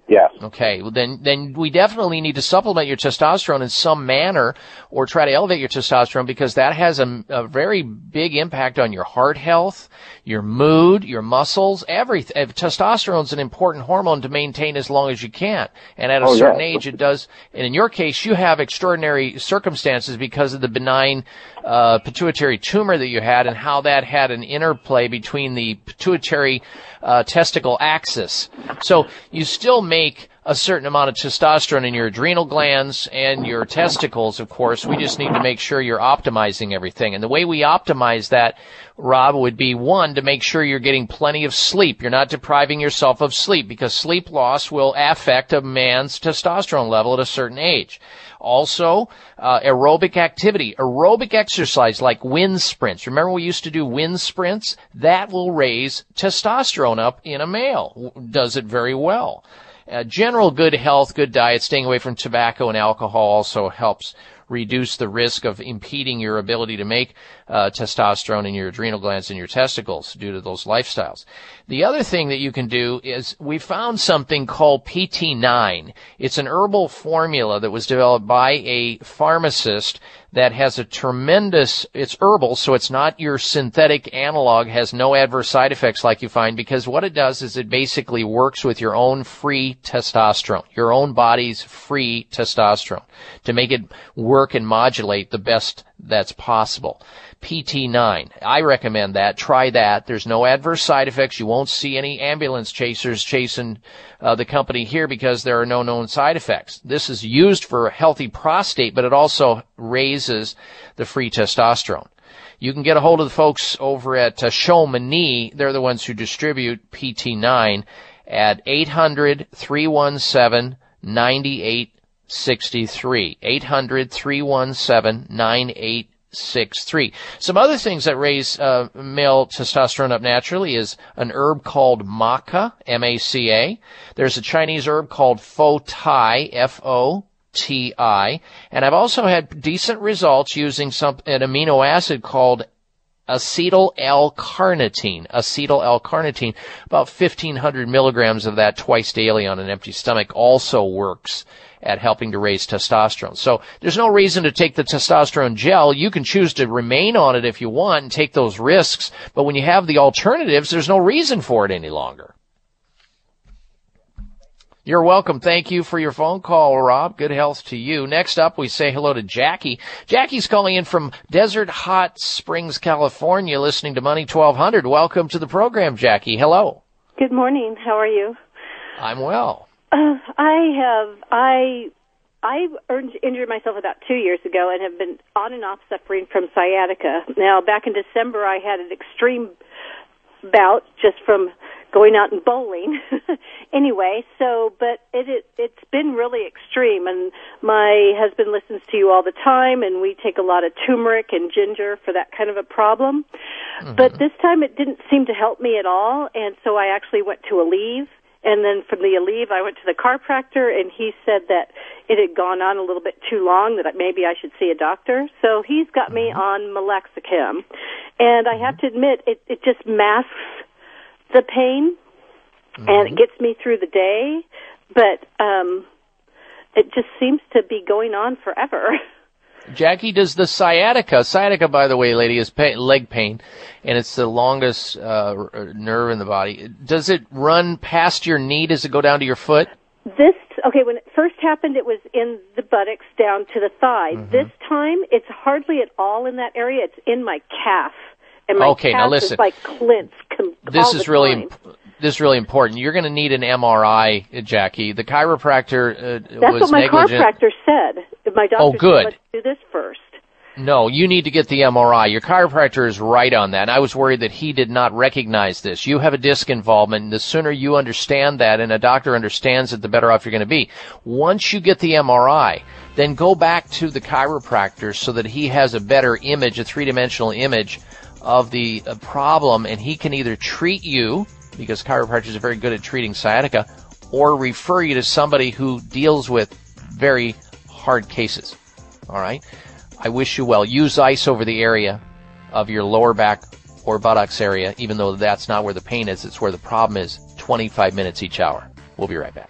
yeah, 0.07 0.27
Okay, 0.41 0.81
well 0.81 0.91
then, 0.91 1.19
then 1.23 1.53
we 1.53 1.69
definitely 1.69 2.19
need 2.19 2.35
to 2.35 2.41
supplement 2.41 2.87
your 2.87 2.97
testosterone 2.97 3.61
in 3.61 3.69
some 3.69 4.05
manner 4.05 4.53
or 4.89 5.05
try 5.05 5.23
to 5.25 5.31
elevate 5.31 5.59
your 5.59 5.69
testosterone 5.69 6.25
because 6.25 6.55
that 6.55 6.75
has 6.75 6.99
a, 6.99 7.23
a 7.29 7.47
very 7.47 7.83
big 7.83 8.35
impact 8.35 8.79
on 8.79 8.91
your 8.91 9.05
heart 9.05 9.37
health, 9.37 9.87
your 10.25 10.41
mood, 10.41 11.05
your 11.05 11.21
muscles, 11.21 11.85
everything. 11.87 12.35
Eh, 12.35 12.45
testosterone 12.47 13.23
is 13.23 13.31
an 13.33 13.39
important 13.39 13.85
hormone 13.85 14.21
to 14.21 14.29
maintain 14.29 14.75
as 14.75 14.89
long 14.89 15.09
as 15.09 15.23
you 15.23 15.29
can. 15.31 15.69
And 15.97 16.11
at 16.11 16.21
a 16.21 16.25
Oh, 16.25 16.33
yeah. 16.33 16.39
certain 16.39 16.61
age 16.61 16.85
it 16.85 16.97
does, 16.97 17.29
and 17.53 17.65
in 17.65 17.73
your 17.73 17.87
case 17.89 18.25
you 18.25 18.33
have 18.35 18.59
extraordinary 18.59 19.39
circumstances 19.39 20.17
because 20.17 20.53
of 20.53 20.59
the 20.61 20.67
benign, 20.67 21.23
uh, 21.63 21.99
pituitary 21.99 22.57
tumor 22.57 22.97
that 22.97 23.07
you 23.07 23.21
had 23.21 23.47
and 23.47 23.55
how 23.55 23.81
that 23.81 24.03
had 24.03 24.31
an 24.31 24.43
interplay 24.43 25.07
between 25.07 25.53
the 25.53 25.75
pituitary, 25.75 26.61
uh, 27.01 27.23
testicle 27.23 27.77
axis. 27.79 28.49
So 28.81 29.07
you 29.31 29.45
still 29.45 29.81
make 29.81 30.29
a 30.45 30.55
certain 30.55 30.85
amount 30.85 31.09
of 31.09 31.15
testosterone 31.15 31.87
in 31.87 31.93
your 31.93 32.07
adrenal 32.07 32.45
glands 32.45 33.07
and 33.13 33.47
your 33.47 33.65
testicles, 33.65 34.41
of 34.41 34.49
course. 34.49 34.85
We 34.85 34.97
just 34.97 35.17
need 35.17 35.33
to 35.33 35.41
make 35.41 35.59
sure 35.59 35.81
you're 35.81 35.99
optimizing 35.99 36.73
everything. 36.73 37.15
And 37.15 37.23
the 37.23 37.29
way 37.29 37.45
we 37.45 37.59
optimize 37.59 38.29
that, 38.29 38.57
Rob, 38.97 39.35
would 39.35 39.55
be 39.55 39.73
one, 39.73 40.15
to 40.15 40.21
make 40.21 40.43
sure 40.43 40.61
you're 40.63 40.79
getting 40.79 41.07
plenty 41.07 41.45
of 41.45 41.55
sleep. 41.55 42.01
You're 42.01 42.11
not 42.11 42.27
depriving 42.27 42.81
yourself 42.81 43.21
of 43.21 43.33
sleep 43.33 43.69
because 43.69 43.93
sleep 43.93 44.29
loss 44.29 44.69
will 44.69 44.93
affect 44.97 45.53
a 45.53 45.61
man's 45.61 46.19
testosterone 46.19 46.89
level 46.89 47.13
at 47.13 47.19
a 47.19 47.25
certain 47.25 47.57
age. 47.57 48.01
Also, 48.43 49.07
uh, 49.39 49.61
aerobic 49.61 50.17
activity, 50.17 50.75
aerobic 50.77 51.33
exercise 51.33 52.01
like 52.01 52.25
wind 52.25 52.61
sprints. 52.61 53.07
Remember 53.07 53.31
we 53.31 53.41
used 53.41 53.63
to 53.63 53.71
do 53.71 53.85
wind 53.85 54.19
sprints? 54.19 54.75
That 54.93 55.31
will 55.31 55.53
raise 55.53 56.03
testosterone 56.13 56.99
up 56.99 57.21
in 57.23 57.39
a 57.39 57.47
male. 57.47 58.11
Does 58.29 58.57
it 58.57 58.65
very 58.65 58.93
well. 58.93 59.45
Uh, 59.89 60.03
general 60.03 60.51
good 60.51 60.73
health, 60.73 61.15
good 61.15 61.31
diet, 61.31 61.61
staying 61.61 61.85
away 61.85 61.99
from 61.99 62.15
tobacco 62.15 62.67
and 62.67 62.77
alcohol 62.77 63.29
also 63.29 63.69
helps 63.69 64.13
reduce 64.53 64.95
the 64.95 65.09
risk 65.09 65.43
of 65.43 65.59
impeding 65.59 66.21
your 66.21 66.37
ability 66.37 66.77
to 66.77 66.85
make 66.85 67.15
uh, 67.49 67.69
testosterone 67.71 68.47
in 68.47 68.53
your 68.53 68.69
adrenal 68.69 68.99
glands 68.99 69.29
and 69.29 69.37
your 69.37 69.47
testicles 69.47 70.13
due 70.13 70.31
to 70.31 70.39
those 70.39 70.63
lifestyles. 70.63 71.25
The 71.67 71.83
other 71.83 72.03
thing 72.03 72.29
that 72.29 72.37
you 72.37 72.53
can 72.53 72.67
do 72.67 73.01
is 73.03 73.35
we 73.39 73.57
found 73.57 73.99
something 73.99 74.45
called 74.45 74.85
PT9. 74.85 75.93
It's 76.19 76.37
an 76.37 76.47
herbal 76.47 76.87
formula 76.87 77.59
that 77.59 77.71
was 77.71 77.87
developed 77.87 78.27
by 78.27 78.51
a 78.51 78.99
pharmacist 78.99 79.99
that 80.33 80.51
has 80.51 80.79
a 80.79 80.83
tremendous, 80.83 81.85
it's 81.93 82.17
herbal, 82.19 82.55
so 82.55 82.73
it's 82.73 82.89
not 82.89 83.19
your 83.19 83.37
synthetic 83.37 84.11
analog, 84.13 84.67
has 84.67 84.91
no 84.91 85.13
adverse 85.13 85.47
side 85.47 85.71
effects 85.71 86.03
like 86.03 86.23
you 86.23 86.29
find, 86.29 86.57
because 86.57 86.87
what 86.87 87.03
it 87.03 87.13
does 87.13 87.43
is 87.43 87.55
it 87.55 87.69
basically 87.69 88.23
works 88.23 88.65
with 88.65 88.81
your 88.81 88.95
own 88.95 89.23
free 89.23 89.77
testosterone, 89.83 90.65
your 90.75 90.91
own 90.91 91.13
body's 91.13 91.61
free 91.61 92.27
testosterone, 92.31 93.05
to 93.43 93.53
make 93.53 93.71
it 93.71 93.81
work 94.15 94.55
and 94.55 94.67
modulate 94.67 95.29
the 95.29 95.37
best 95.37 95.83
that's 95.99 96.31
possible. 96.31 96.99
PT9. 97.43 98.31
I 98.41 98.61
recommend 98.61 99.15
that. 99.15 99.37
Try 99.37 99.69
that. 99.71 100.07
There's 100.07 100.25
no 100.25 100.45
adverse 100.45 100.81
side 100.81 101.09
effects. 101.09 101.39
You 101.39 101.45
won't 101.45 101.69
see 101.69 101.97
any 101.97 102.19
ambulance 102.19 102.71
chasers 102.71 103.23
chasing 103.23 103.77
uh, 104.21 104.35
the 104.35 104.45
company 104.45 104.85
here 104.85 105.07
because 105.07 105.43
there 105.43 105.59
are 105.59 105.65
no 105.65 105.83
known 105.83 106.07
side 106.07 106.37
effects. 106.37 106.79
This 106.85 107.09
is 107.09 107.25
used 107.25 107.65
for 107.65 107.87
a 107.87 107.91
healthy 107.91 108.29
prostate, 108.29 108.95
but 108.95 109.03
it 109.03 109.11
also 109.11 109.63
raises 109.77 110.55
the 110.95 111.03
free 111.05 111.29
testosterone. 111.29 112.07
You 112.59 112.71
can 112.71 112.83
get 112.83 112.95
a 112.95 113.01
hold 113.01 113.19
of 113.19 113.25
the 113.25 113.35
folks 113.35 113.75
over 113.79 114.15
at 114.15 114.37
uh. 114.37 115.51
They're 115.53 115.73
the 115.73 115.81
ones 115.81 116.05
who 116.05 116.13
distribute 116.13 116.91
PT9 116.91 117.83
at 118.25 118.61
800 118.65 119.47
317 119.53 120.77
9863. 121.01 123.37
800 123.41 124.11
317 124.11 125.27
9863. 125.29 126.12
Some 127.39 127.57
other 127.57 127.77
things 127.77 128.05
that 128.05 128.17
raise 128.17 128.59
uh, 128.59 128.89
male 128.93 129.47
testosterone 129.47 130.11
up 130.11 130.21
naturally 130.21 130.75
is 130.75 130.97
an 131.15 131.31
herb 131.33 131.63
called 131.63 132.07
maca, 132.07 132.73
M-A-C-A. 132.87 133.79
There's 134.15 134.37
a 134.37 134.41
Chinese 134.41 134.87
herb 134.87 135.09
called 135.09 135.39
fo 135.41 135.79
tai, 135.79 136.49
F-O 136.51 137.25
T-I. 137.53 138.39
And 138.71 138.83
I've 138.83 138.93
also 138.93 139.25
had 139.25 139.61
decent 139.61 139.99
results 139.99 140.55
using 140.55 140.91
some, 140.91 141.19
an 141.25 141.41
amino 141.41 141.85
acid 141.85 142.23
called 142.23 142.65
acetyl 143.29 143.91
L-carnitine. 143.97 145.27
Acetyl 145.27 145.83
L-carnitine, 145.83 146.55
about 146.85 147.07
1500 147.07 147.87
milligrams 147.87 148.45
of 148.45 148.55
that 148.57 148.75
twice 148.75 149.13
daily 149.13 149.47
on 149.47 149.59
an 149.59 149.69
empty 149.69 149.91
stomach 149.91 150.31
also 150.35 150.83
works 150.83 151.45
at 151.83 151.99
helping 151.99 152.31
to 152.31 152.39
raise 152.39 152.65
testosterone. 152.65 153.37
So 153.37 153.61
there's 153.79 153.97
no 153.97 154.07
reason 154.07 154.43
to 154.43 154.51
take 154.51 154.75
the 154.75 154.83
testosterone 154.83 155.55
gel. 155.55 155.93
You 155.93 156.09
can 156.09 156.23
choose 156.23 156.53
to 156.55 156.67
remain 156.67 157.15
on 157.15 157.35
it 157.35 157.45
if 157.45 157.61
you 157.61 157.69
want 157.69 158.03
and 158.03 158.11
take 158.11 158.33
those 158.33 158.59
risks, 158.59 159.11
but 159.33 159.43
when 159.43 159.55
you 159.55 159.63
have 159.63 159.87
the 159.87 159.99
alternatives, 159.99 160.69
there's 160.69 160.89
no 160.89 160.97
reason 160.97 161.41
for 161.41 161.65
it 161.65 161.71
any 161.71 161.89
longer. 161.89 162.33
You're 164.85 165.03
welcome. 165.03 165.39
Thank 165.39 165.71
you 165.71 165.81
for 165.81 165.97
your 165.97 166.11
phone 166.11 166.41
call, 166.41 166.77
Rob. 166.77 167.17
Good 167.17 167.31
health 167.31 167.63
to 167.67 167.77
you. 167.77 168.05
Next 168.05 168.37
up, 168.37 168.57
we 168.57 168.67
say 168.67 168.91
hello 168.91 169.13
to 169.13 169.23
Jackie. 169.23 169.79
Jackie's 170.07 170.45
calling 170.45 170.75
in 170.75 170.83
from 170.83 171.13
Desert 171.31 171.69
Hot 171.69 172.19
Springs, 172.19 172.79
California, 172.79 173.61
listening 173.61 173.95
to 173.95 174.01
Money 174.01 174.23
1200. 174.23 174.85
Welcome 174.85 175.29
to 175.29 175.39
the 175.39 175.47
program, 175.47 175.95
Jackie. 175.95 176.35
Hello. 176.35 176.83
Good 177.17 177.31
morning. 177.31 177.77
How 177.85 177.97
are 177.97 178.07
you? 178.07 178.35
I'm 178.99 179.21
well. 179.21 179.69
Uh, 179.93 180.17
I 180.39 180.73
have 180.75 181.17
I 181.31 181.91
I 182.41 182.67
injured 183.21 183.47
myself 183.47 183.77
about 183.77 183.97
two 184.07 184.15
years 184.15 184.39
ago 184.43 184.73
and 184.73 184.81
have 184.81 184.97
been 184.97 185.19
on 185.35 185.53
and 185.53 185.63
off 185.63 185.79
suffering 185.87 186.25
from 186.31 186.47
sciatica. 186.55 187.21
Now, 187.37 187.61
back 187.61 187.85
in 187.85 187.93
December, 187.93 188.43
I 188.43 188.57
had 188.57 188.79
an 188.79 188.89
extreme 188.91 189.51
bout 190.51 190.83
just 190.99 191.17
from 191.23 191.51
going 191.93 192.15
out 192.15 192.31
and 192.31 192.43
bowling. 192.43 192.99
anyway, 193.73 194.25
so 194.39 194.73
but 194.79 195.05
it, 195.13 195.29
it 195.29 195.45
it's 195.59 195.83
been 195.91 196.13
really 196.13 196.47
extreme 196.47 197.05
and 197.05 197.31
my 197.61 198.13
husband 198.17 198.51
listens 198.51 198.81
to 198.89 198.97
you 198.97 199.11
all 199.11 199.21
the 199.21 199.31
time 199.43 199.83
and 199.83 200.01
we 200.01 200.17
take 200.23 200.39
a 200.39 200.41
lot 200.41 200.63
of 200.63 200.73
turmeric 200.87 201.27
and 201.31 201.51
ginger 201.53 201.99
for 202.03 202.11
that 202.13 202.31
kind 202.35 202.49
of 202.49 202.57
a 202.57 202.63
problem. 202.63 203.25
Mm-hmm. 203.83 203.95
But 203.95 204.17
this 204.17 204.31
time 204.41 204.63
it 204.63 204.75
didn't 204.75 205.01
seem 205.11 205.27
to 205.27 205.33
help 205.33 205.61
me 205.61 205.77
at 205.77 205.85
all 205.85 206.29
and 206.33 206.55
so 206.63 206.77
I 206.77 206.87
actually 206.87 207.21
went 207.21 207.41
to 207.49 207.59
a 207.59 207.63
Aleve 207.63 208.07
and 208.43 208.63
then 208.63 208.83
from 208.87 208.99
the 208.99 209.15
Aleve 209.19 209.51
I 209.51 209.61
went 209.61 209.77
to 209.77 209.85
the 209.85 209.93
chiropractor 209.93 210.69
and 210.69 210.91
he 210.91 211.11
said 211.25 211.43
that 211.47 211.71
it 212.09 212.19
had 212.19 212.35
gone 212.35 212.61
on 212.61 212.77
a 212.77 212.81
little 212.81 213.01
bit 213.01 213.15
too 213.29 213.45
long 213.45 213.81
that 213.81 213.95
maybe 213.95 214.25
I 214.25 214.33
should 214.39 214.51
see 214.59 214.69
a 214.69 214.75
doctor. 214.75 215.27
So 215.41 215.63
he's 215.65 215.87
got 215.89 216.11
me 216.11 216.31
mm-hmm. 216.31 216.39
on 216.39 216.61
Meloxicam. 216.75 217.63
And 218.19 218.47
I 218.47 218.55
have 218.55 218.77
to 218.79 218.87
admit 218.87 219.23
it 219.25 219.41
it 219.47 219.63
just 219.63 219.85
masks 219.87 220.29
the 221.33 221.41
pain 221.41 221.95
mm-hmm. 222.77 222.89
and 222.89 223.07
it 223.07 223.15
gets 223.17 223.39
me 223.39 223.55
through 223.61 223.79
the 223.79 223.87
day, 223.87 224.41
but 224.93 225.25
um 225.43 225.85
it 226.75 226.91
just 226.93 227.07
seems 227.19 227.39
to 227.53 227.63
be 227.63 227.83
going 227.87 228.13
on 228.13 228.37
forever. 228.43 228.99
Jackie, 229.73 230.11
does 230.11 230.35
the 230.35 230.45
sciatica, 230.45 231.23
sciatica, 231.23 231.67
by 231.67 231.87
the 231.87 231.95
way, 231.95 232.15
lady, 232.15 232.37
is 232.37 232.49
pain, 232.49 232.77
leg 232.77 233.09
pain, 233.09 233.39
and 233.83 233.97
it's 233.97 234.15
the 234.15 234.27
longest 234.27 234.97
uh, 234.97 235.47
nerve 235.73 236.11
in 236.11 236.19
the 236.19 236.25
body. 236.25 236.69
Does 236.83 237.09
it 237.09 237.25
run 237.31 237.77
past 237.77 238.25
your 238.25 238.39
knee? 238.39 238.67
Does 238.67 238.83
it 238.83 238.89
go 238.89 239.01
down 239.01 239.19
to 239.19 239.25
your 239.25 239.35
foot? 239.35 239.69
This 240.05 240.35
okay. 240.67 240.83
When 240.83 240.97
it 240.97 241.07
first 241.15 241.35
happened, 241.41 241.77
it 241.77 241.85
was 241.85 241.99
in 242.13 242.39
the 242.55 242.61
buttocks 242.61 243.05
down 243.17 243.45
to 243.53 243.59
the 243.59 243.69
thigh. 243.79 244.13
Mm-hmm. 244.15 244.31
This 244.31 244.47
time, 244.67 244.97
it's 245.11 245.25
hardly 245.29 245.79
at 245.79 245.89
all 245.97 246.25
in 246.25 246.35
that 246.35 246.51
area. 246.55 246.83
It's 246.83 246.99
in 247.07 247.23
my 247.23 247.39
calf, 247.63 247.93
and 248.49 248.59
my 248.59 248.67
okay, 248.67 248.91
calf 248.91 248.99
now 248.99 249.09
listen. 249.09 249.35
is 249.35 249.39
like 249.39 249.55
clenched. 249.63 250.13
Com- 250.35 250.55
this 250.71 250.93
is 250.93 251.07
really. 251.07 251.31
Imp- 251.33 251.77
this 252.03 252.15
is 252.15 252.21
really 252.21 252.37
important. 252.37 252.79
You're 252.79 252.91
going 252.91 253.05
to 253.05 253.09
need 253.09 253.31
an 253.31 253.41
MRI, 253.41 254.43
Jackie. 254.43 254.91
The 254.91 255.05
chiropractor 255.05 255.95
uh, 255.95 256.27
That's 256.39 256.53
was 256.53 256.61
what 256.63 256.71
my 256.71 256.79
negligent. 256.81 257.23
chiropractor 257.23 257.49
said. 257.65 258.03
My 258.35 258.47
doctor 258.47 258.57
Oh, 258.59 258.73
good. 258.73 259.05
said, 259.05 259.13
let's 259.13 259.17
do 259.33 259.41
this 259.41 259.57
first. 259.71 259.99
No, 260.57 260.87
you 260.89 261.07
need 261.07 261.23
to 261.23 261.31
get 261.31 261.47
the 261.47 261.61
MRI. 261.61 262.11
Your 262.11 262.19
chiropractor 262.19 262.85
is 262.87 262.99
right 262.99 263.33
on 263.33 263.51
that. 263.51 263.69
I 263.69 263.79
was 263.79 263.95
worried 263.95 264.19
that 264.19 264.31
he 264.31 264.51
did 264.51 264.69
not 264.69 264.91
recognize 264.93 265.61
this. 265.61 265.87
You 265.87 265.97
have 265.97 266.13
a 266.13 266.17
disc 266.17 266.49
involvement, 266.49 267.03
and 267.05 267.11
the 267.13 267.19
sooner 267.19 267.49
you 267.51 267.77
understand 267.77 268.39
that 268.41 268.59
and 268.59 268.71
a 268.71 268.77
doctor 268.77 269.15
understands 269.15 269.71
it, 269.73 269.81
the 269.81 269.87
better 269.87 270.11
off 270.11 270.25
you're 270.25 270.31
going 270.31 270.41
to 270.41 270.45
be. 270.45 270.69
Once 271.05 271.53
you 271.53 271.61
get 271.61 271.79
the 271.79 271.93
MRI, 271.93 272.61
then 272.95 273.15
go 273.15 273.33
back 273.33 273.69
to 273.71 273.89
the 273.89 274.01
chiropractor 274.01 274.93
so 274.93 275.13
that 275.13 275.25
he 275.25 275.47
has 275.47 275.73
a 275.73 275.79
better 275.79 276.19
image, 276.21 276.59
a 276.59 276.65
three-dimensional 276.65 277.31
image 277.31 277.79
of 278.21 278.51
the 278.51 278.83
uh, 278.85 278.93
problem, 278.95 279.65
and 279.65 279.79
he 279.81 279.95
can 279.95 280.13
either 280.13 280.35
treat 280.35 280.83
you, 280.83 281.25
because 281.57 281.83
chiropractors 281.83 282.35
are 282.35 282.39
very 282.39 282.55
good 282.55 282.73
at 282.73 282.81
treating 282.81 283.13
sciatica, 283.13 283.65
or 284.11 284.37
refer 284.37 284.81
you 284.81 284.95
to 284.95 285.03
somebody 285.03 285.49
who 285.49 285.81
deals 285.81 286.29
with 286.29 286.53
very 286.91 287.35
hard 287.69 288.07
cases. 288.07 288.55
All 289.09 289.19
right? 289.19 289.43
I 289.99 290.09
wish 290.09 290.37
you 290.37 290.45
well. 290.45 290.65
Use 290.65 290.99
ice 290.99 291.27
over 291.27 291.45
the 291.45 291.61
area 291.61 292.01
of 292.51 292.69
your 292.69 292.83
lower 292.83 293.13
back 293.13 293.43
or 293.85 293.99
buttocks 293.99 294.39
area, 294.39 294.73
even 294.77 294.97
though 294.97 295.15
that's 295.15 295.49
not 295.49 295.63
where 295.63 295.73
the 295.73 295.81
pain 295.81 296.07
is, 296.07 296.25
it's 296.25 296.39
where 296.39 296.51
the 296.51 296.57
problem 296.57 296.97
is. 296.97 297.19
25 297.37 297.93
minutes 297.93 298.23
each 298.23 298.39
hour. 298.39 298.69
We'll 298.97 299.07
be 299.07 299.15
right 299.17 299.33
back. 299.33 299.49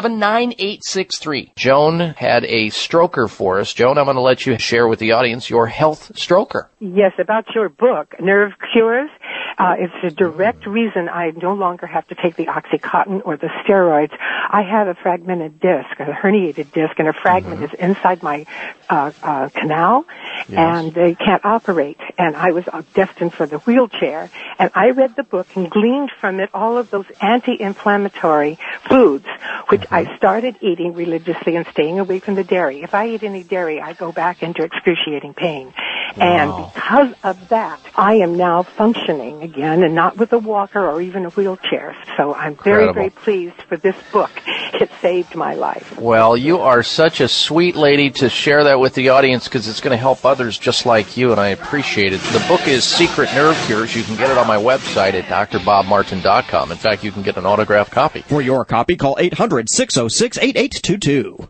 1-800-317-9863. 0.03 1.55
Joan 1.55 1.99
had 1.99 2.43
a 2.45 2.67
stroker 2.67 3.29
for 3.29 3.59
us. 3.59 3.73
Joan, 3.73 3.97
I'm 3.97 4.05
going 4.05 4.15
to 4.15 4.21
let 4.21 4.45
you 4.45 4.57
share 4.57 4.87
with 4.87 4.99
the 4.99 5.11
audience 5.13 5.49
your 5.49 5.67
health 5.67 6.11
stroker. 6.15 6.67
Yes, 6.79 7.13
about 7.19 7.45
your 7.53 7.69
book, 7.69 8.15
Nerve 8.19 8.53
Cures. 8.71 9.09
Uh, 9.57 9.75
it's 9.77 9.93
a 10.03 10.09
direct 10.09 10.65
reason 10.65 11.09
I 11.09 11.31
no 11.31 11.53
longer 11.53 11.85
have 11.85 12.07
to 12.07 12.15
take 12.15 12.35
the 12.35 12.45
Oxycontin 12.45 13.21
or 13.25 13.37
the 13.37 13.49
steroids. 13.63 14.11
I 14.49 14.63
have 14.63 14.87
a 14.87 14.95
fragmented 14.95 15.59
disc, 15.59 15.89
a 15.99 16.05
herniated 16.05 16.71
disc, 16.71 16.97
and 16.97 17.07
a 17.07 17.13
fragment 17.13 17.51
Mm-hmm. 17.51 17.63
is 17.65 17.73
inside 17.79 18.23
my 18.23 18.45
uh, 18.89 19.11
uh, 19.21 19.49
canal, 19.49 20.05
and 20.49 20.93
they 20.93 21.15
can't 21.15 21.43
operate. 21.43 21.97
And 22.17 22.35
I 22.35 22.51
was 22.51 22.63
uh, 22.71 22.81
destined 22.93 23.33
for 23.33 23.45
the 23.45 23.57
wheelchair. 23.59 24.29
And 24.57 24.71
I 24.73 24.91
read 24.91 25.15
the 25.15 25.23
book 25.23 25.47
and 25.55 25.69
gleaned 25.69 26.11
from 26.19 26.39
it 26.39 26.49
all 26.53 26.77
of 26.77 26.89
those 26.91 27.05
anti-inflammatory 27.19 28.57
foods, 28.87 29.25
which. 29.67 29.83
I 29.91 30.15
started 30.17 30.55
eating 30.61 30.93
religiously 30.93 31.55
and 31.55 31.65
staying 31.67 31.99
away 31.99 32.19
from 32.19 32.35
the 32.35 32.43
dairy. 32.43 32.81
If 32.81 32.93
I 32.93 33.09
eat 33.09 33.23
any 33.23 33.43
dairy, 33.43 33.81
I 33.81 33.93
go 33.93 34.11
back 34.11 34.41
into 34.41 34.63
excruciating 34.63 35.33
pain. 35.33 35.73
And 36.17 36.51
because 36.73 37.13
of 37.23 37.49
that, 37.49 37.79
I 37.95 38.15
am 38.15 38.35
now 38.35 38.63
functioning 38.63 39.43
again 39.43 39.83
and 39.83 39.95
not 39.95 40.17
with 40.17 40.33
a 40.33 40.39
walker 40.39 40.85
or 40.85 41.01
even 41.01 41.25
a 41.25 41.29
wheelchair. 41.29 41.95
So 42.17 42.33
I'm 42.33 42.55
very, 42.55 42.87
Incredible. 42.87 42.93
very 42.93 43.09
pleased 43.11 43.61
for 43.69 43.77
this 43.77 43.95
book. 44.11 44.31
It 44.73 44.89
saved 45.01 45.35
my 45.35 45.53
life. 45.53 45.97
Well, 45.99 46.35
you 46.35 46.59
are 46.59 46.83
such 46.83 47.21
a 47.21 47.27
sweet 47.27 47.75
lady 47.75 48.09
to 48.11 48.29
share 48.29 48.63
that 48.65 48.79
with 48.79 48.93
the 48.95 49.09
audience 49.09 49.45
because 49.45 49.67
it's 49.67 49.79
going 49.79 49.91
to 49.91 49.97
help 49.97 50.25
others 50.25 50.57
just 50.57 50.85
like 50.85 51.15
you, 51.15 51.31
and 51.31 51.39
I 51.39 51.49
appreciate 51.49 52.13
it. 52.13 52.21
The 52.21 52.43
book 52.47 52.67
is 52.67 52.83
Secret 52.83 53.29
Nerve 53.33 53.55
Cures. 53.67 53.95
You 53.95 54.03
can 54.03 54.15
get 54.15 54.31
it 54.31 54.37
on 54.37 54.47
my 54.47 54.57
website 54.57 55.13
at 55.13 55.25
drbobmartin.com. 55.25 56.71
In 56.71 56.77
fact, 56.77 57.03
you 57.03 57.11
can 57.11 57.21
get 57.21 57.37
an 57.37 57.45
autographed 57.45 57.91
copy. 57.91 58.21
For 58.21 58.41
your 58.41 58.65
copy, 58.65 58.95
call 58.95 59.17
800 59.19 59.69
606 59.89 60.37
8822. 60.37 61.49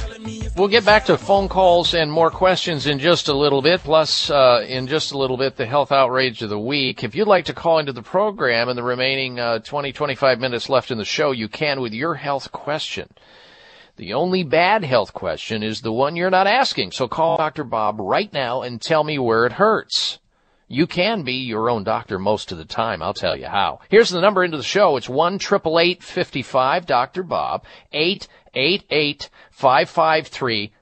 We'll 0.61 0.69
get 0.69 0.85
back 0.85 1.05
to 1.05 1.17
phone 1.17 1.49
calls 1.49 1.95
and 1.95 2.11
more 2.11 2.29
questions 2.29 2.85
in 2.85 2.99
just 2.99 3.29
a 3.29 3.33
little 3.33 3.63
bit, 3.63 3.81
plus 3.81 4.29
uh, 4.29 4.63
in 4.69 4.85
just 4.85 5.11
a 5.11 5.17
little 5.17 5.35
bit 5.35 5.55
the 5.55 5.65
health 5.65 5.91
outrage 5.91 6.43
of 6.43 6.51
the 6.51 6.59
week. 6.59 7.03
If 7.03 7.15
you'd 7.15 7.27
like 7.27 7.45
to 7.45 7.53
call 7.53 7.79
into 7.79 7.93
the 7.93 8.03
program 8.03 8.69
in 8.69 8.75
the 8.75 8.83
remaining 8.83 9.39
uh, 9.39 9.57
20, 9.57 9.91
25 9.91 10.39
minutes 10.39 10.69
left 10.69 10.91
in 10.91 10.99
the 10.99 11.03
show, 11.03 11.31
you 11.31 11.47
can 11.47 11.81
with 11.81 11.93
your 11.93 12.13
health 12.13 12.51
question. 12.51 13.09
The 13.95 14.13
only 14.13 14.43
bad 14.43 14.83
health 14.83 15.15
question 15.15 15.63
is 15.63 15.81
the 15.81 15.91
one 15.91 16.15
you're 16.15 16.29
not 16.29 16.45
asking. 16.45 16.91
So 16.91 17.07
call 17.07 17.37
Dr. 17.37 17.63
Bob 17.63 17.99
right 17.99 18.31
now 18.31 18.61
and 18.61 18.79
tell 18.79 19.03
me 19.03 19.17
where 19.17 19.47
it 19.47 19.53
hurts. 19.53 20.19
You 20.67 20.85
can 20.85 21.23
be 21.23 21.33
your 21.33 21.71
own 21.71 21.83
doctor 21.83 22.19
most 22.19 22.51
of 22.51 22.59
the 22.59 22.65
time. 22.65 23.01
I'll 23.01 23.15
tell 23.15 23.35
you 23.35 23.47
how. 23.47 23.79
Here's 23.89 24.11
the 24.11 24.21
number 24.21 24.43
into 24.43 24.57
the 24.57 24.63
show. 24.63 24.95
It's 24.95 25.09
one 25.09 25.39
triple 25.39 25.79
eight 25.79 26.03
fifty 26.03 26.43
five 26.43 26.85
Dr. 26.85 27.23
Bob 27.23 27.65
eight 27.91 28.27
eight 28.53 28.83
eight 28.89 29.29
five 29.61 29.91
five 29.91 30.25
three 30.25 30.73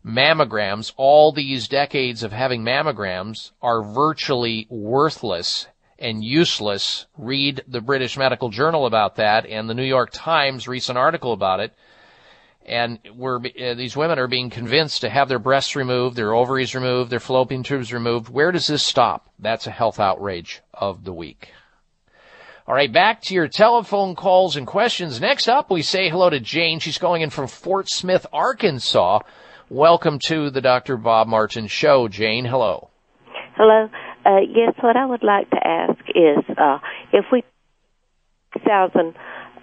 mammograms, 0.06 0.94
all 0.98 1.32
these 1.32 1.68
decades 1.68 2.24
of 2.24 2.32
having 2.32 2.64
mammograms, 2.64 3.52
are 3.62 3.84
virtually 3.84 4.66
worthless 4.70 5.68
and 6.00 6.24
useless. 6.24 7.06
Read 7.18 7.64
the 7.68 7.82
British 7.82 8.18
Medical 8.18 8.50
Journal 8.50 8.86
about 8.86 9.18
that 9.18 9.46
and 9.46 9.70
the 9.70 9.74
New 9.74 9.84
York 9.84 10.10
Times 10.12 10.68
recent 10.68 10.98
article 10.98 11.34
about 11.34 11.60
it 11.60 11.74
and 12.70 13.00
we're, 13.16 13.38
uh, 13.38 13.74
these 13.74 13.98
women 13.98 14.20
are 14.20 14.28
being 14.28 14.50
convinced 14.50 15.02
to 15.02 15.10
have 15.10 15.28
their 15.28 15.40
breasts 15.40 15.76
removed, 15.76 16.16
their 16.16 16.34
ovaries 16.34 16.76
removed, 16.76 17.10
their 17.10 17.20
fallopian 17.20 17.64
tubes 17.64 17.92
removed. 17.92 18.30
Where 18.30 18.52
does 18.52 18.68
this 18.68 18.84
stop? 18.84 19.28
That's 19.40 19.68
a 19.68 19.72
health 19.72 20.00
outrage 20.00 20.62
of 20.74 21.04
the 21.04 21.14
week. 21.14 21.50
All 22.68 22.76
right, 22.76 22.92
back 22.92 23.24
to 23.24 23.34
your 23.34 23.48
telephone 23.48 24.16
calls 24.16 24.56
and 24.56 24.68
questions. 24.68 25.20
Next 25.20 25.50
up, 25.50 25.72
we 25.72 25.82
say 25.82 26.08
hello 26.08 26.30
to 26.30 26.40
Jane. 26.40 26.80
She's 26.80 27.00
calling 27.00 27.24
in 27.24 27.32
from 27.32 27.48
Fort 27.48 27.90
Smith, 27.90 28.28
Arkansas. 28.32 29.22
Welcome 29.70 30.20
to 30.26 30.52
the 30.52 30.62
Dr. 30.62 30.96
Bob 30.96 31.28
Martin 31.28 31.66
Show, 31.66 32.08
Jane. 32.08 32.46
Hello. 32.46 32.90
Hello. 33.58 33.90
Uh, 34.24 34.42
yes, 34.48 34.74
what 34.82 34.96
I 34.96 35.08
would 35.08 35.24
like 35.24 35.50
to 35.50 35.68
ask 35.68 36.00
is 36.10 36.44
uh, 36.58 36.78
if 37.12 37.26
we 37.32 37.44
thousand 38.66 39.16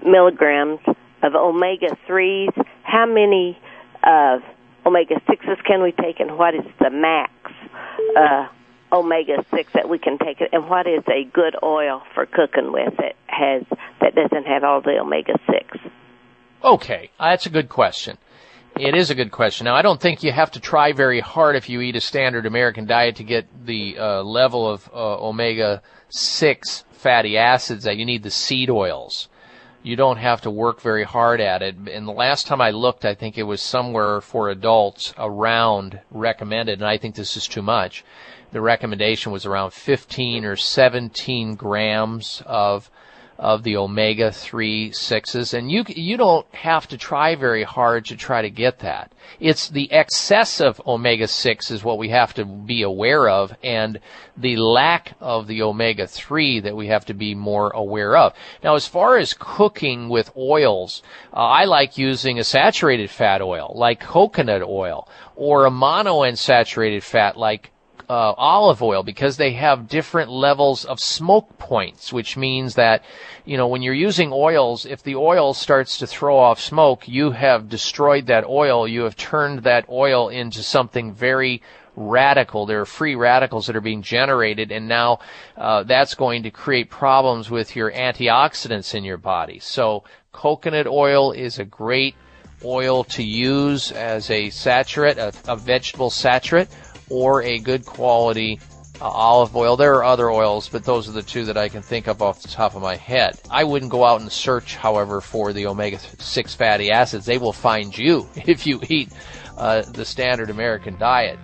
milligrams 0.04 0.80
of 1.22 1.34
omega 1.34 1.96
threes 2.06 2.50
how 2.86 3.04
many 3.04 3.58
uh, 4.04 4.38
omega 4.86 5.16
sixes 5.28 5.58
can 5.66 5.82
we 5.82 5.92
take, 5.92 6.20
and 6.20 6.38
what 6.38 6.54
is 6.54 6.64
the 6.78 6.90
max 6.90 7.32
uh, 8.16 8.46
omega 8.92 9.44
six 9.52 9.72
that 9.74 9.88
we 9.88 9.98
can 9.98 10.18
take, 10.18 10.40
and 10.52 10.68
what 10.70 10.86
is 10.86 11.02
a 11.08 11.24
good 11.24 11.56
oil 11.62 12.02
for 12.14 12.26
cooking 12.26 12.72
with 12.72 12.94
that 12.98 13.16
has 13.26 13.64
that 14.00 14.14
doesn't 14.14 14.46
have 14.46 14.62
all 14.62 14.80
the 14.80 14.98
omega 14.98 15.34
six? 15.50 15.78
Okay, 16.62 17.10
that's 17.18 17.46
a 17.46 17.50
good 17.50 17.68
question. 17.68 18.18
It 18.78 18.94
is 18.94 19.10
a 19.10 19.14
good 19.14 19.32
question. 19.32 19.64
Now, 19.64 19.74
I 19.74 19.82
don't 19.82 20.00
think 20.00 20.22
you 20.22 20.32
have 20.32 20.50
to 20.52 20.60
try 20.60 20.92
very 20.92 21.20
hard 21.20 21.56
if 21.56 21.68
you 21.68 21.80
eat 21.80 21.96
a 21.96 22.00
standard 22.00 22.44
American 22.44 22.84
diet 22.84 23.16
to 23.16 23.24
get 23.24 23.46
the 23.64 23.96
uh, 23.98 24.22
level 24.22 24.68
of 24.68 24.88
uh, 24.92 25.18
omega 25.18 25.82
6 26.10 26.84
fatty 26.92 27.38
acids 27.38 27.84
that 27.84 27.96
you 27.96 28.04
need 28.04 28.22
the 28.22 28.30
seed 28.30 28.68
oils 28.68 29.28
you 29.86 29.94
don't 29.94 30.16
have 30.16 30.40
to 30.40 30.50
work 30.50 30.80
very 30.80 31.04
hard 31.04 31.40
at 31.40 31.62
it. 31.62 31.76
And 31.76 32.08
the 32.08 32.12
last 32.12 32.48
time 32.48 32.60
I 32.60 32.72
looked, 32.72 33.04
I 33.04 33.14
think 33.14 33.38
it 33.38 33.44
was 33.44 33.62
somewhere 33.62 34.20
for 34.20 34.50
adults 34.50 35.14
around 35.16 36.00
recommended, 36.10 36.80
and 36.80 36.88
I 36.88 36.98
think 36.98 37.14
this 37.14 37.36
is 37.36 37.46
too 37.46 37.62
much. 37.62 38.04
The 38.50 38.60
recommendation 38.60 39.30
was 39.30 39.46
around 39.46 39.72
15 39.72 40.44
or 40.44 40.56
17 40.56 41.54
grams 41.54 42.42
of 42.46 42.90
of 43.38 43.62
the 43.62 43.76
omega 43.76 44.32
3 44.32 44.90
sixes 44.92 45.52
and 45.52 45.70
you 45.70 45.84
you 45.88 46.16
don't 46.16 46.46
have 46.54 46.88
to 46.88 46.96
try 46.96 47.34
very 47.34 47.62
hard 47.62 48.04
to 48.06 48.16
try 48.16 48.42
to 48.42 48.50
get 48.50 48.78
that. 48.78 49.12
It's 49.40 49.68
the 49.68 49.90
excess 49.92 50.60
of 50.60 50.80
omega 50.86 51.28
6 51.28 51.70
is 51.70 51.84
what 51.84 51.98
we 51.98 52.08
have 52.08 52.32
to 52.34 52.44
be 52.44 52.82
aware 52.82 53.28
of 53.28 53.54
and 53.62 54.00
the 54.36 54.56
lack 54.56 55.14
of 55.20 55.46
the 55.46 55.62
omega 55.62 56.06
3 56.06 56.60
that 56.60 56.76
we 56.76 56.86
have 56.86 57.04
to 57.06 57.14
be 57.14 57.34
more 57.34 57.70
aware 57.70 58.16
of. 58.16 58.32
Now 58.64 58.74
as 58.74 58.86
far 58.86 59.18
as 59.18 59.34
cooking 59.38 60.08
with 60.08 60.30
oils 60.36 61.02
uh, 61.32 61.36
I 61.36 61.64
like 61.64 61.98
using 61.98 62.38
a 62.38 62.44
saturated 62.44 63.10
fat 63.10 63.42
oil 63.42 63.72
like 63.74 64.00
coconut 64.00 64.62
oil 64.62 65.08
or 65.34 65.66
a 65.66 65.70
monounsaturated 65.70 67.02
fat 67.02 67.36
like 67.36 67.70
uh, 68.08 68.32
olive 68.36 68.82
oil 68.82 69.02
because 69.02 69.36
they 69.36 69.52
have 69.52 69.88
different 69.88 70.30
levels 70.30 70.84
of 70.84 71.00
smoke 71.00 71.58
points, 71.58 72.12
which 72.12 72.36
means 72.36 72.74
that, 72.74 73.02
you 73.44 73.56
know, 73.56 73.68
when 73.68 73.82
you're 73.82 73.94
using 73.94 74.32
oils, 74.32 74.86
if 74.86 75.02
the 75.02 75.16
oil 75.16 75.54
starts 75.54 75.98
to 75.98 76.06
throw 76.06 76.36
off 76.36 76.60
smoke, 76.60 77.08
you 77.08 77.32
have 77.32 77.68
destroyed 77.68 78.26
that 78.26 78.44
oil. 78.44 78.86
You 78.86 79.02
have 79.02 79.16
turned 79.16 79.64
that 79.64 79.88
oil 79.88 80.28
into 80.28 80.62
something 80.62 81.12
very 81.12 81.62
radical. 81.96 82.66
There 82.66 82.80
are 82.80 82.86
free 82.86 83.14
radicals 83.14 83.66
that 83.66 83.76
are 83.76 83.80
being 83.80 84.02
generated, 84.02 84.70
and 84.70 84.86
now 84.86 85.20
uh, 85.56 85.82
that's 85.82 86.14
going 86.14 86.44
to 86.44 86.50
create 86.50 86.90
problems 86.90 87.50
with 87.50 87.74
your 87.74 87.90
antioxidants 87.90 88.94
in 88.94 89.02
your 89.02 89.16
body. 89.16 89.58
So, 89.58 90.04
coconut 90.32 90.86
oil 90.86 91.32
is 91.32 91.58
a 91.58 91.64
great 91.64 92.14
oil 92.64 93.04
to 93.04 93.22
use 93.22 93.92
as 93.92 94.30
a 94.30 94.50
saturate, 94.50 95.18
a, 95.18 95.32
a 95.48 95.56
vegetable 95.56 96.10
saturate, 96.10 96.68
or 97.08 97.42
a 97.42 97.58
good 97.58 97.84
quality 97.84 98.60
uh, 99.00 99.08
olive 99.08 99.54
oil. 99.54 99.76
There 99.76 99.94
are 99.94 100.04
other 100.04 100.30
oils, 100.30 100.68
but 100.68 100.84
those 100.84 101.08
are 101.08 101.12
the 101.12 101.22
two 101.22 101.44
that 101.44 101.56
I 101.56 101.68
can 101.68 101.82
think 101.82 102.06
of 102.06 102.22
off 102.22 102.42
the 102.42 102.48
top 102.48 102.74
of 102.74 102.82
my 102.82 102.96
head. 102.96 103.38
I 103.50 103.64
wouldn't 103.64 103.90
go 103.90 104.04
out 104.04 104.20
and 104.20 104.30
search, 104.30 104.76
however, 104.76 105.20
for 105.20 105.52
the 105.52 105.66
omega 105.66 105.98
6 105.98 106.54
fatty 106.54 106.90
acids. 106.90 107.26
They 107.26 107.38
will 107.38 107.52
find 107.52 107.96
you 107.96 108.28
if 108.34 108.66
you 108.66 108.80
eat 108.88 109.10
uh, 109.56 109.82
the 109.82 110.04
standard 110.04 110.50
American 110.50 110.98
diet. 110.98 111.38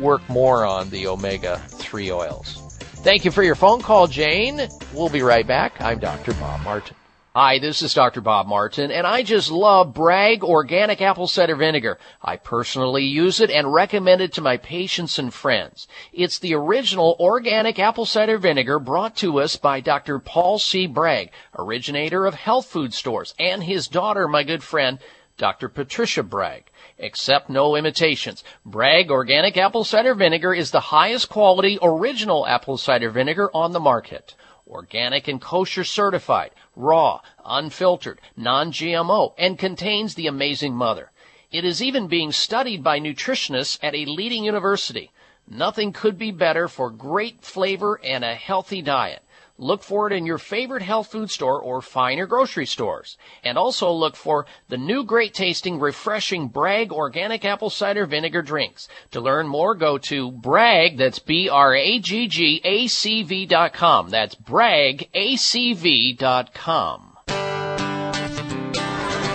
Work 0.00 0.28
more 0.28 0.64
on 0.64 0.90
the 0.90 1.06
omega 1.06 1.58
3 1.68 2.10
oils. 2.10 2.58
Thank 3.02 3.24
you 3.24 3.30
for 3.30 3.42
your 3.42 3.54
phone 3.54 3.82
call, 3.82 4.06
Jane. 4.06 4.68
We'll 4.92 5.08
be 5.08 5.22
right 5.22 5.46
back. 5.46 5.80
I'm 5.80 5.98
Dr. 5.98 6.34
Bob 6.34 6.62
Martin. 6.62 6.96
Hi, 7.34 7.58
this 7.58 7.80
is 7.80 7.94
Dr. 7.94 8.20
Bob 8.20 8.46
Martin, 8.46 8.90
and 8.90 9.06
I 9.06 9.22
just 9.22 9.50
love 9.50 9.94
Bragg 9.94 10.44
Organic 10.44 11.00
Apple 11.00 11.26
Cider 11.26 11.56
Vinegar. 11.56 11.96
I 12.20 12.36
personally 12.36 13.04
use 13.04 13.40
it 13.40 13.50
and 13.50 13.72
recommend 13.72 14.20
it 14.20 14.34
to 14.34 14.42
my 14.42 14.58
patients 14.58 15.18
and 15.18 15.32
friends. 15.32 15.88
It's 16.12 16.38
the 16.38 16.52
original 16.52 17.16
organic 17.18 17.78
apple 17.78 18.04
cider 18.04 18.36
vinegar 18.36 18.78
brought 18.78 19.16
to 19.16 19.40
us 19.40 19.56
by 19.56 19.80
Dr. 19.80 20.18
Paul 20.18 20.58
C. 20.58 20.86
Bragg, 20.86 21.30
originator 21.56 22.26
of 22.26 22.34
health 22.34 22.66
food 22.66 22.92
stores, 22.92 23.34
and 23.38 23.64
his 23.64 23.88
daughter, 23.88 24.28
my 24.28 24.42
good 24.42 24.62
friend, 24.62 24.98
Dr. 25.38 25.70
Patricia 25.70 26.22
Bragg. 26.22 26.64
Accept 26.98 27.48
no 27.48 27.76
imitations. 27.76 28.44
Bragg 28.66 29.10
Organic 29.10 29.56
Apple 29.56 29.84
Cider 29.84 30.14
Vinegar 30.14 30.52
is 30.52 30.70
the 30.70 30.80
highest 30.80 31.30
quality 31.30 31.78
original 31.80 32.46
apple 32.46 32.76
cider 32.76 33.08
vinegar 33.08 33.50
on 33.54 33.72
the 33.72 33.80
market 33.80 34.34
organic 34.66 35.28
and 35.28 35.40
kosher 35.40 35.84
certified, 35.84 36.50
raw, 36.76 37.20
unfiltered, 37.44 38.20
non-GMO, 38.36 39.34
and 39.36 39.58
contains 39.58 40.14
the 40.14 40.26
amazing 40.26 40.74
mother. 40.74 41.10
It 41.50 41.64
is 41.64 41.82
even 41.82 42.08
being 42.08 42.32
studied 42.32 42.82
by 42.82 42.98
nutritionists 42.98 43.78
at 43.82 43.94
a 43.94 44.06
leading 44.06 44.44
university. 44.44 45.10
Nothing 45.46 45.92
could 45.92 46.16
be 46.16 46.30
better 46.30 46.68
for 46.68 46.90
great 46.90 47.42
flavor 47.42 48.00
and 48.02 48.24
a 48.24 48.34
healthy 48.34 48.80
diet. 48.80 49.22
Look 49.62 49.84
for 49.84 50.08
it 50.08 50.12
in 50.12 50.26
your 50.26 50.38
favorite 50.38 50.82
health 50.82 51.12
food 51.12 51.30
store 51.30 51.60
or 51.62 51.80
finer 51.80 52.26
grocery 52.26 52.66
stores. 52.66 53.16
And 53.44 53.56
also 53.56 53.92
look 53.92 54.16
for 54.16 54.44
the 54.68 54.76
new 54.76 55.04
great 55.04 55.34
tasting, 55.34 55.78
refreshing 55.78 56.48
Bragg 56.48 56.90
organic 56.90 57.44
apple 57.44 57.70
cider 57.70 58.04
vinegar 58.04 58.42
drinks. 58.42 58.88
To 59.12 59.20
learn 59.20 59.46
more, 59.46 59.76
go 59.76 59.98
to 59.98 60.32
Bragg, 60.32 60.96
that's 60.96 61.20
B-R-A-G-G-A-C-V 61.20 61.86
dot 63.46 63.72
com. 63.72 64.10
That's 64.10 64.34
BraggACV 64.34 66.18
dot 66.18 66.52
com. 66.52 67.16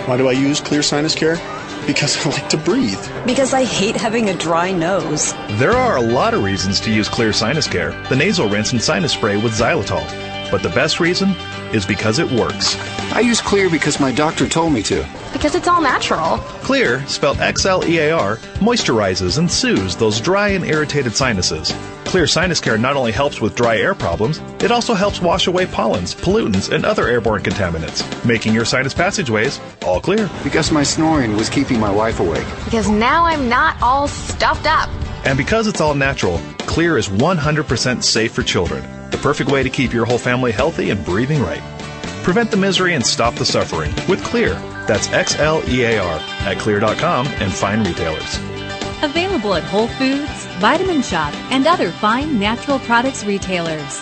Why 0.04 0.18
do 0.18 0.28
I 0.28 0.32
use 0.32 0.60
Xlear 0.60 0.84
Sinus 0.84 1.14
Care? 1.14 1.57
Because 1.88 2.24
I 2.26 2.28
like 2.28 2.50
to 2.50 2.58
breathe. 2.58 3.00
Because 3.24 3.54
I 3.54 3.64
hate 3.64 3.96
having 3.96 4.28
a 4.28 4.34
dry 4.34 4.70
nose. 4.70 5.32
There 5.52 5.72
are 5.72 5.96
a 5.96 6.02
lot 6.02 6.34
of 6.34 6.44
reasons 6.44 6.80
to 6.80 6.90
use 6.90 7.08
Xlear 7.08 7.34
Sinus 7.34 7.66
Care, 7.66 7.92
the 8.10 8.14
nasal 8.14 8.46
rinse 8.46 8.72
and 8.72 8.82
sinus 8.82 9.14
spray 9.14 9.38
with 9.38 9.52
xylitol. 9.52 10.06
But 10.50 10.62
the 10.62 10.68
best 10.68 11.00
reason 11.00 11.30
is 11.72 11.86
because 11.86 12.18
it 12.18 12.30
works. 12.30 12.76
I 13.14 13.20
use 13.20 13.40
Xlear 13.40 13.70
because 13.70 14.00
my 14.00 14.12
doctor 14.12 14.46
told 14.46 14.74
me 14.74 14.82
to. 14.82 15.08
Because 15.32 15.54
it's 15.54 15.66
all 15.66 15.80
natural. 15.80 16.36
Xlear, 16.60 17.08
spelled 17.08 17.40
X 17.40 17.64
L 17.64 17.82
E 17.82 17.96
A 18.00 18.10
R, 18.12 18.36
moisturizes 18.60 19.38
and 19.38 19.50
soothes 19.50 19.96
those 19.96 20.20
dry 20.20 20.48
and 20.48 20.66
irritated 20.66 21.16
sinuses. 21.16 21.72
Xlear 22.08 22.26
Sinus 22.26 22.58
Care 22.58 22.78
not 22.78 22.96
only 22.96 23.12
helps 23.12 23.38
with 23.38 23.54
dry 23.54 23.76
air 23.76 23.94
problems, 23.94 24.40
it 24.64 24.72
also 24.72 24.94
helps 24.94 25.20
wash 25.20 25.46
away 25.46 25.66
pollens, 25.66 26.14
pollutants, 26.14 26.72
and 26.72 26.86
other 26.86 27.06
airborne 27.06 27.42
contaminants, 27.42 28.02
making 28.24 28.54
your 28.54 28.64
sinus 28.64 28.94
passageways 28.94 29.60
all 29.84 30.00
clear. 30.00 30.30
Because 30.42 30.72
my 30.72 30.82
snoring 30.82 31.36
was 31.36 31.50
keeping 31.50 31.78
my 31.78 31.90
wife 31.90 32.18
awake. 32.18 32.46
Because 32.64 32.88
now 32.88 33.26
I'm 33.26 33.46
not 33.50 33.76
all 33.82 34.08
stuffed 34.08 34.66
up. 34.66 34.88
And 35.26 35.36
because 35.36 35.66
it's 35.66 35.82
all 35.82 35.92
natural, 35.92 36.38
Xlear 36.60 36.98
is 36.98 37.10
100% 37.10 38.02
safe 38.02 38.32
for 38.32 38.42
children. 38.42 38.82
The 39.10 39.18
perfect 39.18 39.50
way 39.50 39.62
to 39.62 39.68
keep 39.68 39.92
your 39.92 40.06
whole 40.06 40.16
family 40.16 40.50
healthy 40.50 40.88
and 40.88 41.04
breathing 41.04 41.42
right. 41.42 41.62
Prevent 42.22 42.50
the 42.50 42.56
misery 42.56 42.94
and 42.94 43.04
stop 43.04 43.34
the 43.34 43.44
suffering 43.44 43.90
with 44.08 44.24
Xlear. 44.24 44.54
That's 44.86 45.12
X 45.12 45.36
L 45.36 45.62
E 45.68 45.82
A 45.82 45.98
R 46.02 46.18
at 46.48 46.56
xlear.com 46.56 47.26
and 47.26 47.52
fine 47.52 47.84
retailers. 47.84 48.38
Available 49.02 49.54
at 49.54 49.62
Whole 49.62 49.88
Foods, 49.88 50.37
Vitamin 50.58 51.02
Shoppe, 51.02 51.34
and 51.52 51.68
other 51.68 51.92
fine 51.92 52.40
natural 52.40 52.80
products 52.80 53.24
retailers. 53.24 54.00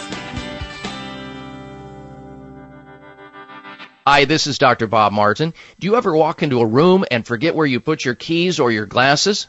Hi, 4.07 4.25
this 4.25 4.47
is 4.47 4.57
Dr. 4.57 4.87
Bob 4.87 5.13
Martin. 5.13 5.53
Do 5.79 5.87
you 5.87 5.97
ever 5.97 6.17
walk 6.17 6.43
into 6.43 6.61
a 6.61 6.67
room 6.67 7.05
and 7.11 7.27
forget 7.27 7.55
where 7.55 7.67
you 7.67 7.81
put 7.81 8.07
your 8.07 8.15
keys 8.15 8.59
or 8.59 8.71
your 8.71 8.87
glasses? 8.87 9.49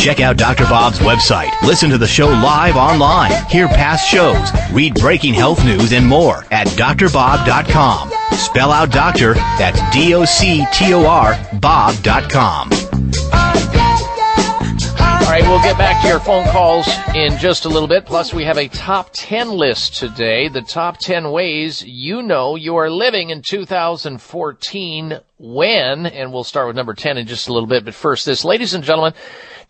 Check 0.00 0.20
out 0.20 0.38
Dr. 0.38 0.64
Bob's 0.64 0.98
website. 1.00 1.50
Listen 1.62 1.90
to 1.90 1.98
the 1.98 2.06
show 2.06 2.28
live 2.28 2.76
online. 2.76 3.32
Hear 3.50 3.68
past 3.68 4.08
shows. 4.08 4.48
Read 4.72 4.94
breaking 4.94 5.34
health 5.34 5.62
news 5.62 5.92
and 5.92 6.06
more 6.06 6.46
at 6.50 6.68
drbob.com. 6.68 8.10
Spell 8.32 8.72
out 8.72 8.90
doctor, 8.90 9.34
that's 9.34 9.78
D-O-C-T-O-R, 9.92 11.38
bob.com. 11.60 12.70
All 15.20 15.36
right, 15.36 15.42
we'll 15.42 15.62
get 15.62 15.76
back 15.76 16.00
to 16.02 16.08
your 16.08 16.18
phone 16.20 16.46
calls 16.46 16.88
in 17.14 17.36
just 17.36 17.66
a 17.66 17.68
little 17.68 17.86
bit. 17.86 18.06
Plus, 18.06 18.32
we 18.32 18.44
have 18.44 18.56
a 18.56 18.68
top 18.68 19.10
10 19.12 19.50
list 19.50 19.96
today. 19.96 20.48
The 20.48 20.62
top 20.62 20.96
10 20.96 21.30
ways 21.30 21.84
you 21.84 22.22
know 22.22 22.56
you 22.56 22.76
are 22.76 22.90
living 22.90 23.28
in 23.28 23.42
2014 23.42 25.20
when, 25.40 26.04
and 26.04 26.32
we'll 26.32 26.44
start 26.44 26.66
with 26.66 26.76
number 26.76 26.92
10 26.92 27.16
in 27.16 27.26
just 27.26 27.48
a 27.48 27.52
little 27.52 27.66
bit. 27.66 27.84
But 27.84 27.94
first, 27.94 28.26
this, 28.26 28.44
ladies 28.44 28.74
and 28.74 28.84
gentlemen, 28.84 29.14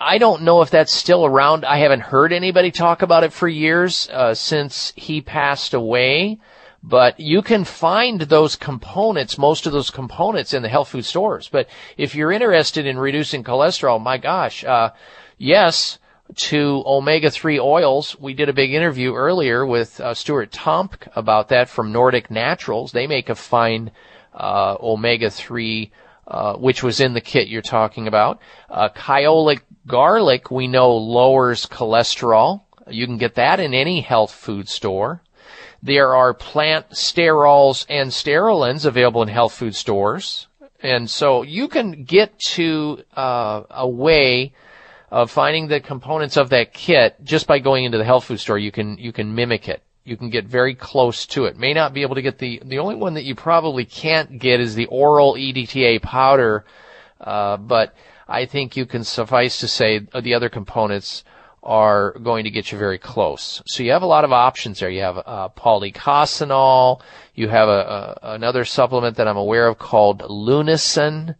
I 0.00 0.18
don't 0.18 0.42
know 0.42 0.62
if 0.62 0.70
that's 0.70 0.92
still 0.92 1.24
around. 1.24 1.64
I 1.64 1.78
haven't 1.78 2.00
heard 2.00 2.32
anybody 2.32 2.70
talk 2.70 3.02
about 3.02 3.24
it 3.24 3.32
for 3.32 3.48
years 3.48 4.08
uh, 4.12 4.34
since 4.34 4.92
he 4.96 5.20
passed 5.20 5.74
away. 5.74 6.38
But 6.82 7.18
you 7.18 7.42
can 7.42 7.64
find 7.64 8.20
those 8.20 8.54
components, 8.54 9.36
most 9.36 9.66
of 9.66 9.72
those 9.72 9.90
components 9.90 10.54
in 10.54 10.62
the 10.62 10.68
health 10.68 10.90
food 10.90 11.04
stores. 11.04 11.48
But 11.48 11.68
if 11.96 12.14
you're 12.14 12.30
interested 12.30 12.86
in 12.86 12.98
reducing 12.98 13.42
cholesterol, 13.42 14.00
my 14.00 14.16
gosh, 14.16 14.64
uh, 14.64 14.90
yes, 15.36 15.98
to 16.36 16.82
omega-3 16.86 17.60
oils. 17.60 18.18
We 18.18 18.34
did 18.34 18.48
a 18.48 18.52
big 18.52 18.72
interview 18.72 19.14
earlier 19.14 19.64
with 19.64 20.00
uh, 20.00 20.14
Stuart 20.14 20.52
Tomc 20.52 21.08
about 21.16 21.48
that 21.48 21.68
from 21.68 21.92
Nordic 21.92 22.30
Naturals. 22.30 22.92
They 22.92 23.06
make 23.06 23.28
a 23.28 23.34
fine 23.34 23.90
uh, 24.34 24.76
omega-3 24.80 25.90
uh, 26.28 26.56
which 26.56 26.82
was 26.82 27.00
in 27.00 27.14
the 27.14 27.22
kit 27.22 27.48
you're 27.48 27.62
talking 27.62 28.06
about. 28.06 28.38
Uh, 28.68 28.90
Kyolic 28.90 29.60
garlic, 29.86 30.50
we 30.50 30.68
know 30.68 30.94
lowers 30.94 31.64
cholesterol. 31.64 32.60
You 32.86 33.06
can 33.06 33.16
get 33.16 33.36
that 33.36 33.60
in 33.60 33.72
any 33.72 34.02
health 34.02 34.32
food 34.32 34.68
store. 34.68 35.22
There 35.82 36.14
are 36.14 36.34
plant 36.34 36.90
sterols 36.90 37.86
and 37.88 38.10
sterolins 38.10 38.84
available 38.84 39.22
in 39.22 39.28
health 39.28 39.54
food 39.54 39.74
stores. 39.74 40.48
And 40.80 41.08
so 41.08 41.42
you 41.42 41.66
can 41.66 42.04
get 42.04 42.38
to 42.40 43.02
uh, 43.16 43.62
a 43.70 43.88
way 43.88 44.52
of 45.10 45.30
finding 45.30 45.68
the 45.68 45.80
components 45.80 46.36
of 46.36 46.50
that 46.50 46.72
kit 46.72 47.16
just 47.24 47.46
by 47.46 47.58
going 47.58 47.84
into 47.84 47.98
the 47.98 48.04
health 48.04 48.24
food 48.24 48.40
store. 48.40 48.58
You 48.58 48.72
can 48.72 48.98
you 48.98 49.12
can 49.12 49.34
mimic 49.34 49.68
it 49.68 49.82
you 50.08 50.16
can 50.16 50.30
get 50.30 50.46
very 50.46 50.74
close 50.74 51.26
to 51.26 51.44
it. 51.44 51.58
May 51.58 51.74
not 51.74 51.92
be 51.92 52.02
able 52.02 52.14
to 52.14 52.22
get 52.22 52.38
the 52.38 52.60
the 52.64 52.78
only 52.78 52.94
one 52.94 53.14
that 53.14 53.24
you 53.24 53.34
probably 53.34 53.84
can't 53.84 54.38
get 54.38 54.58
is 54.58 54.74
the 54.74 54.86
oral 54.86 55.34
EDTA 55.34 56.00
powder, 56.00 56.64
uh, 57.20 57.58
but 57.58 57.94
I 58.26 58.46
think 58.46 58.76
you 58.76 58.86
can 58.86 59.04
suffice 59.04 59.60
to 59.60 59.68
say 59.68 59.98
the 59.98 60.34
other 60.34 60.48
components 60.48 61.24
are 61.62 62.12
going 62.20 62.44
to 62.44 62.50
get 62.50 62.72
you 62.72 62.78
very 62.78 62.98
close. 62.98 63.62
So 63.66 63.82
you 63.82 63.90
have 63.90 64.02
a 64.02 64.06
lot 64.06 64.24
of 64.24 64.32
options 64.32 64.80
there. 64.80 64.88
You 64.88 65.02
have 65.02 65.18
uh, 65.18 65.48
policosanol. 65.56 67.02
You 67.34 67.48
have 67.48 67.68
a, 67.68 68.18
a, 68.22 68.32
another 68.34 68.64
supplement 68.64 69.16
that 69.16 69.28
I'm 69.28 69.36
aware 69.36 69.68
of 69.68 69.78
called 69.78 70.20
Lunasin. 70.20 71.34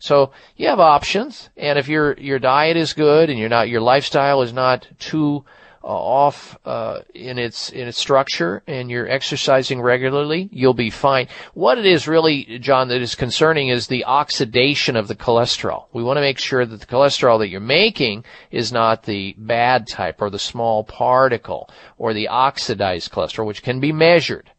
So 0.00 0.32
you 0.56 0.66
have 0.68 0.80
options, 0.80 1.50
and 1.56 1.78
if 1.78 1.86
your 1.86 2.14
your 2.14 2.38
diet 2.38 2.76
is 2.76 2.94
good 2.94 3.28
and 3.28 3.38
you're 3.38 3.50
not 3.50 3.68
your 3.68 3.82
lifestyle 3.82 4.40
is 4.42 4.52
not 4.52 4.88
too 4.98 5.44
uh, 5.82 5.86
off 5.86 6.58
uh, 6.66 7.00
in 7.14 7.38
its 7.38 7.70
in 7.70 7.86
its 7.88 7.98
structure 7.98 8.62
and 8.66 8.90
you're 8.90 9.08
exercising 9.08 9.80
regularly, 9.80 10.48
you'll 10.52 10.74
be 10.74 10.90
fine. 10.90 11.28
What 11.54 11.78
it 11.78 11.86
is 11.86 12.08
really, 12.08 12.58
John, 12.58 12.88
that 12.88 13.00
is 13.00 13.14
concerning 13.14 13.68
is 13.68 13.86
the 13.86 14.04
oxidation 14.04 14.96
of 14.96 15.06
the 15.06 15.16
cholesterol. 15.16 15.86
We 15.92 16.02
want 16.02 16.16
to 16.16 16.22
make 16.22 16.38
sure 16.38 16.64
that 16.66 16.80
the 16.80 16.86
cholesterol 16.86 17.38
that 17.38 17.48
you're 17.48 17.60
making 17.60 18.24
is 18.50 18.72
not 18.72 19.04
the 19.04 19.34
bad 19.38 19.86
type 19.86 20.20
or 20.20 20.30
the 20.30 20.38
small 20.38 20.84
particle 20.84 21.70
or 21.98 22.14
the 22.14 22.28
oxidized 22.28 23.10
cholesterol, 23.12 23.46
which 23.46 23.62
can 23.62 23.80
be 23.80 23.92
measured. 23.92 24.50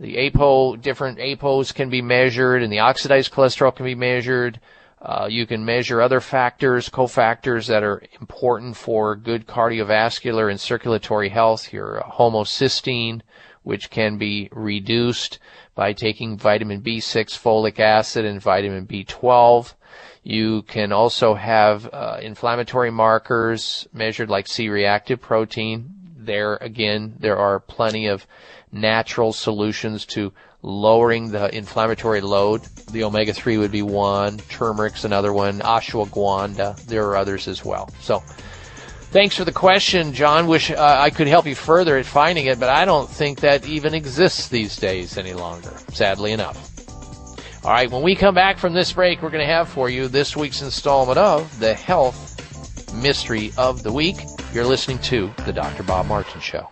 The 0.00 0.18
APO, 0.18 0.76
different 0.76 1.18
APOs 1.18 1.74
can 1.74 1.90
be 1.90 2.02
measured 2.02 2.62
and 2.62 2.72
the 2.72 2.80
oxidized 2.80 3.32
cholesterol 3.32 3.74
can 3.74 3.84
be 3.84 3.94
measured. 3.94 4.60
Uh, 5.00 5.26
you 5.28 5.46
can 5.46 5.64
measure 5.64 6.00
other 6.00 6.20
factors, 6.20 6.88
cofactors 6.88 7.66
that 7.66 7.82
are 7.82 8.02
important 8.20 8.76
for 8.76 9.16
good 9.16 9.46
cardiovascular 9.46 10.48
and 10.48 10.60
circulatory 10.60 11.28
health. 11.28 11.72
Your 11.72 12.02
homocysteine, 12.06 13.20
which 13.64 13.90
can 13.90 14.16
be 14.16 14.48
reduced 14.52 15.38
by 15.74 15.92
taking 15.92 16.36
vitamin 16.36 16.82
B6, 16.82 17.36
folic 17.38 17.80
acid, 17.80 18.24
and 18.24 18.40
vitamin 18.40 18.86
B12. 18.86 19.74
You 20.22 20.62
can 20.62 20.92
also 20.92 21.34
have 21.34 21.88
uh, 21.92 22.18
inflammatory 22.22 22.92
markers 22.92 23.88
measured 23.92 24.30
like 24.30 24.46
C-reactive 24.46 25.20
protein. 25.20 25.94
There 26.16 26.56
again, 26.56 27.16
there 27.18 27.36
are 27.36 27.58
plenty 27.58 28.06
of 28.06 28.26
natural 28.72 29.32
solutions 29.32 30.06
to 30.06 30.32
lowering 30.62 31.30
the 31.30 31.54
inflammatory 31.54 32.20
load. 32.20 32.62
The 32.90 33.04
omega-3 33.04 33.58
would 33.58 33.72
be 33.72 33.82
one, 33.82 34.38
turmeric's 34.48 35.04
another 35.04 35.32
one, 35.32 35.60
ashwagandha. 35.60 36.84
There 36.86 37.06
are 37.08 37.16
others 37.16 37.48
as 37.48 37.64
well. 37.64 37.90
So, 38.00 38.20
thanks 39.10 39.36
for 39.36 39.44
the 39.44 39.52
question, 39.52 40.12
John. 40.12 40.46
Wish 40.46 40.70
uh, 40.70 40.98
I 41.00 41.10
could 41.10 41.26
help 41.26 41.46
you 41.46 41.54
further 41.54 41.98
at 41.98 42.06
finding 42.06 42.46
it, 42.46 42.58
but 42.58 42.68
I 42.68 42.84
don't 42.84 43.08
think 43.08 43.40
that 43.40 43.66
even 43.66 43.94
exists 43.94 44.48
these 44.48 44.76
days 44.76 45.18
any 45.18 45.34
longer, 45.34 45.72
sadly 45.92 46.32
enough. 46.32 46.70
All 47.64 47.70
right, 47.70 47.90
when 47.90 48.02
we 48.02 48.16
come 48.16 48.34
back 48.34 48.58
from 48.58 48.72
this 48.72 48.92
break, 48.92 49.22
we're 49.22 49.30
going 49.30 49.46
to 49.46 49.52
have 49.52 49.68
for 49.68 49.88
you 49.88 50.08
this 50.08 50.36
week's 50.36 50.62
installment 50.62 51.18
of 51.18 51.60
the 51.60 51.74
Health 51.74 52.92
Mystery 52.94 53.52
of 53.56 53.84
the 53.84 53.92
Week. 53.92 54.16
You're 54.52 54.64
listening 54.64 54.98
to 55.00 55.32
The 55.44 55.52
Dr. 55.52 55.84
Bob 55.84 56.06
Martin 56.06 56.40
Show. 56.40 56.71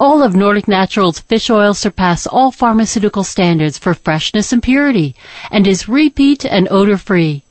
All 0.00 0.22
of 0.22 0.34
Nordic 0.34 0.66
Naturals 0.66 1.20
fish 1.20 1.48
oil 1.48 1.74
surpass 1.74 2.26
all 2.26 2.50
pharmaceutical 2.50 3.22
standards 3.22 3.78
for 3.78 3.94
freshness 3.94 4.52
and 4.52 4.62
purity 4.62 5.14
and 5.50 5.66
is 5.66 5.88
repeat 5.88 6.44
and 6.44 6.66
odor 6.70 6.96
free. 6.96 7.44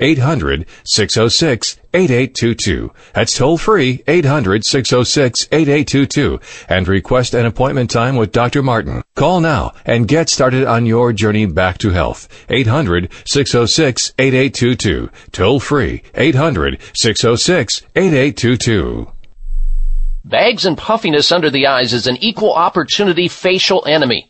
800 0.00 0.66
606 0.84 1.78
8822. 1.94 2.92
That's 3.14 3.36
toll 3.36 3.58
free 3.58 4.02
800 4.06 4.64
606 4.64 5.48
8822 5.50 6.40
and 6.68 6.86
request 6.86 7.34
an 7.34 7.46
appointment 7.46 7.90
time 7.90 8.16
with 8.16 8.32
Dr. 8.32 8.62
Martin. 8.62 9.02
Call 9.14 9.40
now 9.40 9.72
and 9.84 10.08
get 10.08 10.28
started 10.28 10.64
on 10.64 10.86
your 10.86 11.12
journey 11.12 11.46
back 11.46 11.78
to 11.78 11.90
health. 11.90 12.28
800 12.48 13.10
606 13.24 14.12
8822. 14.18 15.10
Toll 15.32 15.60
free 15.60 16.02
800 16.14 16.78
606 16.94 17.82
8822. 17.94 19.12
Bags 20.26 20.66
and 20.66 20.76
puffiness 20.76 21.30
under 21.30 21.50
the 21.50 21.68
eyes 21.68 21.92
is 21.92 22.08
an 22.08 22.16
equal 22.16 22.52
opportunity 22.52 23.28
facial 23.28 23.84
enemy. 23.86 24.28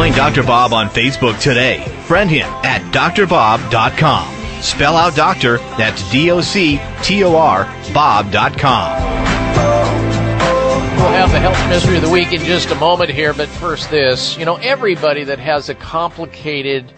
Join 0.00 0.12
Dr. 0.12 0.42
Bob 0.42 0.72
on 0.72 0.88
Facebook 0.88 1.38
today. 1.38 1.84
Friend 2.06 2.30
him 2.30 2.46
at 2.64 2.80
drbob.com. 2.90 4.62
Spell 4.62 4.96
out 4.96 5.14
doctor, 5.14 5.58
that's 5.76 6.10
D 6.10 6.30
O 6.30 6.40
C 6.40 6.80
T 7.02 7.22
O 7.22 7.36
R, 7.36 7.64
Bob.com. 7.92 9.02
We'll 10.96 11.10
have 11.10 11.30
the 11.30 11.38
health 11.38 11.68
mystery 11.68 11.96
of 11.96 12.02
the 12.02 12.08
week 12.08 12.32
in 12.32 12.42
just 12.46 12.70
a 12.70 12.74
moment 12.76 13.10
here, 13.10 13.34
but 13.34 13.46
first 13.46 13.90
this. 13.90 14.38
You 14.38 14.46
know, 14.46 14.56
everybody 14.56 15.24
that 15.24 15.38
has 15.38 15.68
a 15.68 15.74
complicated 15.74 16.90